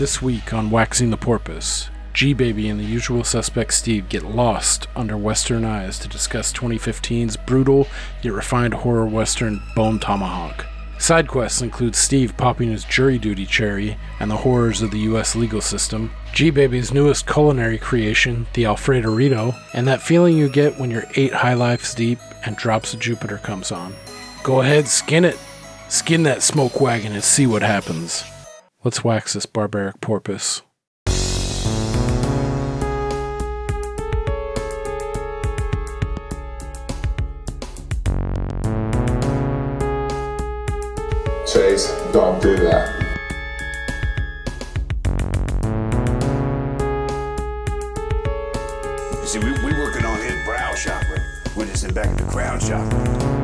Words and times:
This 0.00 0.22
week 0.22 0.54
on 0.54 0.70
Waxing 0.70 1.10
the 1.10 1.18
Porpoise, 1.18 1.90
G 2.14 2.32
Baby 2.32 2.70
and 2.70 2.80
the 2.80 2.84
usual 2.84 3.22
suspect 3.22 3.74
Steve 3.74 4.08
get 4.08 4.22
lost 4.22 4.86
under 4.96 5.14
Western 5.14 5.62
eyes 5.62 5.98
to 5.98 6.08
discuss 6.08 6.54
2015's 6.54 7.36
brutal 7.36 7.86
yet 8.22 8.32
refined 8.32 8.72
horror 8.72 9.04
western 9.04 9.60
Bone 9.76 9.98
Tomahawk. 9.98 10.64
Side 10.98 11.28
quests 11.28 11.60
include 11.60 11.94
Steve 11.94 12.34
popping 12.38 12.70
his 12.70 12.84
jury 12.84 13.18
duty 13.18 13.44
cherry 13.44 13.98
and 14.20 14.30
the 14.30 14.38
horrors 14.38 14.80
of 14.80 14.90
the 14.90 15.00
US 15.00 15.36
legal 15.36 15.60
system, 15.60 16.10
G 16.32 16.48
Baby's 16.48 16.94
newest 16.94 17.26
culinary 17.26 17.76
creation, 17.76 18.46
the 18.54 18.62
Alfredorito, 18.62 19.54
and 19.74 19.86
that 19.86 20.00
feeling 20.00 20.34
you 20.34 20.48
get 20.48 20.80
when 20.80 20.90
you're 20.90 21.04
eight 21.16 21.34
high 21.34 21.52
lifes 21.52 21.94
deep 21.94 22.20
and 22.46 22.56
Drops 22.56 22.94
of 22.94 23.00
Jupiter 23.00 23.36
comes 23.36 23.70
on. 23.70 23.94
Go 24.44 24.62
ahead, 24.62 24.88
skin 24.88 25.26
it. 25.26 25.38
Skin 25.90 26.22
that 26.22 26.42
smoke 26.42 26.80
wagon 26.80 27.12
and 27.12 27.22
see 27.22 27.46
what 27.46 27.60
happens. 27.60 28.24
Let's 28.82 29.04
wax 29.04 29.34
this 29.34 29.44
barbaric 29.44 30.00
porpoise. 30.00 30.62
Chase, 41.46 41.92
don't 42.14 42.40
do 42.40 42.56
that. 42.56 42.96
You 49.12 49.26
see, 49.26 49.38
we, 49.40 49.52
we 49.52 49.72
working 49.78 50.06
on 50.06 50.18
his 50.20 50.42
brow 50.46 50.72
chakra. 50.74 51.22
We're 51.54 51.66
just 51.66 51.84
in 51.84 51.92
back 51.92 52.06
of 52.06 52.16
the 52.16 52.24
crown 52.32 52.58
chakra. 52.58 53.39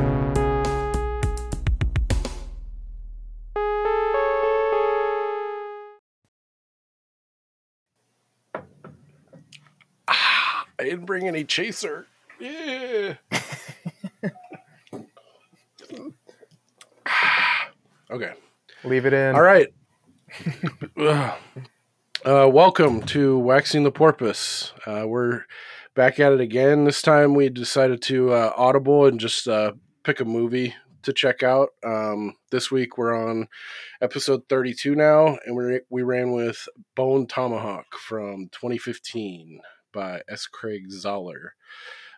Didn't 10.89 11.05
bring 11.05 11.27
any 11.27 11.43
chaser. 11.43 12.07
Yeah. 12.39 13.15
okay. 18.11 18.33
Leave 18.83 19.05
it 19.05 19.13
in. 19.13 19.35
All 19.35 19.41
right. 19.41 19.67
uh, 20.97 21.35
welcome 22.23 23.01
to 23.03 23.37
Waxing 23.39 23.83
the 23.83 23.91
Porpoise. 23.91 24.71
Uh, 24.85 25.03
we're 25.07 25.43
back 25.93 26.21
at 26.21 26.31
it 26.31 26.39
again. 26.39 26.85
This 26.85 27.01
time 27.01 27.33
we 27.33 27.49
decided 27.49 28.01
to 28.03 28.31
uh, 28.31 28.53
audible 28.55 29.05
and 29.07 29.19
just 29.19 29.47
uh, 29.49 29.73
pick 30.03 30.21
a 30.21 30.25
movie 30.25 30.73
to 31.03 31.11
check 31.11 31.43
out. 31.43 31.71
Um, 31.83 32.35
this 32.51 32.71
week 32.71 32.97
we're 32.97 33.13
on 33.13 33.49
episode 34.01 34.43
32 34.47 34.95
now, 34.95 35.37
and 35.45 35.55
we 35.55 35.81
we 35.89 36.03
ran 36.03 36.31
with 36.31 36.69
Bone 36.95 37.27
Tomahawk 37.27 37.95
from 37.95 38.47
2015 38.53 39.59
by 39.97 40.21
S. 40.29 40.45
Craig 40.45 40.89
Zahler. 40.91 41.49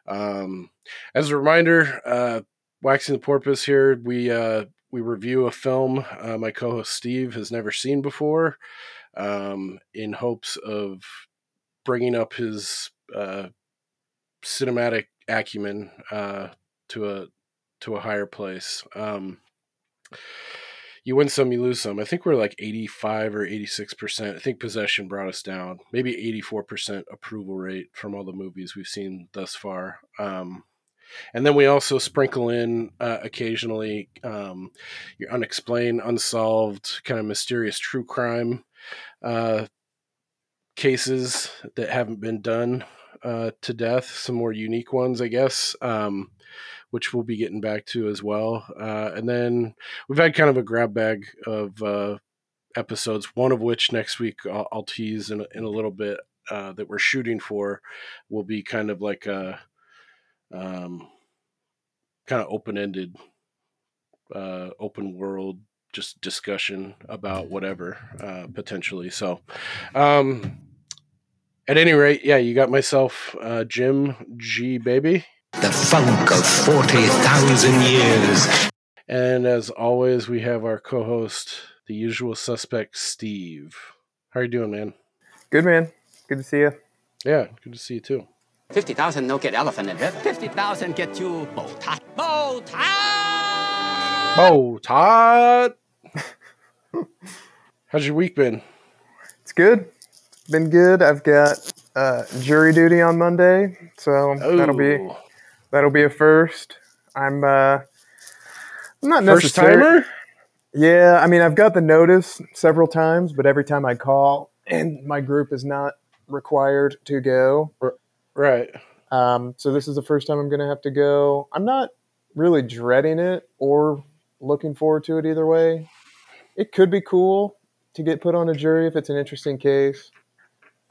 Um, 0.05 0.69
as 1.15 1.29
a 1.29 1.37
reminder, 1.37 2.01
uh, 2.05 2.41
Waxing 2.81 3.15
the 3.15 3.19
Porpoise 3.19 3.63
here, 3.63 4.01
we 4.03 4.29
uh, 4.29 4.65
we 4.91 4.99
review 4.99 5.45
a 5.45 5.51
film 5.51 6.03
uh, 6.19 6.37
my 6.37 6.51
co-host 6.51 6.91
Steve 6.91 7.35
has 7.35 7.51
never 7.51 7.71
seen 7.71 8.01
before, 8.01 8.57
um, 9.15 9.79
in 9.93 10.11
hopes 10.11 10.57
of 10.57 11.01
bringing 11.85 12.15
up 12.15 12.33
his 12.33 12.91
uh, 13.15 13.47
cinematic 14.43 15.05
acumen 15.29 15.89
uh, 16.11 16.49
to 16.89 17.09
a 17.09 17.27
to 17.81 17.95
a 17.95 18.01
higher 18.01 18.25
place. 18.25 18.83
Um, 18.93 19.37
you 21.09 21.15
win 21.15 21.27
some, 21.27 21.51
you 21.51 21.59
lose 21.59 21.81
some. 21.81 21.99
I 21.99 22.03
think 22.03 22.23
we're 22.23 22.35
like 22.35 22.53
85 22.59 23.33
or 23.33 23.47
86%. 23.47 24.35
I 24.35 24.37
think 24.37 24.59
Possession 24.59 25.07
brought 25.07 25.27
us 25.27 25.41
down. 25.41 25.79
Maybe 25.91 26.13
84% 26.51 27.01
approval 27.11 27.55
rate 27.55 27.87
from 27.93 28.13
all 28.13 28.23
the 28.23 28.31
movies 28.31 28.75
we've 28.75 28.85
seen 28.85 29.27
thus 29.33 29.55
far. 29.55 30.01
Um, 30.19 30.65
and 31.33 31.43
then 31.43 31.55
we 31.55 31.65
also 31.65 31.97
sprinkle 31.97 32.51
in 32.51 32.91
uh, 32.99 33.17
occasionally 33.23 34.09
um, 34.23 34.69
your 35.17 35.31
unexplained, 35.31 35.99
unsolved, 36.05 37.01
kind 37.05 37.19
of 37.19 37.25
mysterious 37.25 37.79
true 37.79 38.05
crime 38.05 38.63
uh, 39.23 39.65
cases 40.75 41.49
that 41.75 41.89
haven't 41.89 42.21
been 42.21 42.41
done 42.41 42.85
uh, 43.23 43.49
to 43.63 43.73
death. 43.73 44.05
Some 44.05 44.35
more 44.35 44.53
unique 44.53 44.93
ones, 44.93 45.21
I 45.23 45.27
guess, 45.27 45.75
um, 45.81 46.29
which 46.91 47.13
we'll 47.13 47.23
be 47.23 47.37
getting 47.37 47.61
back 47.61 47.85
to 47.85 48.07
as 48.07 48.21
well. 48.23 48.65
Uh, 48.79 49.11
and 49.15 49.27
then 49.27 49.75
we've 50.07 50.17
had 50.19 50.33
kind 50.35 50.49
of 50.49 50.57
a 50.57 50.63
grab 50.63 50.93
bag 50.93 51.25
of 51.45 51.81
uh, 51.83 52.17
episodes, 52.75 53.27
one 53.35 53.51
of 53.51 53.61
which 53.61 53.91
next 53.91 54.19
week 54.19 54.39
I'll, 54.45 54.67
I'll 54.71 54.83
tease 54.83 55.31
in, 55.31 55.41
a- 55.41 55.47
in 55.57 55.63
a 55.63 55.69
little 55.69 55.91
bit 55.91 56.17
uh, 56.51 56.71
that 56.73 56.87
we're 56.89 56.97
shooting 56.99 57.39
for 57.39 57.81
will 58.29 58.43
be 58.43 58.63
kind 58.63 58.89
of 58.89 59.01
like 59.01 59.25
a 59.27 59.59
um, 60.53 61.07
kind 62.27 62.41
of 62.41 62.47
open 62.49 62.77
ended, 62.77 63.15
uh, 64.33 64.69
open 64.79 65.13
world, 65.15 65.59
just 65.93 66.21
discussion 66.21 66.95
about 67.07 67.49
whatever 67.49 67.97
uh, 68.21 68.47
potentially. 68.53 69.09
So, 69.09 69.41
um, 69.95 70.59
at 71.67 71.77
any 71.77 71.93
rate, 71.93 72.21
yeah, 72.23 72.37
you 72.37 72.55
got 72.55 72.71
myself, 72.71 73.35
uh, 73.41 73.63
Jim 73.63 74.15
G 74.37 74.79
Baby, 74.79 75.25
The 75.53 75.71
funk 75.71 76.31
of 76.31 76.45
40,000 76.45 77.81
years. 77.81 78.69
and 79.07 79.45
as 79.45 79.69
always, 79.69 80.29
we 80.29 80.39
have 80.41 80.63
our 80.63 80.79
co-host, 80.79 81.49
the 81.87 81.93
usual 81.93 82.35
suspect, 82.35 82.95
Steve. 82.97 83.75
How 84.29 84.39
are 84.39 84.43
you 84.43 84.49
doing, 84.49 84.71
man? 84.71 84.93
Good 85.49 85.65
man. 85.65 85.91
Good 86.27 86.37
to 86.37 86.43
see 86.43 86.59
you. 86.59 86.71
Yeah, 87.25 87.47
good 87.63 87.73
to 87.73 87.79
see 87.79 87.95
you 87.95 87.99
too. 87.99 88.27
50,000 88.71 89.25
no 89.27 89.37
get 89.37 89.53
elephant 89.53 89.89
in 89.89 89.97
it. 89.97 90.11
50,000 90.11 90.95
get 90.95 91.19
you 91.19 91.45
bow 91.55 91.67
tie. 91.79 91.97
Bow 92.15 92.61
tie! 92.65 94.35
Oh, 94.37 94.77
Todd. 94.81 95.73
How's 97.87 98.05
your 98.05 98.15
week 98.15 98.35
been? 98.35 98.61
It's 99.41 99.51
good. 99.51 99.89
Been 100.49 100.69
good. 100.69 101.01
I've 101.01 101.23
got 101.23 101.57
uh, 101.95 102.23
jury 102.39 102.71
duty 102.71 103.01
on 103.01 103.17
Monday, 103.17 103.91
so 103.97 104.35
that'll 104.39 104.77
be 104.77 104.97
Oh, 104.99 105.17
that'll 105.71 105.89
be 105.91 106.03
a 106.03 106.09
first. 106.09 106.75
I'm 107.15 107.43
uh, 107.43 107.79
I'm 109.01 109.09
not 109.09 109.23
first 109.23 109.55
timer. 109.55 110.05
Yeah, 110.73 111.19
I 111.21 111.27
mean 111.27 111.41
I've 111.41 111.55
got 111.55 111.73
the 111.73 111.81
notice 111.81 112.41
several 112.53 112.87
times, 112.87 113.33
but 113.33 113.45
every 113.45 113.63
time 113.63 113.85
I 113.85 113.95
call 113.95 114.51
and 114.67 115.05
my 115.05 115.21
group 115.21 115.51
is 115.51 115.65
not 115.65 115.93
required 116.27 116.97
to 117.05 117.19
go, 117.21 117.73
Right. 118.35 118.69
Um, 119.11 119.55
so 119.57 119.73
this 119.73 119.87
is 119.87 119.95
the 119.95 120.01
first 120.01 120.27
time 120.27 120.39
I'm 120.39 120.49
going 120.49 120.59
to 120.59 120.67
have 120.67 120.81
to 120.83 120.91
go. 120.91 121.49
I'm 121.51 121.65
not 121.65 121.89
really 122.35 122.61
dreading 122.61 123.19
it 123.19 123.49
or 123.57 124.03
looking 124.39 124.75
forward 124.75 125.03
to 125.05 125.17
it 125.17 125.25
either 125.25 125.45
way. 125.45 125.89
It 126.55 126.71
could 126.71 126.91
be 126.91 127.01
cool 127.01 127.57
to 127.95 128.03
get 128.03 128.21
put 128.21 128.35
on 128.35 128.47
a 128.47 128.53
jury 128.53 128.87
if 128.87 128.95
it's 128.95 129.09
an 129.09 129.17
interesting 129.17 129.57
case, 129.57 130.11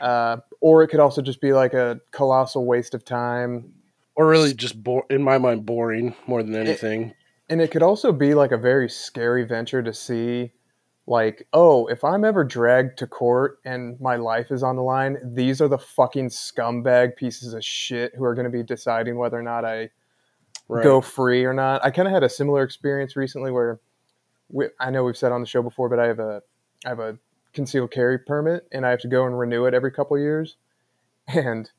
uh, 0.01 0.39
or 0.61 0.83
it 0.83 0.89
could 0.89 1.01
also 1.01 1.23
just 1.23 1.41
be 1.41 1.53
like 1.53 1.75
a 1.75 2.01
colossal 2.11 2.67
waste 2.67 2.93
of 2.93 3.05
time. 3.05 3.73
Or 4.19 4.27
really 4.27 4.53
just 4.53 4.83
bo- 4.83 5.07
in 5.09 5.23
my 5.23 5.39
mind 5.39 5.65
boring 5.65 6.15
more 6.27 6.43
than 6.43 6.57
anything. 6.57 7.15
And 7.49 7.63
it 7.63 7.71
could 7.71 7.85
also 7.85 8.11
be 8.11 8.35
like 8.35 8.51
a 8.51 8.59
very 8.59 8.91
scary 8.91 9.45
venture 9.45 9.81
to 9.81 9.95
see, 9.95 10.53
like, 11.07 11.47
oh, 11.53 11.87
if 11.87 12.03
I'm 12.03 12.25
ever 12.25 12.43
dragged 12.43 12.99
to 12.99 13.07
court 13.07 13.61
and 13.65 13.99
my 14.01 14.17
life 14.17 14.51
is 14.51 14.65
on 14.65 14.75
the 14.75 14.83
line, 14.83 15.19
these 15.23 15.61
are 15.61 15.69
the 15.69 15.79
fucking 15.79 16.31
scumbag 16.31 17.15
pieces 17.15 17.55
of 17.55 17.65
shit 17.65 18.13
who 18.17 18.25
are 18.25 18.35
going 18.35 18.45
to 18.45 18.51
be 18.51 18.65
deciding 18.65 19.19
whether 19.19 19.39
or 19.39 19.43
not 19.43 19.65
I 19.65 19.91
right. 20.69 20.83
go 20.83 21.01
free 21.01 21.45
or 21.45 21.55
not. 21.55 21.85
I 21.85 21.91
kind 21.91 22.09
of 22.09 22.13
had 22.13 22.25
a 22.25 22.29
similar 22.29 22.65
experience 22.65 23.15
recently 23.15 23.53
where 23.53 23.79
we, 24.51 24.67
I 24.81 24.91
know 24.91 25.05
we've 25.05 25.17
said 25.17 25.31
on 25.31 25.41
the 25.41 25.47
show 25.47 25.63
before, 25.63 25.89
but 25.89 26.01
I 26.01 26.07
have 26.09 26.19
a 26.19 26.43
I 26.85 26.89
have 26.89 26.99
a 26.99 27.19
concealed 27.53 27.93
carry 27.93 28.19
permit 28.19 28.67
and 28.73 28.85
I 28.85 28.91
have 28.91 29.01
to 29.01 29.09
go 29.09 29.27
and 29.27 29.39
renew 29.39 29.65
it 29.67 29.75
every 29.75 29.93
couple 29.93 30.19
years. 30.19 30.57
And 31.29 31.71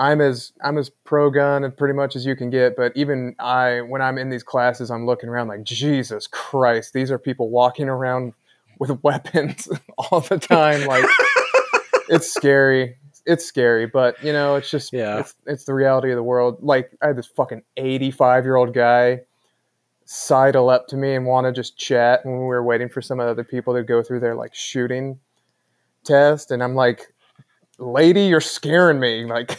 I'm 0.00 0.20
as 0.22 0.52
I'm 0.64 0.78
as 0.78 0.88
pro 1.04 1.30
gun 1.30 1.62
and 1.62 1.76
pretty 1.76 1.92
much 1.94 2.16
as 2.16 2.24
you 2.24 2.34
can 2.34 2.48
get, 2.48 2.74
but 2.74 2.90
even 2.96 3.36
I 3.38 3.82
when 3.82 4.00
I'm 4.00 4.16
in 4.18 4.30
these 4.30 4.42
classes 4.42 4.90
I'm 4.90 5.04
looking 5.06 5.28
around 5.28 5.48
like 5.48 5.62
Jesus 5.62 6.26
Christ, 6.26 6.94
these 6.94 7.10
are 7.10 7.18
people 7.18 7.50
walking 7.50 7.88
around 7.88 8.32
with 8.78 8.98
weapons 9.04 9.68
all 9.98 10.20
the 10.20 10.38
time 10.38 10.86
like 10.86 11.04
it's 12.08 12.32
scary. 12.32 12.96
It's 13.26 13.44
scary, 13.44 13.86
but 13.86 14.20
you 14.24 14.32
know, 14.32 14.56
it's 14.56 14.70
just 14.70 14.92
Yeah. 14.94 15.18
it's 15.18 15.34
it's 15.46 15.64
the 15.66 15.74
reality 15.74 16.10
of 16.10 16.16
the 16.16 16.22
world. 16.22 16.56
Like 16.62 16.90
I 17.02 17.08
had 17.08 17.16
this 17.16 17.26
fucking 17.26 17.62
85 17.76 18.44
year 18.44 18.56
old 18.56 18.72
guy 18.72 19.20
sidle 20.06 20.70
up 20.70 20.88
to 20.88 20.96
me 20.96 21.14
and 21.14 21.26
want 21.26 21.46
to 21.46 21.52
just 21.52 21.76
chat 21.76 22.24
when 22.24 22.38
we 22.38 22.44
were 22.46 22.64
waiting 22.64 22.88
for 22.88 23.02
some 23.02 23.20
of 23.20 23.26
the 23.26 23.30
other 23.32 23.44
people 23.44 23.74
to 23.74 23.82
go 23.82 24.02
through 24.02 24.20
their 24.20 24.34
like 24.34 24.54
shooting 24.54 25.20
test, 26.04 26.50
and 26.50 26.62
I'm 26.62 26.74
like, 26.74 27.12
"Lady, 27.80 28.26
you're 28.26 28.40
scaring 28.40 29.00
me!" 29.00 29.24
Like 29.24 29.58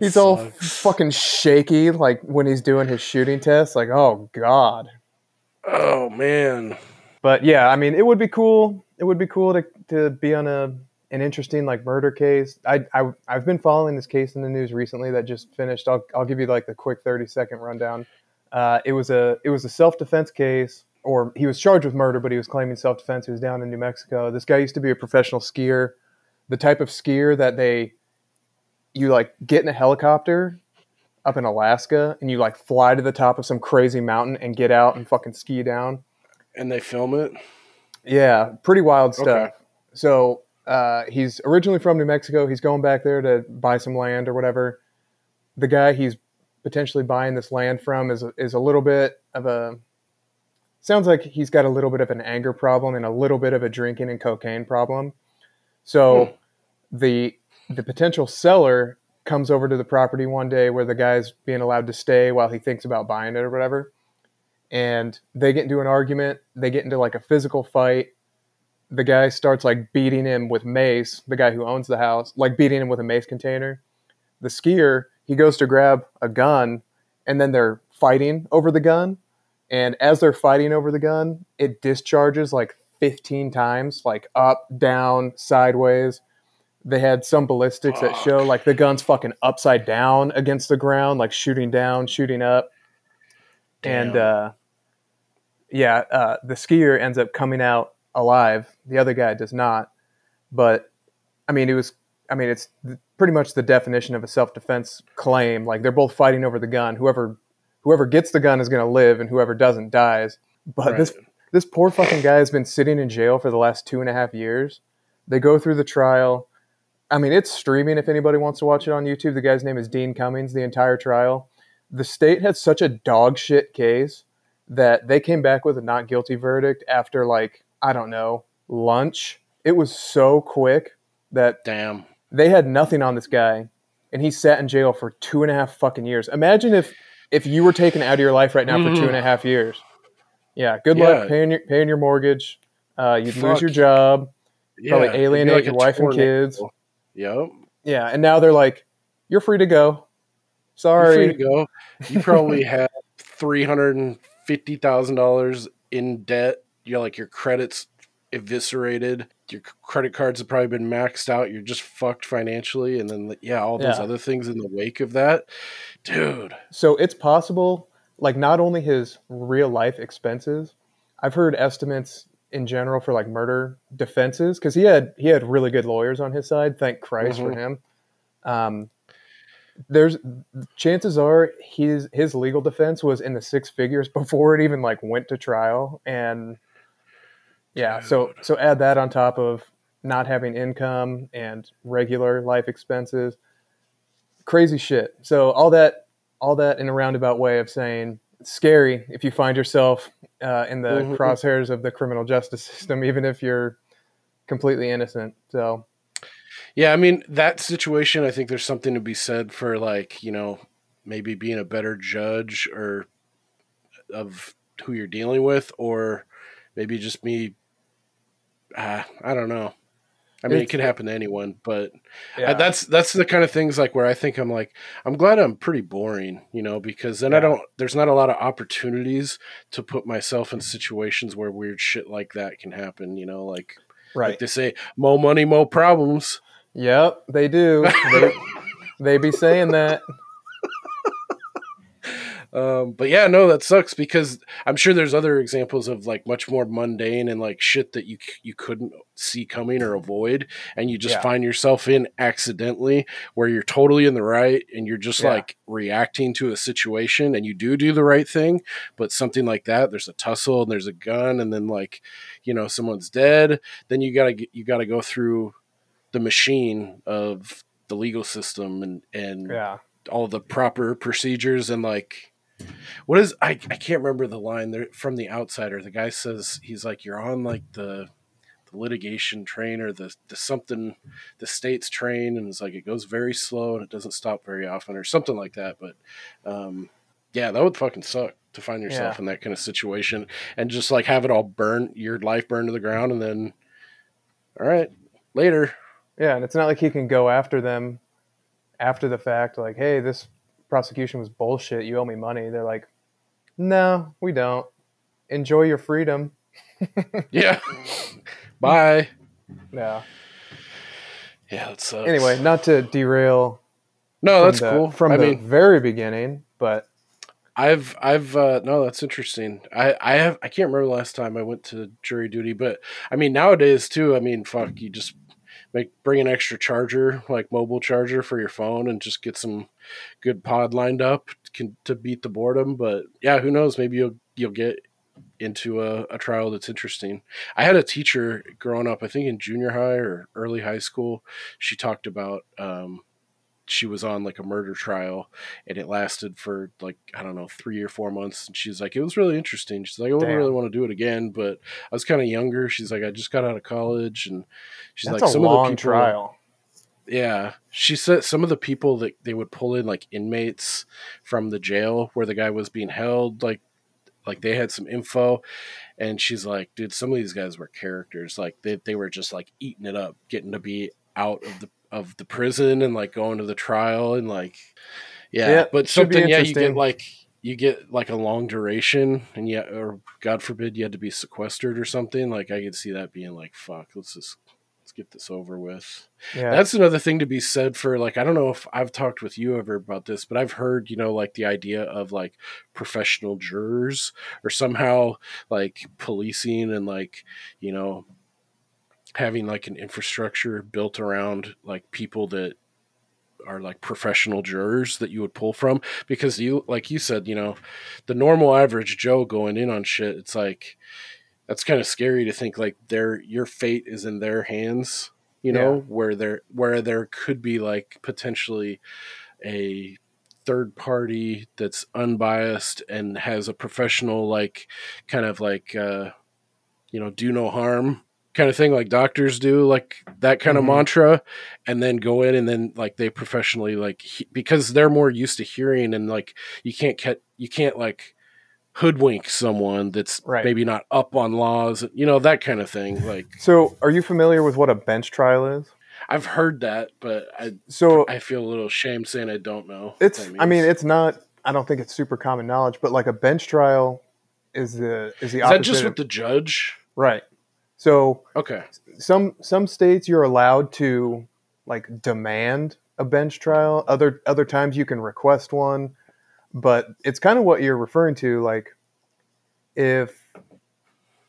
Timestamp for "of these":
367.10-367.34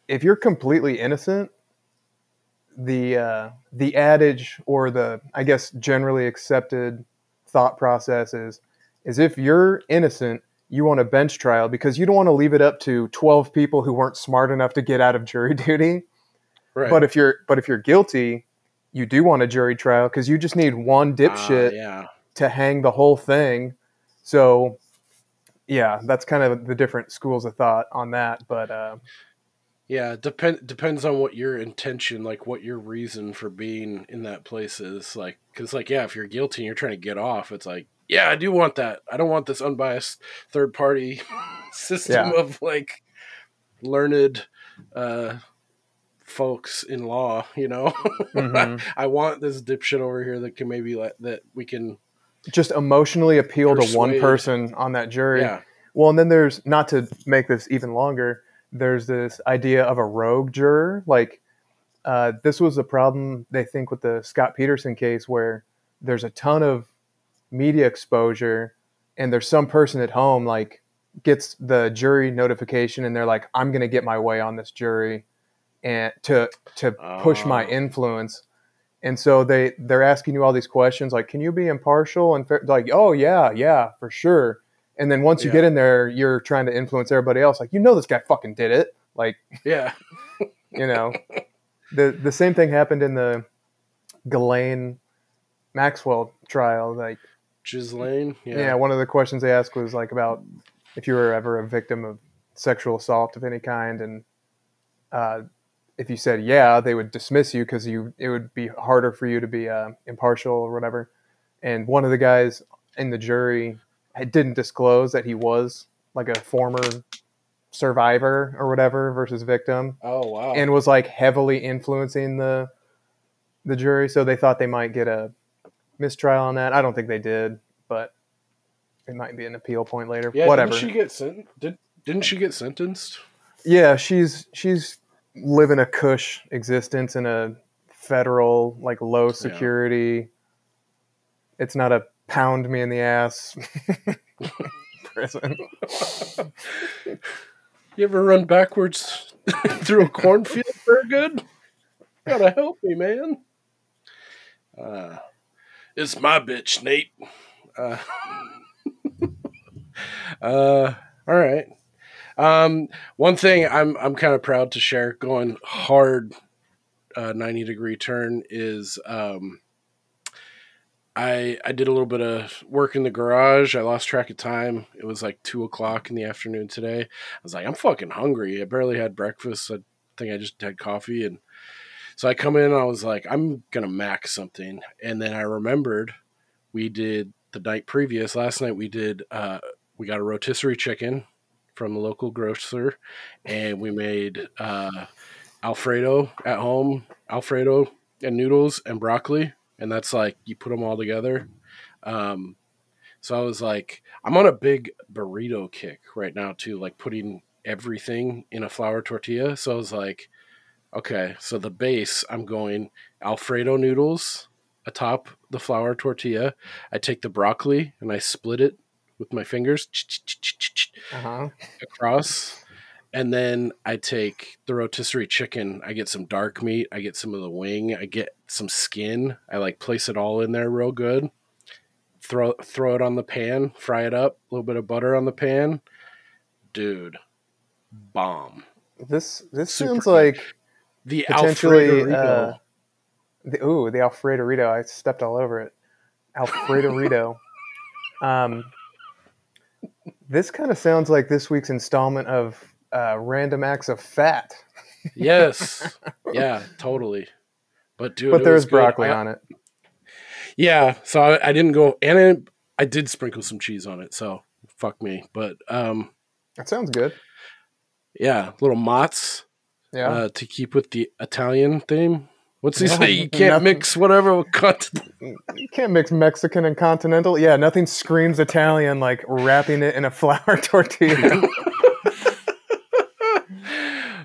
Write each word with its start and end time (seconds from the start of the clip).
if 0.08 0.24
you're 0.24 0.36
completely 0.36 1.00
innocent 1.00 1.50
the 2.78 3.18
uh, 3.18 3.50
the 3.72 3.96
adage 3.96 4.60
or 4.66 4.92
the 4.92 5.20
i 5.34 5.44
guess 5.44 5.72
generally 5.72 6.28
accepted 6.28 7.04
thought 7.48 7.78
process 7.78 8.34
is 8.34 8.60
is 9.06 9.18
if 9.20 9.38
you're 9.38 9.82
innocent 9.90 10.42
you 10.70 10.84
want 10.84 11.00
a 11.00 11.04
bench 11.06 11.38
trial 11.40 11.70
because 11.70 11.98
you 11.98 12.06
don't 12.06 12.16
want 12.16 12.28
to 12.28 12.32
leave 12.32 12.54
it 12.54 12.62
up 12.62 12.80
to 12.80 13.08
12 13.10 13.54
people 13.54 13.84
who 13.84 13.94
weren't 13.94 14.18
smart 14.18 14.52
enough 14.52 14.74
to 14.74 14.82
get 14.82 15.00
out 15.00 15.16
of 15.16 15.24
jury 15.24 15.54
duty. 15.66 16.04
Right. 16.74 16.90
But 16.90 17.04
if 17.04 17.16
you're 17.16 17.36
but 17.48 17.58
if 17.60 17.68
you're 17.68 17.78
guilty, 17.78 18.46
you 18.92 19.06
do 19.06 19.24
want 19.24 19.44
a 19.44 19.48
jury 19.48 19.76
trial 19.76 20.10
because 20.10 20.28
you 20.28 20.38
just 20.38 20.56
need 20.56 20.74
one 20.74 21.12
Ah, 21.12 21.16
dipshit 21.16 21.74
yeah. 21.74 22.08
to 22.34 22.50
hang 22.50 22.82
the 22.82 22.92
whole 22.92 23.16
thing. 23.16 23.76
So, 24.24 24.80
yeah, 25.68 26.00
that's 26.06 26.26
kind 26.26 26.44
of 26.44 26.66
the 26.68 26.76
different 26.76 27.12
schools 27.12 27.46
of 27.46 27.56
thought 27.56 27.86
on 27.92 28.12
that. 28.12 28.44
But 28.48 28.70
uh, 28.72 28.98
Yeah, 29.88 30.16
depend 30.16 30.66
depends 30.66 31.06
on 31.06 31.20
what 31.20 31.36
your 31.36 31.58
intention, 31.58 32.24
like 32.24 32.48
what 32.48 32.64
your 32.64 32.80
reason 32.80 33.34
for 33.34 33.50
being 33.50 34.06
in 34.10 34.24
that 34.24 34.44
place 34.44 34.80
is. 34.80 35.16
Like, 35.16 35.38
because 35.52 35.74
like 35.74 35.90
yeah, 35.90 36.04
if 36.04 36.16
you're 36.16 36.28
guilty 36.28 36.62
and 36.62 36.66
you're 36.66 36.76
trying 36.76 36.92
to 36.94 36.98
get 36.98 37.18
off, 37.18 37.52
it's 37.52 37.66
like 37.66 37.88
yeah, 38.08 38.30
I 38.30 38.36
do 38.36 38.52
want 38.52 38.76
that. 38.76 39.00
I 39.12 39.18
don't 39.18 39.30
want 39.30 39.48
this 39.48 39.62
unbiased 39.62 40.22
third 40.52 40.74
party 40.74 41.22
system 41.72 42.32
Yeah. 42.34 42.40
of 42.40 42.60
like 42.62 43.04
learned 43.82 44.46
uh, 44.96 45.38
folks 46.24 46.84
in 46.84 47.04
law. 47.04 47.46
You 47.56 47.68
know, 47.68 47.86
Mhm. 48.36 48.82
I 48.96 49.08
want 49.08 49.42
this 49.42 49.62
dipshit 49.62 50.00
over 50.02 50.24
here 50.24 50.40
that 50.42 50.56
can 50.56 50.68
maybe 50.68 50.96
let 50.96 51.20
that 51.22 51.42
we 51.54 51.66
can. 51.66 51.98
Just 52.52 52.72
emotionally 52.72 53.38
appeal 53.38 53.76
to 53.76 53.98
one 53.98 54.20
person 54.20 54.74
on 54.76 54.92
that 54.94 55.10
jury. 55.10 55.42
Yeah, 55.42 55.62
Well, 55.94 56.10
and 56.10 56.18
then 56.20 56.30
there's 56.30 56.66
not 56.66 56.88
to 56.90 57.08
make 57.26 57.48
this 57.48 57.68
even 57.72 57.94
longer. 57.94 58.44
There's 58.72 59.08
this 59.08 59.40
idea 59.48 59.84
of 59.84 59.98
a 59.98 60.06
rogue 60.06 60.52
juror. 60.52 61.04
Like 61.08 61.42
uh, 62.04 62.34
this 62.44 62.60
was 62.62 62.78
a 62.78 62.84
problem 62.84 63.46
they 63.52 63.64
think 63.64 63.90
with 63.92 64.02
the 64.02 64.22
Scott 64.22 64.56
Peterson 64.56 64.96
case, 64.96 65.28
where 65.28 65.64
there's 66.02 66.24
a 66.24 66.30
ton 66.30 66.62
of 66.62 66.86
media 67.52 67.86
exposure, 67.88 68.76
and 69.18 69.32
there's 69.34 69.48
some 69.48 69.66
person 69.68 70.02
at 70.02 70.10
home 70.12 70.46
like 70.46 70.82
gets 71.24 71.56
the 71.60 71.90
jury 71.92 72.30
notification, 72.30 73.06
and 73.06 73.16
they're 73.16 73.26
like, 73.26 73.48
"I'm 73.56 73.72
going 73.72 73.82
to 73.82 73.88
get 73.88 74.04
my 74.04 74.20
way 74.20 74.40
on 74.42 74.56
this 74.56 74.70
jury," 74.72 75.24
and 75.84 76.12
to 76.24 76.50
to 76.76 76.92
push 77.22 77.46
my 77.46 77.66
Oh. 77.66 77.70
influence. 77.70 78.44
And 79.06 79.18
so 79.20 79.44
they 79.46 79.74
they're 79.80 80.04
asking 80.04 80.34
you 80.34 80.44
all 80.44 80.52
these 80.52 80.68
questions 80.68 81.14
like, 81.14 81.28
"Can 81.30 81.40
you 81.40 81.52
be 81.54 81.68
impartial?" 81.68 82.36
And 82.36 82.46
fair? 82.48 82.62
like, 82.66 82.90
"Oh 82.92 83.14
yeah, 83.14 83.52
yeah, 83.52 83.92
for 84.00 84.10
sure." 84.10 84.60
And 84.98 85.12
then 85.12 85.22
once 85.22 85.44
you 85.44 85.50
Yeah. 85.52 85.58
get 85.58 85.64
in 85.66 85.76
there, 85.76 86.08
you're 86.10 86.40
trying 86.42 86.66
to 86.66 86.76
influence 86.76 87.12
everybody 87.12 87.40
else. 87.40 87.60
Like, 87.60 87.72
you 87.72 87.80
know, 87.80 87.96
this 87.96 88.08
guy 88.08 88.20
fucking 88.20 88.56
did 88.56 88.72
it. 88.72 88.96
Like, 89.16 89.38
yeah, 89.64 89.94
you 90.72 90.88
know, 90.88 91.14
the 91.94 92.12
the 92.12 92.32
same 92.32 92.54
thing 92.54 92.70
happened 92.70 93.04
in 93.04 93.14
the 93.14 93.46
Ghislaine 94.28 95.00
Maxwell 95.74 96.32
trial. 96.50 96.94
Like, 96.96 97.20
Ghislaine. 97.70 98.36
yeah. 98.44 98.58
Yeah, 98.58 98.74
one 98.76 98.92
of 98.92 98.98
the 98.98 99.06
questions 99.06 99.42
they 99.44 99.52
asked 99.52 99.76
was 99.76 99.94
like 99.94 100.12
about 100.12 100.44
if 100.96 101.08
you 101.08 101.14
were 101.14 101.34
ever 101.34 101.60
a 101.60 101.68
victim 101.68 102.04
of 102.06 102.18
sexual 102.56 102.96
assault 102.96 103.36
of 103.38 103.44
any 103.44 103.60
kind, 103.60 104.02
and 104.02 104.24
uh, 105.12 105.42
if 105.98 106.10
you 106.10 106.18
said 106.18 106.44
yeah, 106.44 106.80
they 106.82 106.94
would 106.94 107.12
dismiss 107.12 107.54
you 107.54 107.64
because 107.66 107.88
you 107.88 108.14
it 108.18 108.30
would 108.30 108.54
be 108.54 108.68
harder 108.68 109.12
for 109.12 109.28
you 109.28 109.40
to 109.40 109.48
be 109.48 109.70
uh, 109.70 109.90
impartial 110.06 110.54
or 110.54 110.74
whatever. 110.74 111.10
And 111.64 111.88
one 111.88 112.04
of 112.06 112.12
the 112.12 112.18
guys 112.18 112.62
in 112.98 113.10
the 113.10 113.18
jury 113.18 113.78
had- 114.14 114.32
didn't 114.32 114.54
disclose 114.54 115.12
that 115.14 115.26
he 115.26 115.34
was 115.34 115.88
like 116.14 116.30
a 116.30 116.40
former 116.40 116.80
survivor 117.72 118.56
or 118.58 118.70
whatever 118.70 119.12
versus 119.12 119.44
victim 119.44 119.98
Oh 120.02 120.28
wow. 120.30 120.54
and 120.54 120.72
was 120.72 120.88
like 120.88 121.08
heavily 121.08 121.58
influencing 121.58 122.38
the 122.38 122.70
the 123.66 123.76
jury 123.76 124.08
so 124.08 124.24
they 124.24 124.36
thought 124.38 124.60
they 124.60 124.68
might 124.68 124.94
get 124.94 125.08
a 125.10 125.32
mistrial 126.00 126.42
on 126.44 126.56
that 126.56 126.72
i 126.72 126.82
don't 126.82 126.94
think 126.94 127.10
they 127.10 127.20
did 127.20 127.60
but 127.90 128.14
it 129.08 129.16
might 129.16 129.36
be 129.36 129.46
an 129.46 129.56
appeal 129.56 129.84
point 129.84 130.08
later 130.08 130.32
yeah, 130.34 130.48
whatever 130.48 130.72
Didn't 130.72 130.88
she 130.88 130.94
get 130.94 131.12
sent? 131.12 131.48
Did 131.60 131.78
didn't 132.06 132.22
she 132.24 132.38
get 132.38 132.54
sentenced? 132.54 133.20
yeah 133.66 133.98
she's 133.98 134.48
she's 134.54 134.98
living 135.36 135.80
a 135.80 135.86
cush 135.86 136.42
existence 136.52 137.16
in 137.16 137.26
a 137.26 137.56
federal, 137.90 138.78
like 138.82 139.02
low 139.02 139.32
security. 139.32 140.30
It's 141.60 141.76
not 141.76 141.92
a 141.92 142.04
pound 142.28 142.70
me 142.70 142.82
in 142.82 142.90
the 142.90 143.00
ass 143.00 143.56
prison. 145.04 145.56
You 147.98 148.04
ever 148.04 148.24
run 148.26 148.44
backwards 148.44 149.34
through 149.70 150.04
a 150.04 150.10
cornfield 150.10 150.66
for 150.84 151.02
good? 151.08 151.42
Gotta 152.28 152.52
help 152.52 152.80
me, 152.84 152.94
man. 152.94 153.38
Uh, 154.78 155.18
it's 155.96 156.20
my 156.20 156.42
bitch, 156.42 156.84
Nate. 156.84 157.12
Uh, 157.78 157.98
uh, 160.42 160.94
all 161.26 161.36
right. 161.36 161.68
Um, 162.38 162.90
one 163.16 163.38
thing 163.38 163.68
I'm 163.68 163.98
I'm 163.98 164.16
kind 164.16 164.34
of 164.34 164.44
proud 164.44 164.72
to 164.74 164.80
share 164.80 165.14
going 165.14 165.58
hard 165.64 166.34
uh, 167.16 167.34
90 167.34 167.64
degree 167.64 167.96
turn 167.96 168.44
is 168.50 169.00
um, 169.06 169.62
I 171.16 171.58
I 171.64 171.72
did 171.72 171.88
a 171.88 171.92
little 171.92 172.06
bit 172.06 172.22
of 172.22 172.64
work 172.68 172.96
in 172.96 173.04
the 173.04 173.10
garage. 173.10 173.76
I 173.76 173.82
lost 173.82 174.08
track 174.08 174.30
of 174.30 174.38
time. 174.38 174.86
It 174.96 175.06
was 175.06 175.24
like 175.24 175.42
two 175.44 175.64
o'clock 175.64 176.10
in 176.10 176.16
the 176.16 176.26
afternoon 176.26 176.68
today. 176.68 177.02
I 177.02 177.40
was 177.42 177.54
like, 177.54 177.66
I'm 177.66 177.74
fucking 177.74 178.12
hungry. 178.12 178.62
I 178.62 178.66
barely 178.66 178.98
had 178.98 179.16
breakfast. 179.16 179.72
I 179.72 179.78
think 180.18 180.34
I 180.34 180.38
just 180.38 180.62
had 180.62 180.78
coffee 180.78 181.26
and 181.26 181.40
so 182.18 182.30
I 182.30 182.34
come 182.34 182.56
in 182.56 182.74
I 182.74 182.84
was 182.86 183.04
like, 183.04 183.26
I'm 183.30 183.64
gonna 183.72 183.88
mac 183.88 184.28
something. 184.28 184.82
And 185.04 185.22
then 185.22 185.34
I 185.34 185.42
remembered 185.42 186.14
we 186.74 186.90
did 186.90 187.34
the 187.52 187.60
night 187.62 187.86
previous, 187.86 188.36
last 188.36 188.62
night 188.62 188.76
we 188.76 188.90
did 188.90 189.24
uh 189.32 189.60
we 189.98 190.06
got 190.06 190.20
a 190.20 190.24
rotisserie 190.24 190.76
chicken 190.76 191.26
from 191.76 191.96
a 191.96 192.00
local 192.00 192.32
grocer 192.32 192.98
and 193.44 193.80
we 193.80 193.92
made 193.92 194.48
uh 194.60 195.06
Alfredo 195.64 196.32
at 196.46 196.60
home, 196.60 197.06
Alfredo 197.30 197.92
and 198.22 198.38
noodles 198.38 198.82
and 198.86 199.00
broccoli. 199.00 199.54
And 199.80 199.92
that's 199.92 200.14
like 200.14 200.38
you 200.46 200.56
put 200.56 200.70
them 200.70 200.84
all 200.84 200.98
together. 200.98 201.48
Um 202.04 202.56
so 203.22 203.36
I 203.36 203.42
was 203.42 203.62
like, 203.62 204.04
I'm 204.24 204.38
on 204.38 204.46
a 204.46 204.52
big 204.52 204.92
burrito 205.12 205.72
kick 205.72 206.02
right 206.16 206.36
now 206.36 206.54
too, 206.56 206.80
like 206.80 206.98
putting 206.98 207.42
everything 207.66 208.46
in 208.52 208.64
a 208.64 208.70
flour 208.70 209.02
tortilla. 209.02 209.58
So 209.58 209.72
I 209.72 209.76
was 209.76 209.92
like, 209.92 210.30
okay, 210.96 211.36
so 211.40 211.58
the 211.58 211.72
base, 211.72 212.24
I'm 212.30 212.46
going 212.46 212.92
Alfredo 213.24 213.78
noodles 213.78 214.48
atop 214.86 215.30
the 215.50 215.60
flour 215.60 215.96
tortilla. 215.96 216.54
I 216.92 217.00
take 217.00 217.22
the 217.22 217.30
broccoli 217.30 217.94
and 218.00 218.12
I 218.12 218.20
split 218.20 218.62
it 218.62 218.78
with 219.20 219.34
my 219.34 219.44
fingers 219.44 219.88
Uh-huh. 221.14 221.50
across. 221.82 222.64
And 223.14 223.34
then 223.34 223.72
I 223.86 223.96
take 223.96 224.58
the 224.66 224.76
rotisserie 224.76 225.28
chicken. 225.28 225.82
I 225.86 225.94
get 225.94 226.10
some 226.10 226.26
dark 226.26 226.62
meat. 226.62 226.88
I 226.92 227.00
get 227.00 227.16
some 227.16 227.34
of 227.34 227.40
the 227.42 227.50
wing. 227.50 227.96
I 227.96 228.06
get 228.06 228.36
some 228.48 228.68
skin. 228.68 229.38
I 229.50 229.58
like 229.58 229.80
place 229.80 230.10
it 230.10 230.18
all 230.18 230.42
in 230.42 230.52
there 230.52 230.70
real 230.70 230.92
good. 230.92 231.30
Throw 232.22 232.54
throw 232.62 232.96
it 232.96 233.02
on 233.02 233.16
the 233.16 233.24
pan, 233.24 233.72
fry 233.78 234.06
it 234.06 234.14
up, 234.14 234.40
a 234.52 234.56
little 234.56 234.66
bit 234.66 234.76
of 234.76 234.88
butter 234.88 235.16
on 235.16 235.26
the 235.26 235.32
pan. 235.32 235.80
Dude, 236.74 237.18
bomb. 237.92 238.66
This 239.08 239.44
this 239.54 239.74
Super 239.74 239.94
sounds 239.94 240.08
like 240.08 240.42
The 241.06 241.26
potentially 241.28 242.00
Alfredo 242.02 242.14
uh, 242.14 242.58
the, 243.46 243.66
ooh 243.66 243.92
the 243.92 244.02
Alfredo 244.02 244.72
I 244.72 244.82
stepped 244.82 245.22
all 245.24 245.38
over 245.38 245.62
it. 245.62 245.74
Alfredo 246.36 247.40
um, 248.22 248.64
this 250.30 250.52
kind 250.52 250.72
of 250.72 250.78
sounds 250.78 251.10
like 251.10 251.28
this 251.30 251.50
week's 251.50 251.70
installment 251.70 252.28
of 252.28 252.64
uh, 252.94 253.18
Random 253.20 253.64
Acts 253.64 253.90
of 253.90 254.00
Fat, 254.00 254.54
Yes. 255.16 255.98
Yeah, 256.34 256.64
totally. 256.78 257.28
But 257.98 258.16
dude, 258.16 258.32
but 258.32 258.44
there's 258.44 258.66
broccoli 258.66 259.08
I- 259.10 259.14
on 259.20 259.28
it. 259.28 259.40
Yeah, 260.58 260.96
so 261.04 261.22
I, 261.22 261.50
I 261.50 261.54
didn't 261.54 261.74
go, 261.74 261.98
and 262.02 262.18
I, 262.78 262.82
I 262.82 262.86
did 262.86 263.10
sprinkle 263.10 263.42
some 263.42 263.60
cheese 263.60 263.86
on 263.86 264.00
it. 264.02 264.14
So 264.14 264.42
fuck 264.78 265.02
me. 265.04 265.24
But 265.34 265.58
um, 265.70 266.12
That 266.56 266.70
sounds 266.70 266.90
good. 266.92 267.14
yeah, 268.20 268.52
little 268.62 268.78
mozz 268.78 269.44
Yeah. 269.94 270.10
uh, 270.10 270.30
to 270.30 270.46
keep 270.46 270.74
with 270.74 270.92
the 270.92 271.10
Italian 271.20 271.82
theme. 271.82 272.30
What's 272.66 272.80
he 272.80 272.88
No, 272.88 272.96
say? 272.96 273.12
You 273.12 273.30
can't 273.30 273.52
nothing- 273.54 273.64
mix 273.64 273.96
whatever 273.96 274.44
continent. 274.46 275.14
you 275.56 275.68
can't 275.72 275.92
mix 275.94 276.12
Mexican 276.12 276.66
and 276.66 276.76
continental. 276.76 277.38
Yeah, 277.38 277.58
nothing 277.58 277.86
screams 277.86 278.40
Italian 278.40 279.00
like 279.00 279.24
wrapping 279.28 279.84
it 279.84 279.94
in 279.94 280.04
a 280.04 280.10
flour 280.20 280.58
tortilla. 280.58 281.44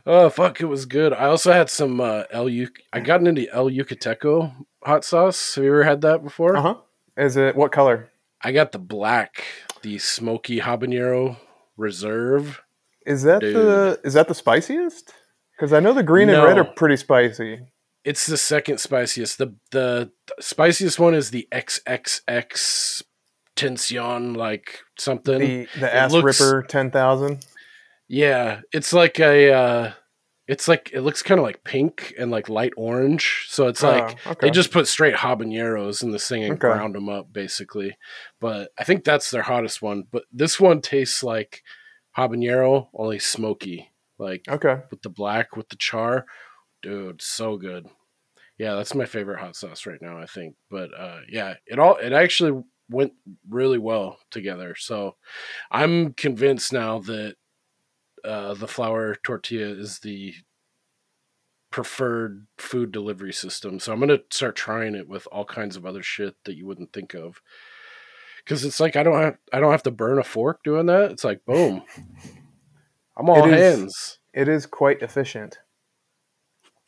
Oh 0.06 0.30
fuck, 0.30 0.60
it 0.60 0.64
was 0.64 0.86
good. 0.86 1.12
I 1.12 1.26
also 1.26 1.52
had 1.52 1.68
some 1.68 2.00
uh, 2.00 2.22
El 2.30 2.48
U. 2.48 2.68
I 2.92 3.00
got 3.00 3.24
into 3.24 3.46
El 3.54 3.66
Yucateco 3.70 4.52
hot 4.82 5.04
sauce. 5.04 5.54
Have 5.54 5.62
you 5.64 5.70
ever 5.70 5.84
had 5.84 6.00
that 6.00 6.24
before? 6.24 6.56
uh 6.56 6.62
huh. 6.62 6.74
Is 7.18 7.36
it 7.36 7.54
what 7.54 7.70
color? 7.70 8.10
I 8.42 8.50
got 8.52 8.72
the 8.72 8.78
black, 8.78 9.44
the 9.82 9.98
smoky 9.98 10.60
habanero 10.60 11.36
reserve. 11.76 12.62
Is 13.04 13.24
that 13.24 13.40
the 13.40 14.00
is 14.02 14.14
that 14.14 14.26
the 14.28 14.34
spiciest? 14.34 15.12
Because 15.56 15.74
I 15.74 15.80
know 15.80 15.92
the 15.92 16.02
green 16.02 16.30
and 16.30 16.42
red 16.42 16.56
are 16.58 16.64
pretty 16.64 16.96
spicy. 16.96 17.60
It's 18.04 18.26
the 18.26 18.36
second 18.38 18.78
spiciest. 18.78 19.38
The 19.38 19.54
the 19.72 20.10
spiciest 20.40 20.98
one 20.98 21.14
is 21.14 21.30
the 21.30 21.46
XXX 21.52 23.02
Tension, 23.56 24.34
like 24.34 24.78
something. 24.98 25.38
The 25.38 25.68
the 25.78 25.94
ass 25.94 26.12
looks- 26.12 26.40
ripper 26.40 26.62
ten 26.62 26.90
thousand. 26.90 27.44
Yeah, 28.08 28.60
it's 28.72 28.92
like 28.92 29.20
a. 29.20 29.52
Uh, 29.52 29.92
it's 30.48 30.66
like 30.66 30.90
it 30.92 31.02
looks 31.02 31.22
kind 31.22 31.38
of 31.38 31.44
like 31.44 31.62
pink 31.62 32.12
and 32.18 32.30
like 32.30 32.48
light 32.48 32.72
orange. 32.76 33.46
So 33.48 33.68
it's 33.68 33.82
like 33.84 34.18
Oh, 34.26 34.30
okay. 34.32 34.46
they 34.46 34.50
just 34.50 34.72
put 34.72 34.88
straight 34.88 35.14
habaneros 35.14 36.02
in 36.02 36.10
this 36.10 36.26
thing 36.28 36.42
and 36.42 36.52
Okay. 36.54 36.60
ground 36.60 36.94
them 36.96 37.08
up 37.08 37.32
basically. 37.32 37.96
But 38.40 38.70
I 38.78 38.82
think 38.84 39.04
that's 39.04 39.30
their 39.30 39.42
hottest 39.42 39.80
one. 39.82 40.04
But 40.10 40.24
this 40.32 40.58
one 40.58 40.80
tastes 40.80 41.22
like 41.22 41.62
habanero, 42.18 42.88
only 42.94 43.20
smoky, 43.20 43.90
like 44.18 44.44
Okay. 44.48 44.78
with 44.90 45.02
the 45.02 45.08
black 45.10 45.54
with 45.54 45.68
the 45.68 45.76
char. 45.76 46.26
Dude, 46.82 47.20
so 47.22 47.56
good. 47.56 47.86
Yeah, 48.58 48.74
that's 48.74 48.94
my 48.94 49.06
favorite 49.06 49.40
hot 49.40 49.56
sauce 49.56 49.86
right 49.86 50.00
now, 50.02 50.18
I 50.18 50.26
think. 50.26 50.54
But 50.70 50.90
uh 50.98 51.20
yeah, 51.28 51.54
it 51.66 51.78
all 51.78 51.96
it 51.96 52.12
actually 52.12 52.62
went 52.90 53.12
really 53.48 53.78
well 53.78 54.18
together. 54.30 54.74
So 54.76 55.16
I'm 55.70 56.12
convinced 56.14 56.72
now 56.72 56.98
that 57.00 57.36
uh 58.24 58.54
the 58.54 58.68
flour 58.68 59.14
tortilla 59.22 59.68
is 59.68 60.00
the 60.00 60.34
preferred 61.70 62.46
food 62.58 62.92
delivery 62.92 63.32
system. 63.32 63.78
So 63.78 63.92
I'm 63.92 64.00
going 64.00 64.08
to 64.08 64.22
start 64.32 64.56
trying 64.56 64.96
it 64.96 65.08
with 65.08 65.28
all 65.30 65.44
kinds 65.44 65.76
of 65.76 65.86
other 65.86 66.02
shit 66.02 66.34
that 66.44 66.56
you 66.56 66.66
wouldn't 66.66 66.92
think 66.92 67.14
of. 67.14 67.40
Cuz 68.44 68.64
it's 68.64 68.80
like 68.80 68.96
I 68.96 69.02
don't 69.02 69.20
have 69.20 69.36
I 69.52 69.60
don't 69.60 69.70
have 69.70 69.84
to 69.84 69.90
burn 69.90 70.18
a 70.18 70.24
fork 70.24 70.64
doing 70.64 70.86
that. 70.86 71.12
It's 71.12 71.24
like 71.24 71.44
boom. 71.44 71.82
I'm 73.16 73.28
all 73.28 73.46
It 73.46 73.54
is- 73.54 73.78
hands. 73.78 74.18
It 74.32 74.48
is 74.48 74.64
quite 74.66 75.02
efficient. 75.02 75.58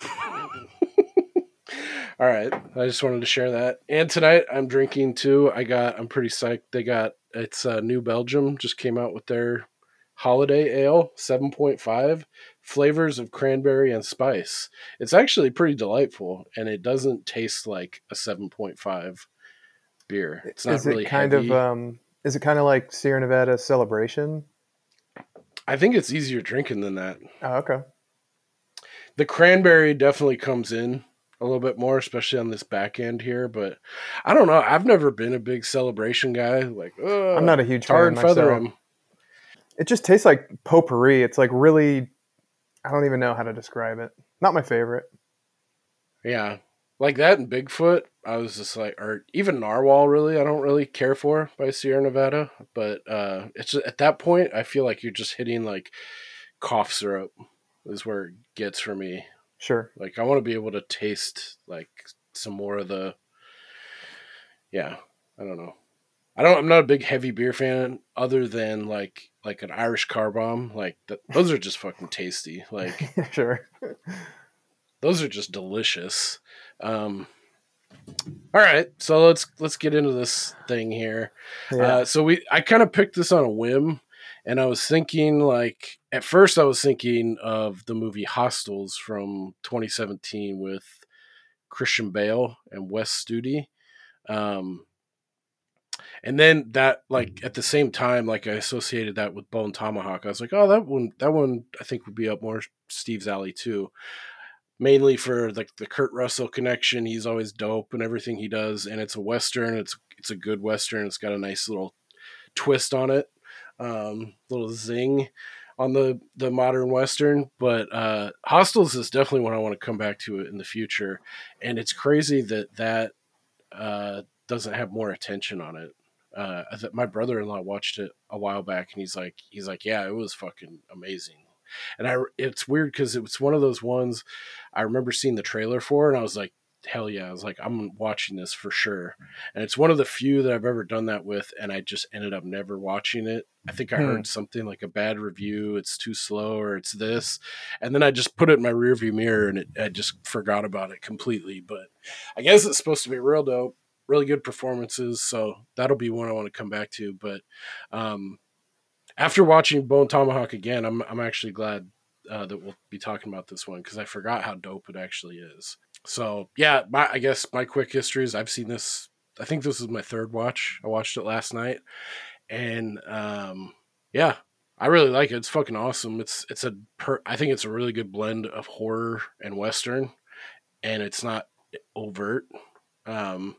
All 2.21 2.29
right. 2.29 2.53
I 2.77 2.87
just 2.87 3.03
wanted 3.03 3.21
to 3.21 3.27
share 3.27 3.53
that. 3.53 3.81
And 3.89 4.09
tonight 4.09 4.45
I'm 4.53 4.69
drinking 4.69 5.15
too. 5.15 5.51
I 5.55 5.65
got 5.65 5.99
I'm 5.99 6.09
pretty 6.09 6.29
psyched. 6.29 6.63
They 6.71 6.83
got 6.83 7.13
it's 7.35 7.65
uh, 7.65 7.81
New 7.81 8.01
Belgium 8.01 8.59
just 8.59 8.77
came 8.77 8.99
out 8.99 9.15
with 9.15 9.27
their 9.27 9.67
holiday 10.15 10.83
ale 10.83 11.11
7.5 11.17 12.25
flavors 12.61 13.19
of 13.19 13.31
cranberry 13.31 13.91
and 13.91 14.05
spice. 14.05 14.69
It's 15.01 15.15
actually 15.15 15.51
pretty 15.51 15.75
delightful 15.75 16.45
and 16.57 16.69
it 16.69 16.83
doesn't 16.83 17.27
taste 17.27 17.67
like 17.67 18.03
a 18.11 18.15
7.5 18.15 19.27
beer. 20.09 20.43
It's 20.45 20.67
not 20.67 20.75
is 20.75 20.87
really 20.87 21.05
it 21.05 21.09
kind 21.09 21.33
heavy. 21.33 21.49
of 21.49 21.57
um 21.57 21.99
is 22.25 22.37
it 22.37 22.43
kind 22.43 22.59
of 22.59 22.65
like 22.65 22.93
Sierra 22.93 23.21
Nevada 23.21 23.59
celebration? 23.59 24.45
I 25.67 25.77
think 25.77 25.95
it's 25.95 26.13
easier 26.13 26.41
drinking 26.41 26.81
than 26.81 26.97
that. 26.97 27.19
Oh, 27.41 27.55
okay. 27.57 27.81
The 29.17 29.25
cranberry 29.25 29.95
definitely 29.95 30.37
comes 30.37 30.73
in 30.73 31.05
a 31.41 31.45
little 31.45 31.61
bit 31.61 31.79
more, 31.79 31.99
especially 31.99 32.39
on 32.39 32.51
this 32.51 32.63
back 32.63 33.01
end 33.01 33.23
here. 33.23 33.49
But 33.49 33.79
I 34.25 34.35
don't 34.35 34.47
know. 34.47 34.61
I've 34.61 34.87
never 34.87 35.11
been 35.11 35.35
a 35.35 35.41
big 35.41 35.65
celebration 35.65 36.33
guy. 36.33 36.61
Like, 36.61 36.95
uh, 37.03 37.35
I'm 37.35 37.47
not 37.47 37.61
a 37.61 37.65
huge 37.65 37.87
tar 37.87 38.05
fan 38.05 38.09
and 38.09 38.19
feather 38.19 38.53
him. 38.55 38.73
It 39.79 39.87
just 39.87 40.05
tastes 40.05 40.25
like 40.25 40.49
potpourri. 40.65 41.23
It's 41.23 41.39
like 41.39 41.51
really 41.53 42.09
I 42.85 42.91
don't 42.91 43.07
even 43.07 43.21
know 43.21 43.35
how 43.35 43.43
to 43.43 43.53
describe 43.53 43.99
it. 43.99 44.11
Not 44.41 44.55
my 44.55 44.63
favorite. 44.63 45.05
Yeah, 46.25 46.59
like 46.99 47.17
that 47.17 47.39
and 47.39 47.51
Bigfoot. 47.51 48.03
I 48.25 48.37
was 48.37 48.57
just 48.57 48.77
like, 48.77 49.01
or 49.01 49.25
even 49.33 49.61
Narwhal. 49.61 50.09
Really, 50.09 50.39
I 50.39 50.45
don't 50.45 50.63
really 50.63 50.87
care 50.87 51.15
for 51.15 51.51
by 51.59 51.71
Sierra 51.71 52.03
Nevada. 52.03 52.51
But 52.75 53.01
uh, 53.09 53.49
it's 53.55 53.75
at 53.75 53.99
that 53.99 54.19
point, 54.19 54.55
I 54.55 54.63
feel 54.63 54.85
like 54.85 55.03
you're 55.03 55.13
just 55.13 55.35
hitting 55.35 55.65
like 55.65 55.91
cough 56.61 56.93
syrup 56.93 57.33
is 57.87 58.07
where 58.07 58.27
it 58.27 58.35
gets 58.55 58.81
for 58.81 58.95
me. 58.95 59.25
Sure. 59.59 59.91
Like 59.97 60.19
I 60.19 60.23
want 60.23 60.39
to 60.39 60.43
be 60.43 60.55
able 60.55 60.73
to 60.73 60.83
taste 60.89 61.57
like 61.67 61.89
some 62.35 62.53
more 62.53 62.79
of 62.79 62.89
the. 62.89 63.15
Yeah, 64.71 64.97
I 65.39 65.45
don't 65.45 65.57
know. 65.57 65.75
I 66.37 66.43
don't. 66.43 66.59
I'm 66.59 66.69
not 66.69 66.81
a 66.81 66.85
big 66.85 67.05
heavy 67.05 67.31
beer 67.31 67.53
fan, 67.53 68.01
other 68.17 68.49
than 68.49 68.87
like 68.87 69.31
like 69.45 69.63
an 69.63 69.71
Irish 69.71 70.07
car 70.07 70.31
bomb. 70.31 70.73
Like 70.75 70.97
th- 71.09 71.21
those 71.33 71.51
are 71.51 71.59
just 71.59 71.79
fucking 71.79 72.09
tasty. 72.09 72.65
Like 72.71 73.13
sure. 73.33 73.69
those 75.01 75.23
are 75.23 75.29
just 75.29 75.53
delicious. 75.53 76.39
Um, 76.81 77.27
all 78.55 78.61
right, 78.61 78.91
so 78.99 79.27
let's 79.27 79.47
let's 79.59 79.77
get 79.77 79.95
into 79.95 80.13
this 80.13 80.55
thing 80.67 80.91
here. 80.91 81.33
Yeah. 81.71 81.97
Uh, 81.97 82.05
so 82.05 82.23
we, 82.23 82.45
I 82.51 82.61
kind 82.61 82.83
of 82.83 82.93
picked 82.93 83.17
this 83.17 83.33
on 83.33 83.45
a 83.45 83.51
whim, 83.51 84.01
and 84.47 84.61
I 84.61 84.67
was 84.67 84.85
thinking 84.87 85.41
like 85.41 85.99
at 86.13 86.23
first 86.23 86.59
I 86.59 86.65
was 86.65 86.83
thinking 86.83 87.39
of 87.43 87.87
the 87.87 87.95
movie 87.95 88.25
Hostiles 88.25 88.97
from 88.97 89.55
2017 89.63 90.61
with 90.61 90.85
Christian 91.71 92.11
Bale 92.11 92.59
and 92.71 92.91
Wes 92.91 93.11
Studi. 93.11 93.65
Um, 94.29 94.85
and 96.23 96.39
then 96.39 96.67
that 96.73 97.03
like 97.09 97.41
at 97.43 97.55
the 97.55 97.63
same 97.63 97.91
time, 97.91 98.27
like 98.27 98.47
I 98.47 98.53
associated 98.53 99.17
that 99.17 99.35
with 99.35 99.51
Bone 99.51 99.73
Tomahawk. 99.73 100.25
I 100.25 100.29
was 100.29 100.41
like, 100.41 100.53
oh, 100.53 100.69
that 100.69 100.87
one, 100.87 101.13
that 101.19 101.33
one, 101.33 101.65
I 101.81 101.85
think 101.85 102.07
would 102.07 102.15
be 102.15 102.29
up 102.29 102.43
more 102.43 102.61
Steve's 102.89 103.27
alley 103.27 103.53
too. 103.53 103.91
Mainly 104.79 105.17
for 105.17 105.51
like 105.53 105.71
the 105.79 105.87
Kurt 105.87 106.13
Russell 106.13 106.49
connection. 106.49 107.07
He's 107.07 107.27
always 107.27 107.53
dope 107.53 107.95
and 107.95 108.03
everything 108.03 108.37
he 108.37 108.49
does, 108.49 108.85
and 108.85 109.01
it's 109.01 109.17
a 109.17 109.21
western. 109.21 109.77
It's 109.77 109.97
it's 110.19 110.31
a 110.31 110.37
good 110.37 110.61
western. 110.61 111.07
It's 111.07 111.19
got 111.19 111.33
a 111.33 111.39
nice 111.39 111.69
little 111.69 111.95
twist 112.55 112.93
on 112.93 113.11
it, 113.11 113.27
um, 113.79 114.35
little 114.51 114.71
zing 114.71 115.29
on 115.83 115.93
the 115.93 116.21
the 116.37 116.51
modern 116.51 116.91
western. 116.91 117.51
But 117.59 117.93
uh, 117.93 118.31
Hostiles 118.47 118.95
is 118.95 119.11
definitely 119.11 119.41
one 119.41 119.55
I 119.55 119.59
want 119.59 119.79
to 119.79 119.87
come 119.87 119.99
back 119.99 120.19
to 120.21 120.41
in 120.41 120.59
the 120.59 120.65
future, 120.65 121.21
and 121.61 121.79
it's 121.79 121.93
crazy 121.93 122.41
that 122.43 122.77
that 122.77 123.13
uh, 123.73 124.23
doesn't 124.49 124.75
have 124.75 124.93
more 124.93 125.11
attention 125.11 125.61
on 125.61 125.77
it. 125.77 125.91
Uh, 126.37 126.63
I 126.73 126.77
th- 126.77 126.93
my 126.93 127.07
brother-in-law 127.07 127.61
watched 127.61 127.99
it 127.99 128.13
a 128.31 128.39
while 128.39 128.63
back, 128.63 128.91
and 128.93 129.01
he's 129.01 129.17
like, 129.17 129.35
he's 129.51 129.69
like, 129.69 129.85
yeah, 129.85 130.07
it 130.07 130.15
was 130.15 130.33
fucking 130.33 130.79
amazing. 130.91 131.37
And 131.99 132.07
I, 132.07 132.17
it's 132.39 132.69
weird 132.69 132.93
because 132.93 133.17
it 133.17 133.23
was 133.23 133.41
one 133.41 133.55
of 133.55 133.61
those 133.61 133.83
ones 133.83 134.25
I 134.75 134.83
remember 134.83 135.13
seeing 135.13 135.35
the 135.35 135.43
trailer 135.43 135.81
for, 135.81 136.09
and 136.09 136.19
I 136.19 136.23
was 136.23 136.37
like, 136.37 136.53
hell 136.87 137.09
yeah! 137.09 137.29
I 137.29 137.33
was 137.33 137.45
like, 137.45 137.59
I'm 137.63 137.97
watching 137.97 138.37
this 138.37 138.53
for 138.53 138.71
sure. 138.71 139.17
And 139.55 139.63
it's 139.65 139.79
one 139.79 139.91
of 139.91 139.99
the 139.99 140.05
few 140.05 140.43
that 140.43 140.53
I've 140.53 140.65
ever 140.65 140.85
done 140.85 141.07
that 141.07 141.25
with, 141.25 141.53
and 141.61 141.73
I 141.73 141.81
just 141.81 142.07
ended 142.13 142.33
up 142.35 142.45
never 142.45 142.79
watching 142.79 143.27
it. 143.27 143.47
I 143.69 143.73
think 143.73 143.93
I 143.93 143.97
Hmm. 143.97 144.07
heard 144.07 144.27
something 144.27 144.65
like 144.67 144.83
a 144.83 144.89
bad 144.89 145.19
review, 145.19 145.77
it's 145.77 145.97
too 145.97 146.15
slow, 146.15 146.59
or 146.59 146.77
it's 146.77 146.93
this, 146.93 147.39
and 147.81 147.95
then 147.95 148.03
I 148.03 148.11
just 148.11 148.37
put 148.37 148.51
it 148.51 148.55
in 148.59 148.63
my 148.63 148.73
rearview 148.73 149.13
mirror, 149.13 149.49
and 149.49 149.59
it, 149.59 149.69
I 149.81 149.89
just 149.89 150.27
forgot 150.27 150.65
about 150.65 150.91
it 150.91 151.01
completely. 151.01 151.61
But 151.61 151.87
I 152.37 152.43
guess 152.43 152.65
it's 152.65 152.77
supposed 152.77 153.05
to 153.05 153.11
be 153.11 153.19
real 153.19 153.45
dope, 153.45 153.77
really 154.09 154.27
good 154.27 154.43
performances, 154.45 155.23
so 155.23 155.55
that'll 155.77 155.97
be 155.97 156.11
one 156.11 156.29
I 156.29 156.33
want 156.33 156.47
to 156.47 156.59
come 156.59 156.71
back 156.71 156.91
to. 156.93 157.15
But 157.15 157.43
um, 157.93 158.39
after 159.17 159.45
watching 159.45 159.87
Bone 159.87 160.09
Tomahawk 160.09 160.53
again, 160.53 160.85
I'm 160.85 161.03
I'm 161.03 161.21
actually 161.21 161.53
glad 161.53 161.89
uh, 162.31 162.47
that 162.47 162.63
we'll 162.63 162.75
be 162.91 162.99
talking 162.99 163.33
about 163.33 163.49
this 163.49 163.67
one 163.67 163.83
because 163.83 163.99
I 163.99 164.05
forgot 164.05 164.43
how 164.43 164.55
dope 164.55 164.89
it 164.89 164.97
actually 164.97 165.37
is. 165.37 165.77
So 166.05 166.49
yeah, 166.57 166.83
my 166.91 167.09
I 167.13 167.19
guess 167.19 167.47
my 167.53 167.65
quick 167.65 167.93
history 167.93 168.25
is 168.25 168.35
I've 168.35 168.51
seen 168.51 168.69
this. 168.69 169.09
I 169.41 169.45
think 169.45 169.63
this 169.63 169.81
is 169.81 169.89
my 169.89 170.03
third 170.03 170.33
watch. 170.33 170.81
I 170.85 170.89
watched 170.89 171.17
it 171.17 171.25
last 171.25 171.55
night, 171.55 171.81
and 172.51 173.01
um, 173.07 173.73
yeah, 174.13 174.37
I 174.79 174.87
really 174.87 175.11
like 175.11 175.31
it. 175.31 175.37
It's 175.37 175.49
fucking 175.49 175.77
awesome. 175.77 176.21
It's 176.21 176.45
it's 176.51 176.65
a 176.65 176.75
per, 176.99 177.23
I 177.25 177.37
think 177.37 177.53
it's 177.53 177.65
a 177.65 177.71
really 177.71 177.93
good 177.93 178.13
blend 178.13 178.47
of 178.47 178.67
horror 178.67 179.23
and 179.41 179.57
western, 179.57 180.11
and 180.83 181.03
it's 181.03 181.23
not 181.23 181.47
overt. 181.95 182.45
Um, 183.07 183.57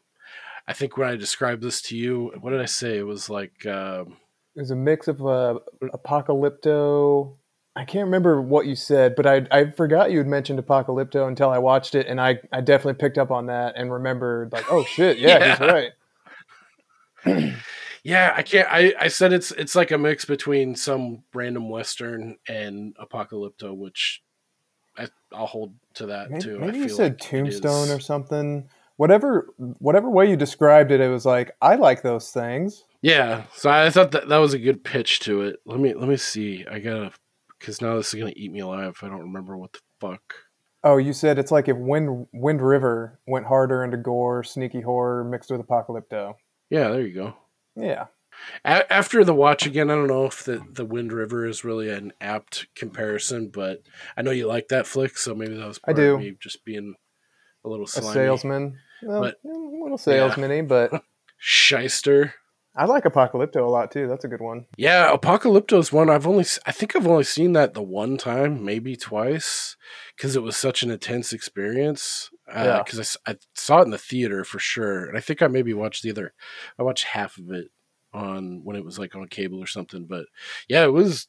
I 0.68 0.74
think 0.74 0.98
when 0.98 1.10
I 1.10 1.16
described 1.16 1.62
this 1.64 1.82
to 1.84 1.98
you, 1.98 2.32
what 2.42 2.52
did 2.52 2.62
I 2.62 2.66
say? 2.66 2.98
It 2.98 3.08
was 3.08 3.30
like. 3.30 3.66
Um, 3.66 4.18
It 4.56 4.62
was 4.62 4.72
a 4.72 4.76
mix 4.76 5.08
of 5.08 5.26
uh, 5.26 5.60
apocalypto. 5.82 7.38
I 7.76 7.86
can't 7.86 8.06
remember 8.06 8.40
what 8.42 8.68
you 8.68 8.76
said, 8.76 9.16
but 9.16 9.26
I 9.26 9.48
I 9.52 9.72
forgot 9.72 10.12
you 10.12 10.20
had 10.20 10.28
mentioned 10.28 10.60
apocalypto 10.60 11.28
until 11.28 11.50
I 11.50 11.58
watched 11.58 11.96
it, 11.96 12.08
and 12.08 12.22
I 12.22 12.40
I 12.52 12.62
definitely 12.62 13.00
picked 13.00 13.18
up 13.18 13.32
on 13.32 13.48
that 13.48 13.74
and 13.76 13.92
remembered 13.92 14.52
like, 14.52 14.66
oh 14.72 14.84
shit, 14.84 15.18
yeah, 15.18 15.50
he's 15.50 15.60
Yeah. 17.26 17.26
right. 17.26 17.54
Yeah, 18.06 18.34
I 18.36 18.42
can't. 18.44 18.68
I, 18.70 18.94
I 19.00 19.08
said 19.08 19.32
it's 19.32 19.52
it's 19.52 19.76
like 19.76 19.92
a 19.92 19.98
mix 19.98 20.26
between 20.26 20.76
some 20.76 21.24
random 21.34 21.70
western 21.70 22.38
and 22.50 22.94
apocalypto, 22.98 23.74
which 23.74 24.22
I, 24.98 25.08
I'll 25.32 25.46
hold 25.46 25.74
to 25.96 26.08
that 26.08 26.30
Maybe, 26.30 26.44
too. 26.44 26.58
I 26.58 26.66
maybe 26.66 26.80
you 26.80 26.90
said 26.90 27.14
like 27.14 27.20
Tombstone 27.20 27.90
or 27.90 28.02
something. 28.02 28.68
Whatever 28.98 29.54
whatever 29.80 30.10
way 30.10 30.30
you 30.30 30.36
described 30.36 30.92
it, 30.92 31.00
it 31.00 31.08
was 31.08 31.26
like 31.26 31.56
I 31.62 31.76
like 31.76 32.02
those 32.04 32.30
things. 32.30 32.84
Yeah, 33.02 33.44
so 33.56 33.70
I 33.70 33.90
thought 33.90 34.12
that 34.12 34.28
that 34.28 34.38
was 34.38 34.54
a 34.54 34.60
good 34.60 34.84
pitch 34.84 35.22
to 35.22 35.42
it. 35.44 35.62
Let 35.66 35.80
me 35.80 35.94
let 35.94 36.10
me 36.10 36.18
see. 36.18 36.66
I 36.70 36.80
gotta 36.80 37.14
because 37.64 37.82
now 37.82 37.96
this 37.96 38.14
is 38.14 38.20
gonna 38.20 38.34
eat 38.36 38.52
me 38.52 38.60
alive. 38.60 39.00
I 39.02 39.08
don't 39.08 39.22
remember 39.22 39.56
what 39.58 39.72
the 39.72 39.80
fuck. 40.02 40.22
Oh, 40.84 40.98
you 40.98 41.14
said 41.14 41.40
it's 41.40 41.52
like 41.52 41.70
if 41.70 41.78
Wind 41.78 42.28
Wind 42.34 42.62
River 42.62 43.20
went 43.26 43.46
harder 43.46 43.86
into 43.86 43.96
gore, 43.96 44.44
sneaky 44.44 44.82
horror 44.82 45.24
mixed 45.24 45.50
with 45.50 45.62
apocalypto. 45.62 46.34
Yeah, 46.70 46.90
there 46.90 47.02
you 47.08 47.14
go. 47.14 47.36
Yeah. 47.78 48.08
A- 48.66 48.92
after 48.92 49.24
the 49.24 49.34
watch 49.34 49.66
again, 49.66 49.90
I 49.90 49.96
don't 49.96 50.08
know 50.08 50.26
if 50.26 50.44
the 50.44 50.62
the 50.70 50.84
Wind 50.84 51.14
River 51.14 51.46
is 51.46 51.64
really 51.64 51.90
an 51.90 52.12
apt 52.20 52.68
comparison, 52.76 53.48
but 53.48 53.82
I 54.18 54.24
know 54.24 54.32
you 54.32 54.46
like 54.48 54.68
that 54.70 54.86
flick, 54.88 55.18
so 55.18 55.34
maybe 55.34 55.56
that 55.56 55.68
was 55.68 55.80
I 55.88 55.94
do. 55.94 56.16
of 56.16 56.20
me 56.20 56.36
just 56.38 56.66
being 56.66 56.96
a 57.64 57.70
little 57.70 57.86
A 57.86 57.88
salesman. 57.88 58.78
Well, 59.04 59.22
But- 59.22 59.38
mm, 59.46 59.80
a 59.80 59.84
little 59.84 59.98
salesman-y, 59.98 60.64
but 60.64 61.02
shyster. 61.38 62.34
I 62.76 62.86
like 62.86 63.04
Apocalypto 63.04 63.58
a 63.58 63.70
lot 63.70 63.92
too. 63.92 64.08
That's 64.08 64.26
a 64.26 64.28
good 64.28 64.42
one. 64.42 64.66
Yeah, 64.78 65.16
Apocalypto 65.16 65.78
is 65.78 65.92
one 65.92 66.10
I've 66.10 66.26
only 66.26 66.46
I 66.66 66.72
think 66.72 66.96
I've 66.96 67.08
only 67.08 67.24
seen 67.24 67.54
that 67.54 67.74
the 67.74 67.84
one 67.84 68.18
time, 68.18 68.66
maybe 68.66 68.96
twice, 68.96 69.78
because 70.16 70.36
it 70.36 70.42
was 70.42 70.58
such 70.58 70.82
an 70.82 70.90
intense 70.90 71.34
experience. 71.34 72.32
Uh, 72.48 72.64
yeah. 72.66 72.84
Because 72.84 73.18
I, 73.26 73.36
saw 73.54 73.80
it 73.80 73.84
in 73.86 73.92
the 73.92 73.98
theater 73.98 74.44
for 74.44 74.60
sure, 74.60 75.06
and 75.06 75.18
I 75.18 75.22
think 75.22 75.42
I 75.42 75.48
maybe 75.48 75.74
watched 75.74 76.04
the 76.04 76.12
other. 76.12 76.34
I 76.80 76.84
watched 76.84 77.06
half 77.06 77.38
of 77.38 77.52
it 77.52 77.68
on 78.14 78.62
when 78.64 78.76
it 78.76 78.86
was 78.86 79.00
like 79.00 79.16
on 79.16 79.28
cable 79.28 79.60
or 79.60 79.68
something. 79.68 80.06
But 80.06 80.26
yeah, 80.68 80.84
it 80.84 80.94
was 80.94 81.28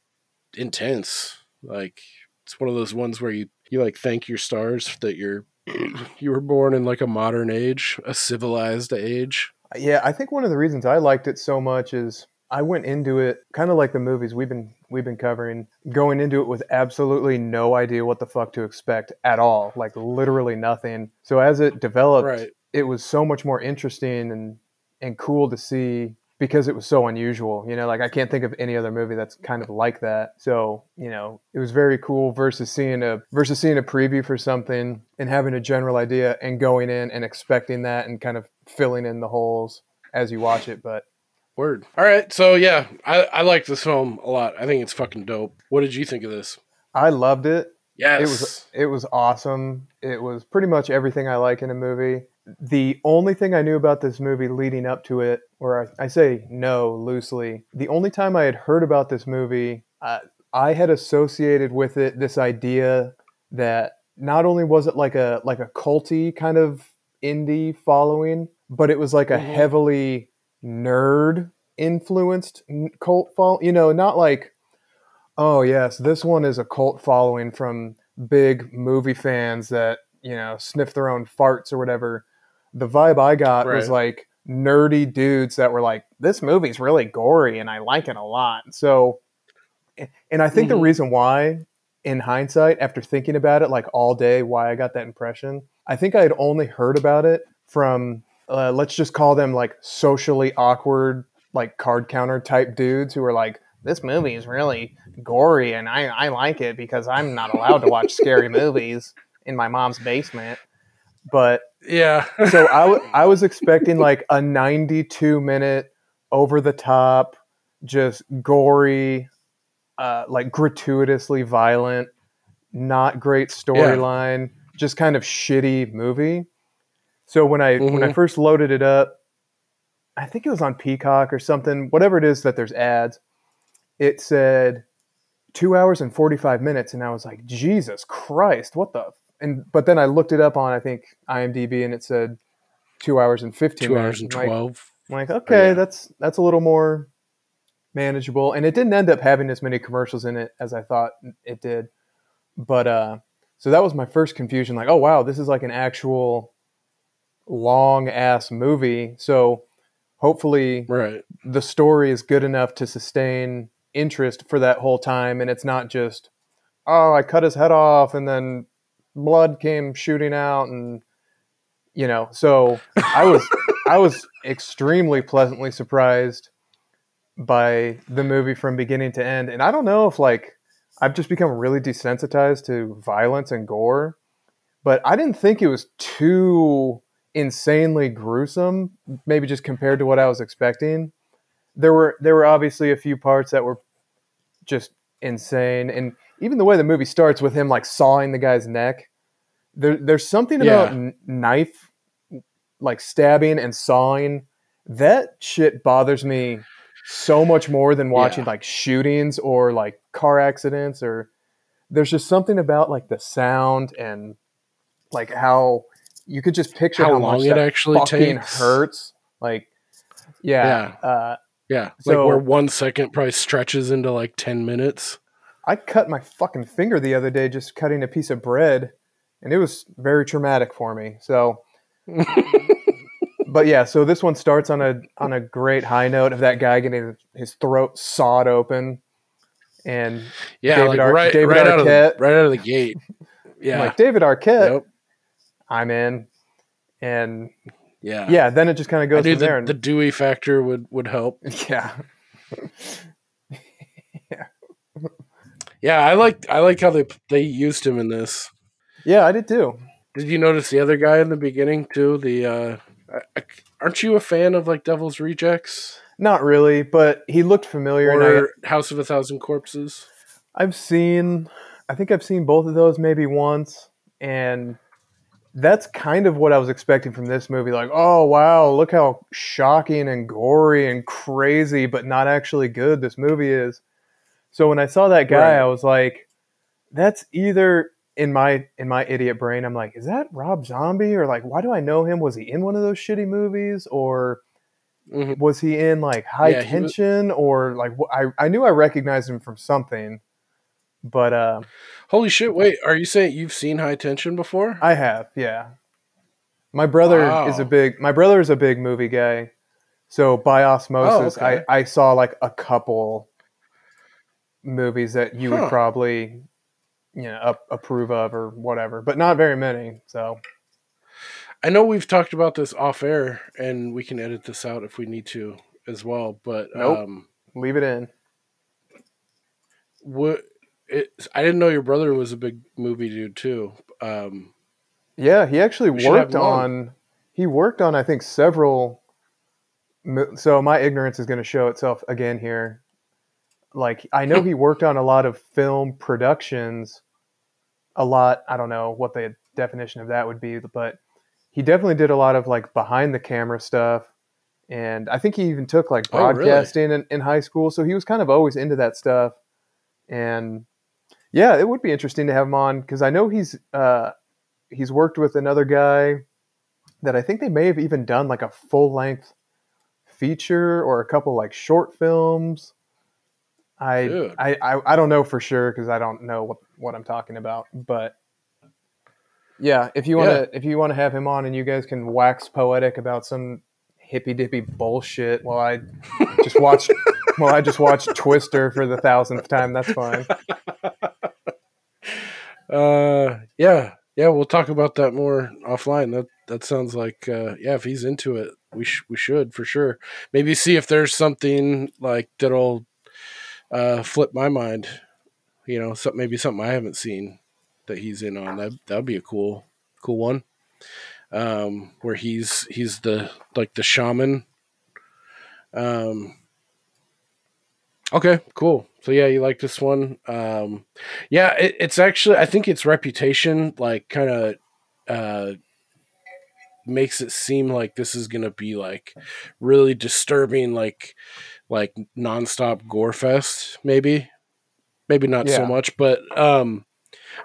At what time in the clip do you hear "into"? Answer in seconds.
12.87-13.19, 16.21-16.41, 223.91-224.11, 358.57-358.77, 398.05-398.37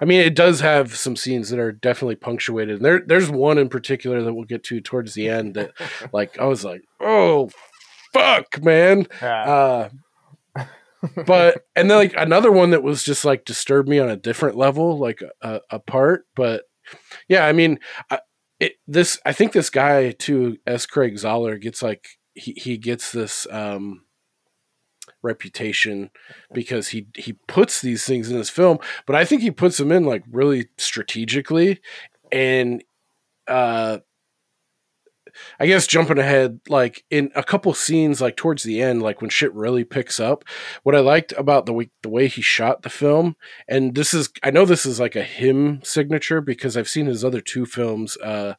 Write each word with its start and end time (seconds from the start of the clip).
I 0.02 0.06
mean, 0.06 0.22
it 0.22 0.36
does 0.36 0.62
have 0.62 0.96
some 0.96 1.16
scenes 1.16 1.50
that 1.50 1.60
are 1.60 1.72
definitely 1.72 2.16
punctuated. 2.16 2.78
And 2.78 2.86
there, 2.86 3.02
there's 3.06 3.30
one 3.30 3.58
in 3.58 3.70
particular 3.70 4.22
that 4.24 4.34
we'll 4.34 4.46
get 4.46 4.64
to 4.66 4.82
towards 4.82 5.14
the 5.14 5.30
end 5.30 5.56
that, 5.56 5.72
like, 6.14 6.40
I 6.40 6.46
was 6.46 6.64
like, 6.64 6.84
oh, 7.00 7.50
fuck, 8.14 8.64
man. 8.64 9.08
Yeah. 9.22 9.44
Uh, 9.44 9.90
but 11.26 11.66
and 11.76 11.90
then 11.90 11.98
like 11.98 12.14
another 12.18 12.52
one 12.52 12.72
that 12.72 12.84
was 12.84 13.04
just 13.04 13.24
like 13.24 13.46
disturbed 13.46 13.88
me 13.88 14.00
on 14.00 14.10
a 14.10 14.18
different 14.18 14.58
level, 14.58 14.98
like 14.98 15.22
a, 15.42 15.62
a 15.70 15.80
part. 15.80 16.26
But 16.36 16.64
yeah, 17.28 17.46
I 17.46 17.54
mean, 17.54 17.80
I, 18.10 18.20
it, 18.60 18.74
this 18.88 19.20
I 19.26 19.32
think 19.32 19.54
this 19.54 19.70
guy 19.70 20.12
too, 20.12 20.58
S. 20.68 20.86
Craig 20.86 21.16
Zahler, 21.16 21.60
gets 21.60 21.82
like 21.82 22.08
he 22.34 22.52
he 22.54 22.78
gets 22.78 23.12
this 23.12 23.48
um 23.50 24.04
reputation 25.22 26.10
because 26.54 26.90
he 26.90 27.08
he 27.16 27.34
puts 27.48 27.82
these 27.82 28.06
things 28.06 28.30
in 28.30 28.38
his 28.38 28.50
film, 28.50 28.80
but 29.06 29.16
I 29.16 29.26
think 29.26 29.42
he 29.42 29.52
puts 29.52 29.78
them 29.78 29.92
in 29.92 30.06
like 30.06 30.24
really 30.32 30.70
strategically 30.78 31.80
and 32.32 32.84
uh 33.48 34.00
I 35.60 35.68
guess 35.68 35.88
jumping 35.88 36.18
ahead, 36.18 36.60
like 36.68 37.04
in 37.10 37.32
a 37.36 37.44
couple 37.44 37.74
scenes, 37.74 38.22
like 38.22 38.36
towards 38.36 38.64
the 38.64 38.82
end, 38.82 39.02
like 39.02 39.22
when 39.22 39.30
shit 39.30 39.54
really 39.54 39.84
picks 39.84 40.20
up. 40.20 40.44
What 40.84 40.96
I 40.96 41.00
liked 41.00 41.34
about 41.34 41.66
the 41.66 41.74
way 41.74 41.90
the 42.02 42.10
way 42.10 42.28
he 42.28 42.42
shot 42.42 42.82
the 42.82 42.90
film, 42.90 43.36
and 43.68 43.96
this 43.96 44.14
is, 44.14 44.30
I 44.44 44.52
know 44.52 44.66
this 44.66 44.86
is 44.86 45.00
like 45.00 45.16
a 45.16 45.24
him 45.24 45.82
signature 45.84 46.42
because 46.42 46.76
I've 46.76 46.90
seen 46.90 47.06
his 47.06 47.24
other 47.24 47.42
two 47.42 47.66
films, 47.66 48.18
uh, 48.18 48.56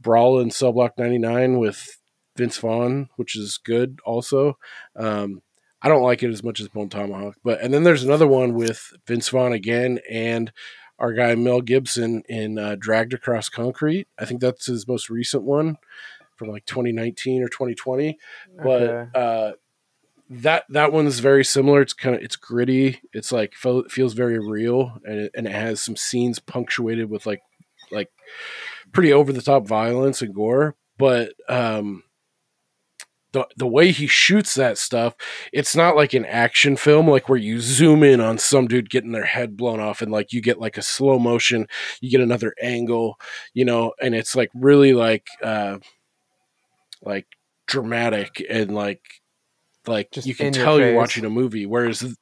Brawl 0.00 0.40
and 0.40 0.52
Cell 0.52 0.72
Block 0.72 0.98
ninety 0.98 1.18
nine 1.18 1.58
with 1.58 1.98
Vince 2.36 2.58
Vaughn, 2.58 3.08
which 3.16 3.36
is 3.36 3.58
good 3.58 4.00
also. 4.04 4.58
Um, 4.96 5.42
I 5.82 5.88
don't 5.88 6.02
like 6.02 6.22
it 6.22 6.30
as 6.30 6.42
much 6.42 6.60
as 6.60 6.68
Bone 6.68 6.88
Tomahawk, 6.88 7.36
but 7.42 7.60
and 7.60 7.72
then 7.72 7.84
there's 7.84 8.04
another 8.04 8.26
one 8.26 8.54
with 8.54 8.92
Vince 9.06 9.28
Vaughn 9.28 9.52
again 9.52 9.98
and 10.10 10.52
our 10.98 11.14
guy 11.14 11.34
Mel 11.34 11.62
Gibson 11.62 12.22
in 12.28 12.58
uh, 12.58 12.76
Dragged 12.78 13.14
Across 13.14 13.48
Concrete. 13.48 14.06
I 14.18 14.26
think 14.26 14.40
that's 14.40 14.66
his 14.66 14.86
most 14.86 15.08
recent 15.08 15.42
one 15.42 15.78
from 16.36 16.48
like 16.48 16.66
2019 16.66 17.42
or 17.42 17.48
2020. 17.48 18.18
But 18.62 19.16
uh, 19.16 19.52
that 20.28 20.64
that 20.68 20.92
one's 20.92 21.18
very 21.18 21.44
similar. 21.44 21.80
It's 21.80 21.94
kind 21.94 22.14
of 22.14 22.22
it's 22.22 22.36
gritty. 22.36 23.00
It's 23.12 23.32
like 23.32 23.54
feel, 23.54 23.84
feels 23.88 24.12
very 24.12 24.38
real, 24.38 24.98
and 25.04 25.20
it, 25.20 25.32
and 25.34 25.46
it 25.46 25.52
has 25.52 25.82
some 25.82 25.96
scenes 25.96 26.38
punctuated 26.38 27.10
with 27.10 27.26
like 27.26 27.42
like 27.90 28.10
pretty 28.92 29.12
over 29.12 29.32
the 29.32 29.42
top 29.42 29.66
violence 29.66 30.22
and 30.22 30.34
gore. 30.34 30.76
But 30.98 31.32
um, 31.48 32.04
the 33.32 33.46
the 33.56 33.66
way 33.66 33.90
he 33.90 34.06
shoots 34.06 34.54
that 34.54 34.78
stuff, 34.78 35.14
it's 35.52 35.76
not 35.76 35.96
like 35.96 36.14
an 36.14 36.24
action 36.24 36.76
film, 36.76 37.08
like 37.08 37.28
where 37.28 37.38
you 37.38 37.60
zoom 37.60 38.02
in 38.02 38.20
on 38.20 38.38
some 38.38 38.66
dude 38.66 38.90
getting 38.90 39.12
their 39.12 39.24
head 39.24 39.56
blown 39.56 39.80
off, 39.80 40.02
and 40.02 40.10
like 40.10 40.32
you 40.32 40.40
get 40.40 40.60
like 40.60 40.76
a 40.76 40.82
slow 40.82 41.18
motion, 41.18 41.66
you 42.00 42.10
get 42.10 42.20
another 42.20 42.54
angle, 42.60 43.18
you 43.54 43.64
know, 43.64 43.92
and 44.02 44.14
it's 44.14 44.34
like 44.34 44.50
really 44.54 44.92
like 44.92 45.26
uh, 45.42 45.78
like 47.02 47.26
dramatic 47.66 48.44
and 48.50 48.74
like 48.74 49.02
like 49.86 50.10
Just 50.10 50.26
you 50.26 50.34
can 50.34 50.52
tell 50.52 50.78
you're 50.78 50.94
watching 50.94 51.24
a 51.24 51.30
movie. 51.30 51.66
Whereas 51.66 52.16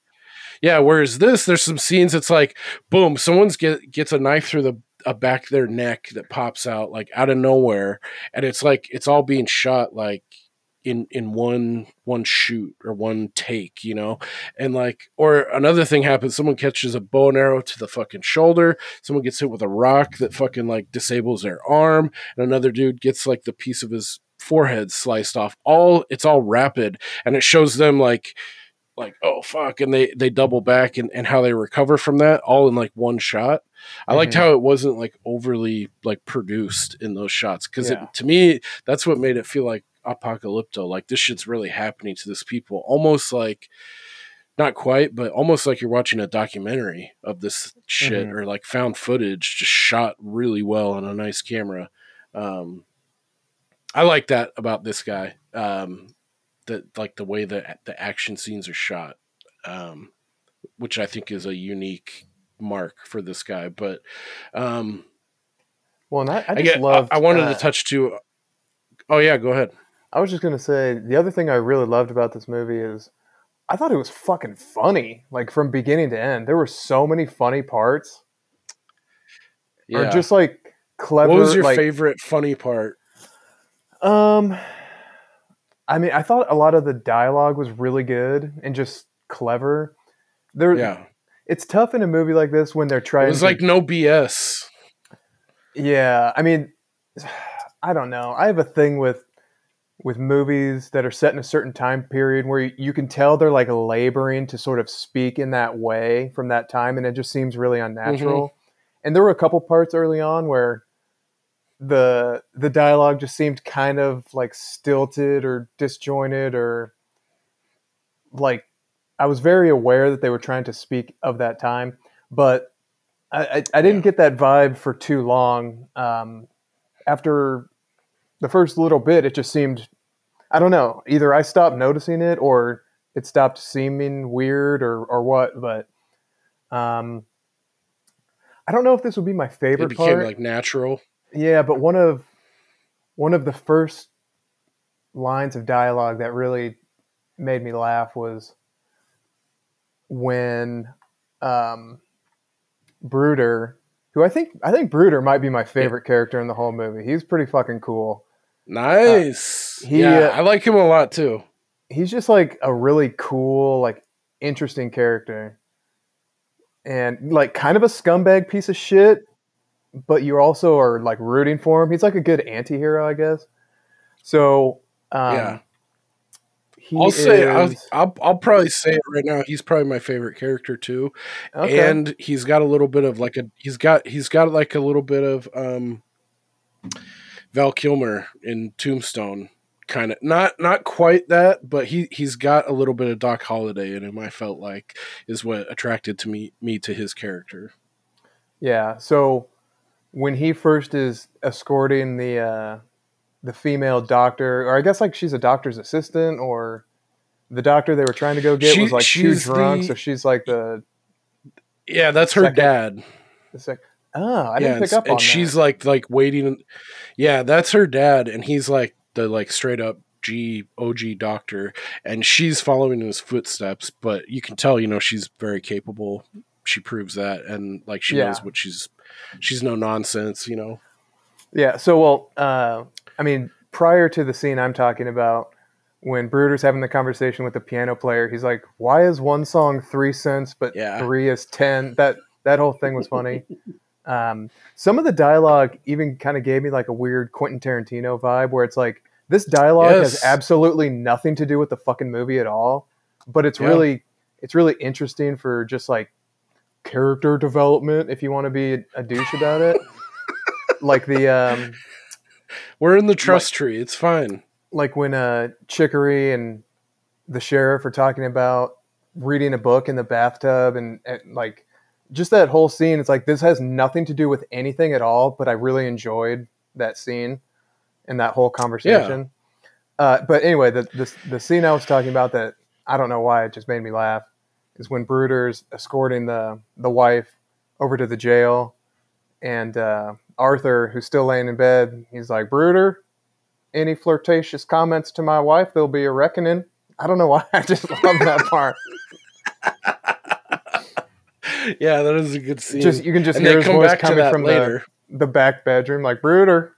yeah, 0.63 0.79
whereas 0.79 1.19
this, 1.19 1.45
there's 1.45 1.63
some 1.63 1.79
scenes 1.79 2.15
it's 2.15 2.31
like, 2.31 2.57
boom, 2.91 3.17
someone's 3.17 3.57
get 3.57 3.91
gets 3.91 4.13
a 4.13 4.19
knife 4.19 4.49
through 4.49 4.63
the 4.63 4.83
a 5.07 5.15
back 5.15 5.45
of 5.45 5.51
their 5.51 5.69
neck 5.69 6.09
that 6.15 6.29
pops 6.29 6.67
out 6.67 6.91
like 6.91 7.09
out 7.15 7.31
of 7.31 7.39
nowhere, 7.39 8.01
and 8.35 8.45
it's 8.45 8.63
like 8.63 8.89
it's 8.91 9.09
all 9.09 9.23
being 9.23 9.47
shot 9.47 9.95
like 9.95 10.25
in 10.85 11.07
in 11.11 11.33
one 11.33 11.87
one 12.05 12.25
shoot 12.25 12.75
or 12.85 12.93
one 12.95 13.31
take, 13.35 13.83
you 13.85 13.95
know, 13.95 14.19
and 14.59 14.75
like 14.75 15.11
or 15.17 15.41
another 15.53 15.85
thing 15.85 16.03
happens, 16.03 16.35
someone 16.37 16.57
catches 16.57 16.95
a 16.95 17.01
bow 17.01 17.29
and 17.29 17.39
arrow 17.39 17.61
to 17.61 17.79
the 17.79 17.89
fucking 17.89 18.23
shoulder, 18.23 18.77
someone 19.03 19.23
gets 19.23 19.41
hit 19.41 19.51
with 19.51 19.63
a 19.63 19.69
rock 19.69 20.17
that 20.19 20.33
fucking 20.35 20.67
like 20.67 20.91
disables 20.93 21.43
their 21.43 21.61
arm, 21.69 22.11
and 22.37 22.45
another 22.47 22.71
dude 22.71 23.01
gets 23.01 23.27
like 23.27 23.43
the 23.45 23.53
piece 23.53 23.83
of 23.83 23.91
his 23.91 24.21
forehead 24.39 24.91
sliced 24.93 25.37
off. 25.37 25.57
All 25.65 26.05
it's 26.11 26.25
all 26.25 26.43
rapid, 26.43 27.01
and 27.25 27.37
it 27.37 27.43
shows 27.43 27.77
them 27.77 27.99
like 27.99 28.35
like 28.97 29.15
oh 29.23 29.41
fuck 29.43 29.81
and 29.81 29.95
they 29.95 30.13
they 30.17 30.29
double 30.29 30.61
back 30.61 30.97
and, 30.99 31.09
and 31.15 31.27
how 31.29 31.41
they 31.41 31.53
recover 31.53 31.97
from 31.97 32.19
that 32.19 32.41
all 32.41 32.67
in 32.67 32.75
like 32.75 32.91
one 32.95 33.17
shot 33.17 33.63
i 34.09 34.13
liked 34.17 34.33
Mhm. 34.33 34.39
how 34.39 34.51
it 34.53 34.61
wasn't 34.61 34.99
like 34.99 35.17
overly 35.25 35.89
like 36.03 36.25
produced 36.25 36.97
in 37.01 37.15
those 37.15 37.31
shots 37.31 37.69
because 37.69 37.91
Yeah. 37.91 38.07
to 38.15 38.27
me 38.27 38.59
that's 38.87 39.07
what 39.07 39.19
made 39.19 39.37
it 39.37 39.47
feel 39.47 39.65
like 39.65 39.85
apocalypto 40.09 40.87
like 40.89 41.09
this 41.09 41.21
shit's 41.21 41.47
really 41.47 41.69
happening 41.69 42.15
to 42.17 42.29
this 42.29 42.43
people 42.43 42.83
almost 42.87 43.33
like 43.33 43.69
not 44.57 44.75
quite 44.75 45.15
but 45.15 45.31
almost 45.31 45.67
like 45.67 45.81
you're 45.81 45.91
watching 45.91 46.21
a 46.21 46.27
documentary 46.27 47.13
of 47.23 47.41
this 47.41 47.75
shit 47.87 48.27
Mhm. 48.27 48.33
or 48.33 48.45
like 48.47 48.65
found 48.65 48.97
footage 48.97 49.57
just 49.57 49.71
shot 49.71 50.17
really 50.19 50.63
well 50.63 50.93
on 50.93 51.05
a 51.05 51.15
nice 51.15 51.43
camera 51.43 51.91
um 52.35 52.85
i 53.95 54.03
like 54.03 54.27
that 54.29 54.51
about 54.57 54.85
this 54.85 55.03
guy 55.03 55.35
um 55.55 56.09
that 56.67 56.97
like 56.99 57.17
the 57.17 57.25
way 57.25 57.45
that 57.45 57.81
the 57.87 58.01
action 58.01 58.37
scenes 58.37 58.69
are 58.69 58.75
shot, 58.75 59.17
um, 59.65 60.13
which 60.77 60.99
I 60.99 61.07
think 61.07 61.31
is 61.31 61.47
a 61.47 61.55
unique 61.57 62.27
mark 62.61 62.97
for 63.07 63.23
this 63.23 63.43
guy. 63.43 63.71
But 63.71 64.01
um, 64.53 65.07
Well, 66.11 66.21
and 66.21 66.31
I, 66.31 66.45
I 66.47 66.55
just 66.63 66.75
get, 66.79 66.85
I. 66.85 67.09
I 67.11 67.19
wanted 67.21 67.45
uh, 67.45 67.55
to 67.55 67.59
touch 67.59 67.85
to. 67.87 68.19
Oh 69.09 69.17
yeah, 69.17 69.39
go 69.39 69.53
ahead. 69.53 69.71
I 70.13 70.21
was 70.21 70.31
just 70.31 70.43
gonna 70.43 70.59
say 70.59 70.99
the 70.99 71.17
other 71.17 71.31
thing 71.31 71.51
I 71.51 71.55
really 71.57 71.87
loved 71.87 72.11
about 72.11 72.33
this 72.33 72.49
movie 72.49 72.79
is 72.79 73.11
I 73.69 73.77
thought 73.77 73.93
it 73.93 73.97
was 73.97 74.09
fucking 74.09 74.57
funny, 74.57 75.27
like 75.31 75.51
from 75.51 75.71
beginning 75.71 76.11
to 76.11 76.21
end. 76.21 76.49
There 76.49 76.57
were 76.57 76.67
so 76.67 77.07
many 77.07 77.27
funny 77.27 77.61
parts, 77.63 78.23
Yeah. 79.89 80.09
or 80.09 80.11
just 80.11 80.31
like 80.31 80.59
clever. 80.97 81.29
what 81.31 81.39
was 81.41 81.55
your 81.55 81.65
like, 81.65 81.77
favorite 81.77 82.19
funny 82.21 82.55
part? 82.55 82.97
Um, 84.01 84.57
I 85.87 85.99
mean, 85.99 86.13
I 86.13 86.23
thought 86.23 86.47
a 86.51 86.55
lot 86.55 86.75
of 86.75 86.85
the 86.87 86.95
dialogue 86.95 87.59
was 87.59 87.69
really 87.71 88.05
good 88.05 88.53
and 88.63 88.75
just 88.75 89.07
clever. 89.29 89.95
There, 90.55 90.75
Yeah, 90.75 91.05
it's 91.47 91.67
tough 91.67 91.95
in 91.95 92.03
a 92.03 92.07
movie 92.07 92.33
like 92.33 92.51
this 92.53 92.75
when 92.75 92.89
they're 92.89 92.99
it 92.99 93.05
trying. 93.05 93.29
was 93.29 93.41
to, 93.41 93.45
like 93.45 93.61
no 93.61 93.83
BS. 93.83 94.65
yeah. 95.75 96.33
I 96.37 96.41
mean, 96.43 96.73
I 97.83 97.93
don't 97.93 98.09
know. 98.11 98.35
I 98.37 98.47
have 98.47 98.59
a 98.59 98.65
thing 98.65 98.99
with 98.99 99.23
with 100.05 100.17
movies 100.17 100.91
that 100.91 101.05
are 101.05 101.11
set 101.11 101.33
in 101.33 101.39
a 101.39 101.45
certain 101.45 101.73
time 101.73 102.05
period 102.05 102.47
where 102.47 102.61
you 102.61 102.93
can 102.93 103.09
tell 103.09 103.37
they're 103.37 103.51
like 103.51 103.69
laboring 103.69 104.47
to 104.47 104.57
sort 104.57 104.79
of 104.79 104.89
speak 104.89 105.39
in 105.39 105.51
that 105.51 105.77
way 105.77 106.31
from 106.35 106.49
that 106.49 106.69
time, 106.69 106.97
and 106.97 107.07
it 107.07 107.13
just 107.13 107.33
seems 107.33 107.57
really 107.57 107.81
unnatural. 107.81 108.55
And 109.05 109.15
there 109.15 109.23
were 109.23 109.31
a 109.31 109.35
couple 109.35 109.61
parts 109.61 109.95
early 109.95 110.21
on 110.21 110.47
where 110.47 110.85
the 111.81 112.43
the 112.55 112.71
dialogue 112.71 113.21
just 113.21 113.37
seemed 113.37 113.65
kind 113.65 113.99
of 114.01 114.25
like 114.35 114.55
stilted 114.55 115.45
or 115.45 115.69
disjointed 115.79 116.55
or 116.55 116.93
like 118.33 118.65
I 119.19 119.27
was 119.27 119.41
very 119.41 119.69
aware 119.69 120.11
that 120.11 120.21
they 120.21 120.31
were 120.31 120.39
trying 120.39 120.65
to 120.65 120.73
speak 120.73 121.17
of 121.23 121.39
that 121.39 121.61
time, 121.61 121.99
but 122.31 122.73
I, 123.33 123.45
I, 123.47 123.65
I 123.75 123.83
didn't 123.83 124.03
get 124.03 124.17
that 124.19 124.37
vibe 124.37 124.77
for 124.77 124.95
too 124.95 125.23
long. 125.23 125.89
Um, 125.97 126.47
after 127.07 127.69
the 128.41 128.49
first 128.49 128.79
little 128.79 128.99
bit, 128.99 129.25
it 129.25 129.35
just 129.35 129.53
seemed 129.53 129.89
I 130.51 130.59
don't 130.59 130.71
know. 130.71 131.03
Either 131.07 131.35
I 131.35 131.43
stopped 131.43 131.77
noticing 131.77 132.23
it 132.23 132.37
or 132.41 132.83
it 133.15 133.27
stopped 133.27 133.59
seeming 133.59 134.31
weird 134.31 134.83
or 134.83 135.05
or 135.05 135.23
what. 135.23 135.61
But 135.61 135.89
um, 136.71 137.25
I 138.67 138.73
don't 138.73 138.85
know 138.85 138.95
if 138.95 139.03
this 139.03 139.17
would 139.17 139.27
be 139.27 139.33
my 139.33 139.47
It 139.47 139.53
favorite 139.53 139.89
became 139.89 140.15
part. 140.15 140.25
like 140.25 140.39
natural. 140.39 141.01
Yeah, 141.35 141.63
but 141.63 141.81
one 141.81 141.97
of 141.97 142.25
one 143.17 143.35
of 143.35 143.45
the 143.45 143.53
first 143.53 144.09
lines 145.15 145.57
of 145.57 145.67
dialogue 145.67 146.19
that 146.21 146.33
really 146.33 146.77
made 147.37 147.63
me 147.63 147.73
laugh 147.73 148.15
was 148.17 148.55
when 150.09 150.89
um, 151.43 152.01
Brooder, 153.03 153.79
who 154.15 154.25
I 154.25 154.29
think 154.29 154.51
I 154.63 154.73
think 154.73 154.91
Brooder 154.91 155.21
might 155.21 155.39
be 155.39 155.51
my 155.51 155.65
favorite 155.65 156.05
character 156.05 156.41
in 156.41 156.47
the 156.47 156.55
whole 156.55 156.73
movie. 156.73 157.05
He's 157.05 157.25
pretty 157.25 157.51
fucking 157.51 157.81
cool. 157.81 158.25
Nice. 158.69 159.83
He, 159.85 160.01
yeah, 160.01 160.29
uh, 160.29 160.37
I 160.37 160.41
like 160.41 160.63
him 160.63 160.75
a 160.75 160.87
lot 160.87 161.11
too. 161.11 161.43
he's 161.89 162.11
just 162.11 162.29
like 162.29 162.59
a 162.63 162.73
really 162.73 163.13
cool, 163.17 163.81
like 163.81 164.05
interesting 164.41 164.91
character, 164.91 165.59
and 166.85 167.33
like 167.33 167.55
kind 167.55 167.77
of 167.77 167.83
a 167.83 167.87
scumbag 167.87 168.49
piece 168.49 168.69
of 168.69 168.77
shit. 168.77 169.25
But 170.07 170.23
you 170.23 170.39
also 170.39 170.79
are 170.79 171.01
like 171.01 171.19
rooting 171.19 171.59
for 171.59 171.83
him. 171.83 171.91
He's 171.91 172.03
like 172.03 172.15
a 172.15 172.21
good 172.21 172.41
anti-hero, 172.43 173.09
I 173.09 173.15
guess. 173.15 173.47
So 174.23 174.81
um, 175.11 175.35
Yeah. 175.35 175.59
I'll 176.97 177.11
say 177.11 177.47
I'll, 177.47 177.73
I'll 177.93 178.17
I'll 178.23 178.37
probably 178.37 178.71
say 178.71 178.93
it 178.93 179.03
right 179.15 179.25
now. 179.25 179.43
He's 179.47 179.61
probably 179.61 179.85
my 179.87 179.99
favorite 179.99 180.37
character 180.37 180.75
too, 180.77 181.13
okay. 181.55 181.87
and 181.87 182.15
he's 182.19 182.45
got 182.45 182.63
a 182.63 182.65
little 182.65 182.89
bit 182.89 183.05
of 183.05 183.19
like 183.19 183.37
a 183.37 183.51
he's 183.57 183.77
got 183.77 184.07
he's 184.07 184.31
got 184.31 184.51
like 184.53 184.75
a 184.75 184.81
little 184.81 185.03
bit 185.03 185.23
of 185.23 185.49
um 185.55 186.03
Val 187.59 187.73
Kilmer 187.73 188.29
in 188.45 188.73
Tombstone, 188.79 189.49
kind 189.89 190.13
of 190.13 190.19
not 190.23 190.53
not 190.61 190.85
quite 190.85 191.27
that, 191.29 191.69
but 191.69 191.87
he 191.87 192.07
he's 192.13 192.37
got 192.37 192.71
a 192.71 192.73
little 192.73 192.95
bit 192.95 193.11
of 193.11 193.19
Doc 193.19 193.43
Holliday 193.43 193.97
in 193.97 194.05
him. 194.05 194.17
I 194.17 194.31
felt 194.31 194.61
like 194.61 194.97
is 195.27 195.45
what 195.45 195.71
attracted 195.73 196.21
to 196.21 196.29
me 196.29 196.53
me 196.61 196.79
to 196.79 196.95
his 196.95 197.15
character. 197.15 197.73
Yeah. 198.61 198.99
So 198.99 199.49
when 200.13 200.37
he 200.37 200.53
first 200.53 200.95
is 200.95 201.27
escorting 201.43 202.17
the 202.17 202.39
uh, 202.39 202.79
the 203.43 203.53
female 203.53 204.01
doctor, 204.03 204.69
or 204.69 204.77
I 204.77 204.81
guess 204.81 205.01
like 205.01 205.17
she's 205.17 205.33
a 205.33 205.39
doctor's 205.39 205.79
assistant, 205.79 206.39
or 206.39 206.85
the 207.51 207.63
doctor 207.63 207.97
they 207.97 208.03
were 208.05 208.13
trying 208.13 208.37
to 208.37 208.43
go 208.43 208.57
get 208.57 208.75
She- 208.77 208.83
was 208.83 208.93
like 208.93 209.03
too 209.03 209.31
she's 209.35 209.45
drunk, 209.47 209.83
the- 209.83 209.89
so 209.89 209.95
she's 209.95 210.25
like 210.25 210.45
the 210.45 210.85
Yeah, 211.89 212.13
that's 212.13 212.35
her 212.35 212.43
Second- 212.43 212.57
dad. 212.57 213.05
the 213.53 213.59
sec- 213.59 213.79
Oh, 214.15 214.43
I 214.43 214.55
yeah, 214.55 214.69
didn't 214.75 214.83
pick 214.85 214.93
up 214.93 215.05
and 215.05 215.11
on 215.13 215.15
And 215.17 215.21
she's 215.23 215.53
that. 215.53 215.61
like 215.61 215.85
like 215.85 216.07
waiting. 216.09 216.63
Yeah, 217.17 217.43
that's 217.43 217.73
her 217.73 217.87
dad, 217.87 218.29
and 218.29 218.45
he's 218.45 218.69
like 218.69 218.95
the 219.15 219.29
like 219.29 219.53
straight 219.53 219.81
up 219.81 219.99
G 220.23 220.65
OG 220.79 221.19
doctor, 221.19 221.73
and 222.05 222.25
she's 222.25 222.61
following 222.61 223.01
in 223.01 223.07
his 223.07 223.21
footsteps. 223.21 223.91
But 223.91 224.29
you 224.29 224.41
can 224.41 224.57
tell, 224.57 224.81
you 224.81 224.87
know, 224.87 224.99
she's 224.99 225.29
very 225.39 225.61
capable. 225.61 226.25
She 226.65 226.81
proves 226.81 227.15
that, 227.15 227.45
and 227.47 227.83
like 227.87 228.03
she 228.03 228.17
knows 228.17 228.43
what 228.43 228.57
she's. 228.57 228.89
She's 229.41 229.63
no 229.63 229.75
nonsense, 229.75 230.47
you 230.47 230.55
know. 230.57 230.81
Yeah. 231.53 231.77
So 231.79 231.99
well, 232.01 232.31
uh, 232.37 232.85
I 233.19 233.23
mean, 233.23 233.51
prior 233.73 234.09
to 234.11 234.23
the 234.23 234.35
scene 234.35 234.59
I'm 234.59 234.75
talking 234.75 235.09
about, 235.09 235.55
when 236.01 236.29
Brooder's 236.29 236.61
having 236.61 236.83
the 236.83 236.89
conversation 236.89 237.45
with 237.45 237.55
the 237.55 237.61
piano 237.61 237.97
player, 237.97 238.29
he's 238.29 238.45
like, 238.45 238.63
"Why 238.77 239.07
is 239.07 239.19
one 239.21 239.45
song 239.47 239.81
three 239.81 240.13
cents, 240.13 240.55
but 240.55 240.77
Yeah. 240.77 240.99
three 240.99 241.31
is 241.31 241.47
ten? 241.47 241.95
That 241.97 242.17
that 242.45 242.59
whole 242.59 242.75
thing 242.75 242.95
was 242.95 243.09
funny. 243.09 243.43
um, 244.09 244.51
some 244.75 244.99
of 244.99 245.05
the 245.05 245.13
dialogue 245.13 245.79
even 245.87 246.17
kind 246.17 246.37
of 246.37 246.43
gave 246.43 246.63
me 246.63 246.71
like 246.71 246.89
a 246.89 246.93
weird 246.93 247.31
Quentin 247.33 247.61
Tarantino 247.61 248.19
vibe, 248.21 248.51
where 248.51 248.65
it's 248.65 248.77
like 248.77 249.03
this 249.29 249.45
dialogue 249.45 249.93
has 249.97 250.25
absolutely 250.25 250.89
nothing 250.89 251.35
to 251.37 251.47
do 251.47 251.59
with 251.59 251.69
the 251.71 251.77
fucking 251.77 252.11
movie 252.11 252.39
at 252.39 252.47
all, 252.47 252.89
but 253.27 253.45
it's 253.47 253.61
Yeah. 253.61 253.69
really 253.69 254.03
it's 254.41 254.55
really 254.55 254.75
interesting 254.81 255.37
for 255.37 255.65
just 255.65 255.89
like 255.89 256.11
character 256.85 257.37
development 257.37 258.09
if 258.09 258.23
you 258.23 258.31
want 258.33 258.45
to 258.47 258.51
be 258.51 258.85
a 258.95 259.03
douche 259.03 259.35
about 259.35 259.61
it. 259.61 259.77
like 260.81 261.07
the 261.07 261.29
um, 261.29 261.73
We're 262.81 262.97
in 262.97 263.07
the 263.07 263.15
trust 263.15 263.53
tree. 263.53 263.79
It's 263.81 263.95
fine. 263.95 264.43
like 264.73 264.97
when 264.97 265.13
uh 265.15 265.49
Chicory 265.67 266.33
and 266.33 266.63
the 267.27 267.41
sheriff 267.41 267.85
are 267.85 267.91
talking 267.91 268.25
about 268.25 268.79
reading 269.15 269.53
a 269.55 269.59
book 269.59 269.89
in 269.89 269.97
the 269.97 270.05
bathtub 270.05 270.77
and, 270.77 271.01
and 271.05 271.35
like 271.35 271.67
just 272.13 272.31
that 272.31 272.49
whole 272.49 272.69
scene 272.69 272.99
it's 273.01 273.09
like 273.09 273.27
this 273.27 273.41
has 273.41 273.61
nothing 273.61 274.05
to 274.05 274.15
do 274.15 274.29
with 274.29 274.45
anything 274.53 274.93
at 274.93 275.03
all 275.03 275.31
but 275.31 275.49
i 275.49 275.53
really 275.53 275.87
enjoyed 275.87 276.47
that 276.75 276.97
scene 276.97 277.41
and 278.07 278.21
that 278.21 278.35
whole 278.35 278.51
conversation 278.51 279.31
uh, 279.99 280.21
but 280.29 280.43
anyway 280.43 280.71
the, 280.71 280.83
the, 280.95 281.13
the 281.29 281.41
scene 281.41 281.65
i 281.65 281.73
was 281.73 281.85
talking 281.85 282.11
about 282.11 282.33
that 282.33 282.55
i 282.87 282.97
don't 282.97 283.09
know 283.09 283.21
why 283.21 283.45
it 283.45 283.53
just 283.53 283.69
made 283.69 283.81
me 283.81 283.91
laugh 283.91 284.23
is 284.77 284.89
when 284.89 285.05
brooder's 285.05 285.65
escorting 285.73 286.27
the, 286.27 286.59
the 286.77 286.91
wife 286.91 287.29
over 287.81 287.97
to 287.97 288.07
the 288.07 288.17
jail 288.17 288.75
and 289.43 289.77
uh, 289.77 290.15
arthur 290.39 290.89
who's 290.89 291.05
still 291.05 291.25
laying 291.25 291.49
in 291.49 291.57
bed 291.57 292.07
he's 292.11 292.31
like 292.31 292.49
bruder 292.49 293.03
any 293.75 293.95
flirtatious 293.95 294.65
comments 294.65 295.11
to 295.13 295.23
my 295.23 295.41
wife, 295.41 295.69
there'll 295.75 295.89
be 295.89 296.05
a 296.05 296.11
reckoning. 296.11 296.65
I 296.99 297.07
don't 297.07 297.19
know 297.19 297.29
why. 297.29 297.45
I 297.53 297.63
just 297.63 297.89
love 297.91 298.19
that 298.21 298.45
part. 298.51 298.77
Yeah, 301.81 302.03
that 302.03 302.15
is 302.17 302.35
a 302.35 302.39
good 302.41 302.61
scene. 302.61 302.81
Just 302.81 303.05
you 303.05 303.13
can 303.13 303.25
just 303.25 303.39
and 303.39 303.47
hear 303.47 303.59
his 303.59 303.67
voice 303.67 303.97
coming 303.99 304.31
from 304.31 304.45
later. 304.45 304.85
the 305.09 305.19
the 305.19 305.27
back 305.27 305.65
bedroom, 305.65 306.03
like 306.03 306.23
Brooder. 306.23 306.73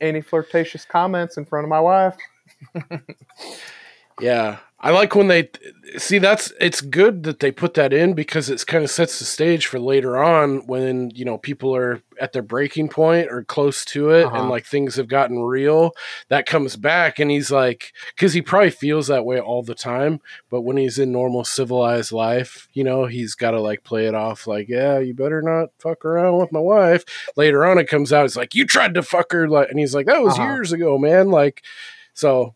Any 0.00 0.20
flirtatious 0.20 0.84
comments 0.84 1.36
in 1.36 1.44
front 1.44 1.64
of 1.64 1.68
my 1.70 1.80
wife? 1.80 2.16
Yeah. 4.20 4.58
I 4.84 4.90
like 4.90 5.14
when 5.14 5.28
they 5.28 5.48
see 5.96 6.18
that's 6.18 6.52
it's 6.60 6.80
good 6.82 7.22
that 7.22 7.40
they 7.40 7.50
put 7.50 7.72
that 7.74 7.92
in 7.92 8.12
because 8.12 8.50
it 8.50 8.66
kind 8.66 8.84
of 8.84 8.90
sets 8.90 9.18
the 9.18 9.24
stage 9.24 9.66
for 9.66 9.78
later 9.78 10.22
on 10.22 10.66
when 10.66 11.10
you 11.14 11.24
know 11.24 11.38
people 11.38 11.74
are 11.74 12.02
at 12.20 12.32
their 12.32 12.42
breaking 12.42 12.88
point 12.88 13.28
or 13.30 13.44
close 13.44 13.84
to 13.86 14.10
it 14.10 14.24
Uh-huh. 14.26 14.40
and 14.40 14.48
like 14.50 14.66
things 14.66 14.96
have 14.96 15.08
gotten 15.08 15.38
real 15.40 15.92
that 16.28 16.46
comes 16.46 16.76
back 16.76 17.18
and 17.18 17.30
he's 17.30 17.50
like 17.50 17.92
cuz 18.16 18.32
he 18.34 18.42
probably 18.42 18.70
feels 18.70 19.06
that 19.06 19.24
way 19.24 19.40
all 19.40 19.62
the 19.62 19.74
time 19.74 20.20
but 20.50 20.62
when 20.62 20.76
he's 20.76 20.98
in 20.98 21.10
normal 21.12 21.44
civilized 21.44 22.12
life 22.12 22.68
you 22.72 22.84
know 22.84 23.06
he's 23.06 23.34
got 23.34 23.52
to 23.52 23.60
like 23.60 23.84
play 23.84 24.06
it 24.06 24.14
off 24.14 24.46
like 24.46 24.68
yeah 24.68 24.98
you 24.98 25.14
better 25.14 25.40
not 25.42 25.68
fuck 25.78 26.04
around 26.04 26.38
with 26.38 26.52
my 26.52 26.60
wife 26.60 27.04
later 27.36 27.64
on 27.64 27.78
it 27.78 27.88
comes 27.88 28.12
out 28.12 28.24
it's 28.26 28.36
like 28.36 28.54
you 28.54 28.66
tried 28.66 28.94
to 28.94 29.02
fuck 29.02 29.32
her 29.32 29.48
like 29.48 29.70
and 29.70 29.78
he's 29.78 29.94
like 29.94 30.06
that 30.06 30.22
was 30.22 30.34
Uh-huh. 30.38 30.48
years 30.48 30.72
ago 30.72 30.98
man 30.98 31.30
like 31.30 31.62
so 32.14 32.54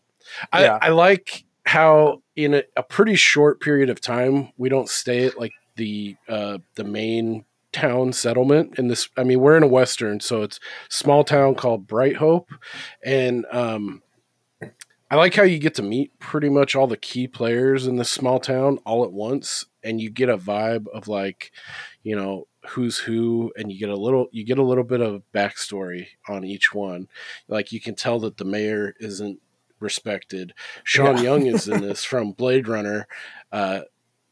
I, 0.53 0.63
Yeah. 0.65 0.77
I 0.81 0.89
like 0.89 1.43
how 1.69 2.19
in 2.35 2.55
a, 2.55 2.63
a 2.75 2.81
pretty 2.81 3.13
short 3.13 3.61
period 3.61 3.91
of 3.91 4.01
time 4.01 4.51
we 4.57 4.69
don't 4.69 4.89
stay 4.89 5.25
at 5.25 5.39
like 5.39 5.51
the 5.75 6.15
uh, 6.27 6.57
the 6.73 6.83
main 6.83 7.45
town 7.71 8.11
settlement 8.11 8.79
in 8.79 8.87
this 8.87 9.07
i 9.17 9.23
mean 9.23 9.39
we're 9.39 9.55
in 9.55 9.61
a 9.61 9.67
western 9.67 10.19
so 10.19 10.41
it's 10.41 10.59
small 10.89 11.23
town 11.23 11.53
called 11.53 11.85
bright 11.85 12.15
hope 12.15 12.49
and 13.05 13.45
um 13.51 14.01
i 15.11 15.15
like 15.15 15.35
how 15.35 15.43
you 15.43 15.59
get 15.59 15.75
to 15.75 15.83
meet 15.83 16.17
pretty 16.17 16.49
much 16.49 16.75
all 16.75 16.87
the 16.87 16.97
key 16.97 17.27
players 17.27 17.85
in 17.85 17.97
this 17.97 18.09
small 18.09 18.39
town 18.39 18.79
all 18.87 19.03
at 19.03 19.13
once 19.13 19.65
and 19.83 20.01
you 20.01 20.09
get 20.09 20.27
a 20.27 20.37
vibe 20.39 20.87
of 20.87 21.07
like 21.07 21.51
you 22.01 22.15
know 22.15 22.47
who's 22.67 22.97
who 22.97 23.51
and 23.57 23.71
you 23.71 23.79
get 23.79 23.89
a 23.89 23.95
little 23.95 24.27
you 24.31 24.43
get 24.43 24.57
a 24.57 24.63
little 24.63 24.83
bit 24.83 25.01
of 25.01 25.23
backstory 25.33 26.07
on 26.27 26.43
each 26.43 26.73
one. 26.73 27.07
Like 27.47 27.71
you 27.71 27.79
can 27.79 27.95
tell 27.95 28.19
that 28.21 28.37
the 28.37 28.45
mayor 28.45 28.95
isn't 28.99 29.39
respected. 29.79 30.53
Sean 30.83 31.17
Yeah. 31.17 31.23
young 31.23 31.45
is 31.45 31.67
in 31.67 31.81
this 31.87 32.03
from 32.03 32.31
blade 32.33 32.67
runner. 32.67 33.07
Uh 33.51 33.81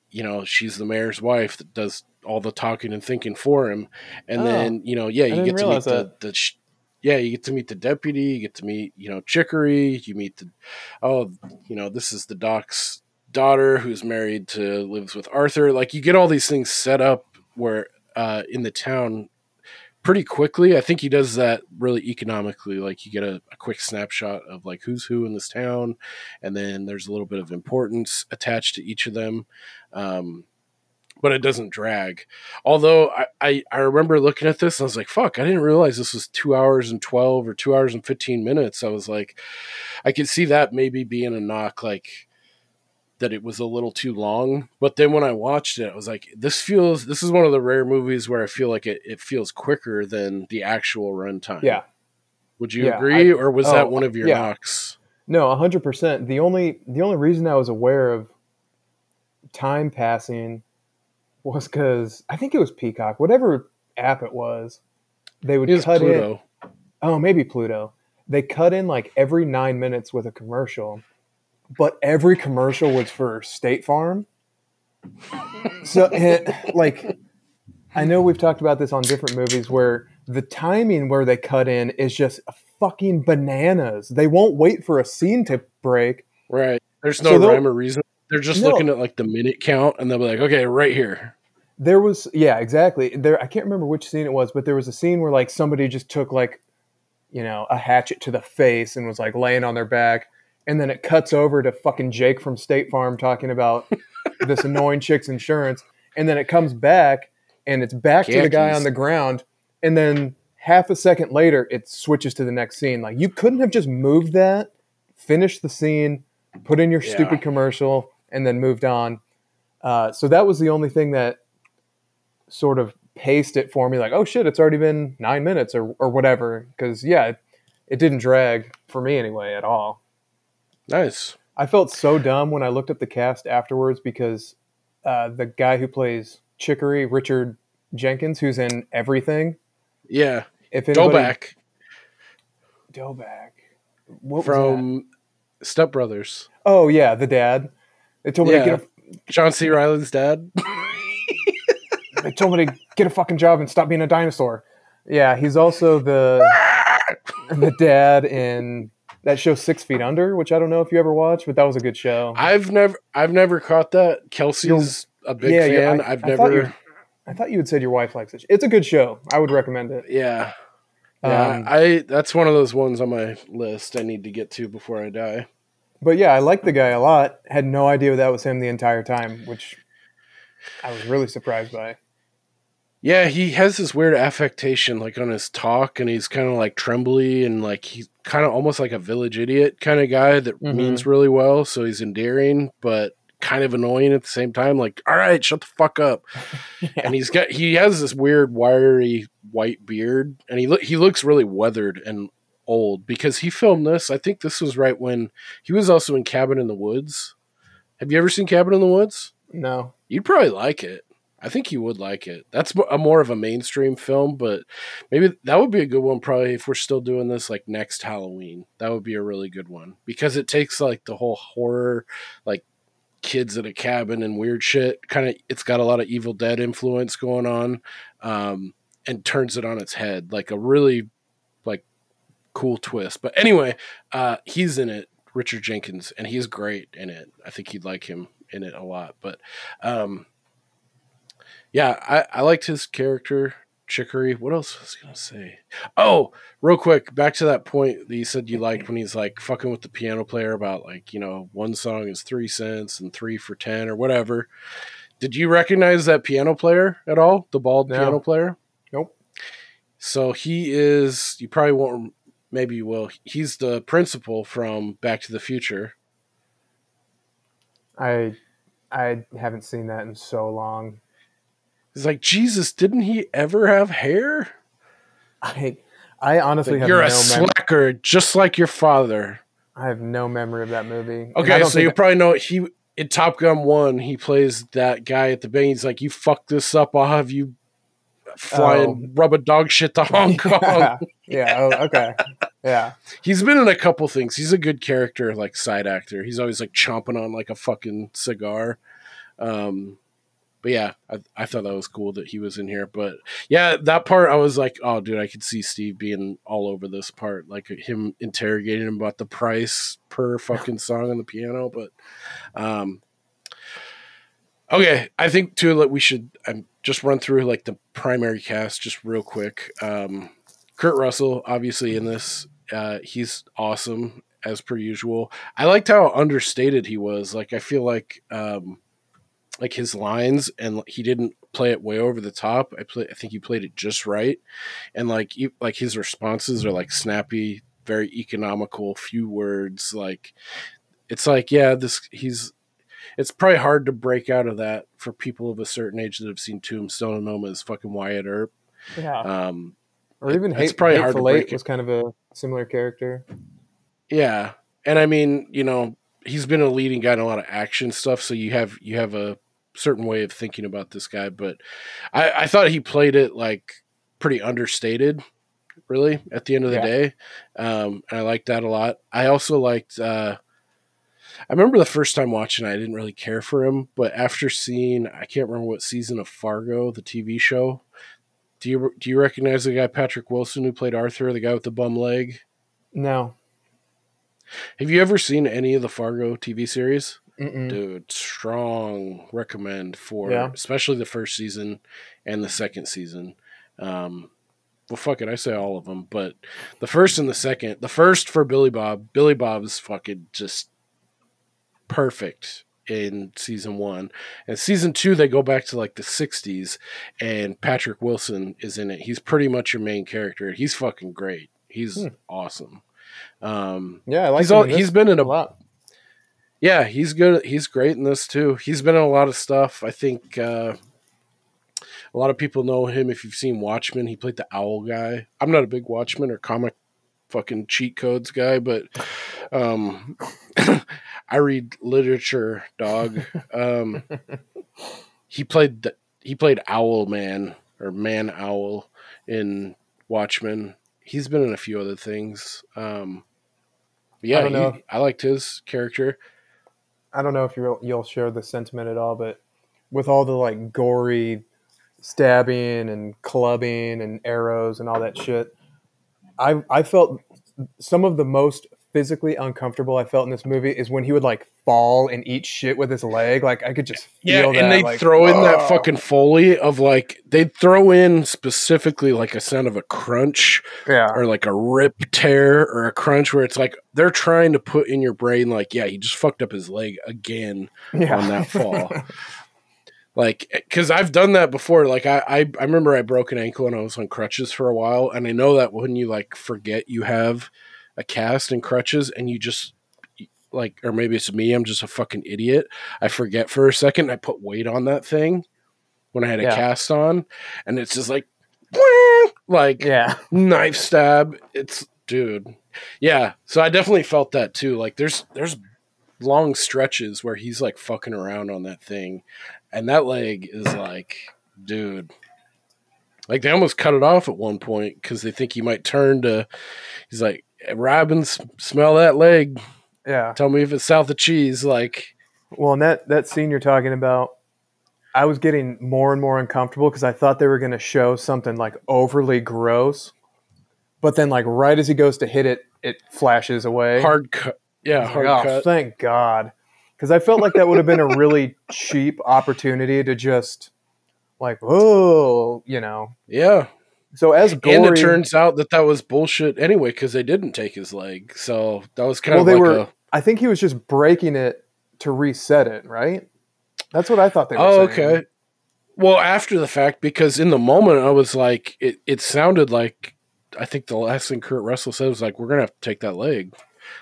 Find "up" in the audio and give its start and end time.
17.02-17.26, 132.90-133.00, 196.00-196.24, 286.76-286.96, 476.42-476.52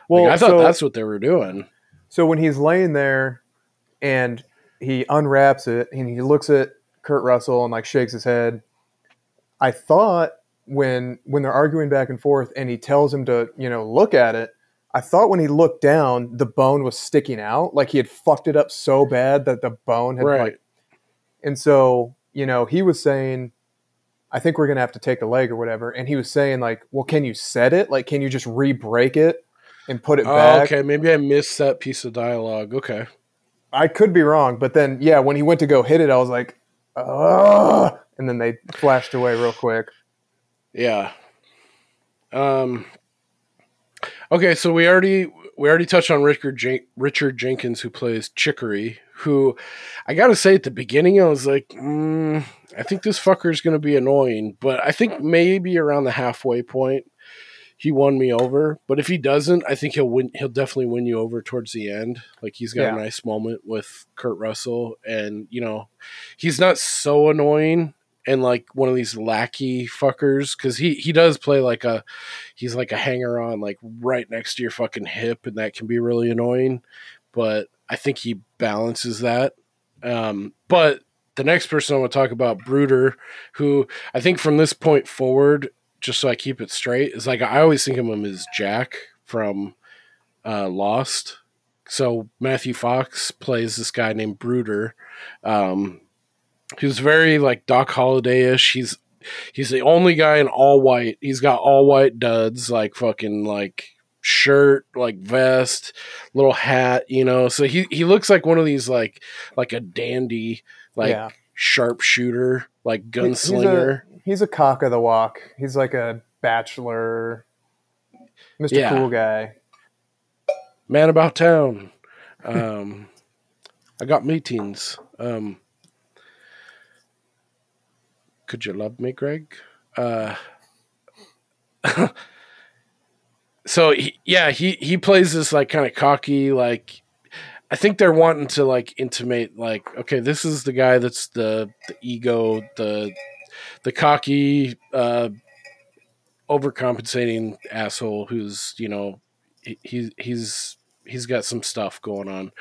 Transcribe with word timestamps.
Well, 0.09 0.23
Like, 0.25 0.33
I 0.33 0.37
thought 0.37 0.49
so- 0.51 0.59
that's 0.61 0.81
what 0.81 0.93
they 0.93 1.03
were 1.03 1.19
doing. 1.19 1.67
So 2.09 2.25
when 2.25 2.37
he's 2.37 2.57
laying 2.57 2.93
there 2.93 3.41
and 4.01 4.43
he 4.79 5.05
unwraps 5.09 5.67
it 5.67 5.87
and 5.91 6.07
he 6.07 6.21
looks 6.21 6.49
at 6.49 6.69
Kurt 7.01 7.23
Russell 7.23 7.63
and 7.65 7.71
like 7.71 7.85
shakes 7.85 8.13
his 8.13 8.23
head, 8.23 8.61
I 9.61 9.71
thought 9.71 10.31
when 10.65 11.19
when 11.23 11.43
they're 11.43 11.53
arguing 11.53 11.89
back 11.89 12.09
and 12.09 12.19
forth 12.19 12.51
and 12.55 12.69
he 12.69 12.77
tells 12.77 13.13
him 13.13 13.25
to, 13.25 13.49
you 13.57 13.69
know, 13.69 13.89
look 13.89 14.13
at 14.13 14.35
it, 14.35 14.51
I 14.93 15.01
thought 15.01 15.29
when 15.29 15.39
he 15.39 15.47
looked 15.47 15.81
down, 15.81 16.35
the 16.37 16.45
bone 16.45 16.83
was 16.83 16.97
sticking 16.97 17.39
out, 17.39 17.73
like 17.75 17.89
he 17.89 17.97
had 17.97 18.09
fucked 18.09 18.47
it 18.47 18.55
up 18.55 18.71
so 18.71 19.05
bad 19.05 19.45
that 19.45 19.61
the 19.61 19.71
bone 19.85 20.17
had 20.17 20.25
Right. 20.25 20.39
like 20.41 20.59
and 21.43 21.57
so, 21.59 22.15
you 22.33 22.45
know, 22.45 22.65
he 22.65 22.81
was 22.81 23.01
saying 23.01 23.51
I 24.31 24.39
think 24.39 24.57
we're 24.57 24.67
gonna 24.67 24.81
have 24.81 24.91
to 24.93 24.99
take 24.99 25.19
the 25.19 25.27
leg 25.27 25.51
or 25.51 25.55
whatever. 25.55 25.91
And 25.91 26.07
he 26.07 26.15
was 26.15 26.29
saying, 26.29 26.59
like, 26.59 26.81
well, 26.91 27.05
can 27.05 27.23
you 27.23 27.33
set 27.33 27.71
it? 27.71 27.89
Like, 27.89 28.05
can 28.05 28.21
you 28.21 28.27
just 28.27 28.45
re-break 28.45 29.15
it 29.15 29.45
and 29.87 30.01
put 30.03 30.19
it 30.19 30.25
Oh, 30.25 30.35
back? 30.35 30.65
okay, 30.65 30.81
maybe 30.81 31.11
I 31.11 31.17
missed 31.17 31.57
that 31.59 31.79
piece 31.79 32.03
of 32.03 32.11
dialogue. 32.13 32.73
Okay, 32.73 33.05
I 33.71 33.87
could 33.87 34.11
be 34.11 34.23
wrong, 34.23 34.57
but 34.57 34.73
then 34.73 34.97
yeah, 34.99 35.19
when 35.19 35.35
he 35.35 35.41
went 35.41 35.59
to 35.61 35.67
go 35.67 35.83
hit 35.83 36.01
it, 36.01 36.09
I 36.09 36.17
was 36.17 36.27
like, 36.29 36.59
Ugh! 36.97 37.97
And 38.17 38.27
then 38.29 38.37
they 38.37 38.57
flashed 38.73 39.13
away 39.13 39.33
real 39.35 39.53
quick. 39.53 39.89
yeah. 40.73 41.11
Um. 42.31 42.85
Okay, 44.31 44.55
so 44.55 44.73
we 44.73 44.87
already 44.87 45.27
we 45.57 45.69
already 45.69 45.85
touched 45.85 46.11
on 46.11 46.23
Richard 46.23 46.57
Jen- 46.57 46.85
Richard 46.97 47.37
Jenkins 47.37 47.81
who 47.81 47.89
plays 47.89 48.29
Chicory, 48.29 48.99
who 49.17 49.55
I 50.07 50.13
gotta 50.13 50.35
say 50.35 50.55
at 50.55 50.63
the 50.63 50.71
beginning 50.71 51.21
I 51.21 51.25
was 51.25 51.47
like, 51.47 51.69
mm, 51.69 52.43
I 52.77 52.83
think 52.83 53.03
this 53.03 53.19
fucker 53.19 53.51
is 53.51 53.61
gonna 53.61 53.79
be 53.79 53.95
annoying, 53.95 54.57
but 54.59 54.83
I 54.83 54.91
think 54.91 55.21
maybe 55.21 55.77
around 55.77 56.03
the 56.03 56.11
halfway 56.11 56.61
point 56.61 57.05
he 57.77 57.91
won 57.91 58.17
me 58.17 58.33
over. 58.33 58.79
But 58.87 58.99
if 58.99 59.07
he 59.07 59.17
doesn't, 59.17 59.63
I 59.67 59.75
think 59.75 59.93
he'll 59.95 60.09
win. 60.09 60.31
He'll 60.35 60.47
definitely 60.49 60.87
win 60.87 61.05
you 61.05 61.19
over 61.19 61.41
towards 61.41 61.71
the 61.71 61.89
end. 61.91 62.21
Like 62.41 62.55
he's 62.55 62.73
got 62.73 62.83
Yeah. 62.83 62.95
a 62.95 62.97
nice 62.97 63.23
moment 63.23 63.61
with 63.65 64.05
Kurt 64.15 64.37
Russell, 64.37 64.95
and 65.07 65.47
you 65.49 65.61
know, 65.61 65.89
he's 66.37 66.59
not 66.59 66.77
so 66.77 67.29
annoying 67.29 67.93
and 68.25 68.41
like 68.41 68.67
one 68.73 68.89
of 68.89 68.95
these 68.95 69.15
lackey 69.15 69.87
fuckers 69.87 70.57
because 70.57 70.77
he 70.77 70.95
he 70.95 71.11
does 71.11 71.37
play 71.37 71.59
like 71.59 71.83
a 71.83 72.03
he's 72.55 72.75
like 72.75 72.91
a 72.91 72.97
hanger 72.97 73.39
on 73.39 73.59
like 73.59 73.77
right 73.99 74.29
next 74.29 74.55
to 74.55 74.61
your 74.61 74.71
fucking 74.71 75.05
hip 75.05 75.45
and 75.45 75.57
that 75.57 75.73
can 75.75 75.87
be 75.87 75.99
really 75.99 76.29
annoying 76.31 76.81
but 77.31 77.67
i 77.89 77.95
think 77.95 78.17
he 78.17 78.39
balances 78.57 79.19
that. 79.19 79.53
Um 80.03 80.53
but 80.67 81.01
the 81.35 81.43
next 81.43 81.67
person 81.67 81.95
i 81.95 81.99
want 81.99 82.11
to 82.11 82.17
talk 82.17 82.31
about 82.31 82.59
brooder 82.59 83.15
who 83.53 83.87
i 84.13 84.19
think 84.19 84.39
from 84.39 84.57
this 84.57 84.73
point 84.73 85.07
forward 85.07 85.69
just 86.01 86.19
so 86.19 86.29
i 86.29 86.35
keep 86.35 86.61
it 86.61 86.71
straight 86.71 87.13
is 87.13 87.27
like 87.27 87.41
i 87.41 87.61
always 87.61 87.83
think 87.83 87.97
of 87.97 88.05
him 88.05 88.25
as 88.25 88.45
jack 88.55 88.95
from 89.23 89.75
uh 90.45 90.67
lost. 90.67 91.39
So 91.87 92.29
matthew 92.39 92.73
fox 92.73 93.31
plays 93.31 93.75
this 93.75 93.91
guy 93.91 94.13
named 94.13 94.39
brooder 94.39 94.95
um 95.43 96.01
He's 96.79 96.99
very 96.99 97.37
like 97.39 97.65
Doc 97.65 97.89
Holliday-ish. 97.91 98.73
He's 98.73 98.97
he's 99.53 99.69
the 99.69 99.81
only 99.81 100.15
guy 100.15 100.37
in 100.37 100.47
all 100.47 100.81
white. 100.81 101.17
He's 101.21 101.39
got 101.39 101.59
all 101.59 101.85
white 101.85 102.19
duds, 102.19 102.69
like 102.69 102.95
fucking 102.95 103.45
like 103.45 103.89
shirt, 104.21 104.85
like 104.95 105.17
vest, 105.19 105.93
little 106.33 106.53
hat, 106.53 107.05
you 107.09 107.23
know. 107.23 107.47
So 107.49 107.65
he 107.65 107.85
he 107.91 108.03
looks 108.05 108.29
like 108.29 108.45
one 108.45 108.57
of 108.57 108.65
these 108.65 108.89
like 108.89 109.21
like 109.55 109.73
a 109.73 109.79
dandy, 109.79 110.63
like 110.95 111.09
Yeah. 111.11 111.29
sharpshooter, 111.53 112.65
like 112.83 113.01
He- 113.13 113.21
he's 113.21 113.49
a- 113.49 113.51
gunslinger. 113.53 114.01
He's 114.23 114.41
a, 114.41 114.47
cock 114.47 114.81
of 114.81 114.89
the 114.89 114.99
walk. 114.99 115.39
He's 115.55 115.75
like 115.77 115.93
a 115.93 116.21
bachelor. 116.41 117.45
Mr. 118.59 118.71
Yeah. 118.71 118.89
Cool 118.89 119.09
Guy. 119.09 119.53
man 120.87 121.09
about 121.09 121.35
town. 121.35 121.91
Um, 122.43 123.07
I 124.01 124.05
got 124.05 124.25
meetings. 124.25 124.97
Um, 125.19 125.57
could 128.55 128.65
you 128.65 128.71
love 128.71 129.01
me, 129.01 129.11
Greg? 129.11 129.53
Uh, 129.97 130.33
so 133.67 133.91
he, 133.91 134.17
yeah, 134.23 134.49
he 134.51 134.77
he 134.79 134.97
plays 134.97 135.33
this 135.33 135.51
like 135.51 135.67
kind 135.67 135.85
of 135.85 135.93
cocky, 135.93 136.53
like 136.53 137.01
I 137.69 137.75
think 137.75 137.97
they're 137.97 138.13
wanting 138.13 138.47
to 138.47 138.63
like 138.63 138.93
intimate, 138.97 139.57
like 139.59 139.93
okay, 139.97 140.21
this 140.21 140.45
is 140.45 140.63
the 140.63 140.71
guy 140.71 140.99
that's 140.99 141.27
the 141.27 141.69
the 141.89 141.97
ego, 142.01 142.61
the 142.77 143.13
the 143.83 143.91
cocky, 143.91 144.77
uh, 144.93 145.27
overcompensating 146.49 147.57
asshole 147.69 148.27
who's 148.27 148.73
you 148.77 148.87
know 148.87 149.19
he, 149.63 149.77
he 149.83 150.13
he's 150.17 150.77
he's 151.05 151.25
got 151.25 151.43
some 151.43 151.61
stuff 151.61 152.01
going 152.01 152.29
on, 152.29 152.53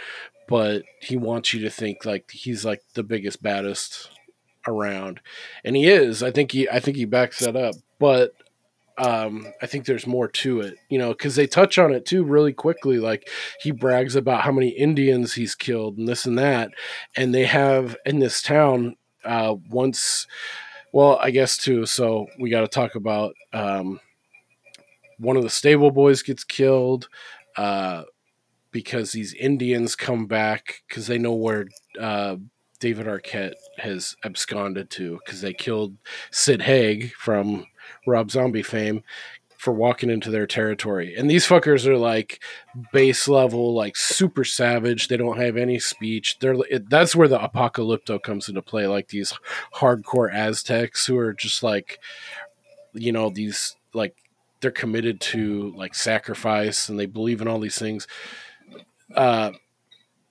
but 0.49 0.83
he 1.01 1.17
wants 1.17 1.55
you 1.55 1.61
to 1.61 1.71
think 1.71 2.05
like 2.05 2.33
he's 2.33 2.65
like 2.65 2.83
the 2.95 3.05
biggest 3.05 3.41
baddest 3.45 4.11
around, 4.67 5.21
and 5.65 5.77
he 5.77 5.87
is. 5.89 6.23
I 6.23 6.31
think 6.31 6.53
he 6.53 6.69
I 6.69 6.81
think 6.81 6.97
he 6.97 7.05
backs 7.05 7.41
that 7.41 7.57
up, 7.57 7.75
but 7.99 8.33
um 8.97 9.47
I 9.61 9.67
think 9.67 9.87
there's 9.87 10.07
more 10.07 10.29
to 10.29 10.61
it, 10.61 10.77
you 10.89 10.99
know, 10.99 11.09
because 11.11 11.35
they 11.37 11.47
touch 11.47 11.79
on 11.79 11.93
it 11.93 12.07
too 12.07 12.23
really 12.25 12.53
quickly. 12.53 12.99
Like 12.99 13.29
he 13.61 13.73
brags 13.73 14.15
about 14.17 14.43
how 14.43 14.53
many 14.53 14.69
Indians 14.69 15.35
he's 15.35 15.55
killed 15.55 15.99
and 15.99 16.07
this 16.09 16.27
and 16.27 16.39
that, 16.39 16.71
and 17.17 17.35
they 17.35 17.45
have 17.47 17.97
in 18.07 18.21
this 18.21 18.43
town 18.43 18.97
uh 19.25 19.55
once. 19.71 20.27
Well, 20.93 21.19
I 21.21 21.31
guess 21.33 21.57
too. 21.57 21.87
So 21.87 22.27
we 22.39 22.51
got 22.51 22.61
to 22.61 22.69
talk 22.69 22.95
about 22.95 23.35
um, 23.53 23.99
one 25.19 25.37
of 25.37 25.43
the 25.43 25.51
stable 25.51 25.91
boys 25.91 26.23
gets 26.23 26.45
killed 26.45 27.09
uh, 27.57 28.05
because 28.71 29.13
these 29.13 29.35
Indians 29.35 29.97
come 29.97 30.27
back 30.27 30.83
because 30.89 31.07
they 31.07 31.19
know 31.19 31.35
where 31.35 31.67
uh, 32.01 32.37
David 32.81 33.07
Arquette 33.07 33.55
has 33.79 34.17
absconded 34.25 34.91
to 34.91 35.19
because 35.25 35.41
they 35.41 35.53
killed 35.53 35.97
Sid 36.31 36.63
Haig 36.63 37.13
from 37.15 37.67
Rob 38.07 38.31
Zombie 38.31 38.63
fame 38.63 39.03
for 39.65 39.73
walking 39.73 40.11
into 40.11 40.31
their 40.31 40.47
territory. 40.47 41.15
And 41.17 41.31
these 41.31 41.47
fuckers 41.47 41.87
are 41.87 41.97
like 41.97 42.43
base 42.93 43.27
level, 43.27 43.73
like 43.73 43.97
super 43.97 44.45
savage. 44.45 45.09
They 45.09 45.17
don't 45.17 45.39
have 45.39 45.57
any 45.57 45.79
speech. 45.79 46.39
They're 46.39 46.57
it, 46.69 46.91
that's 46.91 47.17
where 47.17 47.29
the 47.29 47.39
apocalypto 47.39 48.23
comes 48.23 48.49
into 48.49 48.61
play. 48.61 48.87
Like 48.87 49.09
these 49.09 49.33
hardcore 49.75 50.31
Aztecs 50.31 51.07
who 51.07 51.17
are 51.17 51.33
just 51.33 51.63
like, 51.63 51.99
you 52.93 53.11
know, 53.11 53.31
these 53.31 53.77
like 53.95 54.15
they're 54.61 54.71
committed 54.71 55.21
to 55.21 55.73
like 55.77 55.95
sacrifice 55.95 56.91
and 56.91 57.01
they 57.01 57.07
believe 57.07 57.41
in 57.41 57.49
all 57.49 57.59
these 57.59 57.79
things. 57.79 58.07
Uh, 59.15 59.53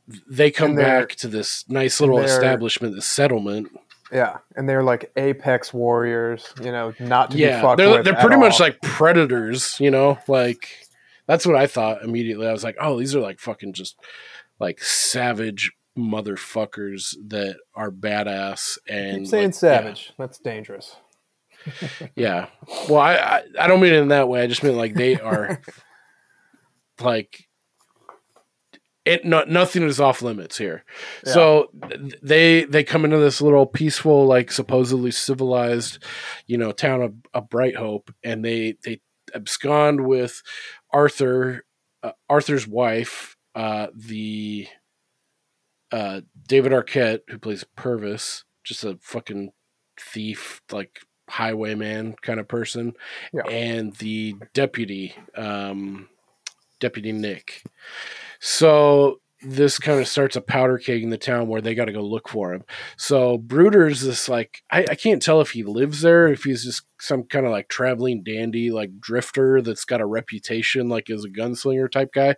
they 0.08 0.52
come 0.52 0.76
back 0.76 1.10
to 1.16 1.28
this 1.28 1.66
nice 1.68 2.00
little 2.00 2.20
establishment, 2.20 2.96
this 2.96 3.06
settlement. 3.06 3.70
Yeah, 4.12 4.40
and 4.56 4.70
they're 4.70 4.84
like 4.84 5.12
apex 5.16 5.74
warriors, 5.74 6.54
you 6.62 6.72
know, 6.72 6.94
not 7.00 7.32
to 7.32 7.38
be 7.38 7.48
fucked 7.48 7.78
they're 7.78 7.90
with 7.90 8.06
they're 8.06 8.16
pretty 8.16 8.38
much 8.38 8.60
like 8.60 8.80
predators, 8.82 9.80
you 9.80 9.90
know. 9.90 10.20
Like 10.28 10.70
that's 11.26 11.48
what 11.48 11.56
I 11.56 11.68
thought 11.68 12.04
immediately. 12.04 12.48
I 12.48 12.52
was 12.52 12.64
like, 12.64 12.78
oh, 12.80 13.00
these 13.00 13.16
are 13.16 13.22
like 13.22 13.40
fucking 13.40 13.74
just 13.74 13.96
like 14.60 14.82
savage 14.82 15.72
motherfuckers 15.98 17.16
that 17.28 17.58
are 17.76 17.92
badass 17.92 18.78
and 18.88 19.20
Keep 19.20 19.28
saying 19.28 19.46
like, 19.46 19.54
savage. 19.56 20.14
That's 20.20 20.38
dangerous. 20.38 20.96
Yeah, 21.66 22.08
yeah. 22.16 22.48
Well, 22.90 23.00
I, 23.00 23.16
I 23.16 23.44
I 23.62 23.68
don't 23.68 23.82
mean 23.82 23.94
it 23.94 24.02
in 24.02 24.10
that 24.10 24.28
way. 24.28 24.44
I 24.44 24.48
just 24.48 24.64
mean 24.64 24.78
like 24.78 24.94
they 24.94 25.20
are 25.20 25.62
like 27.02 27.48
it. 29.06 29.26
No, 29.26 29.44
nothing 29.46 29.84
is 29.84 30.00
off 30.00 30.22
limits 30.22 30.58
here. 30.58 30.84
So 31.26 31.70
they 32.22 32.66
they 32.66 32.84
come 32.84 33.06
into 33.06 33.18
this 33.18 33.42
little 33.42 33.66
peaceful, 33.66 34.26
like 34.26 34.52
supposedly 34.52 35.12
civilized, 35.12 36.04
you 36.48 36.58
know, 36.58 36.72
town 36.72 37.02
of, 37.02 37.14
of 37.34 37.50
Bright 37.50 37.76
Hope, 37.76 38.14
and 38.24 38.44
they 38.44 38.78
they 38.84 39.02
abscond 39.36 40.06
with 40.06 40.42
Arthur, 40.92 41.66
uh, 42.04 42.12
Arthur's 42.30 42.68
wife, 42.68 43.36
uh, 43.56 43.88
the 43.96 44.68
uh, 45.92 46.22
David 46.48 46.72
Arquette, 46.72 47.22
who 47.30 47.38
plays 47.40 47.64
Purvis, 47.76 48.44
just 48.64 48.84
a 48.84 48.98
fucking 49.02 49.52
thief, 50.00 50.62
like 50.72 51.00
highwayman 51.30 52.16
kind 52.22 52.40
of 52.40 52.48
person, 52.48 52.94
Yeah. 53.34 53.44
and 53.50 53.94
the 53.96 54.36
deputy, 54.54 55.14
um, 55.36 56.10
Deputy 56.80 57.12
Nick. 57.12 57.64
So 58.46 59.22
this 59.42 59.80
kind 59.80 60.02
of 60.02 60.08
starts 60.08 60.36
a 60.36 60.42
powder 60.42 60.78
keg 60.78 61.02
in 61.02 61.10
the 61.10 61.18
town 61.18 61.48
where 61.48 61.62
they 61.62 61.76
got 61.76 61.86
to 61.86 61.94
go 61.94 62.02
look 62.02 62.28
for 62.28 62.54
him. 62.54 62.64
So 62.98 63.38
Brooder's 63.38 64.02
this 64.02 64.28
like 64.28 64.62
I, 64.70 64.80
I 64.82 64.96
can't 64.96 65.22
tell 65.22 65.40
if 65.40 65.52
he 65.52 65.64
lives 65.64 66.02
there, 66.02 66.28
if 66.28 66.44
he's 66.44 66.66
just 66.66 66.84
some 67.00 67.24
kind 67.24 67.46
of 67.46 67.54
like 67.54 67.70
traveling 67.70 68.22
dandy, 68.22 68.70
like 68.70 69.00
drifter 69.00 69.62
that's 69.62 69.86
got 69.86 70.02
a 70.02 70.06
reputation 70.06 70.90
like 70.90 71.10
as 71.10 71.24
a 71.24 71.30
gunslinger 71.30 71.90
type 71.90 72.10
guy. 72.14 72.36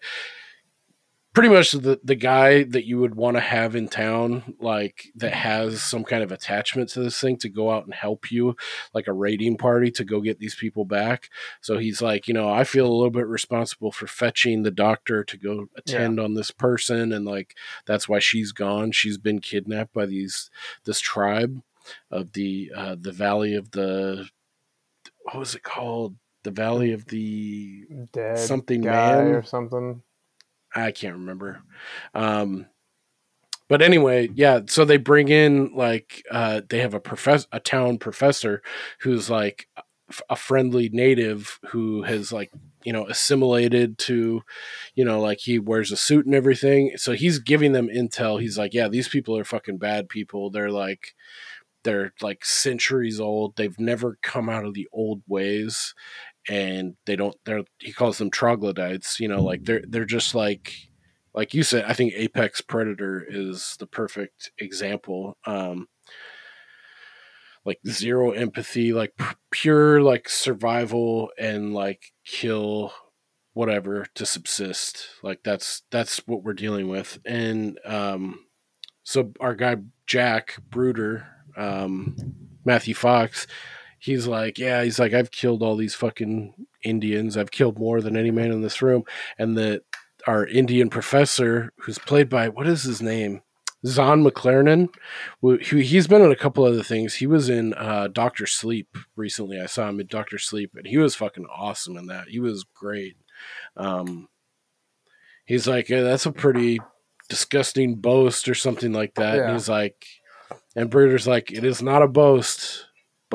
Pretty 1.35 1.49
much 1.49 1.73
the 1.73 1.99
the 2.03 2.15
guy 2.15 2.63
that 2.63 2.85
you 2.85 2.97
would 2.99 3.15
want 3.15 3.35
to 3.35 3.41
have 3.41 3.75
in 3.75 3.89
town, 3.89 4.55
like 4.59 5.11
that 5.15 5.33
has 5.33 5.83
some 5.83 6.03
kind 6.03 6.23
of 6.23 6.31
attachment 6.31 6.89
to 6.89 7.01
this 7.01 7.19
thing 7.19 7.37
to 7.37 7.49
go 7.49 7.69
out 7.69 7.83
and 7.83 7.93
help 7.93 8.31
you, 8.31 8.55
like 8.93 9.07
a 9.07 9.13
raiding 9.13 9.57
party 9.57 9.91
to 9.91 10.05
go 10.05 10.21
get 10.21 10.39
these 10.39 10.55
people 10.55 10.85
back. 10.85 11.29
So 11.61 11.77
he's 11.77 12.01
like, 12.01 12.27
you 12.27 12.33
know, 12.33 12.49
I 12.49 12.63
feel 12.63 12.87
a 12.87 12.95
little 12.95 13.11
bit 13.11 13.27
responsible 13.27 13.91
for 13.91 14.07
fetching 14.07 14.63
the 14.63 14.71
doctor 14.71 15.23
to 15.25 15.37
go 15.37 15.67
attend 15.75 16.19
on 16.19 16.33
this 16.33 16.51
person, 16.51 17.11
and 17.11 17.25
like 17.25 17.55
that's 17.85 18.07
why 18.07 18.19
she's 18.19 18.53
gone. 18.53 18.93
She's 18.93 19.17
been 19.17 19.39
kidnapped 19.39 19.93
by 19.93 20.05
these 20.05 20.49
this 20.85 20.99
tribe 21.01 21.61
of 22.09 22.31
the 22.31 22.71
uh, 22.75 22.95
the 22.99 23.11
Valley 23.11 23.55
of 23.55 23.71
the 23.71 24.29
what 25.23 25.37
was 25.37 25.55
it 25.55 25.63
called? 25.63 26.15
The 26.43 26.51
Valley 26.51 26.93
of 26.93 27.07
the 27.07 27.85
Dead 28.13 28.39
Something 28.39 28.81
guy 28.81 29.15
man? 29.15 29.33
or 29.33 29.43
something. 29.43 30.01
I 30.75 30.91
can't 30.91 31.15
remember. 31.15 31.61
Um, 32.13 32.67
but 33.67 33.81
anyway, 33.81 34.29
yeah. 34.35 34.61
So 34.67 34.85
they 34.85 34.97
bring 34.97 35.29
in 35.29 35.73
like 35.73 36.23
uh, 36.29 36.61
they 36.69 36.79
have 36.79 36.93
a 36.93 36.99
professor, 36.99 37.47
a 37.51 37.59
town 37.59 37.97
professor, 37.97 38.61
who's 38.99 39.29
like 39.29 39.67
a 40.29 40.35
friendly 40.35 40.89
native 40.89 41.59
who 41.69 42.03
has 42.03 42.31
like 42.31 42.51
you 42.83 42.93
know 42.93 43.07
assimilated 43.07 43.97
to, 43.97 44.43
you 44.93 45.03
know, 45.05 45.19
like 45.19 45.39
he 45.39 45.57
wears 45.57 45.91
a 45.91 45.97
suit 45.97 46.25
and 46.27 46.35
everything. 46.35 46.91
So 46.97 47.13
he's 47.13 47.39
giving 47.39 47.71
them 47.71 47.87
intel. 47.87 48.39
He's 48.39 48.57
like, 48.57 48.73
yeah, 48.73 48.87
these 48.87 49.07
people 49.07 49.35
are 49.37 49.43
fucking 49.43 49.77
bad 49.77 50.09
people. 50.09 50.51
They're 50.51 50.71
like 50.71 51.15
they're 51.83 52.13
like 52.21 52.45
centuries 52.45 53.19
old. 53.19 53.55
They've 53.55 53.79
never 53.79 54.17
come 54.21 54.49
out 54.49 54.65
of 54.65 54.73
the 54.75 54.87
old 54.91 55.23
ways 55.27 55.95
and 56.49 56.95
they 57.05 57.15
don't 57.15 57.35
they're 57.45 57.63
he 57.79 57.91
calls 57.91 58.17
them 58.17 58.29
troglodytes 58.29 59.19
you 59.19 59.27
know 59.27 59.41
like 59.41 59.63
they're 59.63 59.83
they're 59.87 60.05
just 60.05 60.35
like 60.35 60.73
like 61.33 61.53
you 61.53 61.63
said 61.63 61.83
i 61.87 61.93
think 61.93 62.13
apex 62.15 62.61
predator 62.61 63.25
is 63.27 63.75
the 63.79 63.87
perfect 63.87 64.51
example 64.59 65.37
um 65.45 65.87
like 67.65 67.79
zero 67.87 68.31
empathy 68.31 68.93
like 68.93 69.19
pure 69.49 70.01
like 70.01 70.29
survival 70.29 71.31
and 71.37 71.73
like 71.73 72.13
kill 72.23 72.93
whatever 73.53 74.05
to 74.13 74.25
subsist 74.25 75.07
like 75.23 75.39
that's 75.43 75.81
that's 75.89 76.19
what 76.27 76.43
we're 76.43 76.53
dealing 76.53 76.87
with 76.87 77.19
and 77.25 77.79
um 77.85 78.39
so 79.03 79.31
our 79.39 79.55
guy 79.55 79.75
jack 80.05 80.57
bruder 80.69 81.25
um 81.57 82.15
matthew 82.65 82.93
fox 82.93 83.47
he's 83.99 84.27
like, 84.27 84.57
yeah, 84.57 84.83
he's 84.83 84.99
like, 84.99 85.13
I've 85.13 85.31
killed 85.31 85.63
all 85.63 85.75
these 85.75 85.95
fucking 85.95 86.53
Indians. 86.83 87.37
I've 87.37 87.51
killed 87.51 87.79
more 87.79 88.01
than 88.01 88.17
any 88.17 88.31
man 88.31 88.51
in 88.51 88.61
this 88.61 88.81
room. 88.81 89.03
And 89.37 89.57
that 89.57 89.83
our 90.27 90.45
Indian 90.45 90.89
professor, 90.89 91.73
who's 91.79 91.99
played 91.99 92.29
by 92.29 92.49
what 92.49 92.67
is 92.67 92.83
his 92.83 93.01
name, 93.01 93.41
Zahn 93.85 94.23
McClarnon, 94.23 94.89
who 95.41 95.57
he's 95.57 96.07
been 96.07 96.23
in 96.23 96.31
a 96.31 96.35
couple 96.35 96.63
other 96.63 96.81
things. 96.81 97.15
He 97.15 97.27
was 97.27 97.49
in 97.49 97.75
uh, 97.75 98.07
Doctor 98.07 98.47
Sleep 98.47 98.97
recently. 99.15 99.59
I 99.59 99.67
saw 99.67 99.87
him 99.87 99.99
in 99.99 100.07
Doctor 100.07 100.39
Sleep, 100.39 100.71
and 100.75 100.87
he 100.87 100.97
was 100.97 101.13
fucking 101.13 101.45
awesome 101.45 101.95
in 101.95 102.07
that. 102.07 102.29
He 102.29 102.39
was 102.39 102.63
great. 102.63 103.15
Um, 103.77 104.27
he's 105.45 105.67
like, 105.67 105.89
yeah, 105.89 106.01
that's 106.01 106.25
a 106.25 106.31
pretty 106.31 106.79
disgusting 107.29 107.95
boast 107.95 108.47
or 108.47 108.55
something 108.55 108.91
like 108.91 109.15
that. 109.15 109.37
And 109.45 109.53
he's 109.53 109.69
like, 109.69 110.05
and 110.75 110.89
Brooder's 110.89 111.27
like, 111.27 111.51
it 111.51 111.63
is 111.63 111.83
not 111.83 112.01
a 112.01 112.07
boast, 112.07 112.84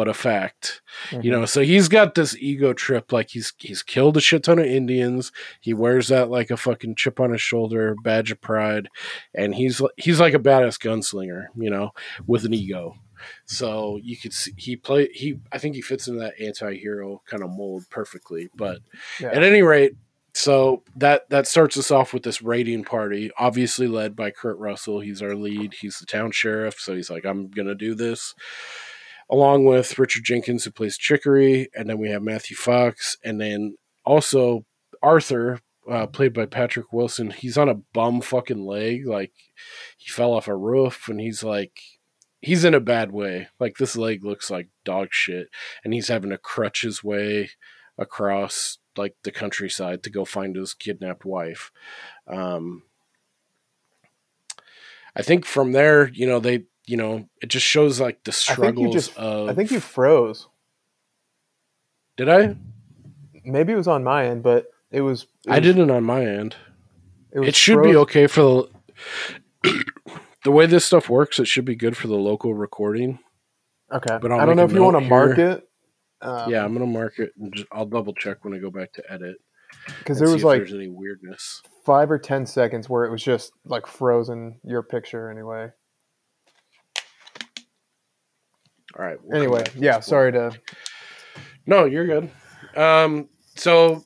but 0.00 0.08
a 0.08 0.14
fact. 0.14 0.80
Mm-hmm. 1.10 1.26
You 1.26 1.30
know, 1.30 1.44
so 1.44 1.60
he's 1.60 1.88
got 1.88 2.14
this 2.14 2.34
ego 2.38 2.72
trip, 2.72 3.12
like 3.12 3.28
he's 3.28 3.52
he's 3.58 3.82
killed 3.82 4.16
a 4.16 4.20
shit 4.22 4.44
ton 4.44 4.58
of 4.58 4.64
Indians. 4.64 5.30
He 5.60 5.74
wears 5.74 6.08
that 6.08 6.30
like 6.30 6.50
a 6.50 6.56
fucking 6.56 6.94
chip 6.94 7.20
on 7.20 7.32
his 7.32 7.42
shoulder, 7.42 7.94
badge 8.02 8.32
of 8.32 8.40
pride, 8.40 8.88
and 9.34 9.54
he's 9.54 9.82
he's 9.98 10.18
like 10.18 10.32
a 10.32 10.38
badass 10.38 10.78
gunslinger, 10.80 11.48
you 11.54 11.68
know, 11.68 11.90
with 12.26 12.46
an 12.46 12.54
ego. 12.54 12.94
So 13.44 14.00
you 14.02 14.16
could 14.16 14.32
see 14.32 14.54
he 14.56 14.74
play 14.74 15.10
he 15.12 15.38
I 15.52 15.58
think 15.58 15.74
he 15.74 15.82
fits 15.82 16.08
into 16.08 16.20
that 16.20 16.40
anti-hero 16.40 17.20
kind 17.26 17.42
of 17.42 17.50
mold 17.50 17.84
perfectly. 17.90 18.48
But 18.54 18.78
Yeah. 19.20 19.32
at 19.32 19.42
any 19.42 19.60
rate, 19.60 19.96
so 20.32 20.82
that 20.96 21.28
that 21.28 21.46
starts 21.46 21.76
us 21.76 21.90
off 21.90 22.14
with 22.14 22.22
this 22.22 22.40
raiding 22.40 22.84
party, 22.84 23.30
obviously 23.38 23.86
led 23.86 24.16
by 24.16 24.30
Kurt 24.30 24.56
Russell. 24.56 25.00
He's 25.00 25.20
our 25.20 25.34
lead. 25.34 25.74
He's 25.74 25.98
the 25.98 26.06
town 26.06 26.30
sheriff, 26.30 26.80
so 26.80 26.94
he's 26.94 27.10
like, 27.10 27.26
I'm 27.26 27.50
gonna 27.50 27.74
do 27.74 27.94
this. 27.94 28.34
Along 29.30 29.64
with 29.64 29.98
Richard 29.98 30.24
Jenkins, 30.24 30.64
who 30.64 30.72
plays 30.72 30.98
Chicory, 30.98 31.68
and 31.74 31.88
then 31.88 31.98
we 31.98 32.10
have 32.10 32.22
Matthew 32.22 32.56
Fox, 32.56 33.16
and 33.24 33.40
then 33.40 33.76
also 34.04 34.66
Arthur, 35.02 35.60
uh, 35.88 36.06
played 36.06 36.32
by 36.32 36.46
Patrick 36.46 36.92
Wilson. 36.92 37.30
He's 37.30 37.56
on 37.56 37.68
a 37.68 37.74
bum 37.74 38.20
fucking 38.20 38.66
leg, 38.66 39.06
like 39.06 39.32
he 39.96 40.10
fell 40.10 40.32
off 40.32 40.48
a 40.48 40.56
roof, 40.56 41.08
and 41.08 41.20
he's 41.20 41.44
like, 41.44 41.80
he's 42.40 42.64
in 42.64 42.74
a 42.74 42.80
bad 42.80 43.12
way. 43.12 43.48
Like 43.58 43.76
this 43.76 43.96
leg 43.96 44.24
looks 44.24 44.50
like 44.50 44.68
dog 44.84 45.08
shit, 45.10 45.48
and 45.84 45.94
he's 45.94 46.08
having 46.08 46.30
to 46.30 46.38
crutch 46.38 46.82
his 46.82 47.04
way 47.04 47.50
across 47.98 48.78
like 48.96 49.14
the 49.22 49.30
countryside 49.30 50.02
to 50.02 50.10
go 50.10 50.24
find 50.24 50.56
his 50.56 50.74
kidnapped 50.74 51.24
wife. 51.24 51.70
Um, 52.26 52.82
I 55.14 55.22
think 55.22 55.44
from 55.44 55.72
there, 55.72 56.08
you 56.08 56.26
know, 56.26 56.40
they, 56.40 56.64
you 56.90 56.96
know, 56.96 57.28
it 57.40 57.46
just 57.48 57.64
shows 57.64 58.00
like 58.00 58.24
the 58.24 58.30
I 58.30 58.34
struggles 58.34 58.92
just. 58.94 59.16
of. 59.16 59.48
I 59.48 59.54
think 59.54 59.70
you 59.70 59.80
froze. 59.80 60.48
did 62.16 62.28
I? 62.28 62.56
Maybe 63.44 63.72
it 63.72 63.76
was 63.76 63.88
on 63.88 64.04
my 64.04 64.26
end, 64.26 64.42
but 64.42 64.66
it 64.90 65.00
was. 65.02 65.22
it 65.46 65.50
I 65.50 65.58
was- 65.58 65.62
didn't 65.66 65.90
on 65.90 66.04
my 66.04 66.24
end. 66.24 66.56
was 67.32 67.48
It 67.48 67.54
should 67.54 67.82
be 67.82 67.96
okay 67.96 68.26
for 68.26 68.68
the 69.62 69.84
the 70.44 70.50
way 70.50 70.66
this 70.66 70.84
stuff 70.84 71.08
works. 71.08 71.38
It 71.38 71.46
should 71.46 71.64
be 71.64 71.76
good 71.76 71.96
for 71.96 72.08
the 72.08 72.16
local 72.16 72.54
recording. 72.54 73.18
Okay, 73.92 74.18
but 74.20 74.30
I'll 74.32 74.40
I 74.40 74.46
don't 74.46 74.56
know 74.56 74.64
if 74.64 74.72
you 74.72 74.82
want 74.82 74.96
to 75.02 75.08
mark 75.08 75.38
it. 75.38 75.66
Um, 76.22 76.50
yeah, 76.50 76.64
I'm 76.64 76.72
gonna 76.72 76.86
mark 76.86 77.18
it. 77.18 77.32
And 77.40 77.52
just, 77.54 77.66
I'll 77.72 77.86
double 77.86 78.12
check 78.14 78.44
when 78.44 78.52
I 78.54 78.58
go 78.58 78.70
back 78.70 78.92
to 78.94 79.02
edit. 79.12 79.36
because 79.98 80.18
there 80.18 80.28
was 80.30 80.44
like 80.44 80.58
there's 80.58 80.74
any 80.74 80.88
weirdness. 80.88 81.62
five 81.86 82.10
or 82.10 82.18
ten 82.18 82.44
seconds 82.46 82.88
where 82.88 83.04
it 83.04 83.10
was 83.10 83.22
just 83.22 83.52
like 83.64 83.86
frozen. 83.86 84.60
Your 84.64 84.82
picture, 84.82 85.30
anyway. 85.30 85.70
All 88.98 89.04
right. 89.04 89.18
we'll 89.22 89.40
Anyway, 89.40 89.64
yeah. 89.76 90.00
Sorry 90.00 90.32
to. 90.32 90.52
No, 91.66 91.84
you're 91.84 92.06
good. 92.06 92.30
Um, 92.76 93.28
so 93.56 94.04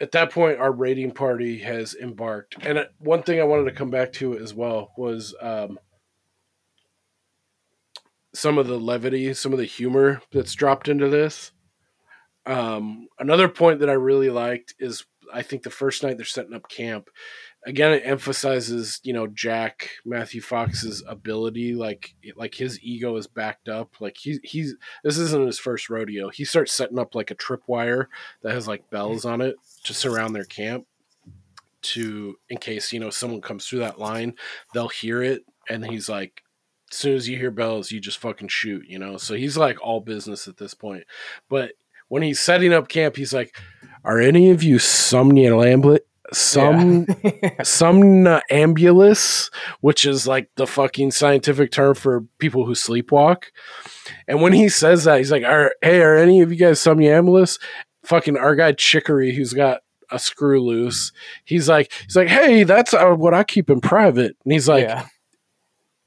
at 0.00 0.12
that 0.12 0.30
point, 0.30 0.58
our 0.58 0.72
raiding 0.72 1.12
party 1.12 1.58
has 1.58 1.94
embarked, 1.94 2.56
and 2.62 2.78
uh, 2.78 2.84
one 2.98 3.22
thing 3.22 3.40
I 3.40 3.44
wanted 3.44 3.64
to 3.64 3.76
come 3.76 3.90
back 3.90 4.12
to 4.14 4.38
as 4.38 4.54
well 4.54 4.92
was 4.96 5.34
um, 5.40 5.78
some 8.34 8.58
of 8.58 8.66
the 8.66 8.78
levity, 8.78 9.34
some 9.34 9.52
of 9.52 9.58
the 9.58 9.64
humor 9.64 10.22
that's 10.32 10.54
dropped 10.54 10.88
into 10.88 11.08
this. 11.08 11.52
Um, 12.46 13.08
another 13.18 13.48
point 13.48 13.80
that 13.80 13.90
I 13.90 13.94
really 13.94 14.30
liked 14.30 14.74
is 14.78 15.04
I 15.32 15.42
think 15.42 15.62
the 15.62 15.70
first 15.70 16.02
night 16.02 16.16
they're 16.16 16.24
setting 16.24 16.54
up 16.54 16.68
camp. 16.68 17.10
Again, 17.66 17.92
it 17.92 18.02
emphasizes 18.04 19.00
you 19.02 19.12
know 19.12 19.26
Jack 19.26 19.90
Matthew 20.04 20.40
Fox's 20.40 21.02
ability, 21.06 21.74
like 21.74 22.14
like 22.36 22.54
his 22.54 22.80
ego 22.82 23.16
is 23.16 23.26
backed 23.26 23.68
up. 23.68 24.00
Like 24.00 24.16
he's 24.16 24.40
he's 24.42 24.76
this 25.04 25.18
isn't 25.18 25.46
his 25.46 25.58
first 25.58 25.90
rodeo. 25.90 26.30
He 26.30 26.44
starts 26.44 26.72
setting 26.72 26.98
up 26.98 27.14
like 27.14 27.30
a 27.30 27.34
tripwire 27.34 28.06
that 28.42 28.54
has 28.54 28.66
like 28.66 28.88
bells 28.90 29.24
on 29.24 29.40
it 29.40 29.56
to 29.84 29.94
surround 29.94 30.34
their 30.34 30.44
camp 30.44 30.86
to 31.82 32.36
in 32.48 32.58
case 32.58 32.92
you 32.92 33.00
know 33.00 33.10
someone 33.10 33.40
comes 33.40 33.66
through 33.66 33.80
that 33.80 33.98
line, 33.98 34.34
they'll 34.72 34.88
hear 34.88 35.22
it 35.22 35.44
and 35.68 35.84
he's 35.84 36.08
like 36.08 36.42
as 36.90 36.96
soon 36.96 37.14
as 37.14 37.28
you 37.28 37.36
hear 37.36 37.50
bells, 37.50 37.92
you 37.92 38.00
just 38.00 38.18
fucking 38.18 38.48
shoot, 38.48 38.84
you 38.88 38.98
know. 38.98 39.16
So 39.16 39.34
he's 39.34 39.56
like 39.56 39.80
all 39.80 40.00
business 40.00 40.48
at 40.48 40.56
this 40.56 40.74
point. 40.74 41.04
But 41.48 41.72
when 42.08 42.22
he's 42.22 42.40
setting 42.40 42.72
up 42.72 42.88
camp, 42.88 43.16
he's 43.16 43.32
like, 43.32 43.56
"Are 44.04 44.18
any 44.18 44.50
of 44.50 44.62
you 44.62 44.76
somnambulate? 44.76 46.00
Some 46.32 47.06
somnambulous, 47.62 49.50
which 49.80 50.04
is 50.04 50.26
like 50.26 50.48
the 50.56 50.66
fucking 50.66 51.10
scientific 51.10 51.70
term 51.70 51.94
for 51.94 52.22
people 52.38 52.66
who 52.66 52.72
sleepwalk. 52.72 53.44
And 54.28 54.40
when 54.40 54.52
he 54.52 54.68
says 54.68 55.04
that, 55.04 55.18
he's 55.18 55.30
like, 55.32 55.44
are, 55.44 55.72
"Hey, 55.82 56.00
are 56.02 56.16
any 56.16 56.40
of 56.40 56.50
you 56.52 56.58
guys 56.58 56.80
somnambulous?" 56.80 57.58
Fucking 58.04 58.36
our 58.36 58.54
guy 58.54 58.72
Chicory, 58.72 59.34
who's 59.34 59.52
got 59.52 59.80
a 60.10 60.18
screw 60.18 60.62
loose. 60.64 61.12
He's 61.44 61.68
like, 61.68 61.92
he's 62.04 62.16
like, 62.16 62.28
"Hey, 62.28 62.62
that's 62.64 62.94
uh, 62.94 63.10
what 63.14 63.34
I 63.34 63.44
keep 63.44 63.70
in 63.70 63.80
private." 63.80 64.36
And 64.44 64.52
he's 64.52 64.68
like, 64.68 64.84
yeah, 64.84 65.06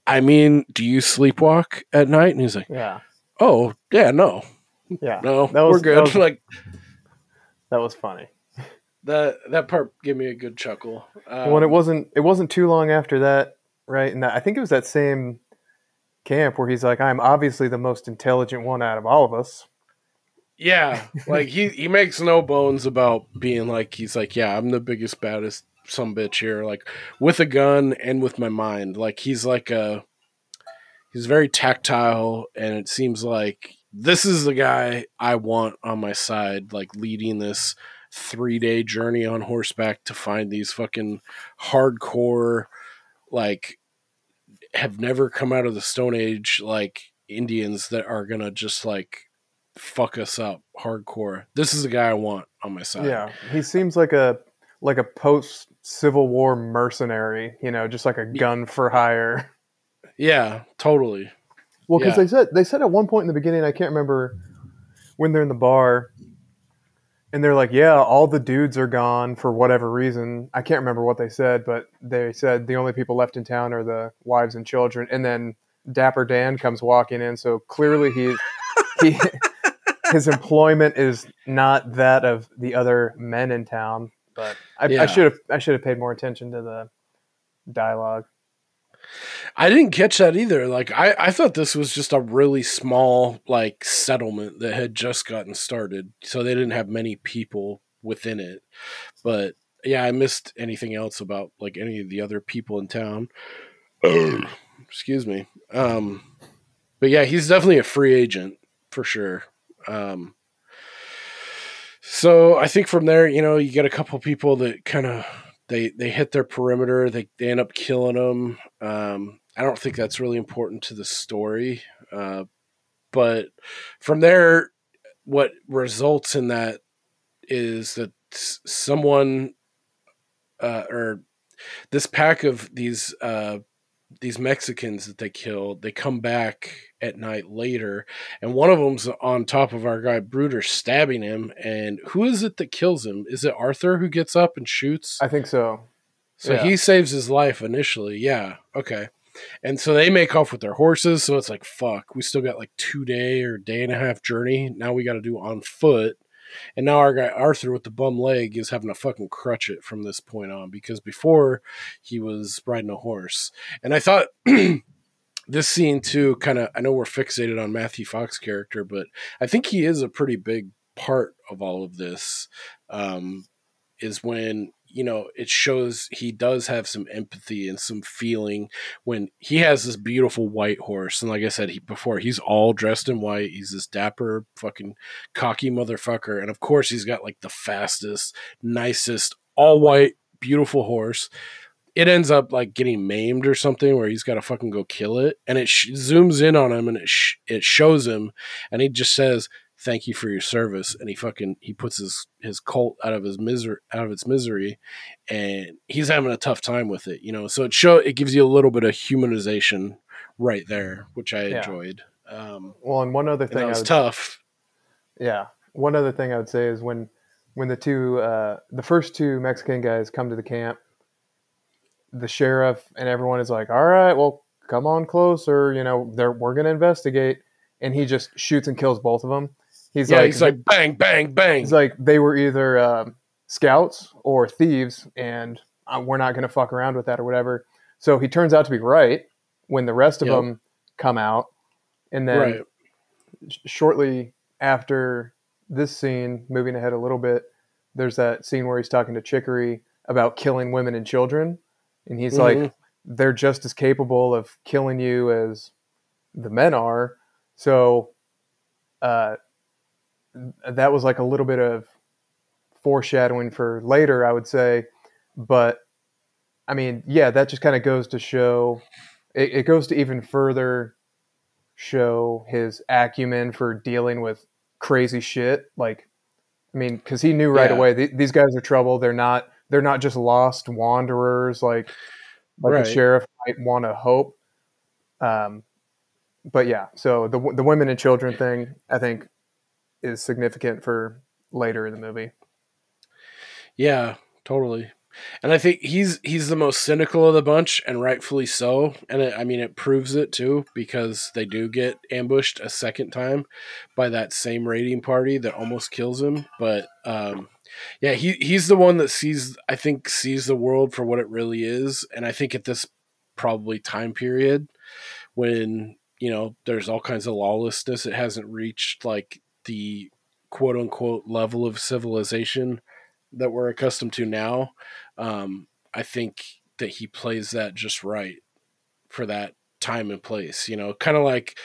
"I 0.08 0.22
mean, 0.22 0.66
do 0.72 0.84
you 0.84 1.00
sleepwalk 1.00 1.84
at 1.94 2.08
night?" 2.10 2.32
And 2.32 2.42
he's 2.42 2.56
like, 2.56 2.68
yeah, 2.70 3.02
"Oh, 3.40 3.74
yeah, 3.92 4.12
no, 4.12 4.44
yeah. 5.02 5.22
no, 5.24 5.48
That 5.48 5.62
was- 5.62 5.74
we're 5.76 5.80
good." 5.82 5.98
that 5.98 6.02
was- 6.06 6.16
like 6.16 6.42
That 7.70 7.80
was 7.80 7.94
funny. 7.96 8.28
That 9.06 9.38
that 9.52 9.68
part 9.68 9.94
gave 10.04 10.18
me 10.18 10.28
a 10.28 10.36
good 10.36 10.58
chuckle. 10.58 11.06
Um, 11.28 11.52
when 11.52 11.64
it 11.64 11.70
wasn't, 11.70 12.10
it 12.16 12.22
wasn't 12.22 12.50
too 12.50 12.68
long 12.68 12.92
after 12.92 13.20
that, 13.20 13.58
right? 13.88 14.12
And 14.12 14.24
that, 14.24 14.34
I 14.34 14.40
think 14.40 14.58
it 14.58 14.62
was 14.62 14.70
that 14.70 14.86
same 14.86 15.40
camp 16.26 16.58
where 16.58 16.70
he's 16.70 16.84
like, 16.84 17.02
"I'm 17.02 17.20
obviously 17.20 17.68
the 17.68 17.78
most 17.78 18.08
intelligent 18.08 18.64
one 18.64 18.82
out 18.82 18.98
of 18.98 19.06
all 19.06 19.26
of 19.26 19.34
us." 19.34 19.68
Yeah, 20.58 21.08
like 21.28 21.48
he 21.48 21.70
he 21.70 21.88
makes 21.88 22.22
no 22.22 22.42
bones 22.42 22.86
about 22.86 23.26
being 23.38 23.68
like 23.68 23.96
he's 23.96 24.16
like, 24.16 24.36
yeah, 24.36 24.58
I'm 24.58 24.70
the 24.70 24.80
biggest 24.80 25.20
baddest 25.20 25.66
some 25.86 26.16
bitch 26.16 26.40
here, 26.40 26.64
like 26.64 26.88
with 27.20 27.40
a 27.40 27.46
gun 27.46 27.94
and 27.94 28.22
with 28.22 28.40
my 28.40 28.50
mind. 28.50 28.96
Like 28.96 29.20
he's 29.20 29.46
like 29.46 29.70
a 29.70 30.06
he's 31.12 31.26
very 31.26 31.50
tactile, 31.50 32.46
and 32.56 32.76
it 32.76 32.88
seems 32.88 33.24
like 33.24 33.76
this 33.92 34.26
is 34.26 34.46
the 34.46 34.54
guy 34.54 35.06
I 35.20 35.36
want 35.36 35.76
on 35.84 36.00
my 36.00 36.14
side, 36.14 36.74
like 36.74 36.96
leading 36.96 37.40
this 37.40 37.76
three 38.14 38.60
day 38.60 38.84
journey 38.84 39.26
on 39.26 39.42
horseback 39.42 40.04
to 40.04 40.14
find 40.14 40.52
these 40.52 40.72
fucking 40.72 41.20
hardcore, 41.62 42.66
like 43.32 43.80
have 44.74 45.00
never 45.00 45.30
come 45.30 45.52
out 45.52 45.66
of 45.66 45.76
the 45.76 45.82
Stone 45.82 46.16
Age, 46.16 46.62
like 46.64 47.02
Indians 47.28 47.90
that 47.90 48.06
are 48.06 48.26
gonna 48.26 48.52
just 48.52 48.86
like 48.86 49.18
fuck 49.76 50.18
us 50.18 50.38
up 50.38 50.62
hardcore. 50.80 51.46
This 51.56 51.74
is 51.74 51.84
the 51.84 51.90
guy 51.90 52.10
I 52.10 52.14
want 52.14 52.46
on 52.64 52.74
my 52.74 52.84
side. 52.84 53.06
Yeah, 53.06 53.32
he 53.52 53.62
seems 53.62 53.96
like 53.98 54.14
a 54.14 54.38
like 54.82 54.98
a 54.98 55.04
post 55.04 55.68
Civil 55.82 56.28
War 56.28 56.56
mercenary. 56.56 57.56
You 57.64 57.72
know, 57.72 57.88
just 57.88 58.06
like 58.06 58.18
a 58.18 58.26
gun 58.26 58.66
for 58.66 58.90
hire. 58.90 59.50
Yeah, 60.18 60.64
totally. 60.78 61.32
Well, 61.90 61.98
because 62.00 62.16
Yeah. 62.18 62.24
they 62.24 62.28
said 62.28 62.48
they 62.54 62.64
said 62.64 62.82
at 62.82 62.92
one 62.92 63.08
point 63.08 63.24
in 63.24 63.28
the 63.28 63.34
beginning, 63.34 63.64
I 63.64 63.72
can't 63.72 63.90
remember 63.90 64.38
when 65.18 65.32
they're 65.32 65.42
in 65.42 65.48
the 65.48 65.56
bar, 65.56 66.12
and 67.34 67.44
they're 67.44 67.56
like, 67.56 67.72
"Yeah, 67.74 67.96
all 67.96 68.28
the 68.28 68.40
dudes 68.40 68.78
are 68.78 68.88
gone 68.88 69.36
for 69.36 69.52
whatever 69.52 69.92
reason." 69.92 70.50
I 70.54 70.62
can't 70.62 70.80
remember 70.80 71.04
what 71.04 71.18
they 71.18 71.30
said, 71.30 71.66
but 71.66 71.88
they 72.00 72.32
said 72.32 72.68
the 72.68 72.76
only 72.76 72.94
people 72.94 73.16
left 73.18 73.36
in 73.36 73.44
town 73.44 73.74
are 73.74 73.84
the 73.84 74.14
wives 74.24 74.56
and 74.56 74.66
children. 74.66 75.08
And 75.12 75.26
then 75.26 75.56
Dapper 75.92 76.26
Dan 76.26 76.58
comes 76.58 76.82
walking 76.82 77.22
in, 77.22 77.36
so 77.36 77.60
clearly 77.68 78.12
he 78.12 78.36
he 79.02 79.20
his 80.12 80.28
employment 80.28 80.96
is 80.96 81.28
not 81.48 81.94
that 81.94 82.24
of 82.24 82.48
the 82.58 82.76
other 82.76 83.16
men 83.18 83.52
in 83.52 83.66
town. 83.66 84.12
But 84.36 84.56
I 84.80 85.06
should 85.08 85.24
have 85.26 85.40
I 85.50 85.58
should 85.58 85.74
have 85.74 85.84
paid 85.84 85.98
more 85.98 86.12
attention 86.12 86.52
to 86.52 86.62
the 86.62 86.90
dialogue. 87.72 88.26
I 89.56 89.70
didn't 89.70 89.92
catch 89.92 90.18
that 90.18 90.36
either. 90.36 90.68
Like 90.68 90.92
I, 90.92 91.16
I 91.18 91.32
thought 91.32 91.54
this 91.54 91.76
was 91.76 91.94
just 91.94 92.14
a 92.14 92.20
really 92.20 92.64
small 92.64 93.40
like 93.48 93.84
settlement 93.84 94.60
that 94.60 94.74
had 94.74 94.96
just 94.96 95.26
gotten 95.26 95.54
started. 95.54 96.14
So 96.24 96.44
they 96.44 96.54
didn't 96.54 96.72
have 96.72 96.90
many 96.90 97.16
people 97.18 97.82
within 98.02 98.40
it. 98.40 98.64
But 99.24 99.56
yeah, 99.84 100.04
I 100.04 100.12
missed 100.12 100.54
anything 100.58 100.96
else 100.96 101.22
about 101.22 101.52
like 101.60 101.78
any 101.78 102.00
of 102.00 102.10
the 102.10 102.22
other 102.22 102.42
people 102.42 102.80
in 102.80 102.88
town. 102.88 103.30
Excuse 104.82 105.28
me. 105.28 105.48
Um 105.72 106.24
but 107.00 107.10
yeah, 107.10 107.26
he's 107.26 107.50
definitely 107.50 107.80
a 107.80 107.84
free 107.84 108.14
agent 108.14 108.58
for 108.92 109.04
sure. 109.04 109.44
Um 109.88 110.36
so 112.02 112.58
I 112.58 112.68
think 112.68 112.88
from 112.88 113.06
there, 113.06 113.28
you 113.28 113.42
know, 113.42 113.58
you 113.58 113.72
get 113.72 113.86
a 113.86 113.90
couple 113.90 114.20
people 114.20 114.58
that 114.58 114.84
kind 114.84 115.06
of 115.06 115.26
they 115.70 115.90
they 115.90 116.10
hit 116.10 116.32
their 116.32 116.44
perimeter. 116.44 117.10
They 117.10 117.30
they 117.40 117.50
end 117.50 117.60
up 117.60 117.74
killing 117.74 118.16
them. 118.16 118.58
Um, 118.82 119.40
I 119.58 119.64
don't 119.64 119.78
think 119.78 119.96
that's 119.96 120.20
really 120.20 120.38
important 120.38 120.84
to 120.84 120.94
the 120.94 121.06
story, 121.06 121.82
uh, 122.12 122.46
but 123.12 123.48
from 124.00 124.20
there, 124.20 124.72
what 125.26 125.52
results 125.68 126.36
in 126.36 126.50
that 126.50 126.82
is 127.44 127.96
that 127.96 128.12
someone 128.34 129.54
uh, 130.60 130.84
or 130.90 131.22
this 131.92 132.06
pack 132.06 132.44
of 132.44 132.74
these 132.74 133.14
uh, 133.22 133.60
these 134.24 134.40
Mexicans 134.40 135.06
that 135.06 135.18
they 135.18 135.30
killed, 135.30 135.82
they 135.82 135.92
come 135.92 136.22
back 136.22 136.72
at 137.02 137.18
night 137.18 137.50
later, 137.50 138.06
and 138.42 138.54
one 138.54 138.70
of 138.70 138.80
them's 138.80 139.10
on 139.22 139.44
top 139.44 139.74
of 139.74 139.86
our 139.86 140.02
guy 140.02 140.22
Brooder, 140.22 140.62
stabbing 140.62 141.22
him. 141.22 141.52
And 141.62 142.00
who 142.08 142.24
is 142.24 142.42
it 142.42 142.56
that 142.58 142.72
kills 142.72 143.06
him? 143.06 143.26
Is 143.28 143.44
it 143.44 143.54
Arthur 143.58 143.98
who 143.98 144.08
gets 144.08 144.34
up 144.36 144.54
and 144.56 144.68
shoots? 144.68 145.20
I 145.22 145.28
think 145.28 145.46
so. 145.46 145.82
So 146.38 146.54
Yeah. 146.54 146.64
he 146.64 146.78
saves 146.78 147.12
his 147.12 147.30
life 147.30 147.62
initially. 147.62 148.18
Yeah. 148.18 148.56
Okay. 148.74 149.10
And 149.62 149.78
so 149.80 149.94
they 149.94 150.10
make 150.10 150.36
off 150.36 150.52
with 150.54 150.62
their 150.62 150.76
horses. 150.76 151.24
So 151.24 151.36
it's 151.38 151.50
like, 151.50 151.66
fuck, 151.66 152.16
we 152.16 152.22
still 152.22 152.42
got 152.42 152.58
like 152.58 152.72
two 152.78 153.04
day 153.04 153.42
or 153.44 153.58
day 153.58 153.84
and 153.84 153.92
a 153.92 154.00
half 154.00 154.24
journey. 154.24 154.74
Now 154.76 154.94
we 154.94 155.04
got 155.04 155.14
to 155.14 155.22
do 155.22 155.38
on 155.38 155.62
foot. 155.62 156.18
And 156.76 156.86
now 156.86 156.98
our 156.98 157.14
guy 157.14 157.30
Arthur 157.30 157.72
with 157.72 157.84
the 157.84 157.90
bum 157.90 158.20
leg 158.20 158.58
is 158.58 158.70
having 158.70 158.90
to 158.90 158.96
fucking 158.96 159.30
crutch 159.30 159.70
it 159.70 159.84
from 159.84 160.04
this 160.04 160.20
point 160.20 160.52
on 160.52 160.70
because 160.70 161.00
before 161.00 161.62
he 162.02 162.20
was 162.20 162.62
riding 162.66 162.90
a 162.90 162.96
horse. 162.96 163.52
And 163.82 163.94
I 163.94 164.00
thought 164.00 164.28
this 165.48 165.68
scene 165.68 166.02
too 166.02 166.36
kind 166.38 166.60
of 166.60 166.70
I 166.76 166.82
know 166.82 166.94
we're 166.94 167.06
fixated 167.06 167.62
on 167.62 167.72
Matthew 167.72 168.06
Fox 168.06 168.38
character, 168.40 168.84
but 168.84 169.08
I 169.40 169.48
think 169.48 169.68
he 169.68 169.86
is 169.86 170.02
a 170.02 170.10
pretty 170.10 170.36
big 170.36 170.70
part 170.96 171.36
of 171.50 171.62
all 171.62 171.84
of 171.84 171.98
this. 171.98 172.48
Um, 172.90 173.46
is 174.00 174.24
when 174.24 174.72
you 174.94 175.04
know 175.04 175.28
it 175.36 175.50
shows 175.50 176.08
he 176.12 176.32
does 176.32 176.68
have 176.68 176.88
some 176.88 177.08
empathy 177.12 177.68
and 177.68 177.80
some 177.80 178.02
feeling 178.02 178.70
when 179.04 179.28
he 179.40 179.58
has 179.58 179.84
this 179.84 179.96
beautiful 179.96 180.48
white 180.48 180.80
horse. 180.80 181.22
And 181.22 181.30
like 181.30 181.44
i 181.44 181.50
said 181.50 181.70
he 181.70 181.80
before 181.80 182.20
he's 182.20 182.40
all 182.40 182.74
dressed 182.74 183.10
in 183.10 183.20
white. 183.20 183.50
He's 183.50 183.72
this 183.72 183.88
dapper 183.88 184.46
fucking 184.56 184.96
cocky 185.34 185.70
motherfucker. 185.70 186.40
And 186.40 186.50
of 186.50 186.60
course 186.60 186.90
he's 186.90 187.06
got 187.06 187.24
like 187.24 187.38
the 187.42 187.50
fastest 187.50 188.36
nicest 188.62 189.36
all 189.56 189.80
white 189.80 190.14
beautiful 190.40 190.84
horse. 190.84 191.30
It 191.96 192.08
ends 192.08 192.32
up 192.32 192.52
like 192.52 192.74
getting 192.74 193.06
maimed 193.06 193.46
or 193.46 193.54
something 193.54 193.96
where 193.96 194.10
he's 194.10 194.24
got 194.24 194.34
to 194.36 194.42
fucking 194.42 194.72
go 194.72 194.84
kill 194.84 195.20
it. 195.20 195.38
And 195.46 195.58
it 195.58 195.70
sh- 195.70 195.92
zooms 195.92 196.42
in 196.42 196.56
on 196.56 196.72
him 196.72 196.88
and 196.88 196.98
it 196.98 197.08
sh- 197.08 197.36
it 197.48 197.64
shows 197.64 198.08
him. 198.08 198.32
And 198.72 198.82
he 198.82 198.90
just 198.90 199.14
says 199.14 199.48
thank 199.84 200.08
you 200.08 200.14
for 200.14 200.30
your 200.30 200.42
service 200.42 200.96
and 201.00 201.10
he 201.10 201.16
fucking 201.16 201.56
he 201.60 201.74
puts 201.74 201.98
his 201.98 202.26
his 202.40 202.60
cult 202.60 202.96
out 203.04 203.14
of 203.14 203.24
his 203.24 203.38
misery 203.40 203.78
out 203.94 204.06
of 204.06 204.12
its 204.12 204.26
misery 204.26 204.80
and 205.30 205.72
he's 205.88 206.08
having 206.08 206.32
a 206.32 206.38
tough 206.38 206.62
time 206.62 206.88
with 206.88 207.08
it 207.08 207.22
you 207.22 207.32
know 207.32 207.48
so 207.48 207.64
it 207.64 207.74
show 207.74 207.98
it 207.98 208.16
gives 208.16 208.34
you 208.34 208.46
a 208.46 208.48
little 208.48 208.72
bit 208.72 208.84
of 208.84 208.92
humanization 208.94 209.98
right 210.38 210.64
there 210.68 211.08
which 211.14 211.34
i 211.34 211.48
Yeah. 211.48 211.58
enjoyed 211.58 212.02
um 212.30 212.74
Well, 212.82 213.02
and 213.02 213.14
one 213.14 213.28
other 213.28 213.46
thing 213.48 213.58
that 213.58 213.68
was 213.68 213.80
would, 213.80 213.88
tough 213.88 214.40
yeah, 215.20 215.48
one 215.74 215.96
other 215.96 216.12
thing 216.12 216.34
I 216.34 216.38
would 216.38 216.50
say 216.50 216.68
is 216.68 216.82
when 216.82 217.10
when 217.54 217.68
the 217.68 217.76
two 217.76 218.20
uh, 218.20 218.58
the 218.72 218.82
first 218.82 219.16
two 219.16 219.40
Mexican 219.40 219.80
guys 219.82 220.10
come 220.10 220.30
to 220.32 220.36
the 220.36 220.42
camp, 220.44 220.80
the 222.12 222.28
sheriff 222.28 222.84
and 222.98 223.08
everyone 223.08 223.40
is 223.40 223.50
like, 223.50 223.70
"All 223.70 223.86
right, 223.86 224.14
well, 224.14 224.44
come 224.68 224.88
on 224.88 225.06
closer. 225.06 225.72
You 225.74 225.84
know, 225.84 226.12
they're, 226.16 226.32
we're 226.32 226.56
gonna 226.56 226.70
investigate." 226.70 227.40
And 227.82 227.94
he 227.94 228.06
just 228.06 228.30
shoots 228.38 228.68
and 228.68 228.78
kills 228.78 229.00
both 229.00 229.24
of 229.24 229.30
them. 229.30 229.50
He's 229.94 230.10
yeah 230.10 230.18
like, 230.18 230.26
he's 230.28 230.42
like 230.42 230.64
bang 230.66 230.96
bang 230.96 231.34
bang 231.34 231.60
He's 231.60 231.72
like, 231.72 231.94
they 232.00 232.20
were 232.20 232.36
either 232.36 232.80
um, 232.80 233.16
scouts 233.48 234.14
or 234.24 234.48
thieves, 234.48 235.08
and 235.16 235.60
uh, 235.88 236.02
we're 236.04 236.18
not 236.18 236.34
going 236.34 236.42
to 236.44 236.50
fuck 236.50 236.74
around 236.74 236.96
with 236.96 237.06
that 237.06 237.20
or 237.20 237.24
whatever. 237.24 237.66
So 238.00 238.18
he 238.20 238.28
turns 238.28 238.54
out 238.54 238.66
to 238.66 238.72
be 238.72 238.80
right 238.80 239.22
when 239.68 239.86
the 239.86 239.94
rest 239.94 240.22
of 240.22 240.28
Yep. 240.28 240.36
them 240.38 240.60
come 240.98 241.18
out. 241.18 241.48
And 242.12 242.28
then 242.28 242.38
right 242.40 242.62
sh- 243.50 243.58
shortly 243.66 244.34
after 244.60 245.34
this 245.70 245.96
scene, 245.96 246.46
moving 246.50 246.76
ahead 246.76 246.94
a 246.94 246.98
little 246.98 247.18
bit, 247.18 247.44
there's 247.96 248.16
that 248.16 248.46
scene 248.46 248.66
where 248.68 248.78
he's 248.78 248.90
talking 248.90 249.14
to 249.16 249.22
Chicory 249.22 249.82
about 250.10 250.36
killing 250.36 250.72
women 250.72 250.96
and 250.96 251.06
children. 251.08 251.60
And 252.08 252.20
he's 252.20 252.34
Mhm. 252.36 252.64
like, 252.64 252.74
they're 253.06 253.34
just 253.34 253.64
as 253.66 253.74
capable 253.74 254.34
of 254.34 254.58
killing 254.66 255.00
you 255.00 255.32
as 255.32 255.72
the 256.34 256.50
men 256.50 256.74
are. 256.74 257.16
So 257.56 258.10
uh, 259.02 259.36
that 260.70 260.92
was 260.92 261.04
like 261.04 261.20
a 261.20 261.24
little 261.24 261.46
bit 261.46 261.60
of 261.60 261.86
foreshadowing 262.82 263.52
for 263.52 263.82
later, 263.84 264.26
I 264.26 264.32
would 264.32 264.48
say. 264.48 264.86
But 265.38 265.80
I 266.68 266.74
mean, 266.74 267.04
yeah, 267.08 267.32
that 267.32 267.50
just 267.50 267.62
kind 267.62 267.76
of 267.76 267.84
goes 267.84 268.08
to 268.10 268.20
show, 268.20 268.82
it, 269.36 269.52
it 269.54 269.64
goes 269.64 269.88
to 269.88 269.96
even 270.00 270.22
further 270.22 270.96
show 271.76 272.46
his 272.48 272.82
acumen 272.90 273.52
for 273.52 273.74
dealing 273.74 274.22
with 274.22 274.46
crazy 274.80 275.20
shit. 275.20 275.66
Like, 275.78 276.08
I 276.74 276.78
mean, 276.78 276.98
because 276.98 277.22
he 277.22 277.34
knew 277.34 277.50
right 277.52 277.70
Yeah. 277.70 277.76
away 277.76 277.94
th- 277.94 278.12
these 278.16 278.32
guys 278.32 278.56
are 278.56 278.62
trouble. 278.62 279.00
They're 279.00 279.14
not. 279.14 279.48
They're 279.70 279.82
not 279.82 280.02
just 280.02 280.16
lost 280.16 280.70
wanderers 280.70 281.64
like 281.64 281.90
like 282.62 282.74
Right. 282.74 282.86
the 282.86 282.92
sheriff 282.92 283.26
might 283.48 283.56
want 283.60 283.86
to 283.86 283.94
hope. 283.96 284.38
Um, 285.20 285.64
but 286.46 286.68
yeah, 286.68 286.88
so 286.96 287.28
the 287.28 287.40
the 287.56 287.64
women 287.64 287.90
and 287.90 287.98
children 287.98 288.36
thing, 288.38 288.76
I 288.90 289.00
think, 289.00 289.28
is 290.04 290.22
significant 290.22 290.84
for 290.84 291.22
later 291.52 291.88
in 291.88 291.94
the 291.94 292.00
movie. 292.00 292.32
Yeah, 293.76 294.16
totally. 294.44 294.92
And 295.44 295.52
I 295.52 295.58
think 295.58 295.82
he's 295.82 296.20
he's 296.24 296.50
the 296.50 296.56
most 296.56 296.82
cynical 296.82 297.28
of 297.28 297.36
the 297.36 297.42
bunch, 297.44 297.82
and 297.86 298.02
rightfully 298.02 298.48
so. 298.48 298.96
And 299.10 299.22
it, 299.22 299.34
I 299.38 299.44
mean, 299.44 299.60
it 299.60 299.76
proves 299.76 300.16
it 300.16 300.32
too 300.32 300.66
because 300.74 301.32
they 301.36 301.46
do 301.46 301.70
get 301.70 302.00
ambushed 302.12 302.60
a 302.60 302.70
second 302.70 303.12
time 303.12 303.46
by 303.96 304.10
that 304.10 304.34
same 304.34 304.68
raiding 304.68 305.02
party 305.02 305.38
that 305.38 305.54
almost 305.54 305.92
kills 305.92 306.22
him. 306.22 306.46
But 306.60 306.88
um, 307.06 307.48
yeah, 308.02 308.14
he 308.14 308.34
he's 308.34 308.68
the 308.68 308.76
one 308.76 308.98
that 308.98 309.10
sees 309.10 309.56
I 309.70 309.76
think 309.76 310.10
sees 310.10 310.48
the 310.48 310.56
world 310.56 310.94
for 310.94 311.06
what 311.06 311.20
it 311.20 311.30
really 311.30 311.64
is, 311.64 312.08
and 312.16 312.26
I 312.26 312.32
think 312.32 312.56
at 312.56 312.64
this 312.64 312.88
probably 313.36 313.80
time 313.80 314.14
period 314.14 314.68
when 315.36 315.96
you 316.20 316.30
know 316.30 316.56
there's 316.66 316.90
all 316.90 317.02
kinds 317.02 317.28
of 317.28 317.36
lawlessness, 317.36 318.06
it 318.06 318.14
hasn't 318.14 318.48
reached 318.48 319.06
like 319.06 319.42
the 319.66 320.12
quote 320.50 320.78
unquote 320.78 321.24
level 321.28 321.66
of 321.66 321.80
civilization 321.80 322.82
that 323.32 323.52
we're 323.52 323.70
accustomed 323.70 324.14
to 324.14 324.26
now. 324.26 324.72
Um, 325.18 325.68
I 325.94 326.04
think 326.04 326.44
that 326.78 326.90
he 326.90 327.08
plays 327.08 327.52
that 327.52 327.74
just 327.76 328.04
right 328.04 328.38
for 329.10 329.26
that 329.26 329.54
time 329.80 330.12
and 330.12 330.22
place. 330.22 330.68
You 330.68 330.78
know, 330.78 330.94
kind 330.94 331.18
of 331.18 331.24
like 331.24 331.58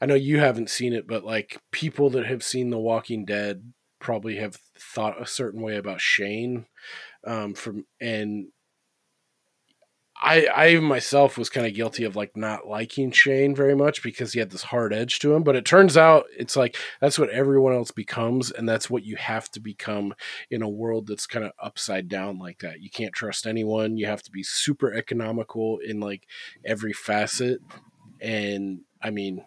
I 0.00 0.06
know 0.06 0.14
you 0.14 0.38
haven't 0.40 0.70
seen 0.70 0.92
it, 0.92 1.06
but 1.06 1.24
like 1.24 1.58
people 1.70 2.10
that 2.10 2.26
have 2.26 2.42
seen 2.42 2.70
The 2.70 2.78
Walking 2.78 3.24
Dead 3.24 3.72
probably 4.00 4.36
have 4.36 4.58
thought 4.78 5.20
a 5.20 5.26
certain 5.26 5.62
way 5.62 5.76
about 5.76 6.00
Shane. 6.00 6.66
Um, 7.26 7.54
from 7.54 7.86
and 8.00 8.48
I 10.24 10.48
I 10.54 10.80
myself 10.80 11.36
was 11.36 11.50
kind 11.50 11.66
of 11.66 11.74
guilty 11.74 12.04
of 12.04 12.16
like 12.16 12.34
not 12.34 12.66
liking 12.66 13.10
Shane 13.10 13.54
very 13.54 13.76
much 13.76 14.02
because 14.02 14.32
he 14.32 14.38
had 14.38 14.50
this 14.50 14.62
hard 14.62 14.94
edge 14.94 15.18
to 15.18 15.34
him. 15.34 15.42
But 15.42 15.54
it 15.54 15.66
turns 15.66 15.98
out 15.98 16.24
it's 16.36 16.56
like 16.56 16.76
that's 17.00 17.18
what 17.18 17.28
everyone 17.28 17.74
else 17.74 17.90
becomes, 17.90 18.50
and 18.50 18.66
that's 18.66 18.88
what 18.88 19.04
you 19.04 19.16
have 19.16 19.50
to 19.50 19.60
become 19.60 20.14
in 20.50 20.62
a 20.62 20.68
world 20.68 21.06
that's 21.06 21.26
kind 21.26 21.44
of 21.44 21.52
upside 21.62 22.08
down 22.08 22.38
like 22.38 22.60
that. 22.60 22.80
You 22.80 22.88
can't 22.88 23.12
trust 23.12 23.46
anyone. 23.46 23.98
You 23.98 24.06
have 24.06 24.22
to 24.22 24.30
be 24.30 24.42
super 24.42 24.94
economical 24.94 25.78
in 25.78 26.00
like 26.00 26.26
every 26.64 26.94
facet. 26.94 27.60
And 28.18 28.80
I 29.02 29.10
mean, 29.10 29.44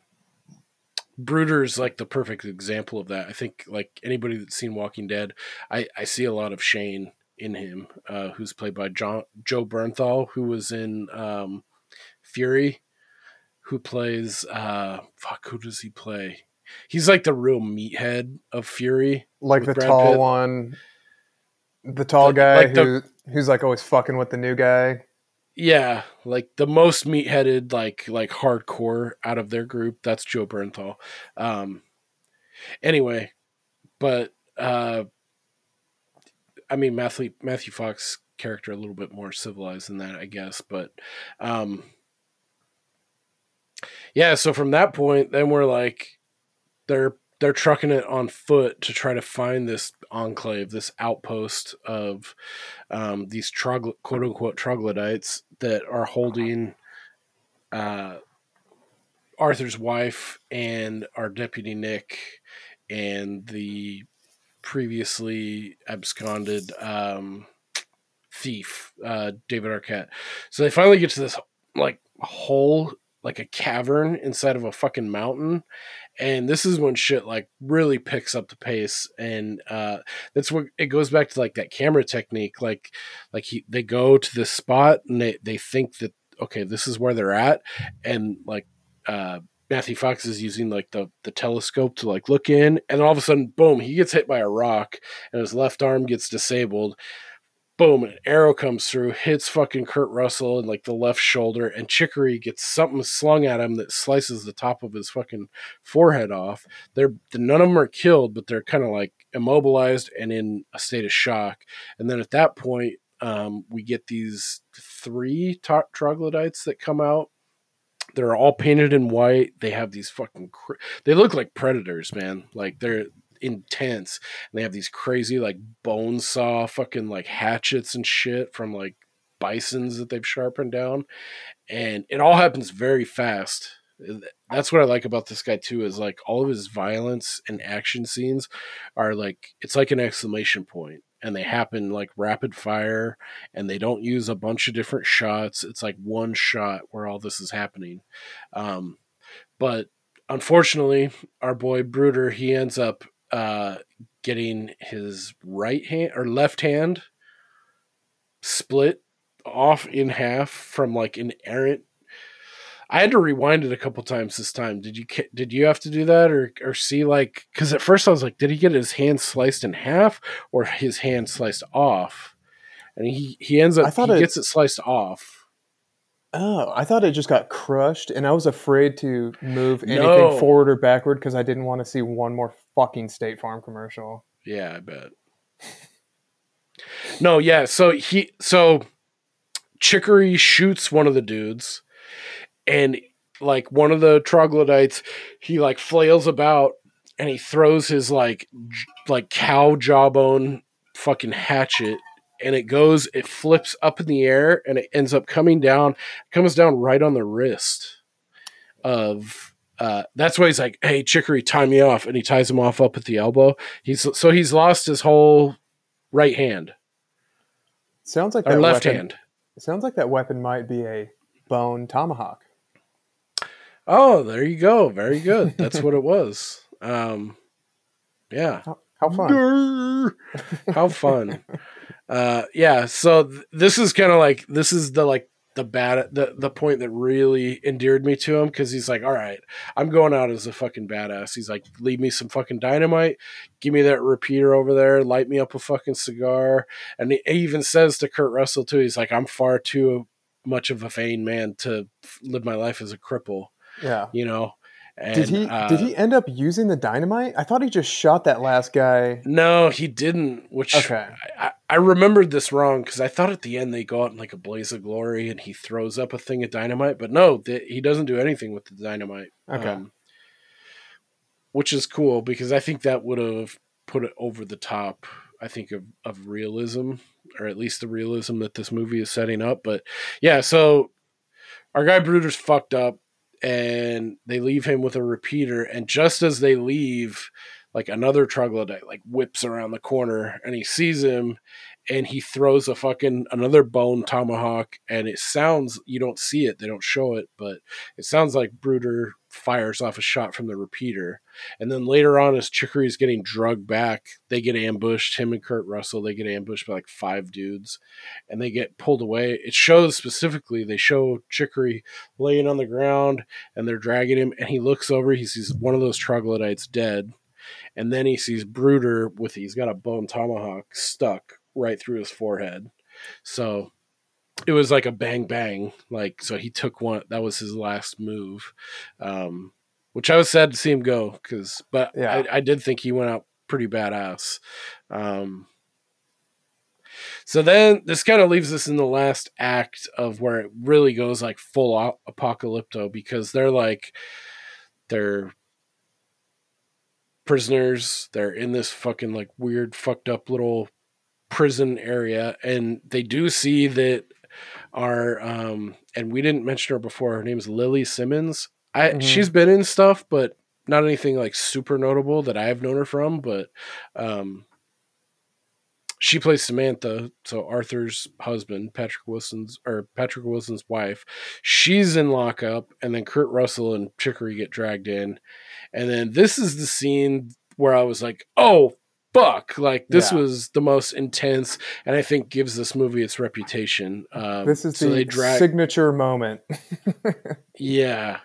Brooder 1.17 1.63
is 1.63 1.79
like 1.79 1.97
the 1.97 2.05
perfect 2.05 2.45
example 2.45 2.99
of 2.99 3.07
that. 3.07 3.27
I 3.27 3.33
think 3.33 3.63
like 3.67 3.99
anybody 4.03 4.37
that's 4.37 4.55
seen 4.55 4.75
Walking 4.75 5.07
Dead, 5.07 5.33
I, 5.71 5.87
I 5.97 6.03
see 6.03 6.25
a 6.25 6.33
lot 6.33 6.53
of 6.53 6.61
Shane 6.61 7.13
in 7.37 7.55
him, 7.55 7.87
uh, 8.09 8.29
who's 8.29 8.53
played 8.53 8.73
by 8.73 8.89
John 8.89 9.23
Joe 9.43 9.65
Bernthal, 9.65 10.27
who 10.33 10.43
was 10.43 10.71
in 10.71 11.07
um, 11.13 11.63
Fury, 12.21 12.81
who 13.65 13.79
plays 13.79 14.45
uh, 14.51 14.99
fuck, 15.15 15.47
who 15.47 15.57
does 15.57 15.79
he 15.79 15.89
play? 15.89 16.39
He's 16.89 17.07
like 17.07 17.23
the 17.23 17.33
real 17.33 17.59
meathead 17.61 18.39
of 18.51 18.67
Fury. 18.67 19.27
Like 19.41 19.63
the 19.65 19.73
Brad 19.73 19.87
tall 19.87 20.11
Pitt. 20.11 20.19
one, 20.19 20.77
the 21.83 22.05
tall 22.05 22.27
The- 22.27 22.33
guy 22.33 22.55
like 22.57 22.73
the- 22.73 22.83
who 22.83 23.01
who's 23.31 23.47
like 23.47 23.63
always 23.63 23.81
fucking 23.81 24.17
with 24.17 24.29
the 24.29 24.37
new 24.37 24.55
guy. 24.55 25.03
Yeah, 25.59 26.03
like 26.23 26.49
the 26.57 26.67
most 26.67 27.07
meat-headed, 27.07 27.73
like 27.73 28.05
like 28.07 28.29
hardcore 28.29 29.13
out 29.25 29.37
of 29.39 29.49
their 29.49 29.65
group. 29.65 29.97
That's 30.03 30.23
Joe 30.23 30.45
Bernthal. 30.45 30.95
Um, 31.35 31.81
anyway, 32.83 33.31
but 33.99 34.33
uh, 34.57 35.05
I 36.69 36.75
mean 36.75 36.95
Matthew 36.95 37.31
Matthew 37.41 37.71
Fox 37.71 38.19
character 38.37 38.71
a 38.71 38.77
little 38.77 38.95
bit 38.95 39.11
more 39.11 39.31
civilized 39.31 39.89
than 39.89 39.97
that, 39.97 40.15
I 40.15 40.25
guess. 40.25 40.61
But 40.61 40.91
um, 41.39 41.83
yeah, 44.13 44.35
so 44.35 44.53
from 44.53 44.71
that 44.71 44.93
point, 44.93 45.31
then 45.31 45.49
we're 45.49 45.65
like, 45.65 46.19
they're 46.87 47.15
they're 47.39 47.53
trucking 47.53 47.91
it 47.91 48.05
on 48.05 48.27
foot 48.27 48.81
to 48.81 48.93
try 48.93 49.13
to 49.13 49.21
find 49.21 49.69
this 49.69 49.91
enclave, 50.09 50.71
this 50.71 50.91
outpost 50.97 51.75
of 51.85 52.33
um, 52.89 53.27
these 53.27 53.51
trogl- 53.51 53.93
quote 54.01 54.23
unquote 54.23 54.57
troglodytes 54.57 55.43
that 55.59 55.83
are 55.89 56.05
holding 56.05 56.73
uh, 57.71 58.17
Arthur's 59.37 59.77
wife 59.77 60.39
and 60.49 61.05
our 61.15 61.29
deputy 61.29 61.75
Nick 61.75 62.17
and 62.89 63.45
the 63.45 64.03
previously 64.67 65.77
absconded 65.87 66.73
um, 66.81 67.45
thief 68.33 68.91
uh, 69.03 69.31
David 69.47 69.71
Arquette. 69.71 70.09
So 70.49 70.61
they 70.61 70.69
finally 70.69 70.99
get 70.99 71.09
to 71.11 71.21
this 71.21 71.39
like 71.73 72.01
hole, 72.19 72.91
like 73.23 73.39
a 73.39 73.45
cavern 73.45 74.17
inside 74.17 74.57
of 74.57 74.65
a 74.65 74.73
fucking 74.73 75.09
mountain, 75.09 75.63
and 76.19 76.49
this 76.49 76.65
is 76.65 76.81
when 76.81 76.95
shit 76.95 77.25
like 77.25 77.47
really 77.61 77.97
picks 77.97 78.35
up 78.35 78.49
the 78.49 78.57
pace. 78.57 79.09
And 79.17 79.61
uh 79.69 79.99
that's 80.33 80.51
what 80.51 80.65
it 80.77 80.87
goes 80.87 81.11
back 81.11 81.29
to 81.29 81.39
like 81.39 81.53
that 81.53 81.71
camera 81.71 82.03
technique. 82.03 82.61
Like 82.61 82.91
like 83.31 83.45
he 83.45 83.63
they 83.69 83.83
go 83.83 84.17
to 84.17 84.35
this 84.35 84.51
spot 84.51 84.99
and 85.07 85.21
they 85.21 85.37
they 85.41 85.57
think 85.57 85.99
that 85.99 86.13
okay, 86.41 86.63
this 86.63 86.87
is 86.87 86.99
where 86.99 87.13
they're 87.13 87.31
at, 87.31 87.61
and 88.03 88.35
like 88.45 88.67
uh, 89.07 89.39
Matthew 89.69 89.95
Fox 89.95 90.25
is 90.25 90.41
using 90.41 90.69
like 90.69 90.91
the 90.91 91.09
the 91.23 91.31
telescope 91.31 91.95
to 91.97 92.09
like 92.09 92.29
look 92.29 92.49
in, 92.49 92.79
and 92.89 93.01
all 93.01 93.11
of 93.11 93.17
a 93.17 93.21
sudden, 93.21 93.47
boom, 93.47 93.79
he 93.79 93.95
gets 93.95 94.13
hit 94.13 94.27
by 94.27 94.39
a 94.39 94.47
rock, 94.47 94.97
and 95.31 95.41
his 95.41 95.53
left 95.53 95.81
arm 95.83 96.05
gets 96.05 96.29
disabled. 96.29 96.95
Boom, 97.77 98.03
an 98.03 98.17
arrow 98.25 98.55
comes 98.55 98.87
through, 98.87 99.11
hits 99.11 99.47
fucking 99.47 99.85
Kurt 99.85 100.09
Russell 100.09 100.57
in 100.57 100.65
like 100.65 100.83
the 100.85 100.95
left 100.95 101.19
shoulder, 101.19 101.67
and 101.67 101.87
Chicory 101.87 102.39
gets 102.39 102.65
something 102.65 103.03
slung 103.03 103.45
at 103.45 103.59
him 103.59 103.75
that 103.75 103.91
slices 103.91 104.43
the 104.45 104.53
top 104.53 104.81
of 104.81 104.93
his 104.93 105.11
fucking 105.11 105.47
forehead 105.83 106.31
off. 106.31 106.65
They're 106.95 107.13
none 107.35 107.61
of 107.61 107.67
them 107.67 107.77
are 107.77 107.87
killed, 107.87 108.33
but 108.33 108.47
they're 108.47 108.63
kind 108.63 108.83
of 108.83 108.89
like 108.89 109.13
immobilized 109.33 110.09
and 110.19 110.31
in 110.31 110.65
a 110.73 110.79
state 110.79 111.05
of 111.05 111.13
shock. 111.13 111.59
And 111.99 112.09
then 112.09 112.19
at 112.19 112.31
that 112.31 112.55
point, 112.55 112.95
um, 113.21 113.65
we 113.69 113.83
get 113.83 114.07
these 114.07 114.61
three 114.75 115.59
troglodytes 115.93 116.63
that 116.63 116.79
come 116.79 117.01
out. 117.01 117.29
They're 118.17 118.35
all 118.35 118.53
painted 118.53 118.93
in 118.93 119.09
white. 119.09 119.53
They 119.59 119.69
have 119.69 119.91
these 119.91 120.09
fucking. 120.09 120.49
Cr- 120.49 120.73
they 121.05 121.13
look 121.13 121.35
like 121.35 121.53
predators, 121.53 122.15
man. 122.15 122.45
Like 122.55 122.79
they're 122.79 123.05
intense. 123.41 124.19
And 124.51 124.57
they 124.57 124.63
have 124.63 124.71
these 124.71 124.89
crazy 124.89 125.37
like 125.37 125.57
bone 125.83 126.19
saw 126.19 126.65
fucking 126.65 127.09
like 127.09 127.27
hatchets 127.27 127.93
and 127.93 128.07
shit 128.07 128.55
from 128.55 128.73
like 128.73 128.95
bisons 129.39 129.97
that 129.97 130.09
they've 130.09 130.25
sharpened 130.25 130.71
down, 130.71 131.05
and 131.69 132.05
it 132.09 132.19
all 132.19 132.37
happens 132.37 132.71
very 132.71 133.05
fast. 133.05 133.69
That's 134.49 134.71
what 134.71 134.81
I 134.81 134.85
like 134.85 135.05
about 135.05 135.27
this 135.27 135.43
guy 135.43 135.57
too. 135.57 135.85
Is 135.85 135.99
like 135.99 136.17
all 136.25 136.41
of 136.41 136.49
his 136.49 136.65
violence 136.65 137.39
and 137.47 137.61
action 137.61 138.07
scenes 138.07 138.49
are 138.95 139.13
like 139.13 139.49
it's 139.61 139.75
like 139.75 139.91
an 139.91 139.99
exclamation 139.99 140.65
point 140.65 141.03
and 141.23 141.35
they 141.35 141.43
happen 141.43 141.89
like 141.89 142.09
rapid 142.15 142.55
fire 142.55 143.17
and 143.53 143.69
they 143.69 143.77
don't 143.77 144.03
use 144.03 144.29
a 144.29 144.35
bunch 144.35 144.67
of 144.67 144.73
different 144.73 145.05
shots 145.05 145.63
it's 145.63 145.81
like 145.81 145.95
one 146.03 146.33
shot 146.33 146.81
where 146.91 147.07
all 147.07 147.19
this 147.19 147.39
is 147.39 147.51
happening. 147.51 148.01
Um, 148.53 148.97
but 149.59 149.87
unfortunately 150.29 151.09
our 151.41 151.55
boy 151.55 151.83
brooder 151.83 152.29
he 152.31 152.53
ends 152.53 152.77
up 152.77 153.03
uh, 153.31 153.77
getting 154.23 154.71
his 154.79 155.33
right 155.43 155.85
hand 155.85 156.11
or 156.15 156.27
left 156.27 156.61
hand 156.61 157.03
split 158.41 159.01
off 159.45 159.87
in 159.87 160.09
half 160.09 160.49
from 160.49 160.93
like 160.93 161.17
an 161.17 161.31
errant 161.45 161.81
I 162.89 163.01
had 163.01 163.11
to 163.11 163.19
rewind 163.19 163.63
it 163.65 163.71
a 163.73 163.77
couple 163.77 164.01
times 164.03 164.37
this 164.37 164.53
time. 164.53 164.79
Did 164.81 164.97
you 164.97 165.05
did 165.33 165.51
you 165.51 165.65
have 165.65 165.79
to 165.81 165.89
do 165.89 166.05
that 166.05 166.31
or 166.31 166.53
or 166.63 166.73
see 166.73 167.03
like 167.03 167.47
cuz 167.53 167.73
at 167.73 167.81
first 167.81 168.07
I 168.07 168.11
was 168.11 168.23
like 168.23 168.37
did 168.37 168.49
he 168.49 168.57
get 168.57 168.71
his 168.71 168.93
hand 168.93 169.19
sliced 169.19 169.63
in 169.63 169.73
half 169.73 170.21
or 170.51 170.63
his 170.63 170.99
hand 170.99 171.29
sliced 171.29 171.63
off? 171.73 172.35
And 172.95 173.05
he 173.07 173.37
he 173.39 173.59
ends 173.61 173.77
I 173.77 173.83
up 173.83 173.93
thought 173.93 174.09
he 174.09 174.15
it- 174.15 174.19
gets 174.19 174.37
it 174.37 174.43
sliced 174.43 174.79
off. 174.79 175.33
Oh, 176.33 176.71
I 176.75 176.83
thought 176.83 177.05
it 177.05 177.11
just 177.11 177.29
got 177.29 177.47
crushed, 177.49 178.11
and 178.11 178.27
I 178.27 178.31
was 178.31 178.45
afraid 178.45 178.97
to 178.97 179.31
move 179.41 179.81
anything 179.83 180.03
No. 180.03 180.37
forward 180.37 180.69
or 180.69 180.75
backward 180.75 181.15
because 181.19 181.33
I 181.35 181.41
didn't 181.41 181.63
want 181.63 181.79
to 181.79 181.85
see 181.85 182.01
one 182.01 182.35
more 182.35 182.53
fucking 182.75 183.07
State 183.09 183.39
Farm 183.39 183.61
commercial. 183.61 184.25
Yeah, 184.45 184.73
I 184.75 184.79
bet. 184.81 185.09
No, 187.19 187.39
yeah, 187.39 187.65
so 187.65 187.91
he 187.91 188.31
so 188.39 188.83
Chicory 189.79 190.37
shoots 190.37 190.91
one 190.91 191.07
of 191.07 191.13
the 191.13 191.21
dudes 191.21 191.81
and 192.67 192.99
like 193.39 193.71
one 193.71 193.91
of 193.91 194.01
the 194.01 194.19
troglodytes 194.21 195.03
he 195.39 195.59
like 195.59 195.79
flails 195.79 196.27
about 196.27 196.73
and 197.19 197.29
he 197.29 197.37
throws 197.37 197.87
his 197.87 198.11
like 198.11 198.47
j- 198.67 198.85
like 199.07 199.29
cow 199.29 199.75
jawbone 199.75 200.61
fucking 200.95 201.31
hatchet 201.31 201.99
and 202.41 202.55
it 202.55 202.63
goes 202.63 203.07
it 203.13 203.27
flips 203.27 203.75
up 203.81 203.99
in 203.99 204.07
the 204.07 204.23
air 204.23 204.61
and 204.65 204.77
it 204.77 204.89
ends 204.93 205.13
up 205.13 205.27
coming 205.27 205.59
down 205.59 205.95
comes 206.31 206.55
down 206.55 206.75
right 206.75 207.01
on 207.01 207.13
the 207.13 207.23
wrist 207.23 207.97
of 208.83 209.53
uh 209.79 210.03
that's 210.15 210.39
why 210.39 210.47
he's 210.47 210.59
like 210.59 210.77
hey 210.81 211.03
chicory 211.03 211.41
tie 211.41 211.65
me 211.65 211.81
off 211.81 212.05
and 212.05 212.15
he 212.15 212.21
ties 212.21 212.49
him 212.49 212.59
off 212.59 212.81
up 212.81 212.97
at 212.97 213.05
the 213.05 213.17
elbow. 213.17 213.55
He's 213.83 214.07
so 214.17 214.31
he's 214.31 214.53
lost 214.53 214.85
his 214.85 215.01
whole 215.01 215.55
right 216.11 216.35
hand. 216.35 216.73
Sounds 218.03 218.33
like 218.33 218.47
or 218.47 218.53
that 218.53 218.61
left 218.61 218.85
weapon, 218.85 218.97
hand. 218.97 219.15
It 219.55 219.63
sounds 219.63 219.83
like 219.83 219.95
that 219.95 220.09
weapon 220.09 220.41
might 220.41 220.67
be 220.67 220.83
a 220.83 221.09
bone 221.47 221.87
tomahawk. 221.87 222.41
Oh 223.87 224.23
there 224.23 224.43
you 224.43 224.57
go 224.57 224.89
very 224.89 225.19
good 225.19 225.57
that's 225.57 225.81
what 225.81 225.93
it 225.93 226.03
was 226.03 226.61
um 226.81 227.35
yeah 228.31 228.61
How, 228.65 228.77
how 228.99 229.09
fun! 229.09 230.15
How 230.73 230.87
fun. 230.89 231.43
uh 232.09 232.43
yeah, 232.53 232.85
so 232.85 233.23
th- 233.25 233.43
this 233.51 233.77
is 233.77 233.93
kind 233.93 234.11
of 234.11 234.19
like 234.19 234.45
this 234.47 234.71
is 234.73 234.91
the 234.91 235.05
like 235.05 235.29
the 235.55 235.63
bad 235.63 236.09
the 236.11 236.35
the 236.37 236.49
point 236.49 236.79
that 236.79 236.89
really 236.89 237.59
endeared 237.65 238.05
me 238.05 238.15
to 238.15 238.37
him 238.37 238.49
cuz 238.49 238.71
he's 238.71 238.87
like, 238.89 239.03
"All 239.03 239.11
right, 239.11 239.39
I'm 239.75 239.89
going 239.89 240.13
out 240.13 240.29
as 240.29 240.45
a 240.47 240.53
fucking 240.53 240.87
badass." 240.87 241.33
He's 241.35 241.49
like, 241.49 241.65
"Leave 241.79 241.99
me 241.99 242.09
some 242.09 242.29
fucking 242.29 242.59
dynamite. 242.59 243.17
Give 243.59 243.73
me 243.73 243.81
that 243.83 244.01
repeater 244.01 244.53
over 244.53 244.73
there. 244.73 245.03
Light 245.03 245.29
me 245.29 245.39
up 245.39 245.55
a 245.55 245.59
fucking 245.59 245.95
cigar." 245.95 246.67
And 246.99 247.11
he 247.11 247.21
even 247.27 247.63
says 247.63 247.97
to 247.99 248.07
Kurt 248.09 248.31
Russell 248.31 248.65
too, 248.65 248.79
he's 248.79 248.97
like, 248.97 249.11
"I'm 249.11 249.25
far 249.25 249.57
too 249.59 250.07
much 250.45 250.69
of 250.69 250.83
a 250.83 250.89
vain 250.89 251.25
man 251.25 251.55
to 251.59 251.87
live 252.21 252.45
my 252.45 252.55
life 252.55 252.81
as 252.81 252.91
a 252.91 252.97
cripple." 252.97 253.47
Yeah. 253.81 254.07
You 254.13 254.25
know. 254.25 254.51
And, 254.99 255.13
Did 255.13 255.29
he 255.29 255.45
uh, 255.45 255.67
did 255.67 255.79
he 255.79 255.95
end 255.95 256.11
up 256.11 256.23
using 256.27 256.69
the 256.69 256.75
dynamite? 256.75 257.35
I 257.37 257.43
thought 257.43 257.61
he 257.61 257.69
just 257.69 257.91
shot 257.91 258.23
that 258.23 258.41
last 258.41 258.73
guy. 258.73 259.21
No, 259.25 259.69
he 259.69 259.87
didn't. 259.87 260.47
Which 260.49 260.75
Okay. 260.75 261.07
I, 261.37 261.51
I 261.69 261.75
remembered 261.75 262.31
this 262.31 262.51
wrong 262.51 262.81
because 262.81 262.99
I 262.99 263.07
thought 263.07 263.29
at 263.29 263.43
the 263.43 263.59
end 263.59 263.71
they 263.71 263.83
go 263.83 264.03
out 264.03 264.11
in 264.11 264.17
like 264.17 264.33
a 264.33 264.37
blaze 264.37 264.71
of 264.71 264.81
glory 264.81 265.29
and 265.29 265.39
he 265.39 265.53
throws 265.53 265.99
up 265.99 266.13
a 266.13 266.17
thing 266.17 266.43
of 266.43 266.49
dynamite, 266.49 266.97
but 266.97 267.11
no, 267.11 267.37
th- 267.37 267.61
he 267.67 267.79
doesn't 267.79 268.07
do 268.07 268.17
anything 268.19 268.55
with 268.55 268.65
the 268.65 268.73
dynamite. 268.83 269.27
Okay. 269.47 269.77
which 271.51 271.73
is 271.73 271.85
cool 271.85 272.21
because 272.23 272.51
I 272.51 272.59
think 272.59 272.81
that 272.81 273.03
would 273.03 273.19
have 273.19 273.57
put 273.85 274.03
it 274.03 274.13
over 274.17 274.45
the 274.45 274.55
top. 274.57 275.05
I 275.41 275.47
think 275.47 275.71
of 275.71 275.83
of 276.05 276.27
realism, 276.27 276.93
or 277.39 277.45
at 277.45 277.57
least 277.57 277.81
the 277.81 277.87
realism 277.87 278.39
that 278.39 278.55
this 278.55 278.71
movie 278.71 279.01
is 279.01 279.11
setting 279.11 279.43
up. 279.43 279.61
But 279.63 279.83
yeah, 280.21 280.41
so 280.41 280.89
our 281.75 281.85
guy 281.85 281.99
Brooder's 281.99 282.35
fucked 282.35 282.73
up, 282.73 282.97
and 283.41 284.17
they 284.25 284.39
leave 284.39 284.65
him 284.65 284.81
with 284.81 284.95
a 284.95 285.03
repeater. 285.03 285.63
And 285.63 285.87
just 285.87 286.21
as 286.21 286.39
they 286.39 286.55
leave, 286.55 287.29
like 287.73 287.89
another 287.89 288.25
troglodyte 288.25 288.87
like 288.87 289.01
whips 289.09 289.43
around 289.43 289.71
the 289.71 289.79
corner, 289.79 290.39
and 290.43 290.55
he 290.55 290.63
sees 290.63 291.03
him, 291.03 291.37
and 291.89 292.07
he 292.07 292.19
throws 292.19 292.67
a 292.67 292.75
fucking 292.75 293.25
another 293.31 293.63
bone 293.63 294.03
tomahawk, 294.03 294.77
and 294.89 295.07
it 295.07 295.19
sounds 295.19 295.79
you 295.85 295.99
don't 295.99 296.19
see 296.19 296.45
it, 296.45 296.59
they 296.59 296.67
don't 296.67 296.83
show 296.83 297.15
it, 297.15 297.29
but 297.37 297.59
it 297.97 298.05
sounds 298.05 298.35
like 298.35 298.51
Brooder 298.51 299.13
fires 299.37 299.81
off 299.81 299.97
a 299.97 300.01
shot 300.01 300.35
from 300.35 300.47
the 300.47 300.57
repeater. 300.57 301.21
And 301.59 301.71
then 301.71 301.85
later 301.85 302.19
on, 302.19 302.35
as 302.35 302.49
Chicory 302.49 302.87
is 302.87 302.97
getting 302.97 303.23
drugged 303.23 303.67
back, 303.67 304.07
they 304.29 304.41
get 304.41 304.55
ambushed. 304.55 305.17
Him 305.17 305.33
and 305.33 305.43
Kurt 305.43 305.65
Russell, 305.65 306.01
they 306.01 306.13
get 306.13 306.27
ambushed 306.27 306.67
by 306.67 306.73
like 306.73 306.87
five 306.87 307.31
dudes 307.31 307.79
and 308.29 308.41
they 308.41 308.51
get 308.51 308.77
pulled 308.77 309.01
away. 309.01 309.39
It 309.43 309.53
shows 309.53 309.95
specifically, 309.95 310.63
they 310.63 310.77
show 310.77 311.19
Chicory 311.29 311.83
laying 312.17 312.47
on 312.47 312.57
the 312.57 312.65
ground 312.65 313.23
and 313.55 313.67
they're 313.67 313.77
dragging 313.77 314.17
him. 314.17 314.33
And 314.39 314.49
he 314.49 314.59
looks 314.59 314.91
over, 314.91 315.13
he 315.13 315.25
sees 315.25 315.53
one 315.53 315.75
of 315.75 315.81
those 315.81 315.97
troglodytes 315.97 316.67
dead. 316.67 317.13
And 317.75 317.93
then 317.93 318.05
he 318.05 318.17
sees 318.17 318.43
Brooder 318.43 319.09
with, 319.09 319.35
he's 319.35 319.55
got 319.55 319.69
a 319.69 319.73
bone 319.73 320.07
tomahawk 320.07 320.75
stuck 320.75 321.39
right 321.55 321.79
through 321.79 321.99
his 321.99 322.11
forehead. 322.11 322.71
So 323.23 323.71
it 324.45 324.51
was 324.51 324.71
like 324.71 324.85
a 324.85 324.91
bang 324.91 325.25
bang. 325.25 325.73
Like, 325.89 326.21
so 326.21 326.37
he 326.37 326.49
took 326.49 326.79
one, 326.81 327.01
that 327.09 327.23
was 327.23 327.39
his 327.39 327.55
last 327.55 327.99
move. 327.99 328.53
Um, 328.99 329.51
which 329.93 330.09
I 330.11 330.15
was 330.15 330.29
sad 330.29 330.51
to 330.51 330.57
see 330.57 330.69
him 330.71 330.83
go 330.83 331.11
because, 331.23 331.63
but 331.71 331.91
Yeah. 331.95 332.23
I, 332.31 332.37
I 332.37 332.39
did 332.39 332.61
think 332.61 332.81
he 332.81 332.91
went 332.91 333.09
out 333.09 333.25
pretty 333.47 333.65
badass. 333.67 334.39
Um, 334.91 335.47
so 337.25 337.41
then 337.41 337.81
this 337.85 338.03
kind 338.03 338.21
of 338.21 338.29
leaves 338.29 338.53
us 338.53 338.67
in 338.67 338.77
the 338.77 338.85
last 338.85 339.31
act 339.39 339.87
of 339.97 340.21
where 340.21 340.39
it 340.39 340.51
really 340.61 340.93
goes 340.93 341.21
like 341.21 341.39
full 341.39 341.75
o- 341.77 341.99
apocalypto 342.07 342.91
because 342.91 343.31
they're 343.31 343.51
like, 343.51 343.91
they're 344.89 345.33
prisoners. 347.25 348.09
They're 348.13 348.31
in 348.31 348.51
this 348.51 348.71
fucking 348.71 349.13
like 349.13 349.29
weird, 349.37 349.75
fucked 349.75 350.09
up 350.09 350.29
little 350.29 350.69
prison 351.29 351.77
area, 351.77 352.37
and 352.43 352.81
they 352.87 353.03
do 353.03 353.29
see 353.29 353.67
that 353.67 354.05
our 354.73 355.21
um, 355.21 355.75
and 355.95 356.11
we 356.11 356.21
didn't 356.21 356.45
mention 356.45 356.73
her 356.75 356.79
before. 356.79 357.13
Her 357.15 357.23
name's 357.23 357.47
Lili 357.47 357.83
Simmons. 357.85 358.49
I 358.73 358.89
Mhm. 358.91 359.01
she's 359.01 359.29
been 359.29 359.49
in 359.49 359.63
stuff, 359.63 360.05
but 360.09 360.37
not 360.67 360.83
anything 360.83 361.15
like 361.15 361.33
super 361.35 361.77
notable 361.77 362.21
that 362.23 362.37
I've 362.37 362.61
known 362.61 362.75
her 362.75 362.85
from. 362.85 363.19
But 363.21 363.49
um, 363.95 364.45
she 365.99 366.19
plays 366.19 366.43
Samantha, 366.43 367.11
so 367.25 367.47
Arthur's 367.47 368.07
husband, 368.21 368.73
Patrick 368.75 369.07
Wilson's 369.07 369.57
or 369.65 369.87
Patrick 369.95 370.25
Wilson's 370.25 370.63
wife. 370.69 371.03
She's 371.41 371.95
in 371.95 372.11
lockup, 372.11 372.71
and 372.83 372.93
then 372.93 373.03
Kurt 373.05 373.29
Russell 373.29 373.73
and 373.73 373.89
Chicory 373.97 374.35
get 374.35 374.51
dragged 374.51 374.87
in, 374.87 375.19
and 375.73 375.89
then 375.89 376.11
this 376.11 376.37
is 376.37 376.57
the 376.57 376.67
scene 376.67 377.31
where 377.55 377.73
I 377.73 377.81
was 377.81 378.03
like, 378.03 378.27
"Oh 378.37 378.75
fuck. 379.19 379.57
Like 379.57 379.87
this 379.89 380.11
Yeah. 380.11 380.19
was 380.19 380.49
the 380.49 380.61
most 380.61 380.93
intense, 380.93 381.57
and 381.85 381.95
I 381.95 382.01
think 382.01 382.29
gives 382.29 382.55
this 382.55 382.75
movie 382.75 383.03
its 383.03 383.19
reputation. 383.19 384.05
Um, 384.11 384.45
This 384.45 384.65
is 384.65 384.77
so 384.77 384.89
the 384.89 385.05
drag, 385.05 385.39
signature 385.39 385.91
moment. 385.91 386.41
yeah, 387.57 388.19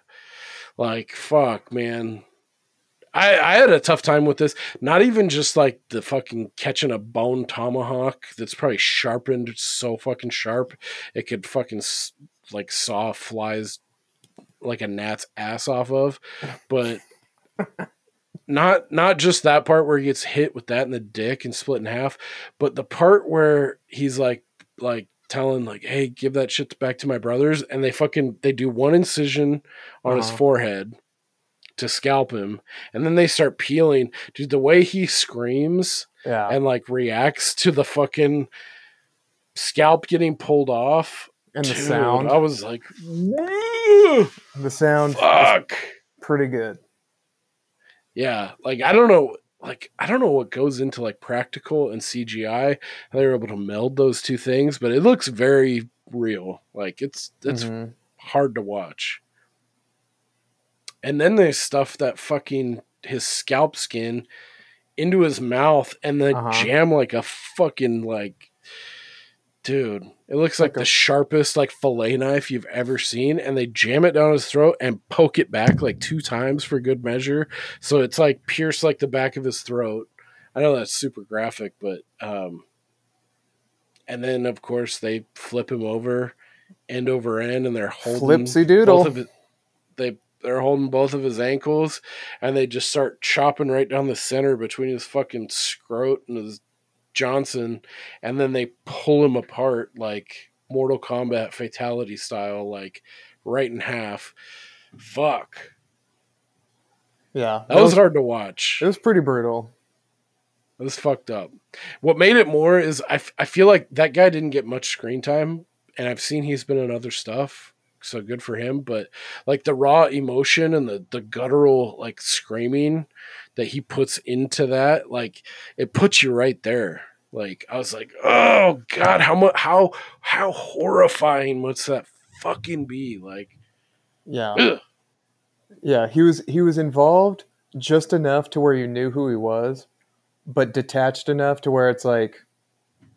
like 0.76 1.12
fuck, 1.12 1.72
man. 1.72 2.24
I, 3.14 3.38
I 3.38 3.54
had 3.56 3.68
a 3.68 3.78
tough 3.78 4.00
time 4.00 4.24
with 4.24 4.38
this. 4.38 4.54
Not 4.80 5.02
even 5.02 5.28
just 5.28 5.54
like 5.54 5.82
the 5.90 6.00
fucking 6.00 6.52
catching 6.56 6.90
a 6.90 6.98
bone 6.98 7.44
tomahawk 7.44 8.24
that's 8.38 8.54
probably 8.54 8.78
sharpened 8.78 9.52
so 9.56 9.98
fucking 9.98 10.30
sharp 10.30 10.72
it 11.14 11.26
could 11.26 11.46
fucking 11.46 11.82
like 12.52 12.72
saw 12.72 13.12
flies 13.12 13.80
like 14.62 14.80
a 14.80 14.88
gnat's 14.88 15.26
ass 15.36 15.68
off 15.68 15.90
of, 15.92 16.20
but 16.68 17.00
not 18.46 18.90
not 18.92 19.18
just 19.18 19.42
that 19.42 19.64
part 19.64 19.86
where 19.86 19.98
he 19.98 20.04
gets 20.06 20.24
hit 20.24 20.54
with 20.54 20.66
that 20.68 20.84
in 20.84 20.90
the 20.90 21.00
dick 21.00 21.44
and 21.44 21.54
split 21.54 21.80
in 21.80 21.86
half, 21.86 22.18
but 22.58 22.74
the 22.74 22.84
part 22.84 23.28
where 23.28 23.78
he's 23.86 24.18
like 24.18 24.42
like 24.80 25.08
telling 25.28 25.64
like, 25.64 25.82
"Hey, 25.84 26.08
give 26.08 26.32
that 26.34 26.50
shit 26.50 26.78
back 26.78 26.98
to 26.98 27.08
my 27.08 27.18
brothers," 27.18 27.62
and 27.62 27.82
they 27.82 27.90
fucking 27.92 28.36
they 28.42 28.52
do 28.52 28.68
one 28.68 28.94
incision 28.94 29.62
on 30.04 30.16
his 30.16 30.26
Uh-huh. 30.28 30.36
forehead 30.36 30.94
to 31.78 31.88
scalp 31.88 32.32
him, 32.32 32.60
and 32.92 33.04
then 33.06 33.14
they 33.14 33.26
start 33.26 33.56
peeling. 33.58 34.10
Dude, 34.34 34.50
the 34.50 34.58
way 34.58 34.82
he 34.84 35.06
screams 35.06 36.06
Yeah. 36.26 36.48
and 36.50 36.64
like 36.64 36.88
reacts 36.88 37.54
to 37.56 37.70
the 37.70 37.84
fucking 37.84 38.48
scalp 39.54 40.06
getting 40.06 40.36
pulled 40.36 40.70
off. 40.70 41.28
And 41.54 41.64
the 41.64 41.74
dude, 41.74 41.84
sound. 41.84 42.28
I 42.30 42.36
was 42.38 42.62
like, 42.62 42.82
"Woo, 43.06 44.28
The 44.56 44.70
sound 44.70 45.16
fuck. 45.16 45.72
pretty 46.22 46.46
good. 46.46 46.78
Yeah, 48.14 48.52
like 48.64 48.82
I 48.82 48.92
don't 48.92 49.08
know, 49.08 49.36
like 49.60 49.90
I 49.98 50.06
don't 50.06 50.20
know 50.20 50.30
what 50.30 50.50
goes 50.50 50.80
into 50.80 51.02
like 51.02 51.20
practical 51.20 51.90
and 51.90 52.02
CGI. 52.02 52.78
How 53.10 53.18
they 53.18 53.26
were 53.26 53.34
able 53.34 53.48
to 53.48 53.56
meld 53.56 53.96
those 53.96 54.20
two 54.22 54.36
things, 54.36 54.78
but 54.78 54.92
it 54.92 55.00
looks 55.02 55.28
very 55.28 55.88
real. 56.10 56.62
Like 56.74 57.00
it's 57.02 57.32
it's 57.44 57.64
Mhm. 57.64 57.94
hard 58.18 58.54
to 58.56 58.62
watch. 58.62 59.22
And 61.02 61.20
then 61.20 61.34
they 61.36 61.52
stuff 61.52 61.96
that 61.98 62.18
fucking 62.18 62.80
his 63.02 63.26
scalp 63.26 63.74
skin 63.76 64.26
into 64.96 65.20
his 65.22 65.40
mouth 65.40 65.94
and 66.02 66.20
then 66.20 66.34
Uh-huh. 66.36 66.50
jam 66.52 66.92
like 66.92 67.12
a 67.12 67.22
fucking 67.22 68.02
like 68.02 68.51
dude. 69.62 70.04
It 70.28 70.36
looks 70.36 70.58
like, 70.58 70.70
Like 70.70 70.76
a- 70.76 70.80
the 70.80 70.84
sharpest 70.84 71.56
like 71.56 71.70
fillet 71.70 72.16
knife 72.16 72.50
you've 72.50 72.64
ever 72.66 72.98
seen, 72.98 73.38
and 73.38 73.56
they 73.56 73.66
jam 73.66 74.04
it 74.04 74.12
down 74.12 74.32
his 74.32 74.46
throat 74.46 74.76
and 74.80 75.06
poke 75.08 75.38
it 75.38 75.50
back 75.50 75.82
like 75.82 76.00
two 76.00 76.20
times 76.20 76.64
for 76.64 76.80
good 76.80 77.04
measure. 77.04 77.48
So 77.80 78.00
it's 78.00 78.18
like 78.18 78.46
pierced 78.46 78.82
like 78.82 78.98
the 78.98 79.06
back 79.08 79.36
of 79.36 79.44
his 79.44 79.60
throat. 79.62 80.08
I 80.54 80.60
know 80.60 80.74
that's 80.76 80.92
super 80.92 81.22
graphic, 81.22 81.74
but 81.80 82.00
um 82.20 82.64
and 84.08 84.22
then 84.22 84.46
of 84.46 84.60
course 84.62 84.98
they 84.98 85.24
flip 85.34 85.70
him 85.70 85.84
over 85.84 86.34
end 86.88 87.08
over 87.08 87.40
end 87.40 87.66
and 87.66 87.74
they're 87.76 87.88
holding 87.88 88.44
Flipsy 88.46 88.66
doodle. 88.66 88.98
both 88.98 89.06
of 89.06 89.16
it 89.18 89.28
they 89.96 90.16
they're 90.42 90.60
holding 90.60 90.90
both 90.90 91.14
of 91.14 91.22
his 91.22 91.38
ankles 91.38 92.02
and 92.40 92.56
they 92.56 92.66
just 92.66 92.88
start 92.88 93.20
chopping 93.22 93.68
right 93.70 93.88
down 93.88 94.08
the 94.08 94.16
center 94.16 94.56
between 94.56 94.88
his 94.88 95.04
fucking 95.04 95.48
scrot 95.50 96.18
and 96.26 96.36
his 96.36 96.60
Johnson 97.14 97.80
and 98.22 98.38
then 98.40 98.52
they 98.52 98.72
pull 98.84 99.24
him 99.24 99.36
apart 99.36 99.92
like 99.96 100.50
Mortal 100.70 100.98
Kombat 100.98 101.52
fatality 101.52 102.16
style 102.16 102.68
like 102.70 103.02
right 103.44 103.70
in 103.70 103.80
half. 103.80 104.34
Fuck. 104.96 105.72
Yeah. 107.32 107.64
That 107.68 107.82
was 107.82 107.94
hard 107.94 108.14
to 108.14 108.22
watch. 108.22 108.80
It 108.82 108.86
was 108.86 108.98
pretty 108.98 109.20
brutal. 109.20 109.70
It 110.78 110.84
was 110.84 110.98
fucked 110.98 111.30
up. 111.30 111.50
What 112.00 112.18
made 112.18 112.36
it 112.36 112.48
more 112.48 112.78
is 112.78 113.02
I, 113.08 113.14
f- 113.14 113.32
I 113.38 113.44
feel 113.44 113.66
like 113.66 113.88
that 113.92 114.12
guy 114.12 114.28
didn't 114.30 114.50
get 114.50 114.66
much 114.66 114.88
screen 114.88 115.22
time, 115.22 115.64
and 115.96 116.08
I've 116.08 116.20
seen 116.20 116.42
he's 116.42 116.64
been 116.64 116.78
in 116.78 116.90
other 116.90 117.10
stuff, 117.10 117.72
so 118.00 118.20
good 118.20 118.42
for 118.42 118.56
him. 118.56 118.80
But 118.80 119.08
like 119.46 119.64
the 119.64 119.74
raw 119.74 120.06
emotion 120.06 120.74
and 120.74 120.88
the 120.88 121.06
the 121.10 121.20
guttural 121.20 121.96
like 121.98 122.20
screaming 122.20 123.06
that 123.56 123.66
he 123.66 123.80
puts 123.80 124.18
into 124.18 124.66
that, 124.68 125.10
like 125.10 125.42
it 125.76 125.92
puts 125.92 126.22
you 126.22 126.32
right 126.32 126.62
there. 126.62 127.02
Like 127.32 127.64
I 127.70 127.78
was 127.78 127.92
like, 127.94 128.12
oh 128.22 128.82
god, 128.88 129.20
how 129.20 129.34
much 129.34 129.52
how 129.56 129.90
how 130.20 130.52
horrifying 130.52 131.62
must 131.62 131.86
that 131.86 132.06
fucking 132.42 132.86
be? 132.86 133.18
Like, 133.22 133.56
Yeah. 134.26 134.54
ugh. 134.58 134.80
Yeah, 135.82 136.06
he 136.06 136.22
was 136.22 136.42
he 136.46 136.60
was 136.60 136.78
involved 136.78 137.44
just 137.78 138.12
enough 138.12 138.50
to 138.50 138.60
where 138.60 138.74
you 138.74 138.86
knew 138.86 139.10
who 139.10 139.28
he 139.28 139.36
was, 139.36 139.86
but 140.46 140.72
detached 140.74 141.28
enough 141.28 141.62
to 141.62 141.70
where 141.70 141.88
it's 141.88 142.04
like, 142.04 142.36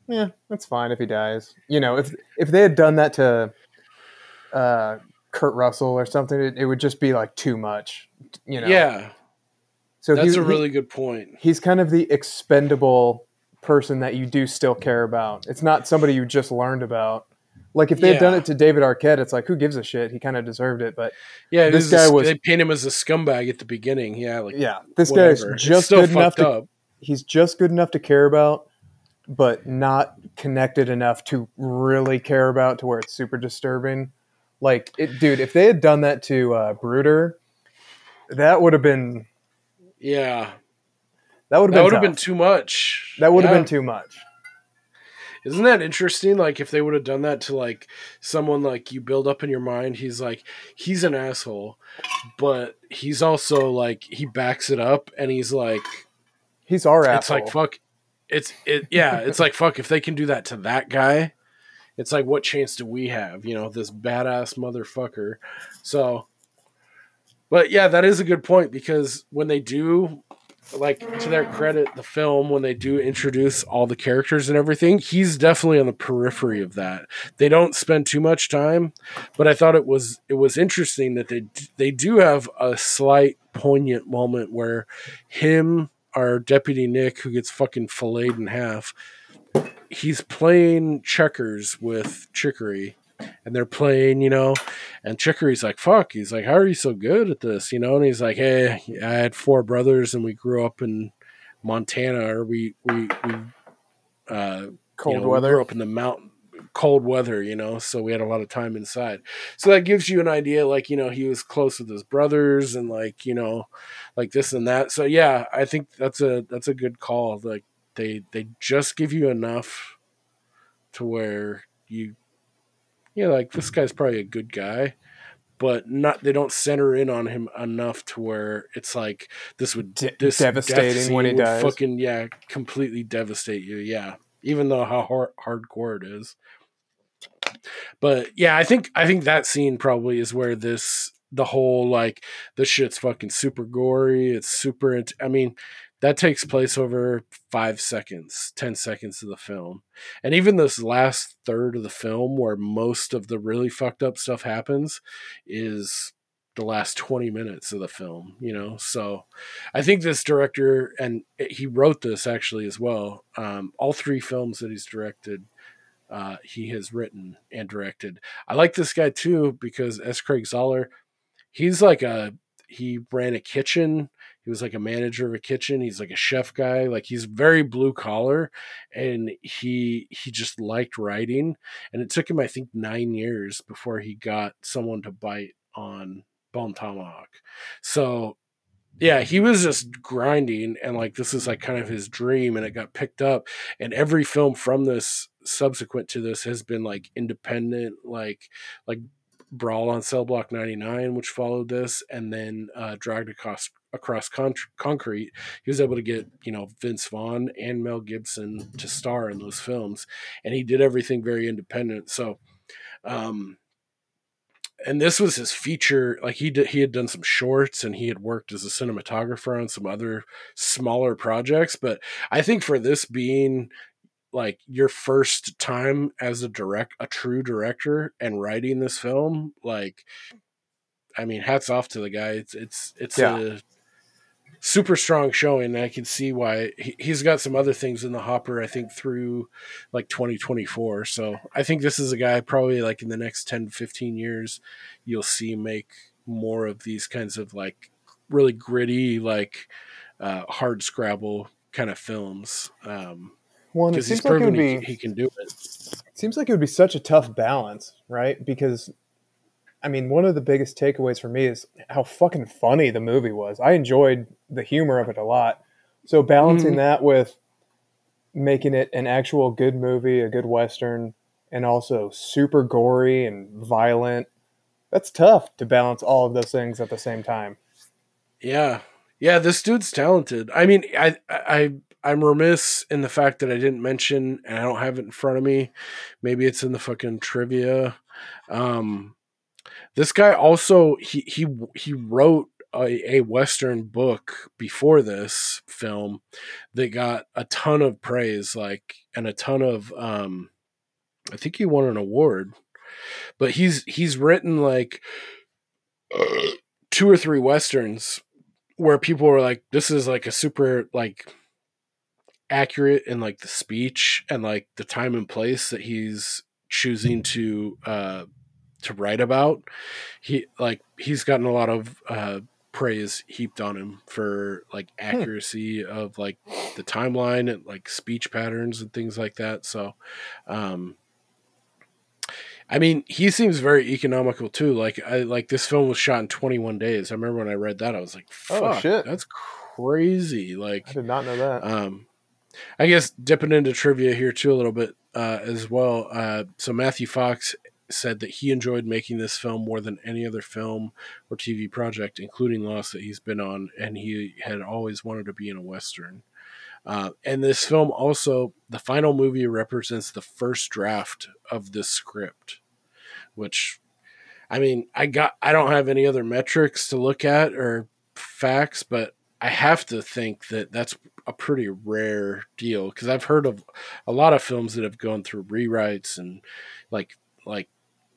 yeah, 0.07 0.27
that's 0.49 0.65
fine 0.65 0.91
if 0.91 0.99
he 0.99 1.05
dies. 1.05 1.53
You 1.67 1.79
know, 1.79 1.97
if 1.97 2.13
if 2.37 2.49
they 2.49 2.61
had 2.61 2.75
done 2.75 2.95
that 2.95 3.13
to 3.13 3.53
uh, 4.53 4.99
Kurt 5.31 5.53
Russell 5.55 5.89
or 5.89 6.05
something, 6.05 6.39
it, 6.39 6.57
it 6.57 6.65
would 6.65 6.79
just 6.79 6.99
be 7.01 7.13
like 7.13 7.35
too 7.35 7.57
much. 7.57 8.09
You 8.45 8.61
know. 8.61 8.67
yeah, 8.67 9.09
So 10.05 10.13
that's 10.13 10.35
he- 10.35 10.39
a 10.39 10.43
he- 10.43 10.47
really 10.47 10.69
good 10.69 10.87
point. 10.87 11.29
he's 11.39 11.59
kind 11.59 11.79
of 11.79 11.89
the 11.89 12.05
expendable 12.11 13.25
person 13.63 14.01
that 14.01 14.13
you 14.13 14.27
do 14.27 14.45
still 14.45 14.75
care 14.75 15.01
about. 15.01 15.47
It's 15.47 15.63
not 15.63 15.87
somebody 15.87 16.13
you 16.13 16.27
just 16.27 16.51
learned 16.51 16.83
about. 16.83 17.25
Like 17.73 17.91
if 17.91 17.99
they 17.99 18.09
had 18.11 18.19
done 18.19 18.35
it 18.35 18.45
to 18.45 18.53
David 18.53 18.83
Arquette, 18.83 19.17
it's 19.17 19.33
like 19.33 19.47
who 19.47 19.55
gives 19.55 19.77
a 19.77 19.83
shit? 19.83 20.11
He 20.11 20.19
kind 20.19 20.37
of 20.37 20.45
deserved 20.45 20.83
it, 20.83 20.95
but 20.95 21.11
Yeah, 21.49 21.71
This 21.71 21.89
guy 21.89 22.05
guy 22.05 22.13
was- 22.13 22.27
They 22.27 22.35
paint 22.35 22.61
him 22.61 22.69
as 22.69 22.85
a 22.85 22.89
scumbag 22.89 23.49
at 23.49 23.57
the 23.57 23.65
beginning. 23.65 24.15
Yeah, 24.15 24.41
like 24.41 24.53
yeah, 24.55 24.81
this 24.95 25.09
guy's 25.09 25.43
just 25.55 25.89
good 25.89 26.11
enough 26.11 26.35
to 26.35 26.47
up. 26.47 26.67
he's 26.99 27.23
just 27.23 27.57
good 27.57 27.71
enough 27.71 27.89
to 27.91 27.99
care 27.99 28.27
about, 28.27 28.67
but 29.27 29.65
not 29.65 30.17
connected 30.37 30.87
enough 30.87 31.23
to 31.23 31.49
really 31.57 32.19
care 32.19 32.49
about 32.49 32.77
to 32.79 32.85
where 32.85 32.99
it's 32.99 33.11
super 33.15 33.39
disturbing. 33.39 34.11
Like 34.61 34.91
it, 34.99 35.19
dude. 35.19 35.39
If 35.39 35.51
they 35.53 35.65
had 35.65 35.81
done 35.81 36.01
that 36.01 36.21
to 36.23 36.53
uh, 36.53 36.73
Brooder, 36.75 37.39
that 38.29 38.61
would 38.61 38.73
have 38.73 38.83
been 38.83 39.25
Yeah, 40.05 40.51
that 41.49 41.57
would 41.59 41.73
have 41.73 41.91
been 41.91 42.01
been 42.01 42.15
too 42.15 42.35
much. 42.35 43.15
that 43.19 43.33
would 43.33 43.43
have 43.43 43.53
Yeah. 43.53 43.59
been 43.59 43.67
too 43.67 43.81
much. 43.81 44.17
Isn't 45.45 45.63
that 45.63 45.81
interesting? 45.81 46.37
Like 46.37 46.59
if 46.59 46.71
they 46.71 46.81
would 46.81 46.93
have 46.95 47.03
done 47.03 47.21
that 47.21 47.41
to 47.41 47.55
like 47.55 47.87
someone 48.19 48.61
like 48.63 48.91
you 48.91 48.99
build 49.01 49.27
up 49.27 49.43
in 49.43 49.49
your 49.49 49.59
mind, 49.59 49.97
he's 49.97 50.19
like 50.19 50.43
he's 50.75 51.03
an 51.03 51.13
asshole, 51.13 51.77
but 52.37 52.77
he's 52.89 53.21
also 53.21 53.69
like 53.69 54.03
he 54.03 54.25
backs 54.25 54.69
it 54.69 54.79
up 54.79 55.11
and 55.17 55.31
he's 55.31 55.53
like 55.53 55.81
He's 56.65 56.85
our 56.85 57.01
it's 57.01 57.07
asshole. 57.09 57.37
It's 57.37 57.45
like 57.45 57.51
fuck 57.53 57.79
it's 58.27 58.53
it 58.65 58.87
yeah, 58.89 59.17
it's 59.19 59.39
like 59.39 59.53
fuck 59.53 59.77
if 59.79 59.87
they 59.87 59.99
can 60.01 60.15
do 60.15 60.25
that 60.27 60.45
to 60.45 60.57
that 60.57 60.89
guy, 60.89 61.33
it's 61.95 62.11
like 62.11 62.25
what 62.25 62.41
chance 62.43 62.75
do 62.75 62.85
we 62.85 63.09
have, 63.09 63.45
you 63.45 63.53
know, 63.53 63.69
this 63.69 63.91
badass 63.91 64.57
motherfucker. 64.57 65.35
So 65.83 66.25
but 67.49 67.71
yeah, 67.71 67.87
that 67.87 68.05
is 68.05 68.19
a 68.19 68.23
good 68.23 68.43
point 68.43 68.71
because 68.71 69.25
when 69.29 69.47
they 69.47 69.59
do 69.59 70.23
like 70.73 70.99
to 71.19 71.29
their 71.29 71.45
credit, 71.45 71.87
the 71.95 72.03
film 72.03 72.49
when 72.49 72.61
they 72.61 72.73
do 72.73 72.99
introduce 72.99 73.63
all 73.63 73.85
the 73.87 73.95
characters 73.95 74.49
and 74.49 74.57
everything, 74.57 74.97
he's 74.97 75.37
definitely 75.37 75.79
on 75.79 75.85
the 75.85 75.93
periphery 75.93 76.61
of 76.61 76.73
that. 76.73 77.05
They 77.37 77.49
don't 77.49 77.75
spend 77.75 78.07
too 78.07 78.19
much 78.19 78.49
time, 78.49 78.93
but 79.37 79.47
I 79.47 79.53
thought 79.53 79.75
it 79.75 79.85
was 79.85 80.19
it 80.27 80.35
was 80.35 80.57
interesting 80.57 81.15
that 81.15 81.27
they 81.27 81.43
they 81.77 81.91
do 81.91 82.17
have 82.17 82.49
a 82.59 82.77
slight 82.77 83.37
poignant 83.53 84.07
moment 84.07 84.51
where 84.51 84.87
him, 85.27 85.89
our 86.13 86.39
deputy 86.39 86.87
Nick, 86.87 87.19
who 87.19 87.31
gets 87.31 87.51
fucking 87.51 87.89
filleted 87.89 88.37
in 88.37 88.47
half, 88.47 88.93
he's 89.89 90.21
playing 90.21 91.01
checkers 91.03 91.79
with 91.79 92.27
Chicory. 92.33 92.95
And 93.45 93.55
they're 93.55 93.65
playing, 93.65 94.21
you 94.21 94.29
know, 94.29 94.55
and 95.03 95.17
Chicory's 95.17 95.63
like, 95.63 95.77
fuck. 95.77 96.11
He's 96.13 96.33
like, 96.33 96.45
how 96.45 96.55
are 96.55 96.67
you 96.67 96.73
so 96.73 96.93
good 96.93 97.29
at 97.29 97.39
this? 97.39 97.71
You 97.71 97.79
know, 97.79 97.95
and 97.95 98.03
he's 98.05 98.21
like, 98.21 98.37
hey, 98.37 98.81
I 99.01 99.11
had 99.11 99.35
four 99.35 99.63
brothers 99.63 100.13
and 100.13 100.23
we 100.23 100.33
grew 100.33 100.65
up 100.65 100.81
in 100.81 101.11
Montana 101.63 102.27
or 102.27 102.43
we, 102.43 102.75
we, 102.83 103.07
we, 103.23 103.35
uh, 104.27 104.67
cold 104.97 105.15
you 105.15 105.21
know, 105.21 105.27
we 105.27 105.33
weather. 105.33 105.53
grew 105.53 105.61
up 105.61 105.71
in 105.71 105.77
the 105.77 105.85
mountain, 105.85 106.31
cold 106.73 107.05
weather, 107.05 107.41
you 107.41 107.55
know, 107.55 107.79
so 107.79 108.01
we 108.01 108.11
had 108.11 108.19
a 108.19 108.25
lot 108.25 108.41
of 108.41 108.49
time 108.49 108.75
inside. 108.75 109.21
So 109.55 109.69
that 109.69 109.85
gives 109.85 110.09
you 110.09 110.19
an 110.19 110.27
idea, 110.27 110.67
like, 110.67 110.89
you 110.89 110.97
know, 110.97 111.09
he 111.09 111.25
was 111.25 111.41
close 111.41 111.79
with 111.79 111.89
his 111.89 112.03
brothers 112.03 112.75
and 112.75 112.89
like, 112.89 113.25
you 113.25 113.33
know, 113.33 113.67
like 114.17 114.31
this 114.31 114.51
and 114.51 114.67
that. 114.67 114.91
So 114.91 115.05
yeah, 115.05 115.45
I 115.53 115.63
think 115.63 115.87
that's 115.97 116.19
a, 116.19 116.45
that's 116.49 116.67
a 116.67 116.73
good 116.73 116.99
call. 116.99 117.39
Like 117.41 117.63
they, 117.95 118.23
they 118.31 118.47
just 118.59 118.97
give 118.97 119.13
you 119.13 119.29
enough 119.29 119.95
to 120.93 121.05
where 121.05 121.63
you, 121.87 122.15
yeah, 123.15 123.27
like 123.27 123.51
this 123.53 123.69
guy's 123.69 123.93
probably 123.93 124.19
a 124.19 124.23
good 124.23 124.51
guy, 124.51 124.95
but 125.57 125.89
not 125.89 126.21
they 126.21 126.33
don't 126.33 126.51
center 126.51 126.93
in 126.93 127.09
on 127.09 127.27
him 127.27 127.49
enough 127.57 128.03
to 128.05 128.21
where 128.21 128.65
it's 128.75 128.93
like 128.93 129.29
this 129.57 129.75
would 129.75 129.95
De- 129.95 130.15
this 130.19 130.37
devastating 130.37 131.13
when 131.13 131.25
he 131.25 131.31
would 131.31 131.43
dies. 131.43 131.63
Fucking 131.63 131.97
yeah, 131.97 132.27
completely 132.49 133.03
devastate 133.03 133.63
you. 133.63 133.77
Yeah, 133.77 134.15
even 134.43 134.69
though 134.69 134.83
how 134.83 135.01
hard, 135.01 135.29
hardcore 135.43 136.03
it 136.03 136.07
is. 136.07 136.35
But 138.01 138.29
yeah, 138.35 138.57
I 138.57 138.63
think 138.65 138.91
I 138.95 139.07
think 139.07 139.23
that 139.23 139.45
scene 139.45 139.77
probably 139.77 140.19
is 140.19 140.33
where 140.33 140.55
this 140.55 141.11
the 141.31 141.45
whole 141.45 141.89
like 141.89 142.23
this 142.55 142.67
shit's 142.67 142.97
fucking 142.97 143.29
super 143.29 143.63
gory. 143.63 144.31
It's 144.31 144.49
super. 144.49 144.95
Int- 144.95 145.13
I 145.21 145.27
mean, 145.27 145.55
that 146.01 146.17
takes 146.17 146.45
place 146.45 146.77
over 146.77 147.23
five 147.51 147.79
seconds, 147.79 148.51
10 148.55 148.75
seconds 148.75 149.23
of 149.23 149.29
the 149.29 149.37
film. 149.37 149.83
And 150.23 150.33
even 150.33 150.55
this 150.55 150.81
last 150.81 151.37
third 151.45 151.75
of 151.75 151.83
the 151.83 151.89
film, 151.89 152.37
where 152.37 152.55
most 152.55 153.13
of 153.13 153.27
the 153.27 153.39
really 153.39 153.69
fucked 153.69 154.03
up 154.03 154.17
stuff 154.17 154.41
happens, 154.43 155.01
is 155.47 156.13
the 156.55 156.65
last 156.65 156.97
20 156.97 157.29
minutes 157.31 157.71
of 157.71 157.79
the 157.79 157.87
film, 157.87 158.35
you 158.39 158.53
know? 158.53 158.77
So 158.77 159.25
I 159.73 159.81
think 159.81 160.01
this 160.01 160.23
director, 160.23 160.93
and 160.99 161.23
he 161.49 161.65
wrote 161.65 162.01
this 162.01 162.27
actually 162.27 162.65
as 162.65 162.79
well, 162.79 163.25
um, 163.37 163.71
all 163.77 163.93
three 163.93 164.19
films 164.19 164.59
that 164.59 164.71
he's 164.71 164.85
directed. 164.85 165.45
Uh, 166.09 166.37
he 166.43 166.69
has 166.69 166.93
written 166.93 167.35
and 167.51 167.67
directed. 167.67 168.19
I 168.47 168.53
like 168.53 168.75
this 168.75 168.93
guy 168.93 169.09
too 169.09 169.57
because 169.59 169.99
S. 169.99 170.21
Craig 170.21 170.43
Zahler, 170.43 170.85
he's 171.51 171.81
like 171.81 172.03
a 172.03 172.33
he 172.67 172.99
ran 173.11 173.35
a 173.35 173.39
kitchen 173.39 174.09
he 174.45 174.51
was 174.51 174.61
like 174.61 174.75
a 174.75 174.79
manager 174.79 175.27
of 175.27 175.33
a 175.33 175.39
kitchen. 175.39 175.81
He's 175.81 175.99
like 175.99 176.11
a 176.11 176.15
chef 176.15 176.53
guy. 176.53 176.85
Like 176.85 177.07
he's 177.07 177.25
very 177.25 177.63
blue 177.63 177.91
collar 177.93 178.51
and 178.93 179.31
he 179.41 180.07
he 180.11 180.31
just 180.31 180.61
liked 180.61 180.99
writing. 180.99 181.55
And 181.91 182.01
it 182.01 182.11
took 182.11 182.29
him 182.29 182.39
i 182.39 182.47
think 182.47 182.69
nine 182.73 183.13
years 183.13 183.61
before 183.67 183.99
he 183.99 184.13
got 184.13 184.53
someone 184.61 185.01
to 185.01 185.11
bite 185.11 185.55
on 185.75 186.23
bone 186.53 186.75
tomahawk. 186.75 187.29
So 187.81 188.37
yeah 189.01 189.21
he 189.21 189.41
was 189.41 189.63
just 189.63 190.01
grinding 190.01 190.77
and 190.81 190.95
like 190.95 191.15
this 191.15 191.33
is 191.33 191.47
like 191.47 191.59
kind 191.59 191.77
of 191.79 191.89
his 191.89 192.07
dream 192.07 192.55
and 192.55 192.65
it 192.65 192.71
got 192.71 192.93
picked 192.93 193.21
up. 193.21 193.47
And 193.79 193.93
every 193.93 194.23
film 194.23 194.53
from 194.53 194.85
this 194.85 195.27
subsequent 195.43 196.07
to 196.09 196.21
this 196.21 196.43
has 196.43 196.61
been 196.61 196.83
like 196.83 197.09
independent 197.15 197.95
like 198.05 198.49
like 198.85 198.99
Brawl 199.51 199.89
on 199.89 200.01
Cell 200.01 200.25
Block 200.25 200.51
99, 200.51 201.15
which 201.15 201.29
followed 201.29 201.69
this, 201.69 202.03
and 202.11 202.31
then 202.31 202.69
uh, 202.75 202.95
Dragged 202.99 203.29
Across, 203.29 203.71
across 203.95 204.29
con- 204.29 204.53
Concrete. 204.77 205.31
He 205.63 205.71
was 205.71 205.81
able 205.81 205.95
to 205.95 206.01
get, 206.01 206.27
you 206.43 206.51
know, 206.51 206.69
Vince 206.81 207.07
Vaughn 207.07 207.49
and 207.59 207.83
Mel 207.83 207.99
Gibson 208.01 208.71
to 208.77 208.87
star 208.87 209.29
in 209.29 209.39
those 209.39 209.59
films, 209.59 210.05
and 210.43 210.53
he 210.53 210.63
did 210.63 210.81
everything 210.81 211.23
very 211.23 211.47
independent. 211.47 212.09
So, 212.09 212.39
um, 213.03 213.57
and 214.85 215.01
this 215.01 215.19
was 215.19 215.35
his 215.37 215.51
feature. 215.51 216.19
Like 216.21 216.35
he 216.35 216.49
did, 216.51 216.67
he 216.67 216.81
had 216.81 216.91
done 216.91 217.07
some 217.07 217.23
shorts, 217.23 217.83
and 217.83 217.95
he 217.95 218.07
had 218.07 218.19
worked 218.19 218.51
as 218.51 218.63
a 218.65 218.69
cinematographer 218.69 219.59
on 219.59 219.69
some 219.69 219.85
other 219.85 220.23
smaller 220.55 221.15
projects. 221.15 221.75
But 221.75 221.99
I 222.29 222.41
think 222.41 222.61
for 222.63 222.77
this 222.77 223.05
being 223.05 223.69
like 224.33 224.59
your 224.67 224.89
first 224.89 225.57
time 225.59 226.11
as 226.19 226.43
a 226.43 226.49
direct 226.49 226.93
a 226.99 227.07
true 227.07 227.41
director 227.41 228.13
and 228.19 228.41
writing 228.41 228.79
this 228.79 228.97
film 228.97 229.53
like 229.63 230.03
i 231.17 231.23
mean 231.23 231.39
hats 231.41 231.69
off 231.69 231.87
to 231.87 232.01
the 232.01 232.09
guy 232.09 232.31
it's 232.31 232.53
it's 232.53 232.93
it's 232.99 233.17
Yeah. 233.17 233.37
a 233.39 233.59
super 234.59 234.95
strong 234.95 235.31
showing 235.31 235.75
i 235.75 235.87
can 235.87 236.05
see 236.05 236.31
why 236.31 236.71
he, 236.77 236.95
he's 236.99 237.23
got 237.23 237.39
some 237.39 237.55
other 237.55 237.73
things 237.73 238.03
in 238.03 238.11
the 238.11 238.19
hopper 238.21 238.61
i 238.61 238.67
think 238.67 238.91
through 238.91 239.49
like 239.91 240.07
2024 240.09 241.05
so 241.05 241.37
i 241.53 241.63
think 241.63 241.81
this 241.81 241.99
is 241.99 242.11
a 242.11 242.17
guy 242.17 242.39
probably 242.41 242.81
like 242.81 243.01
in 243.01 243.09
the 243.09 243.17
next 243.17 243.47
10 243.47 243.69
15 243.69 244.17
years 244.17 244.61
you'll 245.05 245.23
see 245.23 245.55
make 245.55 245.89
more 246.25 246.65
of 246.65 246.83
these 246.83 247.07
kinds 247.07 247.37
of 247.37 247.53
like 247.53 247.91
really 248.29 248.53
gritty 248.53 249.19
like 249.19 249.67
uh 250.19 250.43
hard 250.49 250.81
scrabble 250.81 251.49
kind 251.71 251.89
of 251.89 251.97
films 251.99 252.71
um 252.83 253.33
Well, 253.73 253.87
and 253.87 253.95
it 253.95 253.99
because 253.99 254.07
he's 254.07 254.21
seems 254.21 254.25
like 254.25 254.41
it 254.41 254.45
proven 254.45 254.53
would 254.53 254.79
be 254.79 254.85
he 254.85 254.97
can 254.97 255.13
do 255.13 255.29
it. 255.37 255.53
seems 256.13 256.37
like 256.37 256.49
it 256.49 256.53
would 256.53 256.61
be 256.61 256.67
such 256.67 256.95
a 256.95 256.99
tough 256.99 257.35
balance, 257.35 257.93
right? 258.07 258.43
Because 258.43 258.89
I 259.85 259.87
mean, 259.87 260.09
one 260.09 260.25
of 260.25 260.33
the 260.33 260.41
biggest 260.41 260.77
takeaways 260.77 261.21
for 261.21 261.29
me 261.29 261.45
is 261.45 261.67
how 261.89 262.03
fucking 262.03 262.47
funny 262.47 262.89
the 262.89 262.99
movie 262.99 263.31
was. 263.31 263.59
I 263.59 263.73
enjoyed 263.73 264.25
the 264.49 264.63
humor 264.63 264.97
of 264.99 265.09
it 265.09 265.17
a 265.17 265.23
lot. 265.23 265.61
So 266.05 266.23
balancing 266.23 266.73
Mhm. 266.73 266.77
that 266.77 267.03
with 267.03 267.37
making 268.33 268.73
it 268.73 268.89
an 268.93 269.05
actual 269.05 269.51
good 269.51 269.75
movie, 269.75 270.21
a 270.21 270.27
good 270.29 270.45
western, 270.47 271.13
and 271.51 271.65
also 271.65 272.09
super 272.09 272.63
gory 272.63 273.25
and 273.25 273.49
violent, 273.63 274.27
that's 274.91 275.11
tough 275.11 275.55
to 275.57 275.65
balance 275.65 276.01
all 276.01 276.25
of 276.25 276.33
those 276.33 276.51
things 276.51 276.81
at 276.81 276.89
the 276.89 276.97
same 276.97 277.21
time. 277.21 277.57
Yeah, 278.41 278.81
yeah. 279.19 279.37
This 279.39 279.61
dude's 279.61 279.91
talented. 279.91 280.49
I 280.53 280.65
mean, 280.65 280.83
I, 280.97 281.17
I, 281.29 281.73
I'm 282.03 282.23
remiss 282.23 282.85
in 282.89 283.01
the 283.01 283.09
fact 283.09 283.39
that 283.39 283.51
I 283.51 283.55
didn't 283.55 283.81
mention, 283.81 284.41
and 284.45 284.57
I 284.57 284.61
don't 284.63 284.79
have 284.79 284.97
it 284.99 285.05
in 285.05 285.11
front 285.11 285.37
of 285.37 285.43
me. 285.43 285.71
Maybe 286.21 286.45
it's 286.45 286.63
in 286.63 286.71
the 286.71 286.79
fucking 286.79 287.19
trivia. 287.19 287.95
Um, 288.49 289.15
this 289.95 290.11
guy 290.11 290.33
also 290.33 290.97
he 290.99 291.21
he 291.21 291.47
he 291.75 291.93
wrote 291.93 292.49
a, 292.73 293.15
a 293.15 293.21
western 293.21 293.83
book 293.83 294.51
before 294.57 295.01
this 295.01 295.61
film 295.67 296.21
that 296.73 296.89
got 296.89 297.25
a 297.33 297.45
ton 297.45 297.81
of 297.81 298.01
praise, 298.01 298.55
like 298.55 298.95
and 299.15 299.27
a 299.27 299.33
ton 299.33 299.61
of 299.61 299.93
um, 299.97 300.49
I 301.31 301.37
think 301.37 301.55
he 301.55 301.65
won 301.65 301.85
an 301.85 301.97
award. 301.97 302.53
But 303.37 303.51
he's 303.51 303.83
he's 303.83 304.17
written 304.17 304.61
like 304.61 305.01
two 306.91 307.09
or 307.09 307.17
three 307.17 307.39
westerns 307.39 308.21
where 308.77 308.97
people 308.97 309.27
were 309.27 309.41
like, 309.41 309.63
"This 309.71 309.89
is 309.89 310.07
like 310.07 310.27
a 310.27 310.31
super 310.31 310.89
like 310.93 311.25
accurate 312.49 313.03
in 313.07 313.19
like 313.19 313.39
the 313.39 313.47
speech 313.47 314.23
and 314.29 314.43
like 314.43 314.67
the 314.77 314.83
time 314.83 315.15
and 315.15 315.27
place 315.27 315.69
that 315.71 315.81
he's 315.81 316.43
choosing 316.69 317.23
to 317.23 317.77
uh 317.85 318.25
to 318.85 318.93
write 318.93 319.21
about." 319.21 319.61
He 320.21 320.45
like 320.59 320.81
he's 320.97 321.23
gotten 321.23 321.45
a 321.45 321.51
lot 321.51 321.69
of 321.69 322.01
uh 322.09 322.39
praise 322.71 323.23
heaped 323.27 323.61
on 323.61 323.77
him 323.77 324.01
for 324.05 324.63
like 324.73 324.89
accuracy 324.99 325.83
of 325.85 326.17
like 326.17 326.37
the 326.75 326.83
timeline 326.83 327.49
and 327.49 327.65
like 327.65 327.87
speech 327.87 328.31
patterns 328.31 328.81
and 328.81 328.91
things 328.91 329.17
like 329.17 329.35
that. 329.35 329.65
So, 329.65 329.93
um, 330.45 330.95
I 332.69 332.79
mean, 332.79 333.03
he 333.07 333.29
seems 333.29 333.59
very 333.59 333.87
economical 333.93 334.49
too. 334.49 334.73
Like, 334.73 334.99
I 335.07 335.19
like 335.19 335.47
this 335.49 335.67
film 335.67 335.87
was 335.87 335.97
shot 335.97 336.19
in 336.19 336.27
21 336.27 336.77
days. 336.79 337.11
I 337.11 337.15
remember 337.15 337.37
when 337.37 337.47
I 337.47 337.53
read 337.53 337.77
that, 337.79 337.95
I 337.95 338.01
was 338.01 338.15
like, 338.15 338.27
Oh, 338.49 338.77
shit. 338.79 339.05
that's 339.05 339.25
crazy!" 339.25 340.55
Like, 340.55 340.89
I 340.89 340.93
did 340.93 341.05
not 341.05 341.25
know 341.25 341.37
that. 341.37 341.63
um, 341.63 342.07
I 342.79 342.87
guess 342.87 343.11
dipping 343.11 343.51
into 343.51 343.71
trivia 343.71 344.15
here 344.15 344.31
too 344.31 344.51
a 344.51 344.55
little 344.55 344.71
bit 344.71 344.95
uh, 345.13 345.39
as 345.43 345.69
well. 345.69 346.07
Uh, 346.11 346.45
so 346.57 346.73
Matthew 346.73 347.05
Fox 347.07 347.55
said 347.89 348.19
that 348.19 348.29
he 348.29 348.51
enjoyed 348.51 348.85
making 348.85 349.17
this 349.17 349.37
film 349.37 349.63
more 349.63 349.79
than 349.79 349.99
any 350.03 350.25
other 350.25 350.41
film 350.41 350.91
or 351.29 351.37
TV 351.37 351.71
project, 351.71 352.19
including 352.19 352.63
Lost, 352.63 352.93
that 352.93 353.01
he's 353.01 353.19
been 353.19 353.39
on, 353.39 353.69
and 353.79 353.97
he 353.97 354.35
had 354.43 354.61
always 354.61 355.03
wanted 355.03 355.25
to 355.25 355.33
be 355.33 355.49
in 355.49 355.57
a 355.57 355.61
western. 355.61 356.23
Uh, 356.85 357.11
and 357.23 357.43
this 357.43 357.65
film 357.65 357.91
also, 357.91 358.53
the 358.69 358.79
final 358.79 359.13
movie 359.13 359.47
represents 359.47 360.11
the 360.11 360.21
first 360.21 360.69
draft 360.69 361.27
of 361.51 361.71
this 361.71 361.89
script, 361.89 362.59
which, 363.33 363.79
I 364.49 364.59
mean, 364.59 364.87
I 364.93 365.07
got, 365.07 365.35
I 365.41 365.51
don't 365.51 365.71
have 365.71 365.87
any 365.87 366.05
other 366.05 366.23
metrics 366.23 366.87
to 366.89 366.97
look 366.97 367.25
at 367.25 367.53
or 367.53 367.87
facts, 368.15 368.83
but 368.83 369.15
I 369.41 369.49
have 369.49 369.85
to 369.87 370.01
think 370.01 370.47
that 370.47 370.71
that's 370.71 370.95
a 371.27 371.33
pretty 371.33 371.67
rare 371.67 372.43
deal 372.57 372.89
because 372.89 373.07
I've 373.07 373.25
heard 373.25 373.45
of 373.45 373.63
a 374.05 374.11
lot 374.11 374.33
of 374.33 374.41
films 374.41 374.75
that 374.75 374.83
have 374.83 374.97
gone 374.97 375.23
through 375.23 375.45
rewrites 375.45 376.17
and 376.17 376.41
like 376.91 377.17
like 377.45 377.69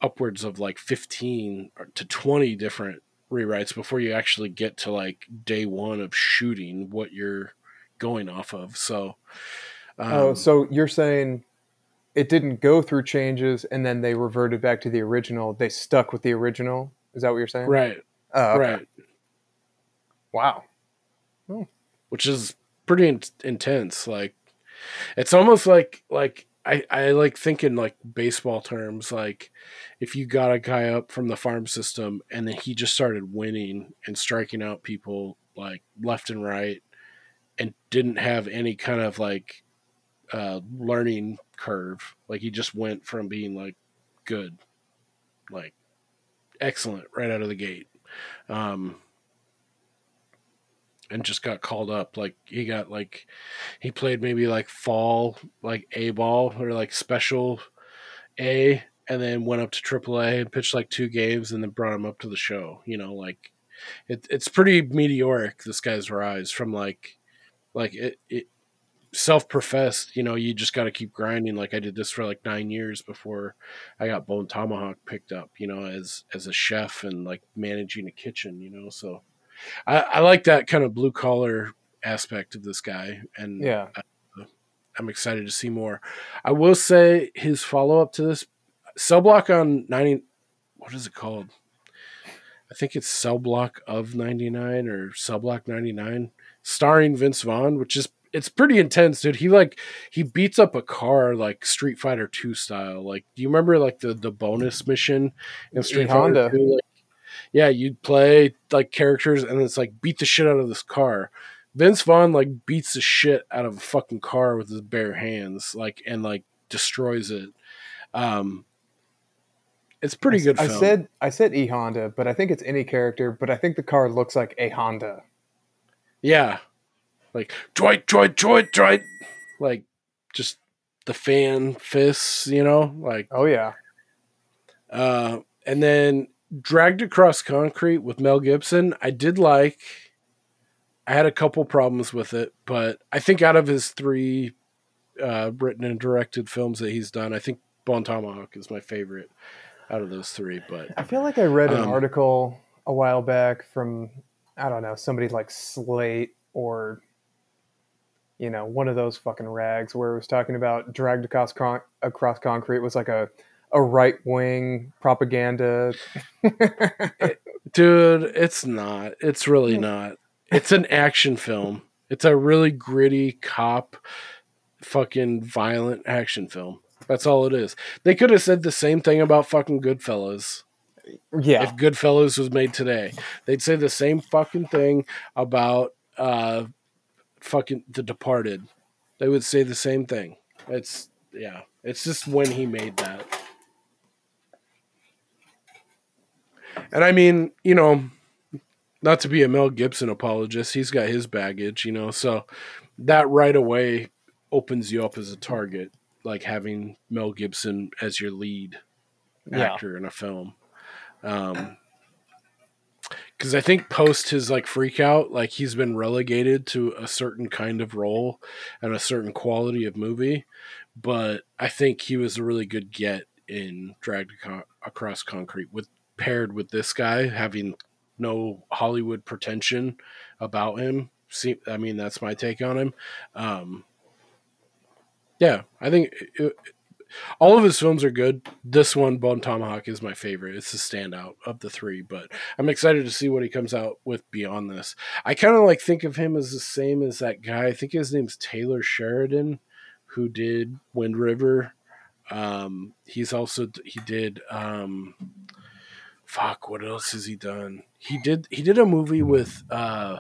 upwards 0.03 0.45
of 0.45 0.59
like 0.59 0.79
15 0.79 1.71
to 1.95 2.05
20 2.05 2.55
different 2.57 3.03
rewrites 3.31 3.75
before 3.75 4.01
you 4.01 4.13
actually 4.13 4.49
get 4.49 4.77
to 4.79 4.91
like 4.91 5.27
day 5.45 5.67
one 5.67 6.01
of 6.01 6.15
shooting 6.15 6.89
what 6.91 7.13
you're 7.13 7.53
going 7.99 8.29
off 8.29 8.55
of 8.55 8.77
so 8.77 9.17
um, 9.99 10.13
oh, 10.13 10.35
so 10.35 10.67
you're 10.71 10.89
saying 10.89 11.45
it 12.15 12.29
didn't 12.29 12.61
go 12.61 12.81
through 12.83 13.03
changes 13.05 13.65
and 13.67 13.85
then 13.85 14.01
they 14.01 14.15
reverted 14.15 14.61
back 14.61 14.81
to 14.81 14.91
the 14.91 15.01
original. 15.01 15.53
They 15.53 15.69
stuck 15.69 16.13
with 16.13 16.23
the 16.23 16.33
original. 16.33 16.91
Is 17.15 17.23
that 17.23 17.31
what 17.31 17.39
you're 17.39 17.47
saying? 17.47 17.69
right 17.69 17.99
Oh, 18.35 18.53
okay. 18.53 18.59
right 18.73 18.89
Wow. 20.33 20.65
which 22.09 22.27
is 22.27 22.55
pretty 22.87 23.09
in- 23.09 23.23
intense 23.45 24.07
like 24.09 24.35
it's 25.17 25.33
almost 25.35 25.67
like 25.67 26.03
like 26.11 26.47
I, 26.69 26.85
I 26.91 27.11
like 27.13 27.39
thinking 27.39 27.77
like 27.77 27.97
baseball 28.15 28.61
terms 28.61 29.11
like 29.11 29.51
if 30.01 30.15
you 30.15 30.27
got 30.27 30.53
a 30.53 30.59
guy 30.59 30.91
up 30.91 31.11
from 31.11 31.29
the 31.29 31.37
farm 31.37 31.67
system 31.67 32.21
and 32.31 32.47
then 32.47 32.57
he 32.57 32.75
just 32.75 32.93
started 32.93 33.33
winning 33.33 33.95
and 34.07 34.19
striking 34.19 34.63
out 34.63 34.83
people 34.83 35.39
like 35.57 35.83
left 36.03 36.29
and 36.29 36.45
right 36.45 36.83
and 37.59 37.73
didn't 37.89 38.17
have 38.17 38.49
any 38.49 38.77
kind 38.77 39.01
of 39.01 39.19
like 39.19 39.65
uh 40.35 40.61
learning 40.79 41.39
curve 41.57 42.15
like 42.29 42.43
he 42.43 42.51
just 42.51 42.75
went 42.75 43.03
from 43.03 43.29
being 43.29 43.57
like 43.57 43.77
good 44.27 44.59
like 45.51 45.73
excellent 46.61 47.07
right 47.17 47.31
out 47.31 47.43
of 47.43 47.49
the 47.49 47.55
gate. 47.55 47.89
Um 48.49 48.97
and 51.11 51.25
just 51.25 51.43
got 51.43 51.61
called 51.61 51.91
up. 51.91 52.17
Like 52.17 52.37
he 52.45 52.65
got 52.65 52.91
like 52.91 53.27
he 53.81 53.91
played 53.91 54.23
maybe 54.23 54.47
like 54.47 54.69
fall 54.69 55.39
like 55.63 55.87
a 55.93 56.11
ball 56.11 56.55
or 56.59 56.73
like 56.73 56.93
special 56.93 57.61
a 58.39 58.83
and 59.09 59.23
then 59.23 59.45
went 59.45 59.63
up 59.63 59.71
to 59.71 59.83
AAA 59.83 60.41
and 60.41 60.53
pitched 60.53 60.75
like 60.75 60.91
two 60.91 61.09
games 61.09 61.53
and 61.53 61.63
then 61.63 61.71
brought 61.71 61.95
him 61.95 62.07
up 62.07 62.19
to 62.21 62.29
the 62.29 62.37
show 62.37 62.83
you 62.85 62.97
know 62.97 63.15
like 63.15 63.53
it, 64.09 64.27
it's 64.31 64.49
pretty 64.49 64.83
meteoric 64.83 65.63
this 65.65 65.81
guy's 65.81 66.11
rise 66.11 66.51
from 66.51 66.73
like 66.73 67.19
like 67.75 67.95
it, 67.95 68.19
it 68.29 68.49
self-professed 69.15 70.15
you 70.17 70.23
know 70.23 70.35
you 70.35 70.53
just 70.53 70.75
got 70.75 70.85
to 70.85 70.91
keep 70.91 71.13
grinding. 71.13 71.57
Like 71.57 71.73
i 71.73 71.79
did 71.79 71.95
this 71.95 72.11
for 72.11 72.25
like 72.25 72.45
nine 72.45 72.71
years 72.71 73.01
before 73.01 73.55
i 73.99 74.07
got 74.07 74.27
bone 74.27 74.47
tomahawk 74.47 74.99
picked 75.07 75.33
up 75.33 75.51
you 75.59 75.67
know 75.67 75.87
as 75.87 76.25
as 76.35 76.47
a 76.47 76.53
chef 76.53 77.05
and 77.05 77.25
like 77.25 77.43
managing 77.57 78.07
a 78.07 78.13
kitchen 78.13 78.61
you 78.61 78.71
know 78.71 78.91
so 78.91 79.23
i, 79.87 79.99
I 80.01 80.21
like 80.21 80.45
that 80.45 80.67
kind 80.67 80.85
of 80.85 80.95
blue 80.95 81.13
collar 81.13 81.73
aspect 82.05 82.55
of 82.55 82.63
this 82.63 82.81
guy 82.81 83.21
and 83.37 83.63
Yeah. 83.63 83.89
I, 83.97 84.03
i'm 84.99 85.09
excited 85.09 85.47
to 85.47 85.53
see 85.53 85.69
more. 85.69 86.01
I 86.45 86.53
will 86.53 86.75
say 86.75 87.31
his 87.35 87.63
follow-up 87.63 88.13
to 88.15 88.23
this 88.23 88.47
cell 88.97 89.21
block 89.21 89.49
on 89.51 89.87
90 89.89 90.23
what 90.77 90.95
is 90.95 91.07
it 91.07 91.15
called? 91.15 91.49
I 92.71 92.75
think 92.75 92.95
it's 92.97 93.07
cell 93.09 93.39
block 93.39 93.81
of 93.87 94.15
99 94.15 94.89
or 94.89 95.13
cell 95.15 95.39
block 95.39 95.67
99 95.69 96.31
starring 96.63 97.17
vince 97.17 97.43
vaughn 97.43 97.79
which 97.79 97.97
is 97.97 98.09
it's 98.33 98.49
pretty 98.51 98.79
intense 98.79 99.23
dude. 99.23 99.37
He 99.37 99.49
like 99.49 99.79
he 100.11 100.23
beats 100.23 100.59
up 100.59 100.75
a 100.75 100.83
car 100.83 101.35
like 101.35 101.65
street 101.65 101.99
fighter 101.99 102.29
2 102.29 102.55
style. 102.55 103.03
Like 103.03 103.25
do 103.35 103.43
you 103.43 103.49
remember 103.49 103.79
like 103.79 104.01
the 104.01 104.13
the 104.15 104.31
bonus 104.31 104.87
mission 104.87 105.33
in 105.73 105.83
street 105.83 106.09
fighter 106.09 106.35
E-Honda. 106.35 106.51
2 106.51 106.73
like 106.75 106.85
yeah 107.53 107.69
you'd 107.69 108.03
play 108.03 108.55
like 108.71 108.91
characters 108.91 109.43
and 109.43 109.61
it's 109.61 109.77
like 109.77 110.01
beat 110.01 110.19
the 110.19 110.25
shit 110.25 110.47
out 110.47 110.59
of 110.59 110.69
this 110.69 110.83
car 110.83 111.31
vince 111.75 112.03
vaughn 112.03 112.33
like 112.33 112.67
beats 112.67 112.95
the 112.95 113.01
shit 113.01 113.43
out 113.51 113.67
of 113.67 113.77
a 113.77 113.81
fucking 113.81 114.21
car 114.21 114.57
with 114.57 114.69
his 114.69 114.81
bare 114.81 115.15
hands 115.15 115.75
like 115.75 116.03
and 116.07 116.23
like 116.23 116.45
destroys 116.69 117.31
it 117.31 117.51
um 118.15 118.65
it's 120.01 120.15
pretty 120.15 120.39
I, 120.39 120.45
good 120.45 120.61
I 120.61 120.69
film. 120.69 120.81
said 120.81 121.09
I 121.21 121.31
said 121.31 121.55
E 121.55 121.67
Honda, 121.67 122.13
but 122.15 122.27
I 122.27 122.33
think 122.33 122.51
it's 122.51 122.63
any 122.65 122.85
character. 122.85 123.33
But 123.33 123.51
I 123.51 123.57
think 123.57 123.77
the 123.77 123.83
car 123.83 124.09
looks 124.09 124.37
like 124.37 124.55
a 124.59 124.69
Honda. 124.69 125.23
Yeah. 126.23 126.59
Like 127.35 127.53
droid, 127.75 128.05
droid, 128.05 128.35
droid, 128.35 128.71
droid. 128.71 129.03
Like 129.61 129.85
just 130.33 130.59
the 131.07 131.15
fan 131.15 131.75
fists, 131.75 132.47
you 132.47 132.63
know? 132.63 132.95
Like 132.99 133.29
Oh 133.31 133.45
yeah, 133.45 133.73
uh 134.91 135.39
and 135.67 135.83
then 135.83 136.29
dragged 136.61 137.03
across 137.03 137.43
concrete 137.43 137.99
with 137.99 138.21
Mel 138.21 138.41
Gibson, 138.41 138.95
I 139.03 139.11
did 139.11 139.39
like 139.39 139.79
I 141.07 141.13
had 141.13 141.27
a 141.27 141.33
couple 141.33 141.65
problems 141.65 142.13
with 142.13 142.35
it, 142.35 142.53
but 142.67 143.01
I 143.13 143.19
think 143.19 143.41
out 143.43 143.57
of 143.57 143.67
his 143.67 143.89
three 143.89 144.53
uh 145.23 145.51
written 145.59 145.85
and 145.85 145.99
directed 145.99 146.49
films 146.49 146.79
that 146.79 146.91
he's 146.91 147.11
done, 147.11 147.33
I 147.35 147.39
think 147.39 147.59
Bone 147.85 148.05
Tomahawk 148.05 148.57
is 148.57 148.71
my 148.71 148.81
favorite 148.81 149.31
out 149.91 150.03
of 150.03 150.11
those 150.11 150.31
three. 150.31 150.61
But 150.69 150.91
I 150.97 151.03
feel 151.03 151.23
like 151.23 151.39
I 151.39 151.45
read 151.45 151.73
an 151.73 151.83
Um, 151.83 151.89
article 151.89 152.61
a 152.87 152.93
while 152.93 153.23
back 153.23 153.65
from 153.73 154.11
I 154.57 154.69
don't 154.69 154.83
know 154.83 154.95
somebody 154.95 155.29
like 155.29 155.51
Slate 155.51 156.35
or 156.53 157.01
you 158.39 158.51
know 158.51 158.65
one 158.67 158.89
of 158.89 158.97
those 158.97 159.17
fucking 159.17 159.49
rags 159.49 159.95
where 159.95 160.13
it 160.13 160.17
was 160.17 160.27
talking 160.27 160.55
about 160.57 160.93
dragged 160.93 161.25
across 161.25 161.53
con- 161.53 161.81
across 162.03 162.39
concrete 162.39 162.79
was 162.81 162.95
like 162.95 163.09
a 163.09 163.29
a 163.73 163.81
right 163.83 164.17
wing 164.25 164.93
propaganda. 165.01 165.93
Dude, 167.73 168.23
it's 168.35 168.65
not. 168.65 169.13
It's 169.21 169.47
really 169.47 169.79
not. 169.79 170.17
It's 170.51 170.73
an 170.73 170.87
action 170.87 171.37
film. 171.37 171.83
It's 172.09 172.25
a 172.25 172.35
really 172.37 172.71
gritty 172.71 173.33
cop, 173.33 173.97
fucking 174.83 175.43
violent 175.45 176.03
action 176.07 176.49
film. 176.49 176.81
That's 177.07 177.27
all 177.27 177.47
it 177.47 177.53
is. 177.53 177.77
They 178.03 178.15
could 178.15 178.31
have 178.31 178.43
said 178.43 178.63
the 178.63 178.73
same 178.73 179.01
thing 179.01 179.21
about 179.21 179.47
fucking 179.49 179.83
Goodfellas. 179.83 180.63
yeah, 181.39 181.63
If 181.63 181.77
Goodfellas 181.77 182.39
was 182.39 182.51
made 182.51 182.73
today, 182.73 183.13
they'd 183.47 183.63
say 183.63 183.77
the 183.77 183.89
same 183.89 184.21
fucking 184.21 184.69
thing 184.69 185.05
about 185.37 185.93
uh, 186.17 186.65
fucking 187.41 187.85
The 187.91 188.03
Departed. 188.03 188.63
They 189.19 189.29
would 189.29 189.45
say 189.45 189.63
the 189.63 189.75
same 189.75 190.07
thing. 190.07 190.37
It's 190.69 191.11
yeah. 191.33 191.63
It's 191.85 192.05
just 192.05 192.27
when 192.27 192.51
he 192.51 192.67
made 192.67 192.97
that. 192.99 193.27
And 196.93 197.05
I 197.05 197.13
mean, 197.13 197.53
you 197.65 197.75
know, 197.75 198.11
not 199.03 199.21
to 199.21 199.29
be 199.29 199.43
a 199.43 199.49
Mel 199.49 199.71
Gibson 199.71 200.09
apologist, 200.09 200.75
he's 200.75 200.91
got 200.91 201.09
his 201.09 201.27
baggage, 201.27 201.85
you 201.85 201.93
know, 201.93 202.11
so 202.11 202.45
that 202.99 203.29
right 203.29 203.55
away 203.55 204.09
opens 204.51 204.91
you 204.93 205.05
up 205.05 205.17
as 205.19 205.31
a 205.31 205.37
target, 205.37 205.93
like 206.25 206.43
having 206.43 206.97
Mel 207.11 207.33
Gibson 207.33 207.91
as 208.01 208.21
your 208.21 208.31
lead 208.31 208.79
Yeah. 209.51 209.73
actor 209.75 209.97
in 209.97 210.05
a 210.05 210.11
film. 210.11 210.55
Um, 211.23 211.77
because 213.37 213.55
I 213.55 213.61
think 213.61 213.89
post 213.89 214.31
his 214.31 214.51
like 214.51 214.67
freak 214.67 214.99
out, 215.01 215.31
like 215.31 215.51
he's 215.51 215.75
been 215.75 215.97
relegated 215.97 216.67
to 216.69 216.93
a 216.99 217.07
certain 217.07 217.49
kind 217.49 217.81
of 217.81 217.95
role 217.95 218.41
and 218.83 218.93
a 218.95 218.99
certain 218.99 219.33
quality 219.33 219.85
of 219.85 219.97
movie. 219.97 220.45
But 221.01 221.43
I 221.59 221.69
think 221.69 222.03
he 222.03 222.17
was 222.17 222.37
a 222.37 222.45
really 222.45 222.67
good 222.67 222.91
get 222.91 223.25
in 223.47 223.95
Dragged 224.01 224.33
Across 224.85 225.23
Concrete 225.23 225.73
with 225.73 225.89
paired 226.19 226.53
with 226.53 226.71
this 226.71 226.93
guy 226.93 227.29
having 227.29 227.75
no 228.19 228.65
Hollywood 228.71 229.25
pretension 229.25 229.97
about 230.41 230.81
him. 230.81 231.11
See, 231.29 231.57
I 231.67 231.77
mean, 231.77 231.97
that's 231.97 232.23
my 232.23 232.35
take 232.35 232.61
on 232.61 232.77
him. 232.79 232.95
Um, 233.35 233.85
yeah, 235.39 235.63
I 235.81 235.91
think 235.91 236.13
it, 236.35 236.57
all 237.39 237.57
of 237.57 237.65
his 237.65 237.79
films 237.79 238.05
are 238.05 238.11
good. 238.11 238.47
This 238.65 238.95
one, 238.95 239.19
Bone 239.19 239.41
Tomahawk, 239.41 239.89
is 239.89 240.03
my 240.03 240.15
favorite. 240.15 240.57
It's 240.57 240.73
the 240.73 240.79
standout 240.79 241.35
of 241.47 241.61
the 241.61 241.71
three, 241.71 242.03
but 242.03 242.31
I'm 242.59 242.69
excited 242.69 243.05
to 243.05 243.11
see 243.11 243.29
what 243.29 243.43
he 243.43 243.49
comes 243.49 243.73
out 243.73 243.99
with 244.05 244.29
beyond 244.31 244.71
this. 244.71 244.95
I 245.25 245.35
kind 245.35 245.57
of 245.57 245.65
like 245.65 245.81
think 245.81 246.05
of 246.05 246.17
him 246.17 246.37
as 246.37 246.53
the 246.53 246.61
same 246.61 247.03
as 247.03 247.19
that 247.19 247.43
guy. 247.43 247.67
I 247.67 247.73
think 247.73 247.93
his 247.93 248.13
name's 248.13 248.37
Taylor 248.37 248.83
Sheridan, 248.83 249.61
who 250.07 250.29
did 250.29 250.79
Wind 250.93 251.17
River. 251.17 251.73
Um, 252.31 252.95
he's 253.07 253.33
also 253.33 253.69
he 253.85 254.01
did 254.01 254.41
um, 254.51 255.15
fuck. 256.29 256.69
What 256.69 256.85
else 256.85 257.13
has 257.13 257.27
he 257.27 257.35
done? 257.35 257.83
He 257.99 258.19
did 258.19 258.47
he 258.51 258.63
did 258.63 258.79
a 258.79 258.87
movie 258.87 259.23
with 259.23 259.65
uh, 259.71 260.19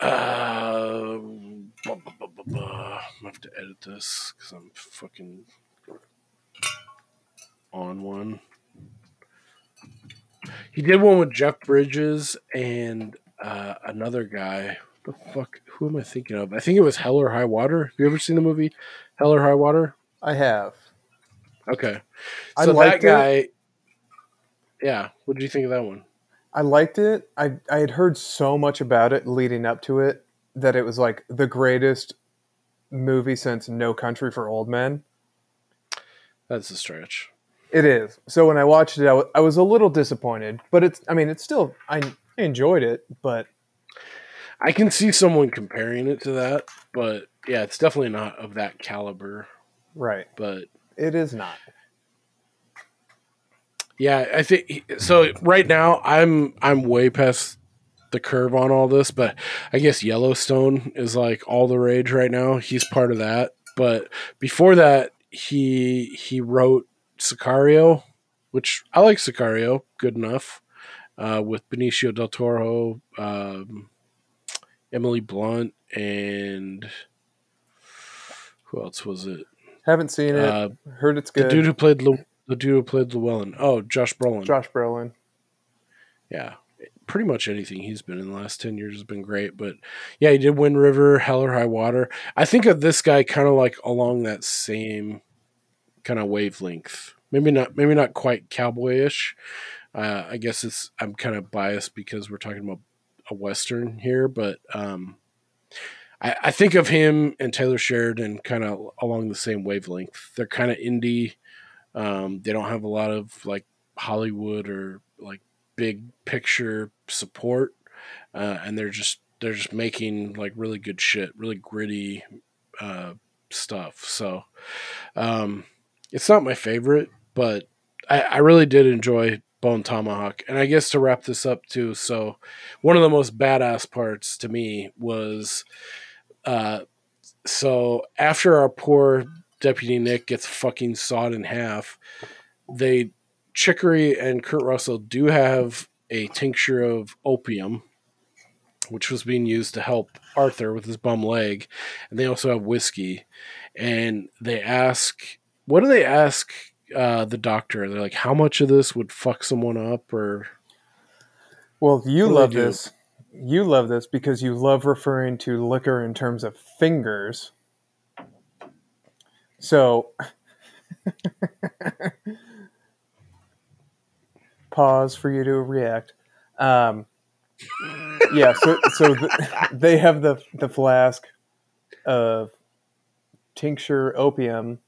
uh, 0.00 1.18
blah, 1.84 1.94
blah, 1.94 2.12
blah, 2.18 2.28
blah, 2.28 2.44
blah. 2.44 3.00
I'm 3.20 3.26
have 3.26 3.40
to 3.40 3.50
edit 3.56 3.80
this 3.86 4.34
because 4.36 4.52
I'm 4.52 4.70
fucking 4.74 5.44
on 7.72 8.02
one. 8.02 8.40
He 10.72 10.82
did 10.82 11.00
one 11.00 11.18
with 11.18 11.32
Jeff 11.32 11.60
Bridges 11.60 12.36
and 12.54 13.16
uh, 13.42 13.74
another 13.86 14.24
guy. 14.24 14.78
The 15.04 15.14
fuck? 15.32 15.60
Who 15.66 15.88
am 15.88 15.96
I 15.96 16.02
thinking 16.02 16.36
of? 16.36 16.52
I 16.52 16.58
think 16.58 16.76
it 16.76 16.82
was 16.82 16.96
Hell 16.96 17.16
or 17.16 17.30
High 17.30 17.44
Water. 17.44 17.84
Have 17.84 17.94
you 17.98 18.06
ever 18.06 18.18
seen 18.18 18.36
the 18.36 18.42
movie 18.42 18.72
Hell 19.16 19.32
or 19.32 19.42
High 19.42 19.54
Water? 19.54 19.94
I 20.22 20.34
have. 20.34 20.74
Okay, 21.72 22.00
I 22.56 22.64
so 22.64 22.72
that 22.72 22.76
liked 22.76 23.04
it. 23.04 23.54
Yeah, 24.82 25.08
what 25.24 25.34
did 25.34 25.42
you 25.42 25.48
think 25.48 25.64
of 25.64 25.70
that 25.70 25.84
one? 25.84 26.04
I 26.52 26.62
liked 26.62 26.98
it. 26.98 27.28
I 27.36 27.52
I 27.70 27.78
had 27.78 27.90
heard 27.90 28.16
so 28.16 28.56
much 28.56 28.80
about 28.80 29.12
it 29.12 29.26
leading 29.26 29.66
up 29.66 29.82
to 29.82 30.00
it 30.00 30.24
that 30.54 30.76
it 30.76 30.82
was 30.82 30.98
like 30.98 31.24
the 31.28 31.46
greatest 31.46 32.14
movie 32.90 33.36
since 33.36 33.68
No 33.68 33.92
Country 33.94 34.30
for 34.30 34.48
Old 34.48 34.68
Men. 34.68 35.02
That's 36.48 36.70
a 36.70 36.76
stretch. 36.76 37.28
It 37.70 37.84
is. 37.84 38.18
So 38.26 38.46
when 38.48 38.56
I 38.56 38.64
watched 38.64 38.96
it, 38.96 39.06
I 39.34 39.40
was 39.40 39.58
a 39.58 39.62
little 39.62 39.90
disappointed, 39.90 40.60
but 40.70 40.82
it's. 40.82 41.02
I 41.06 41.14
mean, 41.14 41.28
it's 41.28 41.44
still. 41.44 41.74
I, 41.88 41.98
I 41.98 42.42
enjoyed 42.42 42.82
it, 42.82 43.04
but 43.20 43.46
I 44.60 44.72
can 44.72 44.90
see 44.90 45.12
someone 45.12 45.50
comparing 45.50 46.08
it 46.08 46.22
to 46.22 46.32
that, 46.32 46.64
but 46.94 47.24
yeah, 47.46 47.62
it's 47.62 47.76
definitely 47.78 48.08
not 48.08 48.38
of 48.38 48.54
that 48.54 48.78
caliber. 48.78 49.46
right, 49.94 50.26
But 50.36 50.64
it 50.96 51.14
is 51.14 51.34
not. 51.34 51.56
Yeah, 53.98 54.26
I 54.34 54.42
think 54.42 54.84
so. 54.98 55.32
Right 55.42 55.66
now, 55.66 56.00
I'm 56.04 56.54
I'm 56.62 56.82
way 56.82 57.10
past 57.10 57.58
the 58.10 58.20
curve 58.20 58.54
on 58.54 58.70
all 58.70 58.88
this, 58.88 59.10
but 59.10 59.34
I 59.72 59.78
guess 59.78 60.02
Yellowstone 60.02 60.92
is 60.94 61.16
like 61.16 61.46
all 61.46 61.68
the 61.68 61.78
rage 61.78 62.10
right 62.12 62.30
now. 62.30 62.58
He's 62.58 62.86
part 62.86 63.12
of 63.12 63.18
that, 63.18 63.52
but 63.76 64.08
before 64.38 64.74
that, 64.76 65.12
he 65.30 66.06
he 66.16 66.40
wrote 66.40 66.86
Sicario, 67.18 68.02
which 68.50 68.84
I 68.92 69.00
like 69.00 69.18
Sicario, 69.18 69.82
good 69.98 70.16
enough, 70.16 70.62
uh, 71.16 71.42
with 71.44 71.68
Benicio 71.68 72.14
del 72.14 72.28
Toro, 72.28 73.00
um, 73.18 73.90
Emily 74.92 75.20
Blunt, 75.20 75.74
and 75.94 76.88
who 78.64 78.82
else 78.82 79.04
was 79.04 79.26
it? 79.26 79.44
Haven't 79.84 80.10
seen 80.10 80.36
it. 80.36 80.44
Uh, 80.44 80.68
heard 80.98 81.18
it's 81.18 81.30
good. 81.30 81.46
the 81.46 81.48
dude 81.48 81.64
who 81.64 81.72
played 81.74 82.02
Lu- 82.02 82.24
the 82.48 82.56
dude 82.56 82.70
who 82.72 82.82
played 82.82 83.14
Llewellyn. 83.14 83.54
Oh, 83.58 83.82
Josh 83.82 84.14
Brolin. 84.14 84.44
Josh 84.44 84.68
Brolin. 84.70 85.12
Yeah, 86.30 86.54
pretty 87.06 87.26
much 87.26 87.46
anything 87.46 87.82
he's 87.82 88.02
been 88.02 88.18
in 88.18 88.30
the 88.30 88.36
last 88.36 88.60
ten 88.60 88.76
years 88.76 88.94
has 88.94 89.04
been 89.04 89.22
great. 89.22 89.56
But 89.56 89.76
yeah, 90.18 90.30
he 90.30 90.38
did 90.38 90.58
Wind 90.58 90.78
River, 90.78 91.20
Hell 91.20 91.42
or 91.42 91.52
High 91.52 91.66
Water. 91.66 92.08
I 92.36 92.44
think 92.44 92.66
of 92.66 92.80
this 92.80 93.02
guy 93.02 93.22
kind 93.22 93.46
of 93.46 93.54
like 93.54 93.76
along 93.84 94.24
that 94.24 94.42
same 94.42 95.22
kind 96.02 96.18
of 96.18 96.26
wavelength. 96.26 97.14
Maybe 97.30 97.50
not, 97.50 97.76
maybe 97.76 97.94
not 97.94 98.14
quite 98.14 98.48
cowboyish. 98.48 99.34
Uh, 99.94 100.24
I 100.30 100.36
guess 100.38 100.64
it's 100.64 100.90
I'm 100.98 101.14
kind 101.14 101.36
of 101.36 101.50
biased 101.50 101.94
because 101.94 102.30
we're 102.30 102.38
talking 102.38 102.64
about 102.64 102.80
a 103.30 103.34
western 103.34 103.98
here, 103.98 104.28
but 104.28 104.58
um, 104.72 105.16
I, 106.20 106.36
I 106.44 106.50
think 106.50 106.74
of 106.74 106.88
him 106.88 107.34
and 107.38 107.52
Taylor 107.52 107.78
Sheridan 107.78 108.38
kind 108.38 108.64
of 108.64 108.90
along 109.00 109.28
the 109.28 109.34
same 109.34 109.64
wavelength. 109.64 110.34
They're 110.36 110.46
kind 110.46 110.70
of 110.70 110.78
indie. 110.78 111.34
Um, 111.94 112.40
they 112.42 112.52
don't 112.52 112.68
have 112.68 112.84
a 112.84 112.88
lot 112.88 113.10
of 113.10 113.44
like 113.44 113.64
Hollywood 113.96 114.68
or 114.68 115.00
like 115.18 115.40
big 115.76 116.02
picture 116.24 116.90
support, 117.08 117.74
uh, 118.34 118.58
and 118.64 118.78
they're 118.78 118.90
just 118.90 119.20
they're 119.40 119.52
just 119.52 119.72
making 119.72 120.34
like 120.34 120.52
really 120.56 120.78
good 120.78 121.00
shit, 121.00 121.30
really 121.36 121.56
gritty 121.56 122.22
uh, 122.80 123.14
stuff. 123.50 124.04
So 124.04 124.42
um, 125.16 125.64
it's 126.12 126.28
not 126.28 126.44
my 126.44 126.54
favorite, 126.54 127.10
but 127.34 127.68
I, 128.08 128.20
I 128.20 128.36
really 128.38 128.66
did 128.66 128.86
enjoy 128.86 129.42
Bone 129.60 129.82
Tomahawk. 129.82 130.42
And 130.48 130.58
I 130.58 130.66
guess 130.66 130.90
to 130.90 130.98
wrap 130.98 131.24
this 131.24 131.46
up 131.46 131.66
too, 131.66 131.94
so 131.94 132.36
one 132.80 132.96
of 132.96 133.02
the 133.02 133.08
most 133.08 133.38
badass 133.38 133.90
parts 133.90 134.36
to 134.38 134.48
me 134.48 134.90
was 134.98 135.64
uh, 136.44 136.80
so 137.46 138.02
after 138.18 138.56
our 138.56 138.68
poor 138.68 139.24
deputy 139.60 139.98
Nick 139.98 140.26
gets 140.26 140.46
fucking 140.46 140.94
sawed 140.96 141.32
in 141.32 141.44
half, 141.44 141.98
they 142.72 143.10
Chicory 143.54 144.18
and 144.18 144.42
Kurt 144.42 144.62
Russell 144.62 144.98
do 144.98 145.26
have 145.26 145.88
a 146.10 146.28
tincture 146.28 146.82
of 146.82 147.16
opium, 147.24 147.82
which 148.88 149.10
was 149.10 149.24
being 149.24 149.46
used 149.46 149.74
to 149.74 149.80
help 149.80 150.10
Arthur 150.36 150.72
with 150.72 150.84
his 150.84 150.96
bum 150.96 151.22
leg, 151.22 151.66
and 152.08 152.18
they 152.18 152.26
also 152.26 152.50
have 152.50 152.62
whiskey. 152.62 153.24
And 153.74 154.28
they 154.40 154.62
ask, 154.62 155.38
what 155.66 155.80
do 155.80 155.88
they 155.88 156.04
ask 156.04 156.52
uh, 156.94 157.24
the 157.24 157.36
doctor? 157.36 157.88
They're 157.88 158.00
like, 158.00 158.14
how 158.14 158.32
much 158.32 158.60
of 158.60 158.68
this 158.68 158.94
would 158.94 159.12
fuck 159.12 159.42
someone 159.42 159.76
up, 159.76 160.12
or 160.12 160.46
Well, 161.80 162.02
you 162.06 162.28
love 162.28 162.52
this. 162.52 162.92
You 163.32 163.64
love 163.64 163.88
this 163.88 164.06
because 164.06 164.42
you 164.42 164.54
love 164.54 164.84
referring 164.84 165.36
to 165.38 165.66
liquor 165.66 166.02
in 166.04 166.14
terms 166.14 166.44
of 166.44 166.56
fingers. 166.78 167.52
So, 169.58 170.10
pause 174.70 175.14
for 175.14 175.30
you 175.30 175.44
to 175.44 175.54
react. 175.54 176.14
Um, 176.58 177.06
yeah, 178.32 178.52
so 178.52 178.78
so 178.94 179.14
th 179.14 179.30
they 179.72 179.98
have 179.98 180.22
the 180.22 180.40
the 180.54 180.68
flask 180.68 181.26
of 182.06 182.50
tincture 183.54 184.16
opium, 184.16 184.78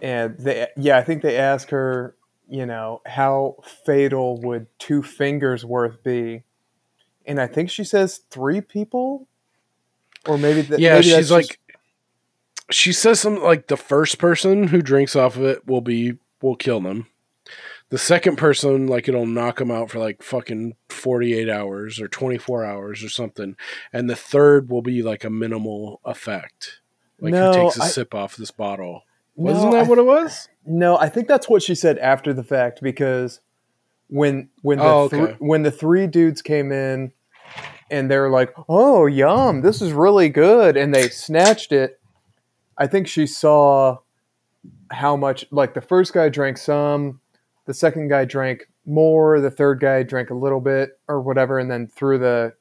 and 0.00 0.38
they 0.38 0.68
yeah, 0.76 0.96
I 0.98 1.02
think 1.02 1.22
they 1.22 1.36
ask 1.36 1.70
her, 1.70 2.16
you 2.48 2.66
know, 2.66 3.02
how 3.06 3.56
fatal 3.84 4.40
would 4.40 4.66
two 4.78 5.02
fingers 5.02 5.64
worth 5.64 6.02
be, 6.02 6.44
and 7.26 7.40
I 7.40 7.46
think 7.46 7.70
she 7.70 7.84
says 7.84 8.22
three 8.30 8.60
people, 8.60 9.28
or 10.26 10.38
maybe 10.38 10.62
that 10.62 10.80
yeah, 10.80 10.94
maybe 10.94 11.10
that's 11.10 11.18
she's 11.26 11.30
like, 11.30 11.58
she 12.70 12.92
says 12.92 13.20
something 13.20 13.42
like 13.42 13.66
the 13.68 13.76
first 13.76 14.18
person 14.18 14.68
who 14.68 14.80
drinks 14.82 15.14
off 15.16 15.36
of 15.36 15.44
it 15.44 15.66
will 15.66 15.80
be 15.80 16.14
will 16.42 16.56
kill 16.56 16.80
them. 16.80 17.06
The 17.90 17.98
second 17.98 18.36
person, 18.36 18.86
like 18.86 19.08
it'll 19.08 19.26
knock 19.26 19.58
them 19.58 19.70
out 19.70 19.90
for 19.90 19.98
like 19.98 20.22
fucking 20.22 20.74
forty 20.88 21.34
eight 21.34 21.48
hours 21.50 22.00
or 22.00 22.08
twenty 22.08 22.38
four 22.38 22.64
hours 22.64 23.04
or 23.04 23.08
something, 23.08 23.56
and 23.92 24.08
the 24.08 24.16
third 24.16 24.70
will 24.70 24.82
be 24.82 25.02
like 25.02 25.22
a 25.24 25.30
minimal 25.30 26.00
effect, 26.04 26.80
like 27.20 27.32
No, 27.32 27.52
who 27.52 27.62
takes 27.64 27.78
a 27.78 27.82
I- 27.82 27.88
sip 27.88 28.14
off 28.14 28.36
this 28.36 28.50
bottle. 28.50 29.02
No, 29.36 29.52
Wasn't 29.52 29.72
that 29.72 29.84
I- 29.84 29.88
what 29.88 29.98
it 29.98 30.06
was? 30.06 30.48
No, 30.66 30.96
I 30.96 31.08
think 31.08 31.28
that's 31.28 31.48
what 31.48 31.62
she 31.62 31.74
said 31.74 31.98
after 31.98 32.32
the 32.32 32.42
fact 32.44 32.80
because 32.82 33.40
when 34.08 34.48
when 34.62 34.78
the 34.78 34.84
Oh, 34.84 35.00
okay. 35.12 35.36
when 35.38 35.62
the 35.62 35.70
three 35.70 36.06
dudes 36.06 36.40
came 36.40 36.72
in 36.72 37.12
and 37.90 38.10
they're 38.10 38.30
like, 38.30 38.52
"Oh, 38.68 39.06
yum, 39.06 39.60
this 39.60 39.82
is 39.82 39.92
really 39.92 40.30
good," 40.30 40.76
and 40.76 40.92
they 40.94 41.08
snatched 41.10 41.70
it. 41.70 42.00
I 42.78 42.86
think 42.86 43.06
she 43.06 43.26
saw 43.26 43.98
how 44.90 45.16
much 45.16 45.44
like 45.50 45.74
the 45.74 45.80
first 45.80 46.12
guy 46.12 46.28
drank 46.28 46.58
some, 46.58 47.20
the 47.66 47.74
second 47.74 48.08
guy 48.08 48.24
drank 48.24 48.68
more, 48.86 49.40
the 49.40 49.50
third 49.50 49.80
guy 49.80 50.02
drank 50.02 50.30
a 50.30 50.34
little 50.34 50.60
bit 50.60 50.98
or 51.08 51.20
whatever, 51.20 51.58
and 51.58 51.70
then 51.70 51.86
threw 51.86 52.18
the 52.18 52.54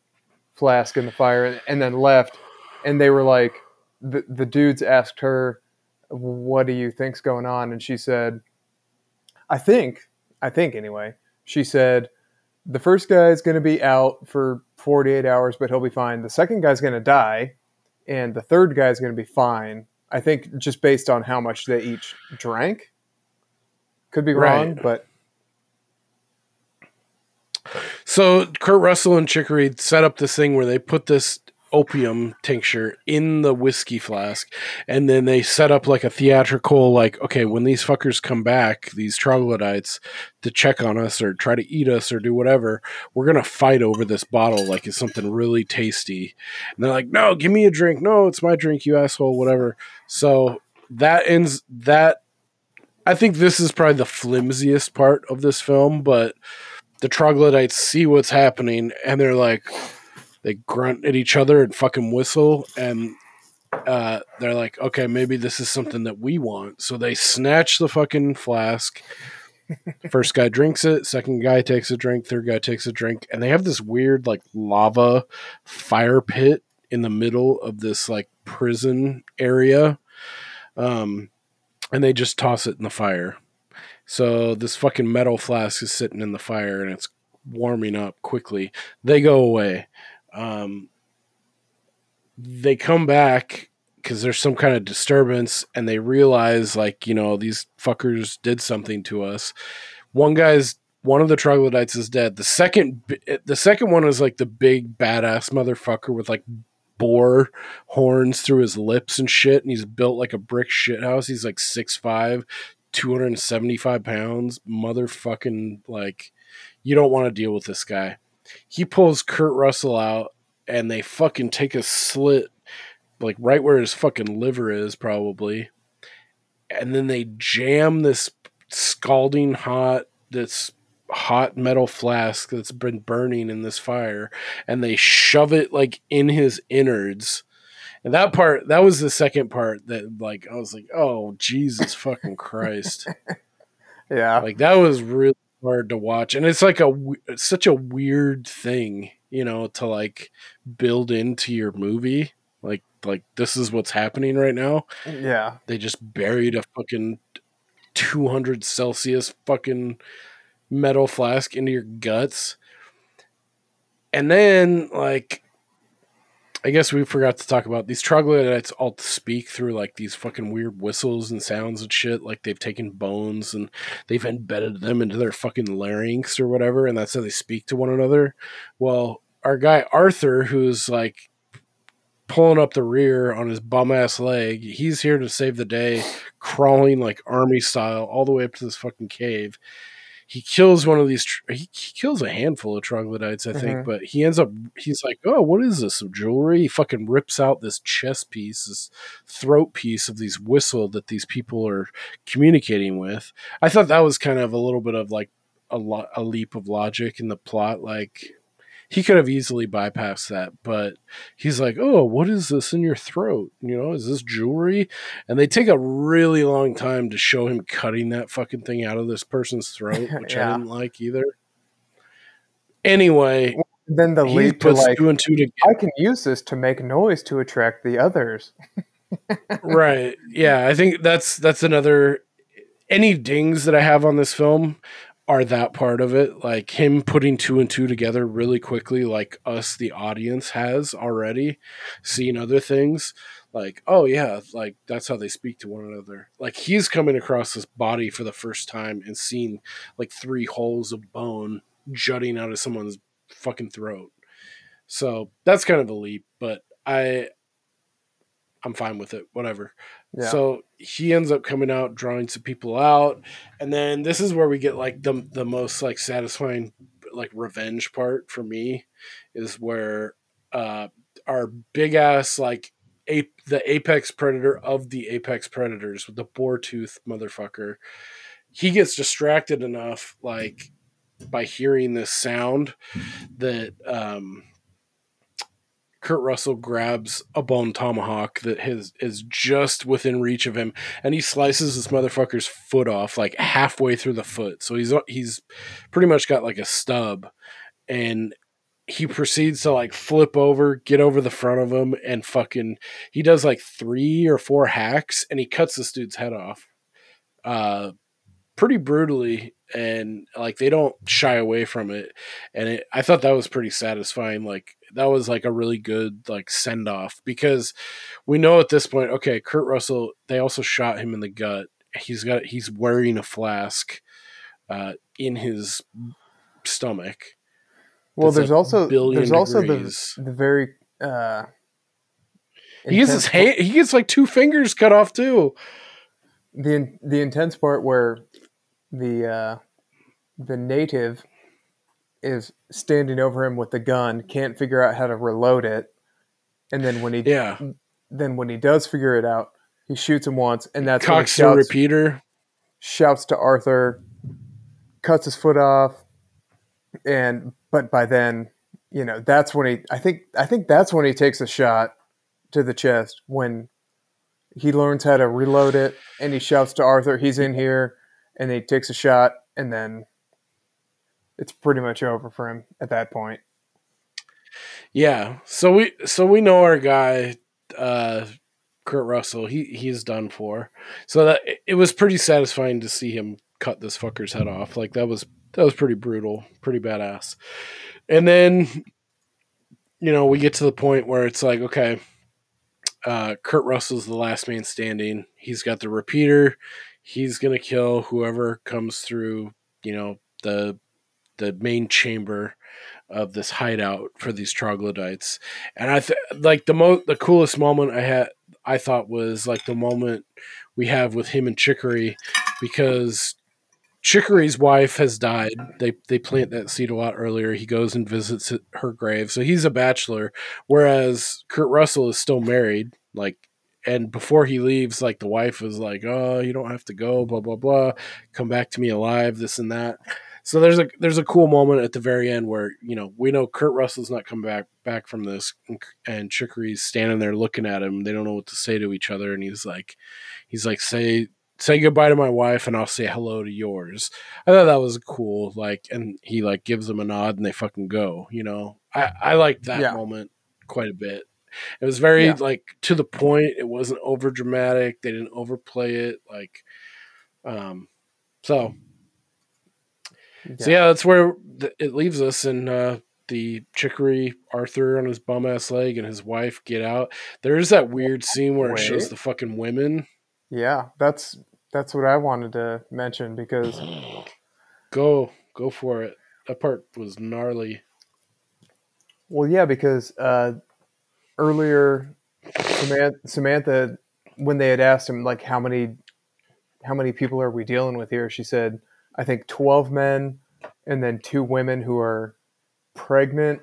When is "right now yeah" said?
154.35-155.57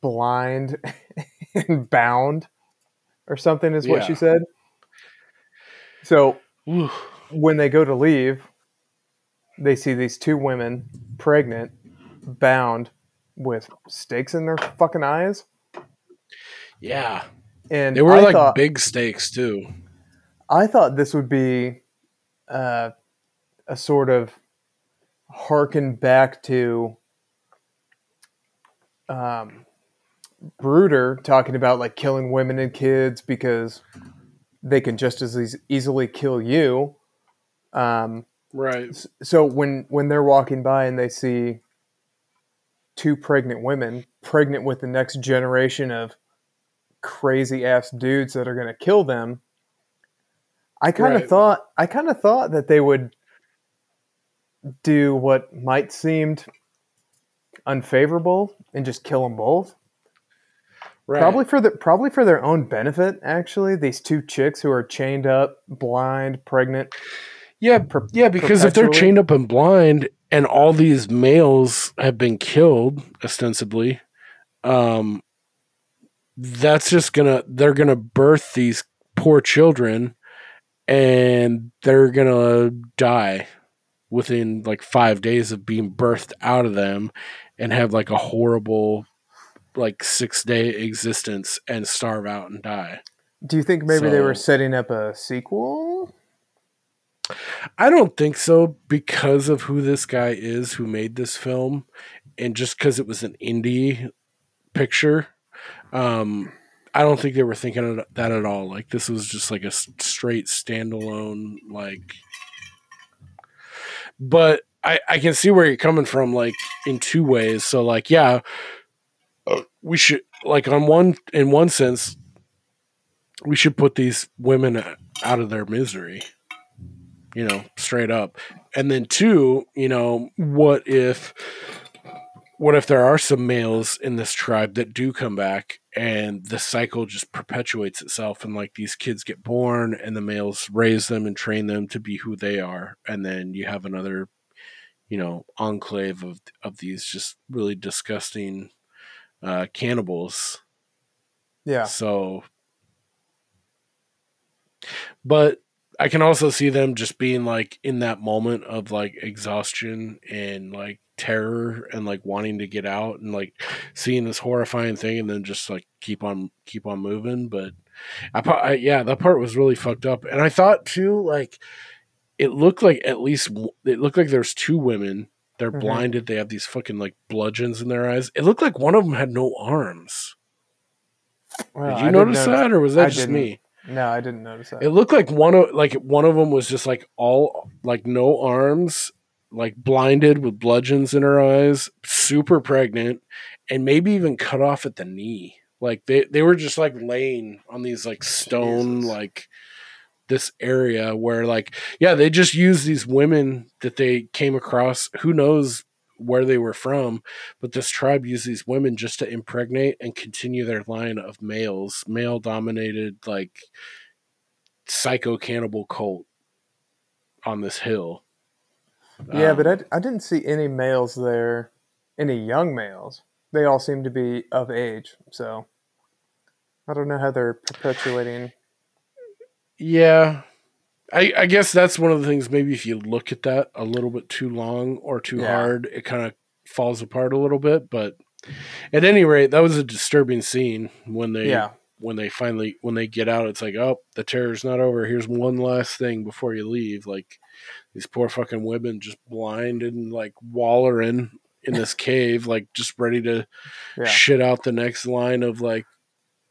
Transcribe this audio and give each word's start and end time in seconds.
blind, 0.00 0.76
and 1.54 1.88
bound, 1.88 2.46
or 3.26 3.36
something 3.36 3.74
is 3.74 3.86
what 3.88 4.00
Yeah. 4.00 4.06
she 4.06 4.14
said. 4.14 4.38
So 6.02 6.38
when 7.30 7.56
they 7.56 7.68
go 7.68 7.84
to 7.84 7.94
leave, 7.94 8.42
they 9.58 9.76
see 9.76 9.94
these 9.94 10.16
two 10.18 10.36
women, 10.36 10.88
pregnant, 11.18 11.72
bound, 12.22 12.90
with 13.36 13.68
stakes 13.88 14.34
in 14.34 14.46
their 14.46 14.56
fucking 14.78 15.02
eyes. 15.02 15.44
Yeah, 16.80 17.24
And 17.70 17.96
they 17.96 18.02
were 18.02 18.14
I 18.14 18.20
like 18.20 18.32
thought, 18.32 18.54
big 18.54 18.78
stakes 18.78 19.30
too. 19.30 19.66
I 20.50 20.66
thought 20.66 20.96
this 20.96 21.12
would 21.12 21.28
be 21.28 21.80
uh, 22.48 22.90
a 23.66 23.76
sort 23.76 24.10
of 24.10 24.32
harken 25.30 25.94
back 25.96 26.42
to 26.44 26.96
um, 29.08 29.66
Brooder 30.58 31.18
talking 31.22 31.56
about 31.56 31.78
like 31.78 31.96
killing 31.96 32.30
women 32.30 32.58
and 32.58 32.72
kids 32.72 33.20
because 33.20 33.82
they 34.62 34.80
can 34.80 34.96
just 34.96 35.20
as 35.20 35.56
easily 35.68 36.06
kill 36.06 36.40
you. 36.40 36.96
Um, 37.72 38.24
Right. 38.52 39.06
So 39.22 39.44
when 39.44 39.86
when 39.88 40.08
they're 40.08 40.22
walking 40.22 40.62
by 40.62 40.86
and 40.86 40.98
they 40.98 41.08
see 41.08 41.60
two 42.96 43.16
pregnant 43.16 43.62
women 43.62 44.06
pregnant 44.22 44.64
with 44.64 44.80
the 44.80 44.86
next 44.86 45.20
generation 45.20 45.90
of 45.90 46.16
crazy 47.00 47.64
ass 47.64 47.90
dudes 47.90 48.32
that 48.34 48.48
are 48.48 48.54
going 48.54 48.66
to 48.66 48.74
kill 48.74 49.04
them 49.04 49.40
i 50.82 50.90
kind 50.92 51.14
of 51.14 51.20
Right. 51.22 51.28
thought 51.30 51.66
i 51.76 51.86
kind 51.86 52.08
of 52.08 52.20
thought 52.20 52.50
that 52.52 52.68
they 52.68 52.80
would 52.80 53.14
do 54.82 55.14
what 55.14 55.54
might 55.54 55.92
seemed 55.92 56.44
unfavorable 57.66 58.54
and 58.74 58.84
just 58.84 59.04
kill 59.04 59.22
them 59.22 59.36
both 59.36 59.74
Right. 61.06 61.20
probably 61.20 61.46
for 61.46 61.58
the 61.60 61.70
probably 61.70 62.10
for 62.10 62.24
their 62.26 62.44
own 62.44 62.68
benefit 62.68 63.18
actually 63.22 63.76
these 63.76 63.98
two 64.00 64.20
chicks 64.20 64.60
who 64.60 64.70
are 64.70 64.82
chained 64.82 65.26
up 65.26 65.56
blind 65.66 66.44
pregnant 66.44 66.94
Yeah, 67.60 67.78
per- 67.78 68.06
yeah, 68.12 68.28
because 68.28 68.62
if 68.62 68.74
they're 68.74 68.88
chained 68.90 69.18
up 69.18 69.30
and 69.30 69.48
blind, 69.48 70.08
and 70.30 70.44
all 70.46 70.72
these 70.74 71.10
males 71.10 71.92
have 71.98 72.16
been 72.18 72.38
killed, 72.38 73.02
ostensibly, 73.24 74.00
um, 74.62 75.22
that's 76.38 76.88
just 76.88 77.12
gonna 77.12 77.42
they're 77.48 77.74
gonna 77.74 77.96
birth 77.96 78.54
these 78.54 78.84
poor 79.16 79.40
children, 79.40 80.14
and 80.86 81.72
they're 81.82 82.10
gonna 82.10 82.70
die 82.96 83.48
within 84.08 84.62
like 84.62 84.82
five 84.82 85.20
days 85.20 85.52
of 85.52 85.66
being 85.66 85.90
birthed 85.90 86.32
out 86.40 86.64
of 86.64 86.74
them, 86.74 87.10
and 87.58 87.72
have 87.72 87.92
like 87.92 88.10
a 88.10 88.16
horrible 88.16 89.04
like 89.76 90.04
six 90.04 90.44
day 90.44 90.68
existence 90.68 91.58
and 91.68 91.86
starve 91.86 92.26
out 92.26 92.50
and 92.50 92.62
die. 92.62 93.00
do 93.46 93.56
you 93.56 93.62
think 93.62 93.84
maybe 93.84 94.08
they 94.08 94.20
were 94.20 94.34
setting 94.34 94.74
up 94.74 94.90
a 94.90 95.14
sequel 95.14 96.12
I 97.76 97.90
don't 97.90 98.16
think 98.16 98.36
so 98.36 98.76
because 98.88 99.48
of 99.48 99.62
who 99.62 99.82
this 99.82 100.06
guy 100.06 100.30
is 100.30 100.74
who 100.74 100.86
made 100.86 101.16
this 101.16 101.36
film 101.36 101.84
and 102.38 102.56
just 102.56 102.78
because 102.78 102.98
it 102.98 103.06
was 103.06 103.22
an 103.22 103.36
indie 103.42 104.10
picture. 104.72 105.28
Um, 105.92 106.52
I 106.94 107.02
don't 107.02 107.18
think 107.18 107.34
they 107.34 107.42
were 107.42 107.54
thinking 107.54 107.98
of 107.98 108.06
that 108.14 108.32
at 108.32 108.44
all. 108.44 108.68
Like 108.68 108.88
this 108.90 109.08
was 109.08 109.28
just 109.28 109.50
like 109.50 109.64
a 109.64 109.70
straight 109.70 110.46
standalone 110.46 111.56
like 111.70 112.14
but 114.20 114.62
I, 114.82 114.98
I 115.08 115.18
can 115.18 115.34
see 115.34 115.50
where 115.50 115.66
you're 115.66 115.76
coming 115.76 116.04
from 116.04 116.34
like 116.34 116.54
in 116.86 116.98
two 116.98 117.22
ways. 117.22 117.64
So 117.64 117.84
like 117.84 118.10
yeah, 118.10 118.40
we 119.82 119.96
should 119.96 120.22
like 120.44 120.68
on 120.68 120.86
one 120.86 121.16
in 121.32 121.50
one 121.50 121.68
sense 121.68 122.16
we 123.44 123.54
should 123.54 123.76
put 123.76 123.94
these 123.94 124.28
women 124.38 124.82
out 125.22 125.38
of 125.38 125.50
their 125.50 125.64
misery 125.64 126.22
you 127.34 127.44
know, 127.44 127.62
straight 127.76 128.10
up. 128.10 128.36
And 128.74 128.90
then 128.90 129.04
two, 129.04 129.64
you 129.74 129.88
know, 129.88 130.30
what 130.36 130.86
if 130.88 131.32
what 132.58 132.74
if 132.74 132.86
there 132.86 133.04
are 133.04 133.18
some 133.18 133.46
males 133.46 133.98
in 134.02 134.16
this 134.16 134.32
tribe 134.32 134.74
that 134.74 134.92
do 134.92 135.12
come 135.12 135.36
back 135.36 135.78
and 135.96 136.44
the 136.46 136.58
cycle 136.58 137.06
just 137.06 137.32
perpetuates 137.32 138.02
itself 138.02 138.44
and 138.44 138.54
like 138.54 138.74
these 138.74 138.96
kids 138.96 139.24
get 139.24 139.42
born 139.42 139.94
and 139.94 140.16
the 140.16 140.20
males 140.20 140.68
raise 140.72 141.08
them 141.08 141.24
and 141.24 141.36
train 141.36 141.66
them 141.68 141.86
to 141.88 142.00
be 142.00 142.16
who 142.16 142.36
they 142.36 142.58
are 142.58 142.96
and 143.06 143.24
then 143.24 143.54
you 143.54 143.64
have 143.64 143.84
another 143.84 144.28
you 145.08 145.16
know 145.16 145.44
enclave 145.56 146.22
of 146.22 146.40
of 146.62 146.78
these 146.78 147.04
just 147.04 147.36
really 147.48 147.74
disgusting 147.74 148.70
uh 149.42 149.66
cannibals? 149.72 150.62
Yeah. 151.64 151.84
So, 151.84 152.44
but 155.24 155.58
I 156.00 156.08
can 156.08 156.22
also 156.22 156.50
see 156.50 156.70
them 156.70 156.94
just 156.94 157.18
being 157.18 157.44
like 157.44 157.78
in 157.82 157.98
that 158.00 158.20
moment 158.20 158.64
of 158.64 158.90
like 158.90 159.16
exhaustion 159.20 160.18
and 160.30 160.72
like 160.72 161.00
terror 161.18 161.88
and 161.92 162.06
like 162.06 162.24
wanting 162.24 162.58
to 162.60 162.66
get 162.66 162.86
out 162.86 163.20
and 163.20 163.32
like 163.32 163.52
seeing 163.94 164.24
this 164.24 164.38
horrifying 164.38 164.96
thing 164.96 165.18
and 165.18 165.28
then 165.28 165.44
just 165.44 165.68
like 165.68 165.86
keep 166.00 166.22
on 166.24 166.50
keep 166.64 166.86
on 166.86 167.00
moving. 167.00 167.48
But 167.48 167.72
I, 168.32 168.40
I 168.40 168.72
yeah, 168.74 169.02
that 169.02 169.18
part 169.18 169.40
was 169.40 169.56
really 169.56 169.74
fucked 169.74 170.06
up. 170.06 170.24
And 170.24 170.40
I 170.40 170.48
thought 170.48 170.86
too, 170.86 171.20
like 171.20 171.58
it 172.38 172.52
looked 172.52 172.82
like 172.82 173.02
at 173.04 173.20
least 173.20 173.50
it 173.84 173.98
looked 173.98 174.16
like 174.16 174.28
there's 174.28 174.54
two 174.54 174.78
women. 174.78 175.28
They're 175.58 175.72
Mhm. 175.72 175.80
blinded. 175.80 176.26
They 176.26 176.36
have 176.36 176.48
these 176.50 176.66
fucking 176.66 176.98
like 176.98 177.16
bludgeons 177.28 177.82
in 177.82 177.88
their 177.88 178.08
eyes. 178.08 178.30
It 178.36 178.44
looked 178.44 178.62
like 178.62 178.78
one 178.78 178.94
of 178.94 179.04
them 179.04 179.14
had 179.14 179.30
no 179.30 179.54
arms. 179.58 180.36
Well, 181.74 181.90
Did 181.96 181.98
you 182.04 182.12
didn't 182.12 182.12
notice 182.28 182.44
that, 182.44 182.72
or 182.72 182.78
was 182.80 182.96
I 182.96 183.02
that 183.04 183.08
just 183.08 183.20
didn't. 183.26 183.34
me? 183.34 183.60
No, 183.88 184.06
I 184.06 184.20
didn't 184.20 184.42
notice 184.42 184.70
that. 184.70 184.82
It 184.82 184.90
looked 184.90 185.12
like 185.12 185.30
one 185.30 185.54
of 185.54 185.72
like 185.72 185.94
one 185.94 186.24
of 186.24 186.36
them 186.36 186.50
was 186.50 186.68
just 186.68 186.86
like 186.86 187.08
all 187.16 187.70
like 187.82 188.06
no 188.06 188.40
arms, 188.40 189.10
like 189.50 189.76
blinded 189.76 190.38
with 190.38 190.58
bludgeons 190.58 191.14
in 191.14 191.22
her 191.22 191.40
eyes, 191.40 191.88
super 192.04 192.60
pregnant, 192.60 193.22
and 193.70 193.84
maybe 193.84 194.12
even 194.12 194.36
cut 194.36 194.60
off 194.60 194.86
at 194.86 194.96
the 194.96 195.04
knee. 195.04 195.56
Like 195.80 196.06
they 196.06 196.24
they 196.30 196.42
were 196.42 196.56
just 196.56 196.78
like 196.78 196.94
laying 197.00 197.60
on 197.70 197.82
these 197.82 198.04
like 198.04 198.24
stone 198.24 198.96
Jesus. 198.96 199.10
like 199.10 199.48
this 200.28 200.52
area 200.60 201.16
where 201.16 201.46
like 201.46 201.74
yeah 202.00 202.14
they 202.14 202.30
just 202.30 202.54
used 202.54 202.86
these 202.86 203.06
women 203.06 203.66
that 203.80 203.96
they 203.96 204.22
came 204.32 204.54
across 204.54 205.08
who 205.20 205.32
knows 205.32 205.84
where 206.18 206.44
they 206.44 206.58
were 206.58 206.74
from 206.74 207.22
but 207.60 207.72
this 207.72 207.88
tribe 207.88 208.26
used 208.26 208.46
these 208.46 208.66
women 208.66 208.96
just 208.96 209.18
to 209.18 209.28
impregnate 209.28 209.96
and 210.00 210.14
continue 210.14 210.64
their 210.64 210.84
line 210.86 211.16
of 211.16 211.40
males 211.40 212.04
male 212.06 212.40
dominated 212.40 213.16
like 213.26 213.52
psycho 214.86 215.38
cannibal 215.38 215.86
cult 215.86 216.26
on 217.44 217.60
this 217.60 217.78
hill 217.78 218.24
yeah, 219.32 219.50
Um, 219.50 219.56
but 219.56 219.66
I, 219.66 219.96
I 219.96 220.00
didn't 220.00 220.20
see 220.22 220.44
any 220.46 220.68
males 220.68 221.14
there, 221.14 221.70
any 222.18 222.36
young 222.44 222.74
males. 222.74 223.22
They 223.52 223.64
all 223.64 223.78
seem 223.78 224.04
to 224.04 224.10
be 224.10 224.44
of 224.52 224.70
age, 224.70 225.16
so 225.30 225.66
I 226.86 226.94
don't 226.94 227.08
know 227.08 227.18
how 227.18 227.30
they're 227.30 227.54
perpetuating. 227.54 228.52
Yeah. 229.78 230.42
I, 231.12 231.32
I 231.36 231.46
guess 231.46 231.72
that's 231.72 231.98
one 231.98 232.12
of 232.12 232.20
the 232.20 232.26
things 232.26 232.50
maybe 232.50 232.74
if 232.74 232.84
you 232.84 232.98
look 232.98 233.32
at 233.32 233.42
that 233.44 233.70
a 233.74 233.84
little 233.84 234.10
bit 234.10 234.28
too 234.28 234.50
long 234.50 234.98
or 234.98 235.20
too 235.20 235.38
Yeah. 235.38 235.54
hard, 235.56 235.88
it 235.92 236.04
kind 236.04 236.22
of 236.22 236.34
falls 236.66 237.00
apart 237.00 237.32
a 237.32 237.38
little 237.38 237.58
bit. 237.58 237.88
But 237.88 238.16
at 238.92 239.04
any 239.04 239.24
rate, 239.24 239.50
that 239.52 239.60
was 239.62 239.78
a 239.78 239.84
disturbing 239.84 240.42
scene 240.42 240.90
when 241.06 241.32
they 241.32 241.48
Yeah, 241.48 241.70
when 241.98 242.16
they 242.16 242.28
finally 242.28 242.76
when 242.82 242.94
they 242.94 243.06
get 243.06 243.28
out, 243.28 243.48
it's 243.48 243.62
like, 243.62 243.74
oh, 243.76 244.00
the 244.16 244.24
terror's 244.24 244.64
not 244.64 244.80
over. 244.80 245.06
Here's 245.06 245.26
one 245.26 245.56
last 245.56 245.96
thing 245.96 246.24
before 246.24 246.54
you 246.54 246.68
leave. 246.68 247.06
Like 247.06 247.38
these 247.94 248.06
poor 248.06 248.28
fucking 248.28 248.64
women 248.64 249.00
just 249.00 249.18
blind 249.28 249.82
and 249.82 250.12
like 250.12 250.34
wallering 250.42 251.30
in 251.62 251.74
this 251.74 251.94
cave, 252.06 252.46
like 252.46 252.68
just 252.74 252.94
ready 252.98 253.20
to 253.22 253.46
yeah. 253.96 254.04
shit 254.04 254.40
out 254.40 254.62
the 254.62 254.72
next 254.72 255.06
line 255.06 255.42
of 255.42 255.60
like 255.60 255.86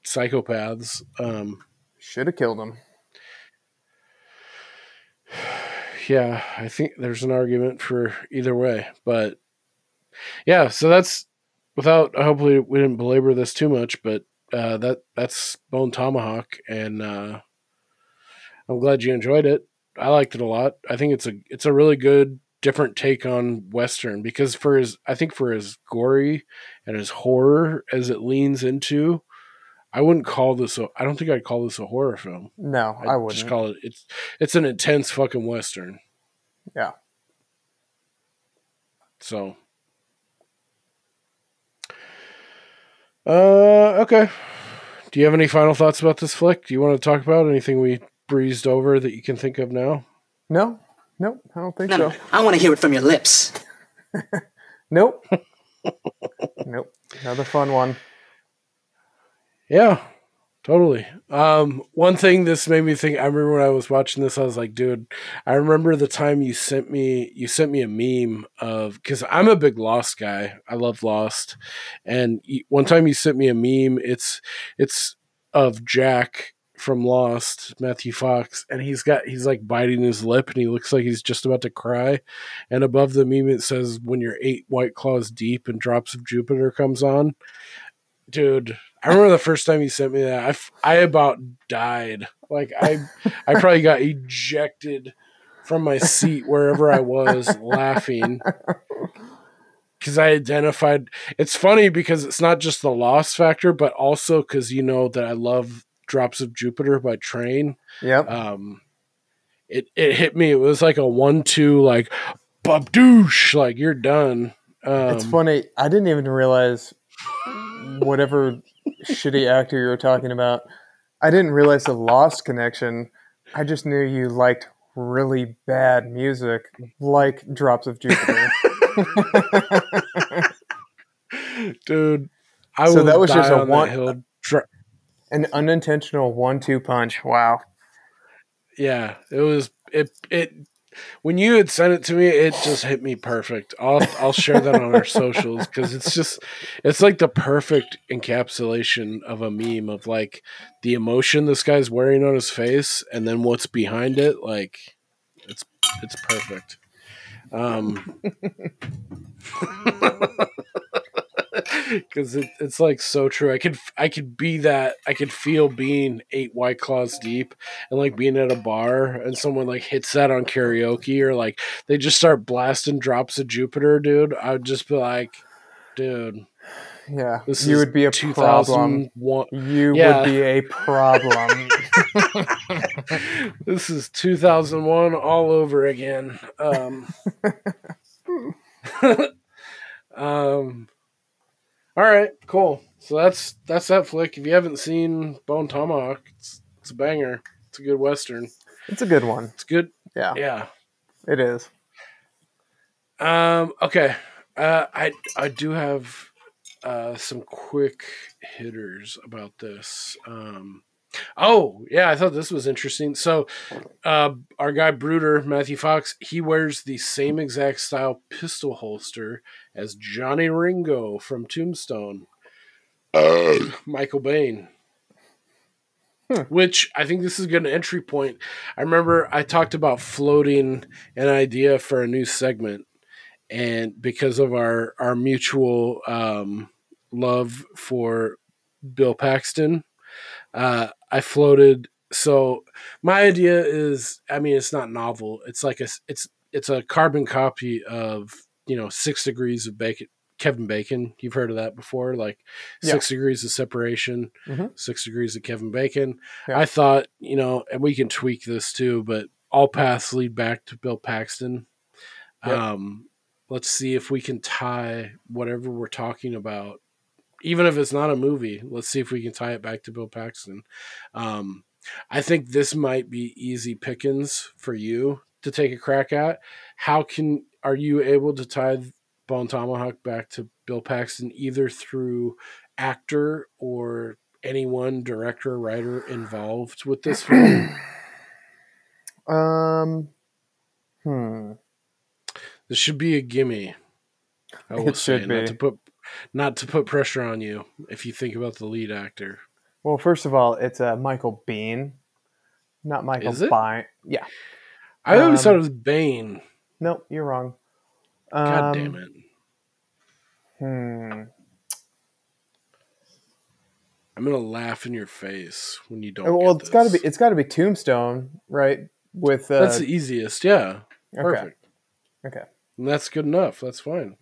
psychopaths. 0.06 1.04
Um 1.20 1.64
Should 2.00 2.28
have 2.28 2.36
killed 2.36 2.60
them. 2.60 2.78
yeah, 6.08 6.44
I 6.58 6.68
think 6.68 6.94
there's 6.98 7.24
an 7.24 7.32
argument 7.32 7.82
for 7.82 8.16
either 8.32 8.56
way, 8.56 8.88
but 9.06 9.40
yeah, 10.46 10.68
so 10.68 10.90
that's 10.90 11.26
without 11.76 12.16
hopefully 12.16 12.60
we 12.60 12.80
didn't 12.80 12.98
belabor 12.98 13.34
this 13.34 13.54
too 13.54 13.70
much, 13.70 14.02
but 14.04 14.26
uh, 14.54 14.78
that 14.78 15.00
that's 15.16 15.58
Bone 15.70 15.92
Tomahawk, 15.92 16.58
and 16.68 17.02
uh, 17.02 17.40
I'm 18.68 18.80
glad 18.80 19.04
you 19.04 19.14
enjoyed 19.14 19.46
it. 19.46 19.68
I 20.00 20.10
liked 20.10 20.36
it 20.36 20.42
a 20.42 20.46
lot. 20.46 20.74
I 20.90 20.96
think 20.98 21.14
it's 21.14 21.28
a 21.28 21.34
it's 21.50 21.66
a 21.66 21.74
really 21.74 21.96
good 21.96 22.40
different 22.62 22.96
take 22.96 23.26
on 23.26 23.70
western 23.70 24.22
because 24.22 24.56
for 24.56 24.78
his 24.78 24.98
I 25.08 25.16
think 25.16 25.34
for 25.34 25.52
his 25.52 25.78
gory 25.90 26.46
and 26.86 26.98
his 26.98 27.10
horror 27.10 27.86
as 27.94 28.10
it 28.10 28.22
leans 28.22 28.64
into, 28.64 29.22
I 29.94 30.02
wouldn't 30.02 30.26
call 30.26 30.56
this 30.56 30.78
a 30.78 30.88
I 30.98 31.04
don't 31.04 31.18
think 31.18 31.30
I'd 31.32 31.44
call 31.44 31.64
this 31.64 31.80
a 31.80 31.86
horror 31.86 32.18
film. 32.18 32.52
No, 32.58 32.96
I'd 33.02 33.08
I 33.08 33.16
wouldn't. 33.18 33.38
just 33.38 33.48
call 33.48 33.68
it 33.68 33.78
it's 33.84 34.06
it's 34.40 34.56
an 34.56 34.66
intense 34.66 35.12
fucking 35.12 35.46
western. 35.46 36.00
Yeah. 36.76 36.92
So 39.20 39.56
Uh 43.26 44.02
okay. 44.02 44.30
Do 45.12 45.20
you 45.20 45.26
have 45.26 45.34
any 45.34 45.48
final 45.48 45.74
thoughts 45.74 46.02
about 46.02 46.18
this 46.18 46.34
flick? 46.36 46.68
Do 46.68 46.74
you 46.74 46.82
want 46.82 46.96
to 46.96 47.04
talk 47.10 47.22
about 47.22 47.48
anything 47.48 47.80
we 47.80 48.00
breezed 48.28 48.68
over 48.68 49.00
that 49.00 49.16
you 49.16 49.22
can 49.22 49.36
think 49.36 49.58
of 49.58 49.72
now? 49.72 50.06
no, 50.50 50.80
nope, 51.20 51.40
I 51.56 51.60
don't 51.62 51.76
think 51.76 51.90
No, 51.90 51.98
so. 51.98 52.10
no, 52.10 52.16
I 52.32 52.44
want 52.44 52.56
to 52.56 52.62
hear 52.62 52.74
it 52.74 52.80
from 52.80 52.94
your 52.94 53.02
lips. 53.04 53.54
Nope. 54.90 55.26
nope. 56.66 56.94
Another 57.22 57.44
fun 57.44 57.74
one. 57.74 57.98
Yeah, 59.70 60.00
totally. 60.64 61.06
Um, 61.30 61.84
one 61.92 62.16
thing 62.16 62.46
this 62.46 62.70
made 62.70 62.82
me 62.86 62.96
think. 62.96 63.18
I 63.18 63.26
remember 63.26 63.54
when 63.56 63.62
I 63.64 63.70
was 63.70 63.90
watching 63.90 64.24
this, 64.24 64.38
I 64.38 64.44
was 64.44 64.56
like, 64.56 64.74
dude, 64.74 65.08
I 65.46 65.56
remember 65.56 65.98
the 65.98 66.08
time 66.08 66.42
you 66.42 66.54
sent 66.54 66.90
me 66.90 67.34
you 67.36 67.48
sent 67.50 67.70
me 67.70 67.82
a 67.82 67.88
meme 67.90 68.46
of 68.60 68.94
because 69.04 69.26
I'm 69.30 69.50
a 69.50 69.58
big 69.58 69.78
Lost 69.78 70.18
guy. 70.18 70.54
I 70.70 70.76
love 70.76 71.04
Lost, 71.04 71.58
and 72.06 72.40
one 72.70 72.86
time 72.86 73.08
you 73.08 73.14
sent 73.14 73.36
me 73.38 73.50
a 73.50 73.54
meme. 73.54 74.00
It's 74.02 74.42
it's 74.78 75.18
of 75.54 75.84
Jack 75.84 76.54
from 76.78 77.04
Lost, 77.04 77.80
Matthew 77.82 78.12
Fox, 78.12 78.66
and 78.70 78.82
he's 78.82 79.04
got 79.04 79.28
he's 79.28 79.46
like 79.46 79.68
biting 79.68 80.02
his 80.02 80.24
lip, 80.24 80.50
and 80.50 80.58
he 80.58 80.68
looks 80.68 80.94
like 80.94 81.04
he's 81.04 81.22
just 81.22 81.46
about 81.46 81.62
to 81.62 81.70
cry. 81.70 82.22
And 82.70 82.84
above 82.84 83.14
the 83.14 83.26
meme, 83.26 83.50
it 83.50 83.64
says, 83.64 84.00
"When 84.04 84.22
you're 84.22 84.38
eight 84.42 84.66
white 84.70 84.96
claws 84.96 85.32
deep 85.32 85.68
and 85.68 85.80
drops 85.80 86.14
of 86.14 86.26
Jupiter 86.26 86.72
comes 86.72 87.04
on." 87.04 87.36
Dude, 88.30 88.78
I 89.04 89.10
remember 89.10 89.30
the 89.30 89.38
first 89.38 89.66
time 89.66 89.82
you 89.82 89.90
sent 89.90 90.14
me 90.14 90.22
that. 90.22 90.44
I, 90.44 90.50
f- 90.50 90.72
I 90.84 90.96
about 90.96 91.40
died. 91.70 92.28
Like 92.50 92.72
I, 92.80 93.00
I 93.48 93.54
probably 93.60 93.82
got 93.82 94.02
ejected 94.02 95.14
from 95.64 95.82
my 95.84 95.98
seat 95.98 96.48
wherever 96.48 96.92
I 96.92 97.00
was, 97.00 97.58
laughing 97.60 98.40
because 100.00 100.18
I 100.18 100.30
identified. 100.30 101.10
It's 101.38 101.56
funny 101.56 101.90
because 101.90 102.24
it's 102.24 102.42
not 102.42 102.60
just 102.60 102.82
the 102.82 102.92
loss 102.92 103.34
factor, 103.34 103.74
but 103.74 103.94
also 103.94 104.42
because 104.42 104.72
you 104.72 104.84
know 104.84 105.08
that 105.10 105.26
I 105.26 105.32
love 105.32 105.87
Drops 106.08 106.42
of 106.42 106.54
Jupiter 106.56 107.00
by 107.00 107.16
Train. 107.18 107.76
Yeah. 108.02 108.20
Um, 108.20 108.82
it 109.70 109.88
it 109.96 110.16
hit 110.16 110.36
me. 110.36 110.52
It 110.52 110.60
was 110.60 110.82
like 110.82 110.98
a 110.98 111.08
one-two, 111.08 111.82
like 111.82 112.12
babdoosh, 112.64 113.54
like 113.54 113.78
you're 113.78 113.94
done. 113.94 114.54
Um, 114.86 115.16
it's 115.16 115.26
funny. 115.26 115.66
I 115.78 115.90
didn't 115.90 116.08
even 116.08 116.28
realize 116.28 116.94
whatever 118.00 118.58
shitty 119.06 119.50
actor 119.50 119.80
you 119.82 119.88
were 119.88 119.98
talking 119.98 120.32
about. 120.32 120.62
I 121.22 121.30
didn't 121.30 121.52
realize 121.52 121.84
the 121.84 121.94
Lost 121.94 122.46
connection. 122.46 123.10
I 123.54 123.64
just 123.64 123.86
knew 123.86 124.00
you 124.02 124.30
liked 124.30 124.68
really 124.96 125.56
bad 125.66 126.10
music, 126.12 126.64
like 127.00 127.44
Drops 127.54 127.88
of 127.88 128.00
Jupiter. 128.00 128.50
dude. 131.86 132.30
I 132.78 132.90
So 132.92 133.04
that 133.04 133.20
was 133.20 133.32
just 133.32 133.52
a 133.52 133.56
that 133.56 133.68
one- 133.68 133.90
hill. 133.90 134.24
Dr- 134.44 134.70
An 135.32 135.48
unintentional 135.52 136.34
one-two 136.34 136.80
punch. 136.80 137.24
Wow. 137.24 137.60
yeah, 138.78 139.16
it 139.32 139.42
was 139.42 139.72
it 139.92 140.12
it 140.30 140.54
when 141.22 141.38
you 141.38 141.56
had 141.56 141.70
sent 141.70 141.94
it 141.94 142.04
to 142.06 142.14
me, 142.14 142.28
it 142.28 142.54
just 142.64 142.84
hit 142.84 143.04
me 143.04 143.16
perfect. 143.16 143.76
I'll 143.80 144.02
I'll 144.20 144.34
share 144.34 144.60
that 144.60 144.76
on 144.76 144.96
our 144.96 145.06
socials 145.06 145.68
because 145.68 145.94
it's 145.94 146.14
just 146.14 146.40
it's 146.84 147.02
like 147.02 147.18
the 147.18 147.28
perfect 147.28 147.98
encapsulation 148.12 149.22
of 149.24 149.42
a 149.42 149.52
meme 149.52 149.90
of 149.90 150.08
like 150.08 150.44
the 150.84 150.94
emotion 150.94 151.46
this 151.46 151.64
guy's 151.64 151.92
wearing 151.92 152.24
on 152.24 152.36
his 152.36 152.50
face 152.50 153.04
and 153.14 153.28
then 153.28 153.44
what's 153.44 153.68
behind 153.68 154.18
it. 154.18 154.42
Like 154.42 154.80
it's 155.48 155.64
it's 156.02 156.16
perfect. 156.28 156.78
Um 157.52 158.20
because 161.90 162.36
it, 162.36 162.50
it's 162.60 162.80
like 162.80 163.02
so 163.02 163.30
true. 163.30 163.52
I 163.54 163.58
could 163.58 163.78
I 163.98 164.10
could 164.10 164.38
be 164.38 164.58
that. 164.60 164.96
I 165.08 165.14
could 165.14 165.32
feel 165.32 165.70
being 165.70 166.22
eight 166.32 166.54
white 166.54 166.80
claws 166.80 167.18
deep 167.20 167.56
and 167.90 168.00
like 168.00 168.16
being 168.16 168.38
at 168.38 168.52
a 168.52 168.56
bar 168.56 169.06
and 169.06 169.38
someone 169.38 169.68
like 169.68 169.84
hits 169.84 170.14
that 170.14 170.32
on 170.32 170.46
karaoke 170.46 171.22
or 171.22 171.34
like 171.36 171.60
they 171.88 171.98
just 171.98 172.18
start 172.18 172.46
blasting 172.46 173.00
drops 173.00 173.38
of 173.40 173.48
Jupiter, 173.48 174.00
dude. 174.00 174.34
I 174.34 174.54
would 174.54 174.64
just 174.66 174.88
be 174.88 174.96
like, 174.96 175.36
dude, 175.96 176.46
Yeah. 177.10 177.42
this 177.48 177.66
you 177.66 177.76
is 177.76 177.80
would 177.86 177.94
be 177.94 178.06
a 178.06 178.12
problem. 178.12 179.10
You 179.52 179.96
Yeah. 179.96 180.22
would 180.22 180.26
be 180.26 180.42
a 180.42 180.62
problem. 180.62 181.70
This 183.66 183.90
is 183.90 184.10
2001 184.10 185.14
all 185.16 185.52
over 185.52 185.86
again. 185.86 186.40
Um, 186.60 187.08
um, 190.16 190.88
all 191.98 192.04
right, 192.04 192.30
cool. 192.46 192.82
So 193.00 193.18
that's 193.18 193.56
that's 193.66 193.88
that 193.88 194.08
flick. 194.08 194.38
If 194.38 194.46
you 194.46 194.54
haven't 194.54 194.80
seen 194.80 195.40
Bone 195.48 195.68
Tomahawk, 195.68 196.22
it's, 196.38 196.62
it's 196.82 196.92
a 196.92 196.96
banger. 196.96 197.42
It's 197.70 197.80
a 197.80 197.84
good 197.84 197.98
western. 198.00 198.48
it's 198.88 199.02
a 199.02 199.06
good 199.08 199.24
one. 199.24 199.46
It's 199.46 199.64
good. 199.64 199.90
Yeah, 200.16 200.34
Yeah. 200.36 200.66
it 201.28 201.40
is. 201.40 201.70
Um. 203.20 203.74
Okay. 203.82 204.16
Uh. 204.56 204.86
I 204.94 205.12
I 205.36 205.48
do 205.50 205.72
have 205.72 206.30
uh 206.84 207.16
some 207.16 207.42
quick 207.42 208.04
hitters 208.42 209.18
about 209.24 209.58
this. 209.60 210.16
Um. 210.28 210.84
Oh 211.36 211.86
yeah, 211.90 212.10
I 212.10 212.16
thought 212.16 212.34
this 212.34 212.52
was 212.52 212.68
interesting. 212.68 213.16
So, 213.16 213.48
uh, 214.04 214.32
our 214.60 214.72
guy 214.72 214.92
Brooder 214.92 215.42
Matthew 215.44 215.78
Fox, 215.78 216.16
he 216.20 216.42
wears 216.42 216.84
the 216.84 216.98
same 216.98 217.40
exact 217.40 217.80
style 217.80 218.22
pistol 218.30 218.76
holster 218.76 219.42
as 219.76 219.96
Johnny 219.96 220.50
Ringo 220.50 221.20
from 221.20 221.46
Tombstone. 221.46 222.28
Michael 223.86 224.20
Bain. 224.20 224.68
Which 226.50 226.92
I 226.96 227.06
think 227.06 227.22
this 227.22 227.40
is 227.40 227.46
a 227.46 227.50
good 227.50 227.66
entry 227.66 228.02
point. 228.02 228.38
I 228.76 228.82
remember 228.82 229.30
I 229.32 229.44
talked 229.44 229.74
about 229.74 230.02
floating 230.02 230.84
an 231.16 231.30
idea 231.30 231.80
for 231.80 232.04
a 232.04 232.08
new 232.08 232.26
segment, 232.26 232.86
and 233.50 233.94
because 234.02 234.38
of 234.38 234.54
our 234.54 234.94
our 235.00 235.16
mutual 235.16 236.02
um, 236.06 236.70
love 237.14 237.66
for 237.78 238.36
Bill 238.94 239.16
Paxton, 239.16 239.86
uh, 240.54 240.88
I 241.12 241.22
floated. 241.22 241.88
So 242.12 242.64
my 243.04 243.22
idea 243.22 243.64
is, 243.66 244.22
I 244.30 244.40
mean, 244.40 244.56
it's 244.56 244.72
not 244.74 244.92
novel. 244.92 245.40
It's 245.48 245.64
like 245.64 245.80
a 245.82 245.88
it's 246.08 246.28
it's 246.52 246.70
a 246.70 246.82
carbon 246.84 247.26
copy 247.26 247.84
of 247.84 248.34
you 248.66 248.76
know 248.78 248.90
Six 248.90 249.24
Degrees 249.26 249.68
of 249.68 249.78
Bacon. 249.78 250.08
Kevin 250.40 250.68
Bacon, 250.68 251.14
you've 251.20 251.34
heard 251.34 251.50
of 251.50 251.56
that 251.56 251.76
before, 251.76 252.16
like 252.16 252.38
Yeah. 252.84 252.92
Six 252.92 253.10
Degrees 253.10 253.44
of 253.44 253.50
Separation, 253.50 254.30
Mhm. 254.46 254.78
Six 254.80 255.04
Degrees 255.04 255.36
of 255.36 255.42
Kevin 255.42 255.72
Bacon. 255.72 256.20
Yeah. 256.48 256.60
I 256.60 256.66
thought, 256.66 257.08
you 257.20 257.36
know, 257.36 257.64
and 257.72 257.82
we 257.82 257.96
can 257.96 258.08
tweak 258.08 258.44
this 258.46 258.72
too, 258.72 259.04
but 259.04 259.26
all 259.50 259.68
paths 259.68 260.14
lead 260.14 260.36
back 260.36 260.64
to 260.66 260.78
Bill 260.78 260.98
Paxton. 260.98 261.66
Um, 262.44 263.10
let's 263.50 263.70
see 263.70 263.96
if 263.96 264.12
we 264.12 264.22
can 264.22 264.40
tie 264.40 265.14
whatever 265.28 265.72
we're 265.72 265.88
talking 265.88 266.36
about, 266.36 266.82
even 267.42 267.66
if 267.66 267.78
it's 267.78 267.94
not 267.94 268.10
a 268.10 268.16
movie. 268.16 268.62
Let's 268.64 268.90
see 268.90 269.00
if 269.00 269.12
we 269.12 269.22
can 269.22 269.34
tie 269.34 269.54
it 269.54 269.62
back 269.62 269.84
to 269.84 269.92
Bill 269.92 270.08
Paxton. 270.08 270.64
Um, 271.14 271.64
I 272.10 272.22
think 272.22 272.50
this 272.50 272.76
might 272.76 273.10
be 273.10 273.34
easy 273.36 273.76
pickings 273.76 274.52
for 274.58 274.74
you 274.74 275.22
to 275.44 275.52
take 275.52 275.72
a 275.72 275.78
crack 275.78 276.12
at. 276.12 276.40
How 276.76 277.04
can 277.04 277.46
are 277.64 277.76
you 277.76 278.02
able 278.02 278.34
to 278.34 278.46
tie 278.46 278.78
Bone 279.28 279.48
Tomahawk 279.48 280.04
back 280.04 280.30
to 280.32 280.50
Bill 280.66 280.82
Paxton 280.82 281.32
either 281.36 281.70
through 281.70 282.36
actor 282.78 283.48
or 283.58 284.18
anyone, 284.44 285.04
director, 285.04 285.58
writer 285.60 286.02
involved 286.08 286.86
with 286.86 287.02
this 287.04 287.24
film? 287.24 287.76
Um, 289.28 290.10
hmm. 291.04 291.52
this 292.70 292.78
should 292.78 292.98
be 292.98 293.16
a 293.16 293.22
gimme. 293.22 293.76
I 294.70 294.76
will 294.76 294.90
It 294.90 294.98
say 294.98 295.26
not 295.26 295.48
to 295.48 295.54
put 295.54 295.80
not 296.34 296.56
to 296.58 296.68
put 296.68 296.86
pressure 296.86 297.24
on 297.24 297.42
you 297.42 297.66
if 297.90 298.06
you 298.06 298.14
think 298.14 298.36
about 298.36 298.56
the 298.56 298.66
lead 298.66 298.92
actor. 298.92 299.40
Well, 299.84 299.98
first 299.98 300.26
of 300.26 300.34
all, 300.34 300.54
it's 300.56 300.82
uh, 300.82 300.96
Michael 300.96 301.44
Biehn, 301.48 301.94
not 302.84 303.06
Michael 303.06 303.30
Is 303.32 303.42
it? 303.42 303.50
Bine. 303.50 303.86
Yeah. 304.06 304.26
I 305.06 305.20
always 305.20 305.40
Um, 305.40 305.44
thought 305.44 305.56
it 305.56 305.60
was 305.60 305.70
Bane. 305.70 306.42
Nope, 306.80 307.06
you're 307.10 307.24
wrong. 307.24 307.54
God 308.34 308.76
Um, 308.78 308.84
damn 308.84 308.96
it. 308.96 309.10
Hmm. 310.60 311.24
I'm 314.16 314.24
gonna 314.24 314.38
laugh 314.38 314.86
in 314.88 314.94
your 314.94 315.06
face 315.06 315.80
when 315.90 316.02
you 316.02 316.12
don't. 316.12 316.28
Oh, 316.28 316.36
well, 316.38 316.58
it's 316.58 316.70
got 316.72 316.84
to 316.84 316.90
be 316.90 317.00
it's 317.06 317.18
got 317.18 317.30
to 317.30 317.36
be 317.36 317.44
Tombstone, 317.44 318.42
right? 318.50 318.88
With 319.14 319.50
uh, 319.52 319.60
That's 319.62 319.78
the 319.80 319.86
easiest. 319.92 320.44
Yeah, 320.44 320.80
okay, 321.16 321.22
perfect. 321.22 321.66
okay. 322.26 322.42
And 322.80 322.88
that's 322.88 323.10
good 323.10 323.26
enough. 323.26 323.60
That's 323.60 323.80
fine. 323.80 324.18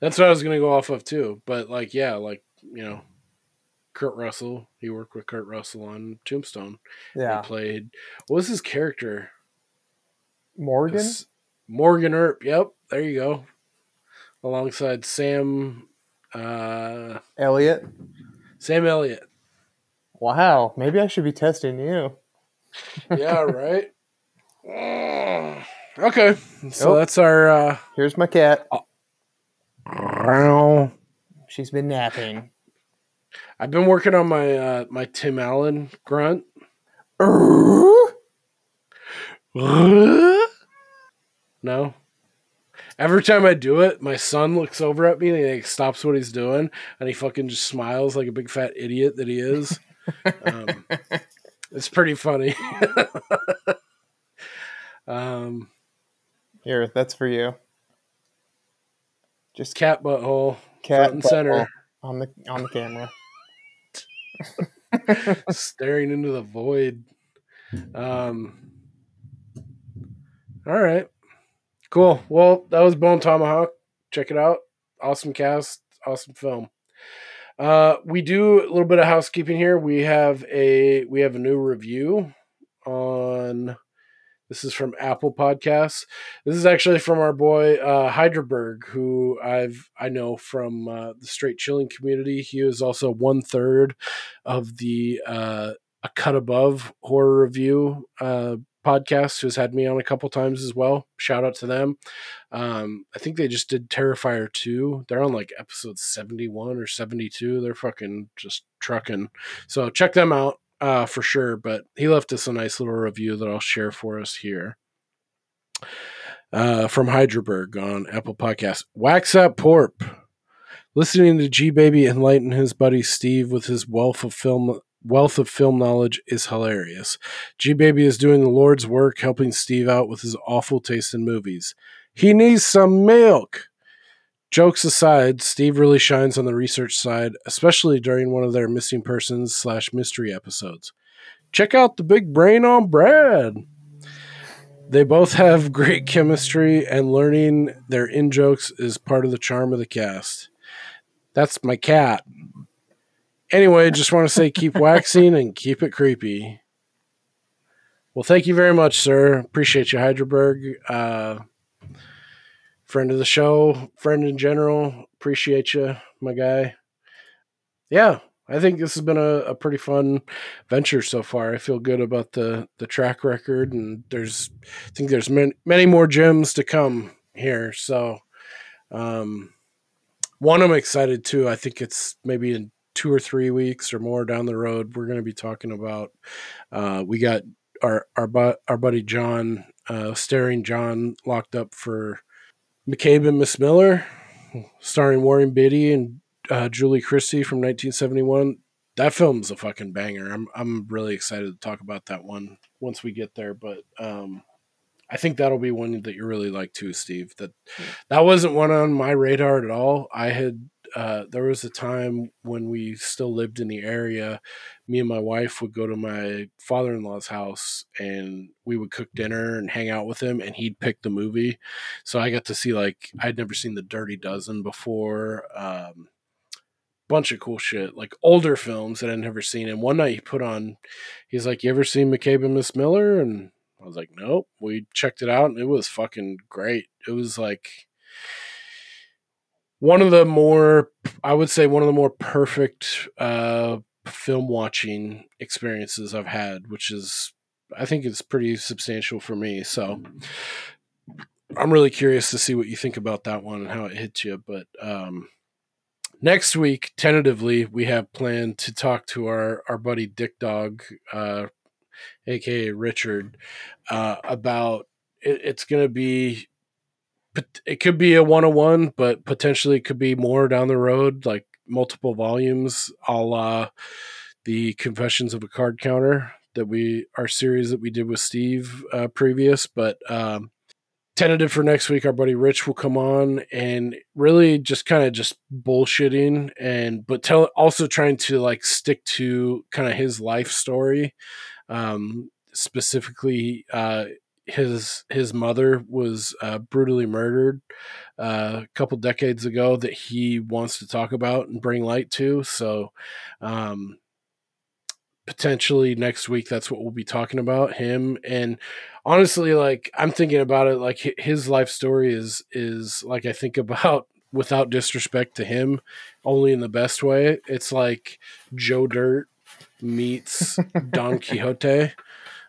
That's 0.00 0.18
what 0.18 0.26
I 0.26 0.30
was 0.30 0.42
gonna 0.42 0.58
go 0.58 0.72
off 0.72 0.90
of 0.90 1.04
too. 1.04 1.40
But 1.46 1.70
like, 1.70 1.94
yeah, 1.94 2.14
like 2.14 2.42
you 2.62 2.82
know, 2.84 3.00
Kurt 3.94 4.14
Russell. 4.16 4.68
He 4.78 4.90
worked 4.90 5.14
with 5.14 5.26
Kurt 5.26 5.46
Russell 5.46 5.84
on 5.84 6.18
Tombstone. 6.24 6.78
Yeah, 7.14 7.40
He 7.42 7.46
played. 7.46 7.90
What 8.26 8.36
was 8.36 8.48
his 8.48 8.60
character? 8.60 9.30
Morgan. 10.56 10.98
This- 10.98 11.26
Morgan 11.68 12.14
Earp. 12.14 12.44
Yep, 12.44 12.68
there 12.90 13.00
you 13.00 13.14
go. 13.18 13.44
Alongside 14.44 15.04
Sam, 15.04 15.88
uh, 16.32 17.18
Elliott. 17.36 17.84
Sam 18.60 18.86
Elliott. 18.86 19.24
Wow, 20.20 20.72
maybe 20.76 21.00
I 21.00 21.08
should 21.08 21.24
be 21.24 21.32
testing 21.32 21.78
you. 21.80 22.16
Yeah, 23.10 23.40
right. 23.40 23.90
Okay, 25.98 26.36
so 26.70 26.94
that's 26.94 27.16
our. 27.16 27.48
uh 27.48 27.78
Here's 27.96 28.18
my 28.18 28.26
cat. 28.26 28.66
I've 28.70 28.80
She's 31.48 31.70
been 31.70 31.88
napping. 31.88 32.50
I've 33.58 33.70
been 33.70 33.86
working 33.86 34.14
on 34.14 34.28
my 34.28 34.56
uh 34.56 34.84
my 34.90 35.06
Tim 35.06 35.38
Allen 35.38 35.90
grunt. 36.04 36.44
no. 37.20 38.12
Every 42.98 43.22
time 43.22 43.44
I 43.44 43.54
do 43.54 43.80
it, 43.80 44.00
my 44.00 44.16
son 44.16 44.56
looks 44.56 44.80
over 44.80 45.06
at 45.06 45.18
me 45.18 45.28
and 45.28 45.38
he 45.38 45.54
like, 45.54 45.66
stops 45.66 46.04
what 46.04 46.16
he's 46.16 46.32
doing 46.32 46.70
and 46.98 47.08
he 47.08 47.14
fucking 47.14 47.48
just 47.48 47.66
smiles 47.66 48.16
like 48.16 48.28
a 48.28 48.32
big 48.32 48.50
fat 48.50 48.72
idiot 48.74 49.16
that 49.16 49.28
he 49.28 49.38
is. 49.38 49.78
um, 50.44 50.84
it's 51.72 51.88
pretty 51.88 52.14
funny. 52.14 52.54
um, 55.06 55.68
Here, 56.62 56.90
that's 56.94 57.14
for 57.14 57.26
you. 57.26 57.54
Just 59.56 59.74
cat 59.74 60.02
butthole 60.02 60.56
cat 60.82 60.98
front 60.98 61.14
and 61.14 61.24
center. 61.24 61.68
on 62.02 62.18
the 62.18 62.28
on 62.48 62.62
the 62.62 62.68
camera. 62.68 63.10
staring 65.50 66.10
into 66.10 66.30
the 66.30 66.42
void. 66.42 67.04
Um, 67.94 68.72
all 70.66 70.78
right, 70.78 71.08
cool. 71.88 72.22
Well, 72.28 72.66
that 72.70 72.80
was 72.80 72.94
Bone 72.94 73.18
Tomahawk. 73.18 73.70
Check 74.10 74.30
it 74.30 74.36
out. 74.36 74.58
Awesome 75.02 75.32
cast, 75.32 75.80
awesome 76.06 76.34
film. 76.34 76.68
Uh, 77.58 77.96
we 78.04 78.20
do 78.20 78.60
a 78.60 78.68
little 78.68 78.84
bit 78.84 78.98
of 78.98 79.06
housekeeping 79.06 79.56
here. 79.56 79.78
We 79.78 80.02
have 80.02 80.44
a 80.52 81.04
we 81.06 81.22
have 81.22 81.34
a 81.34 81.40
new 81.40 81.56
review 81.56 82.34
on. 82.84 83.76
This 84.48 84.64
is 84.64 84.72
from 84.72 84.94
Apple 85.00 85.32
Podcasts. 85.32 86.06
This 86.44 86.56
is 86.56 86.66
actually 86.66 86.98
from 86.98 87.18
our 87.18 87.32
boy 87.32 87.76
uh, 87.76 88.10
who 88.88 89.38
I've 89.42 89.90
I 89.98 90.08
know 90.08 90.36
from 90.36 90.88
uh, 90.88 91.12
the 91.18 91.26
Straight 91.26 91.58
Chilling 91.58 91.88
community. 91.94 92.42
He 92.42 92.60
is 92.60 92.80
also 92.80 93.12
one 93.12 93.42
third 93.42 93.94
of 94.44 94.76
the 94.78 95.20
uh, 95.26 95.72
A 96.02 96.08
Cut 96.14 96.36
Above 96.36 96.92
horror 97.02 97.42
review 97.42 98.06
uh, 98.20 98.56
podcast, 98.86 99.40
who's 99.40 99.56
had 99.56 99.74
me 99.74 99.84
on 99.86 99.98
a 99.98 100.04
couple 100.04 100.28
times 100.28 100.62
as 100.62 100.74
well. 100.74 101.08
Shout 101.16 101.44
out 101.44 101.56
to 101.56 101.66
them. 101.66 101.98
Um, 102.52 103.04
I 103.14 103.18
think 103.18 103.36
they 103.36 103.48
just 103.48 103.68
did 103.68 103.90
Terrifier 103.90 104.52
2. 104.52 105.06
They're 105.08 105.24
on 105.24 105.32
like 105.32 105.52
episode 105.58 105.98
71 105.98 106.76
or 106.76 106.86
72. 106.86 107.60
They're 107.60 107.74
fucking 107.74 108.28
just 108.36 108.64
trucking. 108.78 109.30
So 109.66 109.90
check 109.90 110.12
them 110.12 110.32
out 110.32 110.60
uh, 110.80 111.06
for 111.06 111.22
sure. 111.22 111.56
But 111.56 111.82
he 111.96 112.08
left 112.08 112.32
us 112.32 112.46
a 112.46 112.52
nice 112.52 112.80
little 112.80 112.94
review 112.94 113.36
that 113.36 113.48
I'll 113.48 113.60
share 113.60 113.92
for 113.92 114.20
us 114.20 114.36
here. 114.36 114.76
Uh, 116.52 116.88
from 116.88 117.08
Hyderberg 117.08 117.76
on 117.76 118.06
Apple 118.10 118.34
Podcasts. 118.34 118.84
Wax 118.94 119.34
Up 119.34 119.56
Porp. 119.56 120.16
Listening 120.94 121.36
to 121.38 121.48
G 121.48 121.70
Baby 121.70 122.06
enlighten 122.06 122.52
his 122.52 122.72
buddy 122.72 123.02
Steve 123.02 123.50
with 123.50 123.66
his 123.66 123.86
wealth 123.86 124.24
of 124.24 124.32
film 124.32 124.80
wealth 125.04 125.38
of 125.38 125.48
film 125.48 125.78
knowledge 125.78 126.22
is 126.26 126.46
hilarious. 126.46 127.18
G 127.58 127.72
Baby 127.74 128.06
is 128.06 128.16
doing 128.16 128.42
the 128.42 128.50
Lord's 128.50 128.86
work 128.86 129.18
helping 129.18 129.52
Steve 129.52 129.88
out 129.88 130.08
with 130.08 130.22
his 130.22 130.36
awful 130.46 130.80
taste 130.80 131.14
in 131.14 131.24
movies. 131.24 131.74
He 132.14 132.32
needs 132.32 132.64
some 132.64 133.04
milk. 133.04 133.66
Jokes 134.56 134.84
aside, 134.84 135.42
Steve 135.42 135.78
really 135.78 135.98
shines 135.98 136.38
on 136.38 136.46
the 136.46 136.54
research 136.54 136.96
side, 136.96 137.32
especially 137.44 138.00
during 138.00 138.30
one 138.30 138.42
of 138.42 138.54
their 138.54 138.68
missing 138.68 139.02
persons 139.02 139.54
slash 139.54 139.92
mystery 139.92 140.32
episodes. 140.32 140.94
Check 141.52 141.74
out 141.74 141.98
the 141.98 142.02
big 142.02 142.32
brain 142.32 142.64
on 142.64 142.88
Brad. 142.88 143.54
They 144.88 145.04
both 145.04 145.34
have 145.34 145.72
great 145.74 146.06
chemistry, 146.06 146.86
and 146.86 147.12
learning 147.12 147.74
their 147.90 148.06
in 148.06 148.30
jokes 148.30 148.72
is 148.78 148.96
part 148.96 149.26
of 149.26 149.30
the 149.30 149.36
charm 149.36 149.74
of 149.74 149.78
the 149.78 149.84
cast. 149.84 150.48
That's 151.34 151.62
my 151.62 151.76
cat. 151.76 152.24
Anyway, 153.52 153.90
just 153.90 154.10
want 154.10 154.26
to 154.26 154.34
say 154.34 154.50
keep 154.50 154.74
waxing 154.78 155.34
and 155.34 155.54
keep 155.54 155.82
it 155.82 155.92
creepy. 155.92 156.62
Well, 158.14 158.22
thank 158.22 158.46
you 158.46 158.54
very 158.54 158.72
much, 158.72 159.00
sir. 159.00 159.34
Appreciate 159.34 159.92
you, 159.92 159.98
Hyderberg. 159.98 160.76
Uh, 160.88 161.40
friend 162.86 163.10
of 163.10 163.18
the 163.18 163.24
show, 163.24 163.90
friend 163.96 164.24
in 164.24 164.38
general. 164.38 165.06
Appreciate 165.14 165.74
you, 165.74 165.96
my 166.20 166.32
guy. 166.32 166.74
Yeah, 167.90 168.20
I 168.48 168.60
think 168.60 168.78
this 168.78 168.94
has 168.94 169.02
been 169.02 169.16
a, 169.16 169.40
a 169.40 169.54
pretty 169.54 169.76
fun 169.76 170.22
venture 170.68 171.02
so 171.02 171.22
far. 171.22 171.54
I 171.54 171.58
feel 171.58 171.78
good 171.78 172.00
about 172.00 172.32
the 172.32 172.68
the 172.78 172.86
track 172.86 173.24
record, 173.24 173.72
and 173.72 174.04
there's 174.10 174.50
I 174.64 174.90
think 174.90 175.10
there's 175.10 175.30
many 175.30 175.52
many 175.64 175.86
more 175.86 176.06
gems 176.06 176.54
to 176.54 176.64
come 176.64 177.12
here. 177.34 177.72
So, 177.72 178.18
um, 178.90 179.52
one 180.38 180.62
I'm 180.62 180.72
excited 180.72 181.24
to. 181.26 181.48
I 181.48 181.56
think 181.56 181.80
it's 181.80 182.16
maybe 182.24 182.52
in 182.52 182.70
two 182.94 183.12
or 183.12 183.20
three 183.20 183.50
weeks 183.50 183.92
or 183.92 183.98
more 183.98 184.24
down 184.24 184.46
the 184.46 184.56
road. 184.56 184.96
We're 184.96 185.06
going 185.06 185.18
to 185.18 185.22
be 185.22 185.34
talking 185.34 185.72
about. 185.72 186.12
Uh, 186.72 187.04
we 187.06 187.18
got 187.18 187.42
our 187.82 188.06
our 188.16 188.26
bu- 188.28 188.56
our 188.68 188.76
buddy 188.76 189.02
John, 189.02 189.64
uh, 189.88 190.14
staring 190.14 190.62
John, 190.62 191.16
locked 191.26 191.56
up 191.56 191.74
for 191.74 192.20
McCabe 192.88 193.26
and 193.26 193.38
Miss 193.38 193.58
Miller, 193.58 194.06
starring 194.80 195.22
Warren 195.22 195.50
Beatty 195.50 195.92
and 195.92 196.20
uh, 196.50 196.68
Julie 196.68 197.00
Christie 197.00 197.42
from 197.42 197.58
1971. 197.58 198.58
That 198.96 199.12
film's 199.12 199.50
a 199.50 199.56
fucking 199.56 199.92
banger. 199.92 200.32
I'm 200.32 200.48
I'm 200.54 200.86
really 200.88 201.14
excited 201.14 201.52
to 201.52 201.58
talk 201.58 201.80
about 201.80 202.06
that 202.06 202.24
one 202.24 202.58
once 202.80 203.02
we 203.02 203.12
get 203.12 203.34
there. 203.34 203.54
But 203.54 203.78
um, 203.98 204.42
I 205.10 205.16
think 205.16 205.36
that'll 205.36 205.58
be 205.58 205.70
one 205.70 206.00
that 206.02 206.14
you 206.14 206.24
really 206.24 206.50
like 206.50 206.72
too, 206.72 206.92
Steve. 206.92 207.34
That 207.36 207.52
that 208.08 208.24
wasn't 208.24 208.54
one 208.54 208.70
on 208.70 208.92
my 208.92 209.10
radar 209.10 209.62
at 209.62 209.70
all. 209.70 210.06
I 210.14 210.28
had 210.28 210.70
uh, 210.94 211.24
there 211.30 211.44
was 211.44 211.64
a 211.64 211.70
time 211.70 212.30
when 212.42 212.68
we 212.68 212.94
still 212.94 213.34
lived 213.34 213.60
in 213.60 213.68
the 213.68 213.82
area. 213.82 214.40
Me 214.88 215.00
and 215.00 215.08
my 215.08 215.18
wife 215.18 215.60
would 215.60 215.72
go 215.72 215.86
to 215.86 215.96
my 215.96 216.48
father 216.58 216.94
in 216.94 217.02
law's 217.02 217.26
house 217.28 217.84
and 217.98 218.50
we 218.64 218.76
would 218.76 218.90
cook 218.90 219.08
dinner 219.14 219.58
and 219.58 219.70
hang 219.70 219.90
out 219.90 220.06
with 220.06 220.22
him, 220.22 220.40
and 220.40 220.56
he'd 220.56 220.78
pick 220.78 221.02
the 221.02 221.10
movie. 221.10 221.58
So 222.04 222.18
I 222.20 222.30
got 222.30 222.44
to 222.46 222.54
see 222.54 222.72
like 222.72 223.10
I'd 223.20 223.38
never 223.38 223.54
seen 223.54 223.74
the 223.74 223.82
Dirty 223.82 224.16
Dozen 224.16 224.62
before. 224.62 225.44
Um, 225.56 226.08
bunch 227.08 227.32
of 227.32 227.40
cool 227.40 227.58
shit, 227.58 227.96
like 227.96 228.14
older 228.22 228.56
films 228.56 229.00
that 229.00 229.10
I'd 229.10 229.18
never 229.18 229.42
seen. 229.42 229.68
And 229.68 229.80
one 229.80 229.98
night 229.98 230.14
he 230.14 230.20
put 230.20 230.42
on, 230.42 230.76
he's 231.28 231.46
like, 231.46 231.62
"You 231.62 231.70
ever 231.70 231.84
seen 231.84 232.10
McCabe 232.10 232.44
and 232.44 232.54
Miss 232.54 232.74
Miller?" 232.76 233.20
And 233.20 233.50
I 233.80 233.86
was 233.86 233.96
like, 233.96 234.10
"Nope." 234.16 234.48
We 234.60 234.86
checked 234.94 235.22
it 235.22 235.28
out, 235.28 235.50
and 235.50 235.58
it 235.58 235.66
was 235.66 235.88
fucking 235.88 236.38
great. 236.48 236.86
It 237.06 237.12
was 237.12 237.38
like 237.38 237.85
one 239.78 240.02
of 240.02 240.10
the 240.10 240.24
more, 240.24 240.90
I 241.22 241.34
would 241.34 241.50
say, 241.50 241.66
one 241.66 241.82
of 241.82 241.86
the 241.86 241.92
more 241.92 242.10
perfect 242.10 243.08
uh, 243.18 243.78
film 244.06 244.48
watching 244.48 245.24
experiences 245.40 246.14
I've 246.14 246.26
had, 246.26 246.68
which 246.68 246.90
is, 246.90 247.32
I 247.76 247.84
think, 247.84 248.04
it's 248.04 248.22
pretty 248.22 248.56
substantial 248.56 249.20
for 249.20 249.36
me. 249.36 249.62
So. 249.64 250.02
I'm 251.56 251.72
really 251.72 251.90
curious 251.90 252.30
to 252.30 252.38
see 252.38 252.54
what 252.54 252.66
you 252.66 252.76
think 252.76 252.96
about 252.96 253.24
that 253.24 253.42
one 253.42 253.62
and 253.62 253.70
how 253.70 253.84
it 253.86 253.96
hits 253.96 254.24
you. 254.24 254.42
But 254.46 254.66
um, 254.82 255.28
next 256.20 256.56
week, 256.56 256.92
tentatively, 256.96 257.64
we 257.64 257.84
have 257.86 258.12
planned 258.12 258.58
to 258.58 258.74
talk 258.74 259.06
to 259.06 259.26
our 259.28 259.62
our 259.68 259.78
buddy 259.78 260.06
Dick 260.06 260.38
Dog, 260.38 260.82
uh, 261.12 261.46
aka 262.26 262.70
Richard, 262.70 263.36
uh, 263.90 264.16
about 264.24 264.88
it, 265.22 265.40
it's 265.44 265.64
going 265.64 265.82
to 265.82 265.88
be. 265.88 266.48
It 267.66 267.80
could 267.80 267.98
be 267.98 268.14
a 268.14 268.22
one 268.22 268.44
on 268.44 268.54
one, 268.54 268.92
but 268.96 269.24
potentially 269.24 269.76
it 269.76 269.84
could 269.84 269.98
be 269.98 270.14
more 270.14 270.48
down 270.48 270.68
the 270.68 270.76
road, 270.76 271.26
like 271.26 271.46
multiple 271.66 272.14
volumes, 272.14 272.90
a 273.08 273.14
la 273.16 273.70
the 274.44 274.74
Confessions 274.74 275.34
of 275.34 275.42
a 275.42 275.48
Card 275.48 275.80
Counter 275.80 276.32
that 276.54 276.66
we 276.66 277.06
our 277.18 277.28
series 277.28 277.70
that 277.70 277.80
we 277.80 277.90
did 277.90 278.08
with 278.08 278.20
Steve 278.20 278.84
uh, 278.92 279.08
previous. 279.08 279.66
But 279.66 279.98
um, 280.08 280.50
tentative 281.16 281.52
for 281.52 281.62
next 281.62 281.88
week, 281.88 282.06
our 282.06 282.12
buddy 282.12 282.34
Rich 282.34 282.66
will 282.66 282.74
come 282.74 282.96
on 282.96 283.42
and 283.52 283.96
really 284.14 284.58
just 284.58 284.86
kind 284.86 285.04
of 285.04 285.12
just 285.12 285.36
bullshitting 285.52 286.50
and 286.60 287.06
but 287.06 287.22
tell 287.22 287.44
also 287.56 287.86
trying 287.86 288.16
to 288.18 288.38
like 288.38 288.64
stick 288.64 289.04
to 289.04 289.64
kind 289.70 289.88
of 289.88 289.94
his 289.94 290.20
life 290.20 290.50
story. 290.50 291.14
Um, 291.68 292.30
specifically, 292.52 293.66
uh, 293.72 294.06
his 294.46 295.04
his 295.10 295.34
mother 295.34 295.84
was 295.88 296.34
uh, 296.40 296.58
brutally 296.58 297.06
murdered 297.06 297.60
uh, 298.18 298.62
a 298.62 298.68
couple 298.74 298.96
decades 298.98 299.44
ago 299.44 299.76
that 299.76 299.92
he 299.92 300.38
wants 300.38 300.78
to 300.78 300.86
talk 300.86 301.12
about 301.12 301.48
and 301.48 301.60
bring 301.60 301.82
light 301.82 302.10
to. 302.12 302.44
So, 302.44 302.92
um, 303.40 303.98
potentially 305.26 305.96
next 305.96 306.28
week, 306.28 306.48
that's 306.48 306.70
what 306.70 306.80
we'll 306.80 306.92
be 306.92 307.04
talking 307.04 307.40
about 307.40 307.74
him. 307.74 308.18
And 308.24 308.58
honestly, 309.04 309.52
like 309.52 309.90
I'm 309.94 310.12
thinking 310.12 310.40
about 310.40 310.68
it, 310.68 310.76
like 310.76 311.14
his 311.18 311.48
life 311.48 311.68
story 311.68 312.14
is 312.14 312.42
is 312.52 313.02
like 313.04 313.26
I 313.26 313.32
think 313.32 313.56
about 313.56 314.06
without 314.32 314.70
disrespect 314.70 315.36
to 315.36 315.44
him, 315.44 315.80
only 316.24 316.52
in 316.52 316.60
the 316.60 316.68
best 316.68 317.02
way. 317.02 317.38
It's 317.48 317.72
like 317.72 318.18
Joe 318.54 318.86
Dirt 318.86 319.28
meets 319.82 320.58
Don 320.90 321.18
Quixote. 321.18 321.92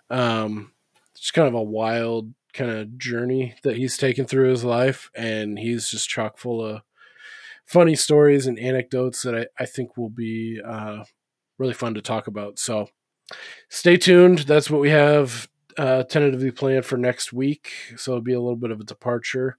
Um, 0.09 0.71
it's 1.17 1.31
kind 1.31 1.47
of 1.47 1.53
a 1.53 1.61
wild 1.61 2.33
kind 2.53 2.71
of 2.71 2.97
journey 2.97 3.55
that 3.63 3.77
he's 3.77 3.97
taken 3.97 4.25
through 4.25 4.49
his 4.49 4.63
life, 4.63 5.09
and 5.15 5.59
he's 5.59 5.89
just 5.89 6.09
chock 6.09 6.37
full 6.37 6.63
of 6.63 6.81
funny 7.65 7.95
stories 7.95 8.47
and 8.47 8.57
anecdotes 8.57 9.21
that 9.23 9.35
I, 9.35 9.63
I 9.63 9.65
think 9.65 9.97
will 9.97 10.09
be 10.09 10.59
uh, 10.65 11.03
really 11.57 11.73
fun 11.73 11.93
to 11.95 12.01
talk 12.01 12.27
about. 12.27 12.59
So 12.59 12.89
stay 13.69 13.97
tuned. 13.97 14.39
That's 14.39 14.69
what 14.69 14.81
we 14.81 14.89
have 14.89 15.49
uh, 15.77 16.03
tentatively 16.03 16.51
planned 16.51 16.85
for 16.85 16.97
next 16.97 17.31
week. 17.31 17.71
So 17.97 18.11
it'll 18.11 18.21
be 18.21 18.33
a 18.33 18.39
little 18.39 18.55
bit 18.55 18.71
of 18.71 18.79
a 18.79 18.85
departure 18.85 19.57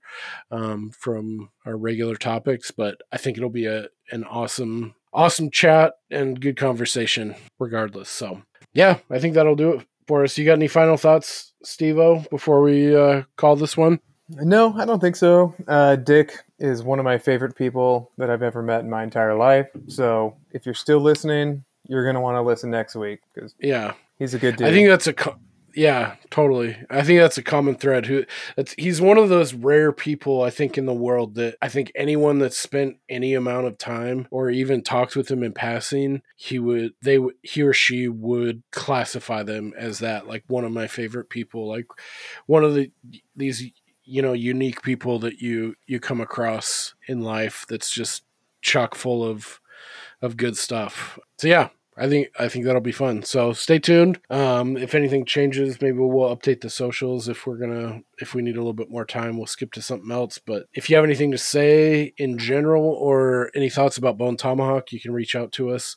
um, 0.51 0.91
from 0.91 1.51
our 1.65 1.77
regular 1.77 2.17
topics, 2.17 2.71
but 2.71 3.01
I 3.13 3.19
think 3.19 3.37
it'll 3.37 3.51
be 3.51 3.67
a 3.67 3.89
an 4.11 4.25
awesome, 4.25 4.95
awesome 5.13 5.51
chat 5.51 5.95
and 6.11 6.41
good 6.41 6.57
conversation 6.57 7.35
regardless. 7.59 8.09
So 8.09 8.43
yeah, 8.73 8.99
I 9.11 9.19
think 9.19 9.35
that'll 9.35 9.55
do 9.55 9.75
it 9.75 9.87
for 10.09 10.25
us. 10.25 10.37
You 10.37 10.45
got 10.45 10.55
any 10.55 10.67
final 10.67 10.97
thoughts, 10.97 11.53
Steve-O, 11.63 12.25
before 12.31 12.63
we 12.63 12.97
uh, 12.97 13.23
call 13.37 13.55
this 13.55 13.77
one? 13.77 14.01
No, 14.31 14.75
I 14.75 14.85
don't 14.85 15.01
think 15.01 15.15
so. 15.17 15.55
Uh, 15.69 15.97
Dick 15.97 16.33
is 16.59 16.83
one 16.83 16.99
of 16.99 17.05
my 17.05 17.19
favorite 17.19 17.55
people 17.55 18.11
that 18.19 18.29
I've 18.31 18.43
ever 18.43 18.63
met 18.63 18.81
in 18.81 18.91
my 18.91 19.03
entire 19.05 19.35
life. 19.37 19.69
So 19.87 20.37
if 20.51 20.67
you're 20.67 20.75
still 20.75 20.99
listening, 21.01 21.65
you're 21.87 22.05
gonna 22.05 22.21
want 22.21 22.35
to 22.37 22.43
listen 22.43 22.71
next 22.71 22.97
week 22.97 23.21
because 23.33 23.55
Yeah, 23.61 23.93
he's 24.19 24.35
a 24.35 24.39
good 24.39 24.57
dude. 24.57 24.67
I 24.67 24.73
think 24.73 24.89
that's 24.89 25.07
a 25.07 25.13
co- 25.15 25.37
yeah, 25.79 26.17
totally. 26.31 26.77
I 26.91 27.05
think 27.05 27.21
that's 27.21 27.39
a 27.39 27.43
common 27.43 27.77
thread. 27.77 28.07
Who 28.07 28.25
that's 28.57 28.75
he's 28.77 29.01
one 29.01 29.17
of 29.17 29.29
those 29.29 29.55
rare 29.55 29.93
people 29.93 30.43
I 30.43 30.51
think 30.51 30.77
in 30.77 30.87
the 30.87 30.93
world 30.93 31.37
that 31.37 31.57
I 31.63 31.69
think 31.69 31.93
anyone 31.95 32.41
that's 32.41 32.59
spent 32.59 32.97
any 33.09 33.33
amount 33.35 33.69
of 33.69 33.79
time 33.79 34.27
or 34.33 34.51
even 34.51 34.83
talked 34.83 35.15
with 35.15 35.31
him 35.31 35.45
in 35.45 35.53
passing, 35.53 36.23
he 36.35 36.59
would 36.59 36.95
they 37.01 37.21
he 37.43 37.63
or 37.63 37.73
she 37.73 38.09
would 38.09 38.65
classify 38.73 39.45
them 39.45 39.73
as 39.79 40.01
that 40.01 40.27
like 40.27 40.43
one 40.49 40.65
of 40.65 40.73
my 40.73 40.89
favorite 40.89 41.31
people, 41.31 41.69
like 41.69 41.87
one 42.47 42.65
of 42.65 42.75
the 42.75 42.91
these 43.37 43.71
you 44.03 44.21
know 44.21 44.33
unique 44.33 44.83
people 44.83 45.21
that 45.21 45.41
you 45.41 45.77
you 45.87 46.01
come 46.01 46.21
across 46.21 46.95
in 47.07 47.21
life 47.21 47.65
that's 47.69 47.91
just 47.91 48.25
chock 48.63 48.97
full 48.97 49.23
of 49.23 49.61
of 50.23 50.37
good 50.37 50.57
stuff. 50.57 51.21
So 51.39 51.47
yeah, 51.47 51.69
I 51.99 52.09
think 52.09 52.29
I 52.39 52.49
think 52.49 52.65
that'll 52.65 52.81
be 52.81 52.93
fun. 52.93 53.25
So 53.25 53.53
stay 53.53 53.79
tuned. 53.79 54.21
Um, 54.31 54.77
if 54.77 54.95
anything 54.95 55.25
changes, 55.25 55.81
maybe 55.81 55.99
we'll 55.99 56.35
update 56.35 56.61
the 56.61 56.71
socials. 56.71 57.29
If 57.29 57.47
we're 57.47 57.59
gonna, 57.59 58.01
if 58.21 58.35
we 58.35 58.43
need 58.43 58.55
a 58.55 58.61
little 58.61 58.73
bit 58.73 58.91
more 58.91 59.05
time, 59.05 59.37
we'll 59.37 59.47
skip 59.47 59.73
to 59.73 59.83
something 59.83 60.13
else. 60.13 60.39
But 60.39 60.67
if 60.73 60.89
you 60.89 60.97
have 60.97 61.05
anything 61.05 61.33
to 61.33 61.39
say 61.39 62.15
in 62.17 62.39
general 62.39 62.85
or 62.85 63.51
any 63.55 63.69
thoughts 63.69 63.99
about 63.99 64.17
Bone 64.17 64.37
Tomahawk, 64.37 64.93
you 64.93 65.01
can 65.01 65.13
reach 65.13 65.35
out 65.35 65.53
to 65.53 65.71
us. 65.71 65.97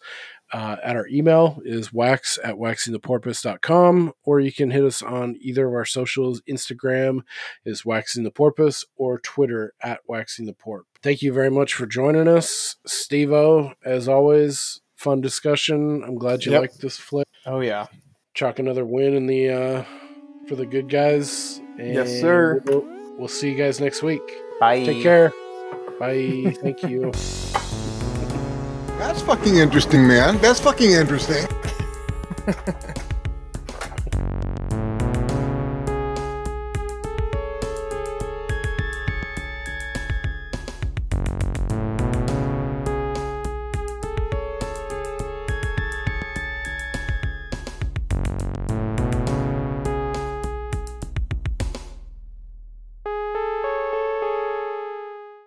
Uh, 0.54 0.76
at 0.84 0.98
our 0.98 1.08
email 1.08 1.62
is 1.64 1.94
wax 1.94 2.38
at 2.44 2.56
waxingtheporpoise.com 2.56 4.12
or 4.26 4.42
you 4.42 4.52
can 4.52 4.70
hit 4.70 4.84
us 4.84 5.02
on 5.02 5.38
either 5.40 5.66
of 5.68 5.74
our 5.74 5.86
socials 5.86 6.42
instagram 6.50 7.22
is 7.64 7.86
waxing 7.86 8.26
the 8.26 8.32
porpoise 8.32 8.84
or 8.98 9.18
twitter 9.18 9.74
at 9.82 10.02
waxing 10.08 10.54
thank 11.02 11.22
you 11.22 11.32
very 11.32 11.50
much 11.50 11.74
for 11.74 11.86
joining 11.86 12.28
us 12.28 12.76
steve-o 12.86 13.72
as 13.86 14.10
always 14.10 14.82
fun 15.02 15.20
discussion 15.22 16.04
i'm 16.06 16.16
glad 16.16 16.44
you 16.46 16.52
Yep. 16.52 16.62
liked 16.62 16.80
this 16.82 16.98
flick 16.98 17.28
oh 17.46 17.60
yeah, 17.62 17.88
chalk 18.36 18.60
another 18.60 18.86
win 18.86 19.14
in 19.16 19.26
the 19.28 19.50
uh 19.50 19.84
for 20.48 20.56
the 20.56 20.66
good 20.66 20.90
guys 20.90 21.60
and 21.78 21.94
Yes, 21.96 22.20
sir. 22.22 22.62
we'll, 22.66 22.86
we'll 23.18 23.28
see 23.28 23.50
you 23.52 23.58
guys 23.58 23.80
next 23.80 24.04
week 24.04 24.22
bye. 24.60 24.84
take 24.84 25.02
care 25.02 25.34
bye 26.00 26.54
thank 26.62 26.84
you 26.84 27.12
That's 29.02 29.24
fucking 29.24 29.58
interesting, 29.58 30.08
man. 30.08 30.38
That's 30.42 30.60
fucking 30.60 30.92
interesting. 30.92 31.48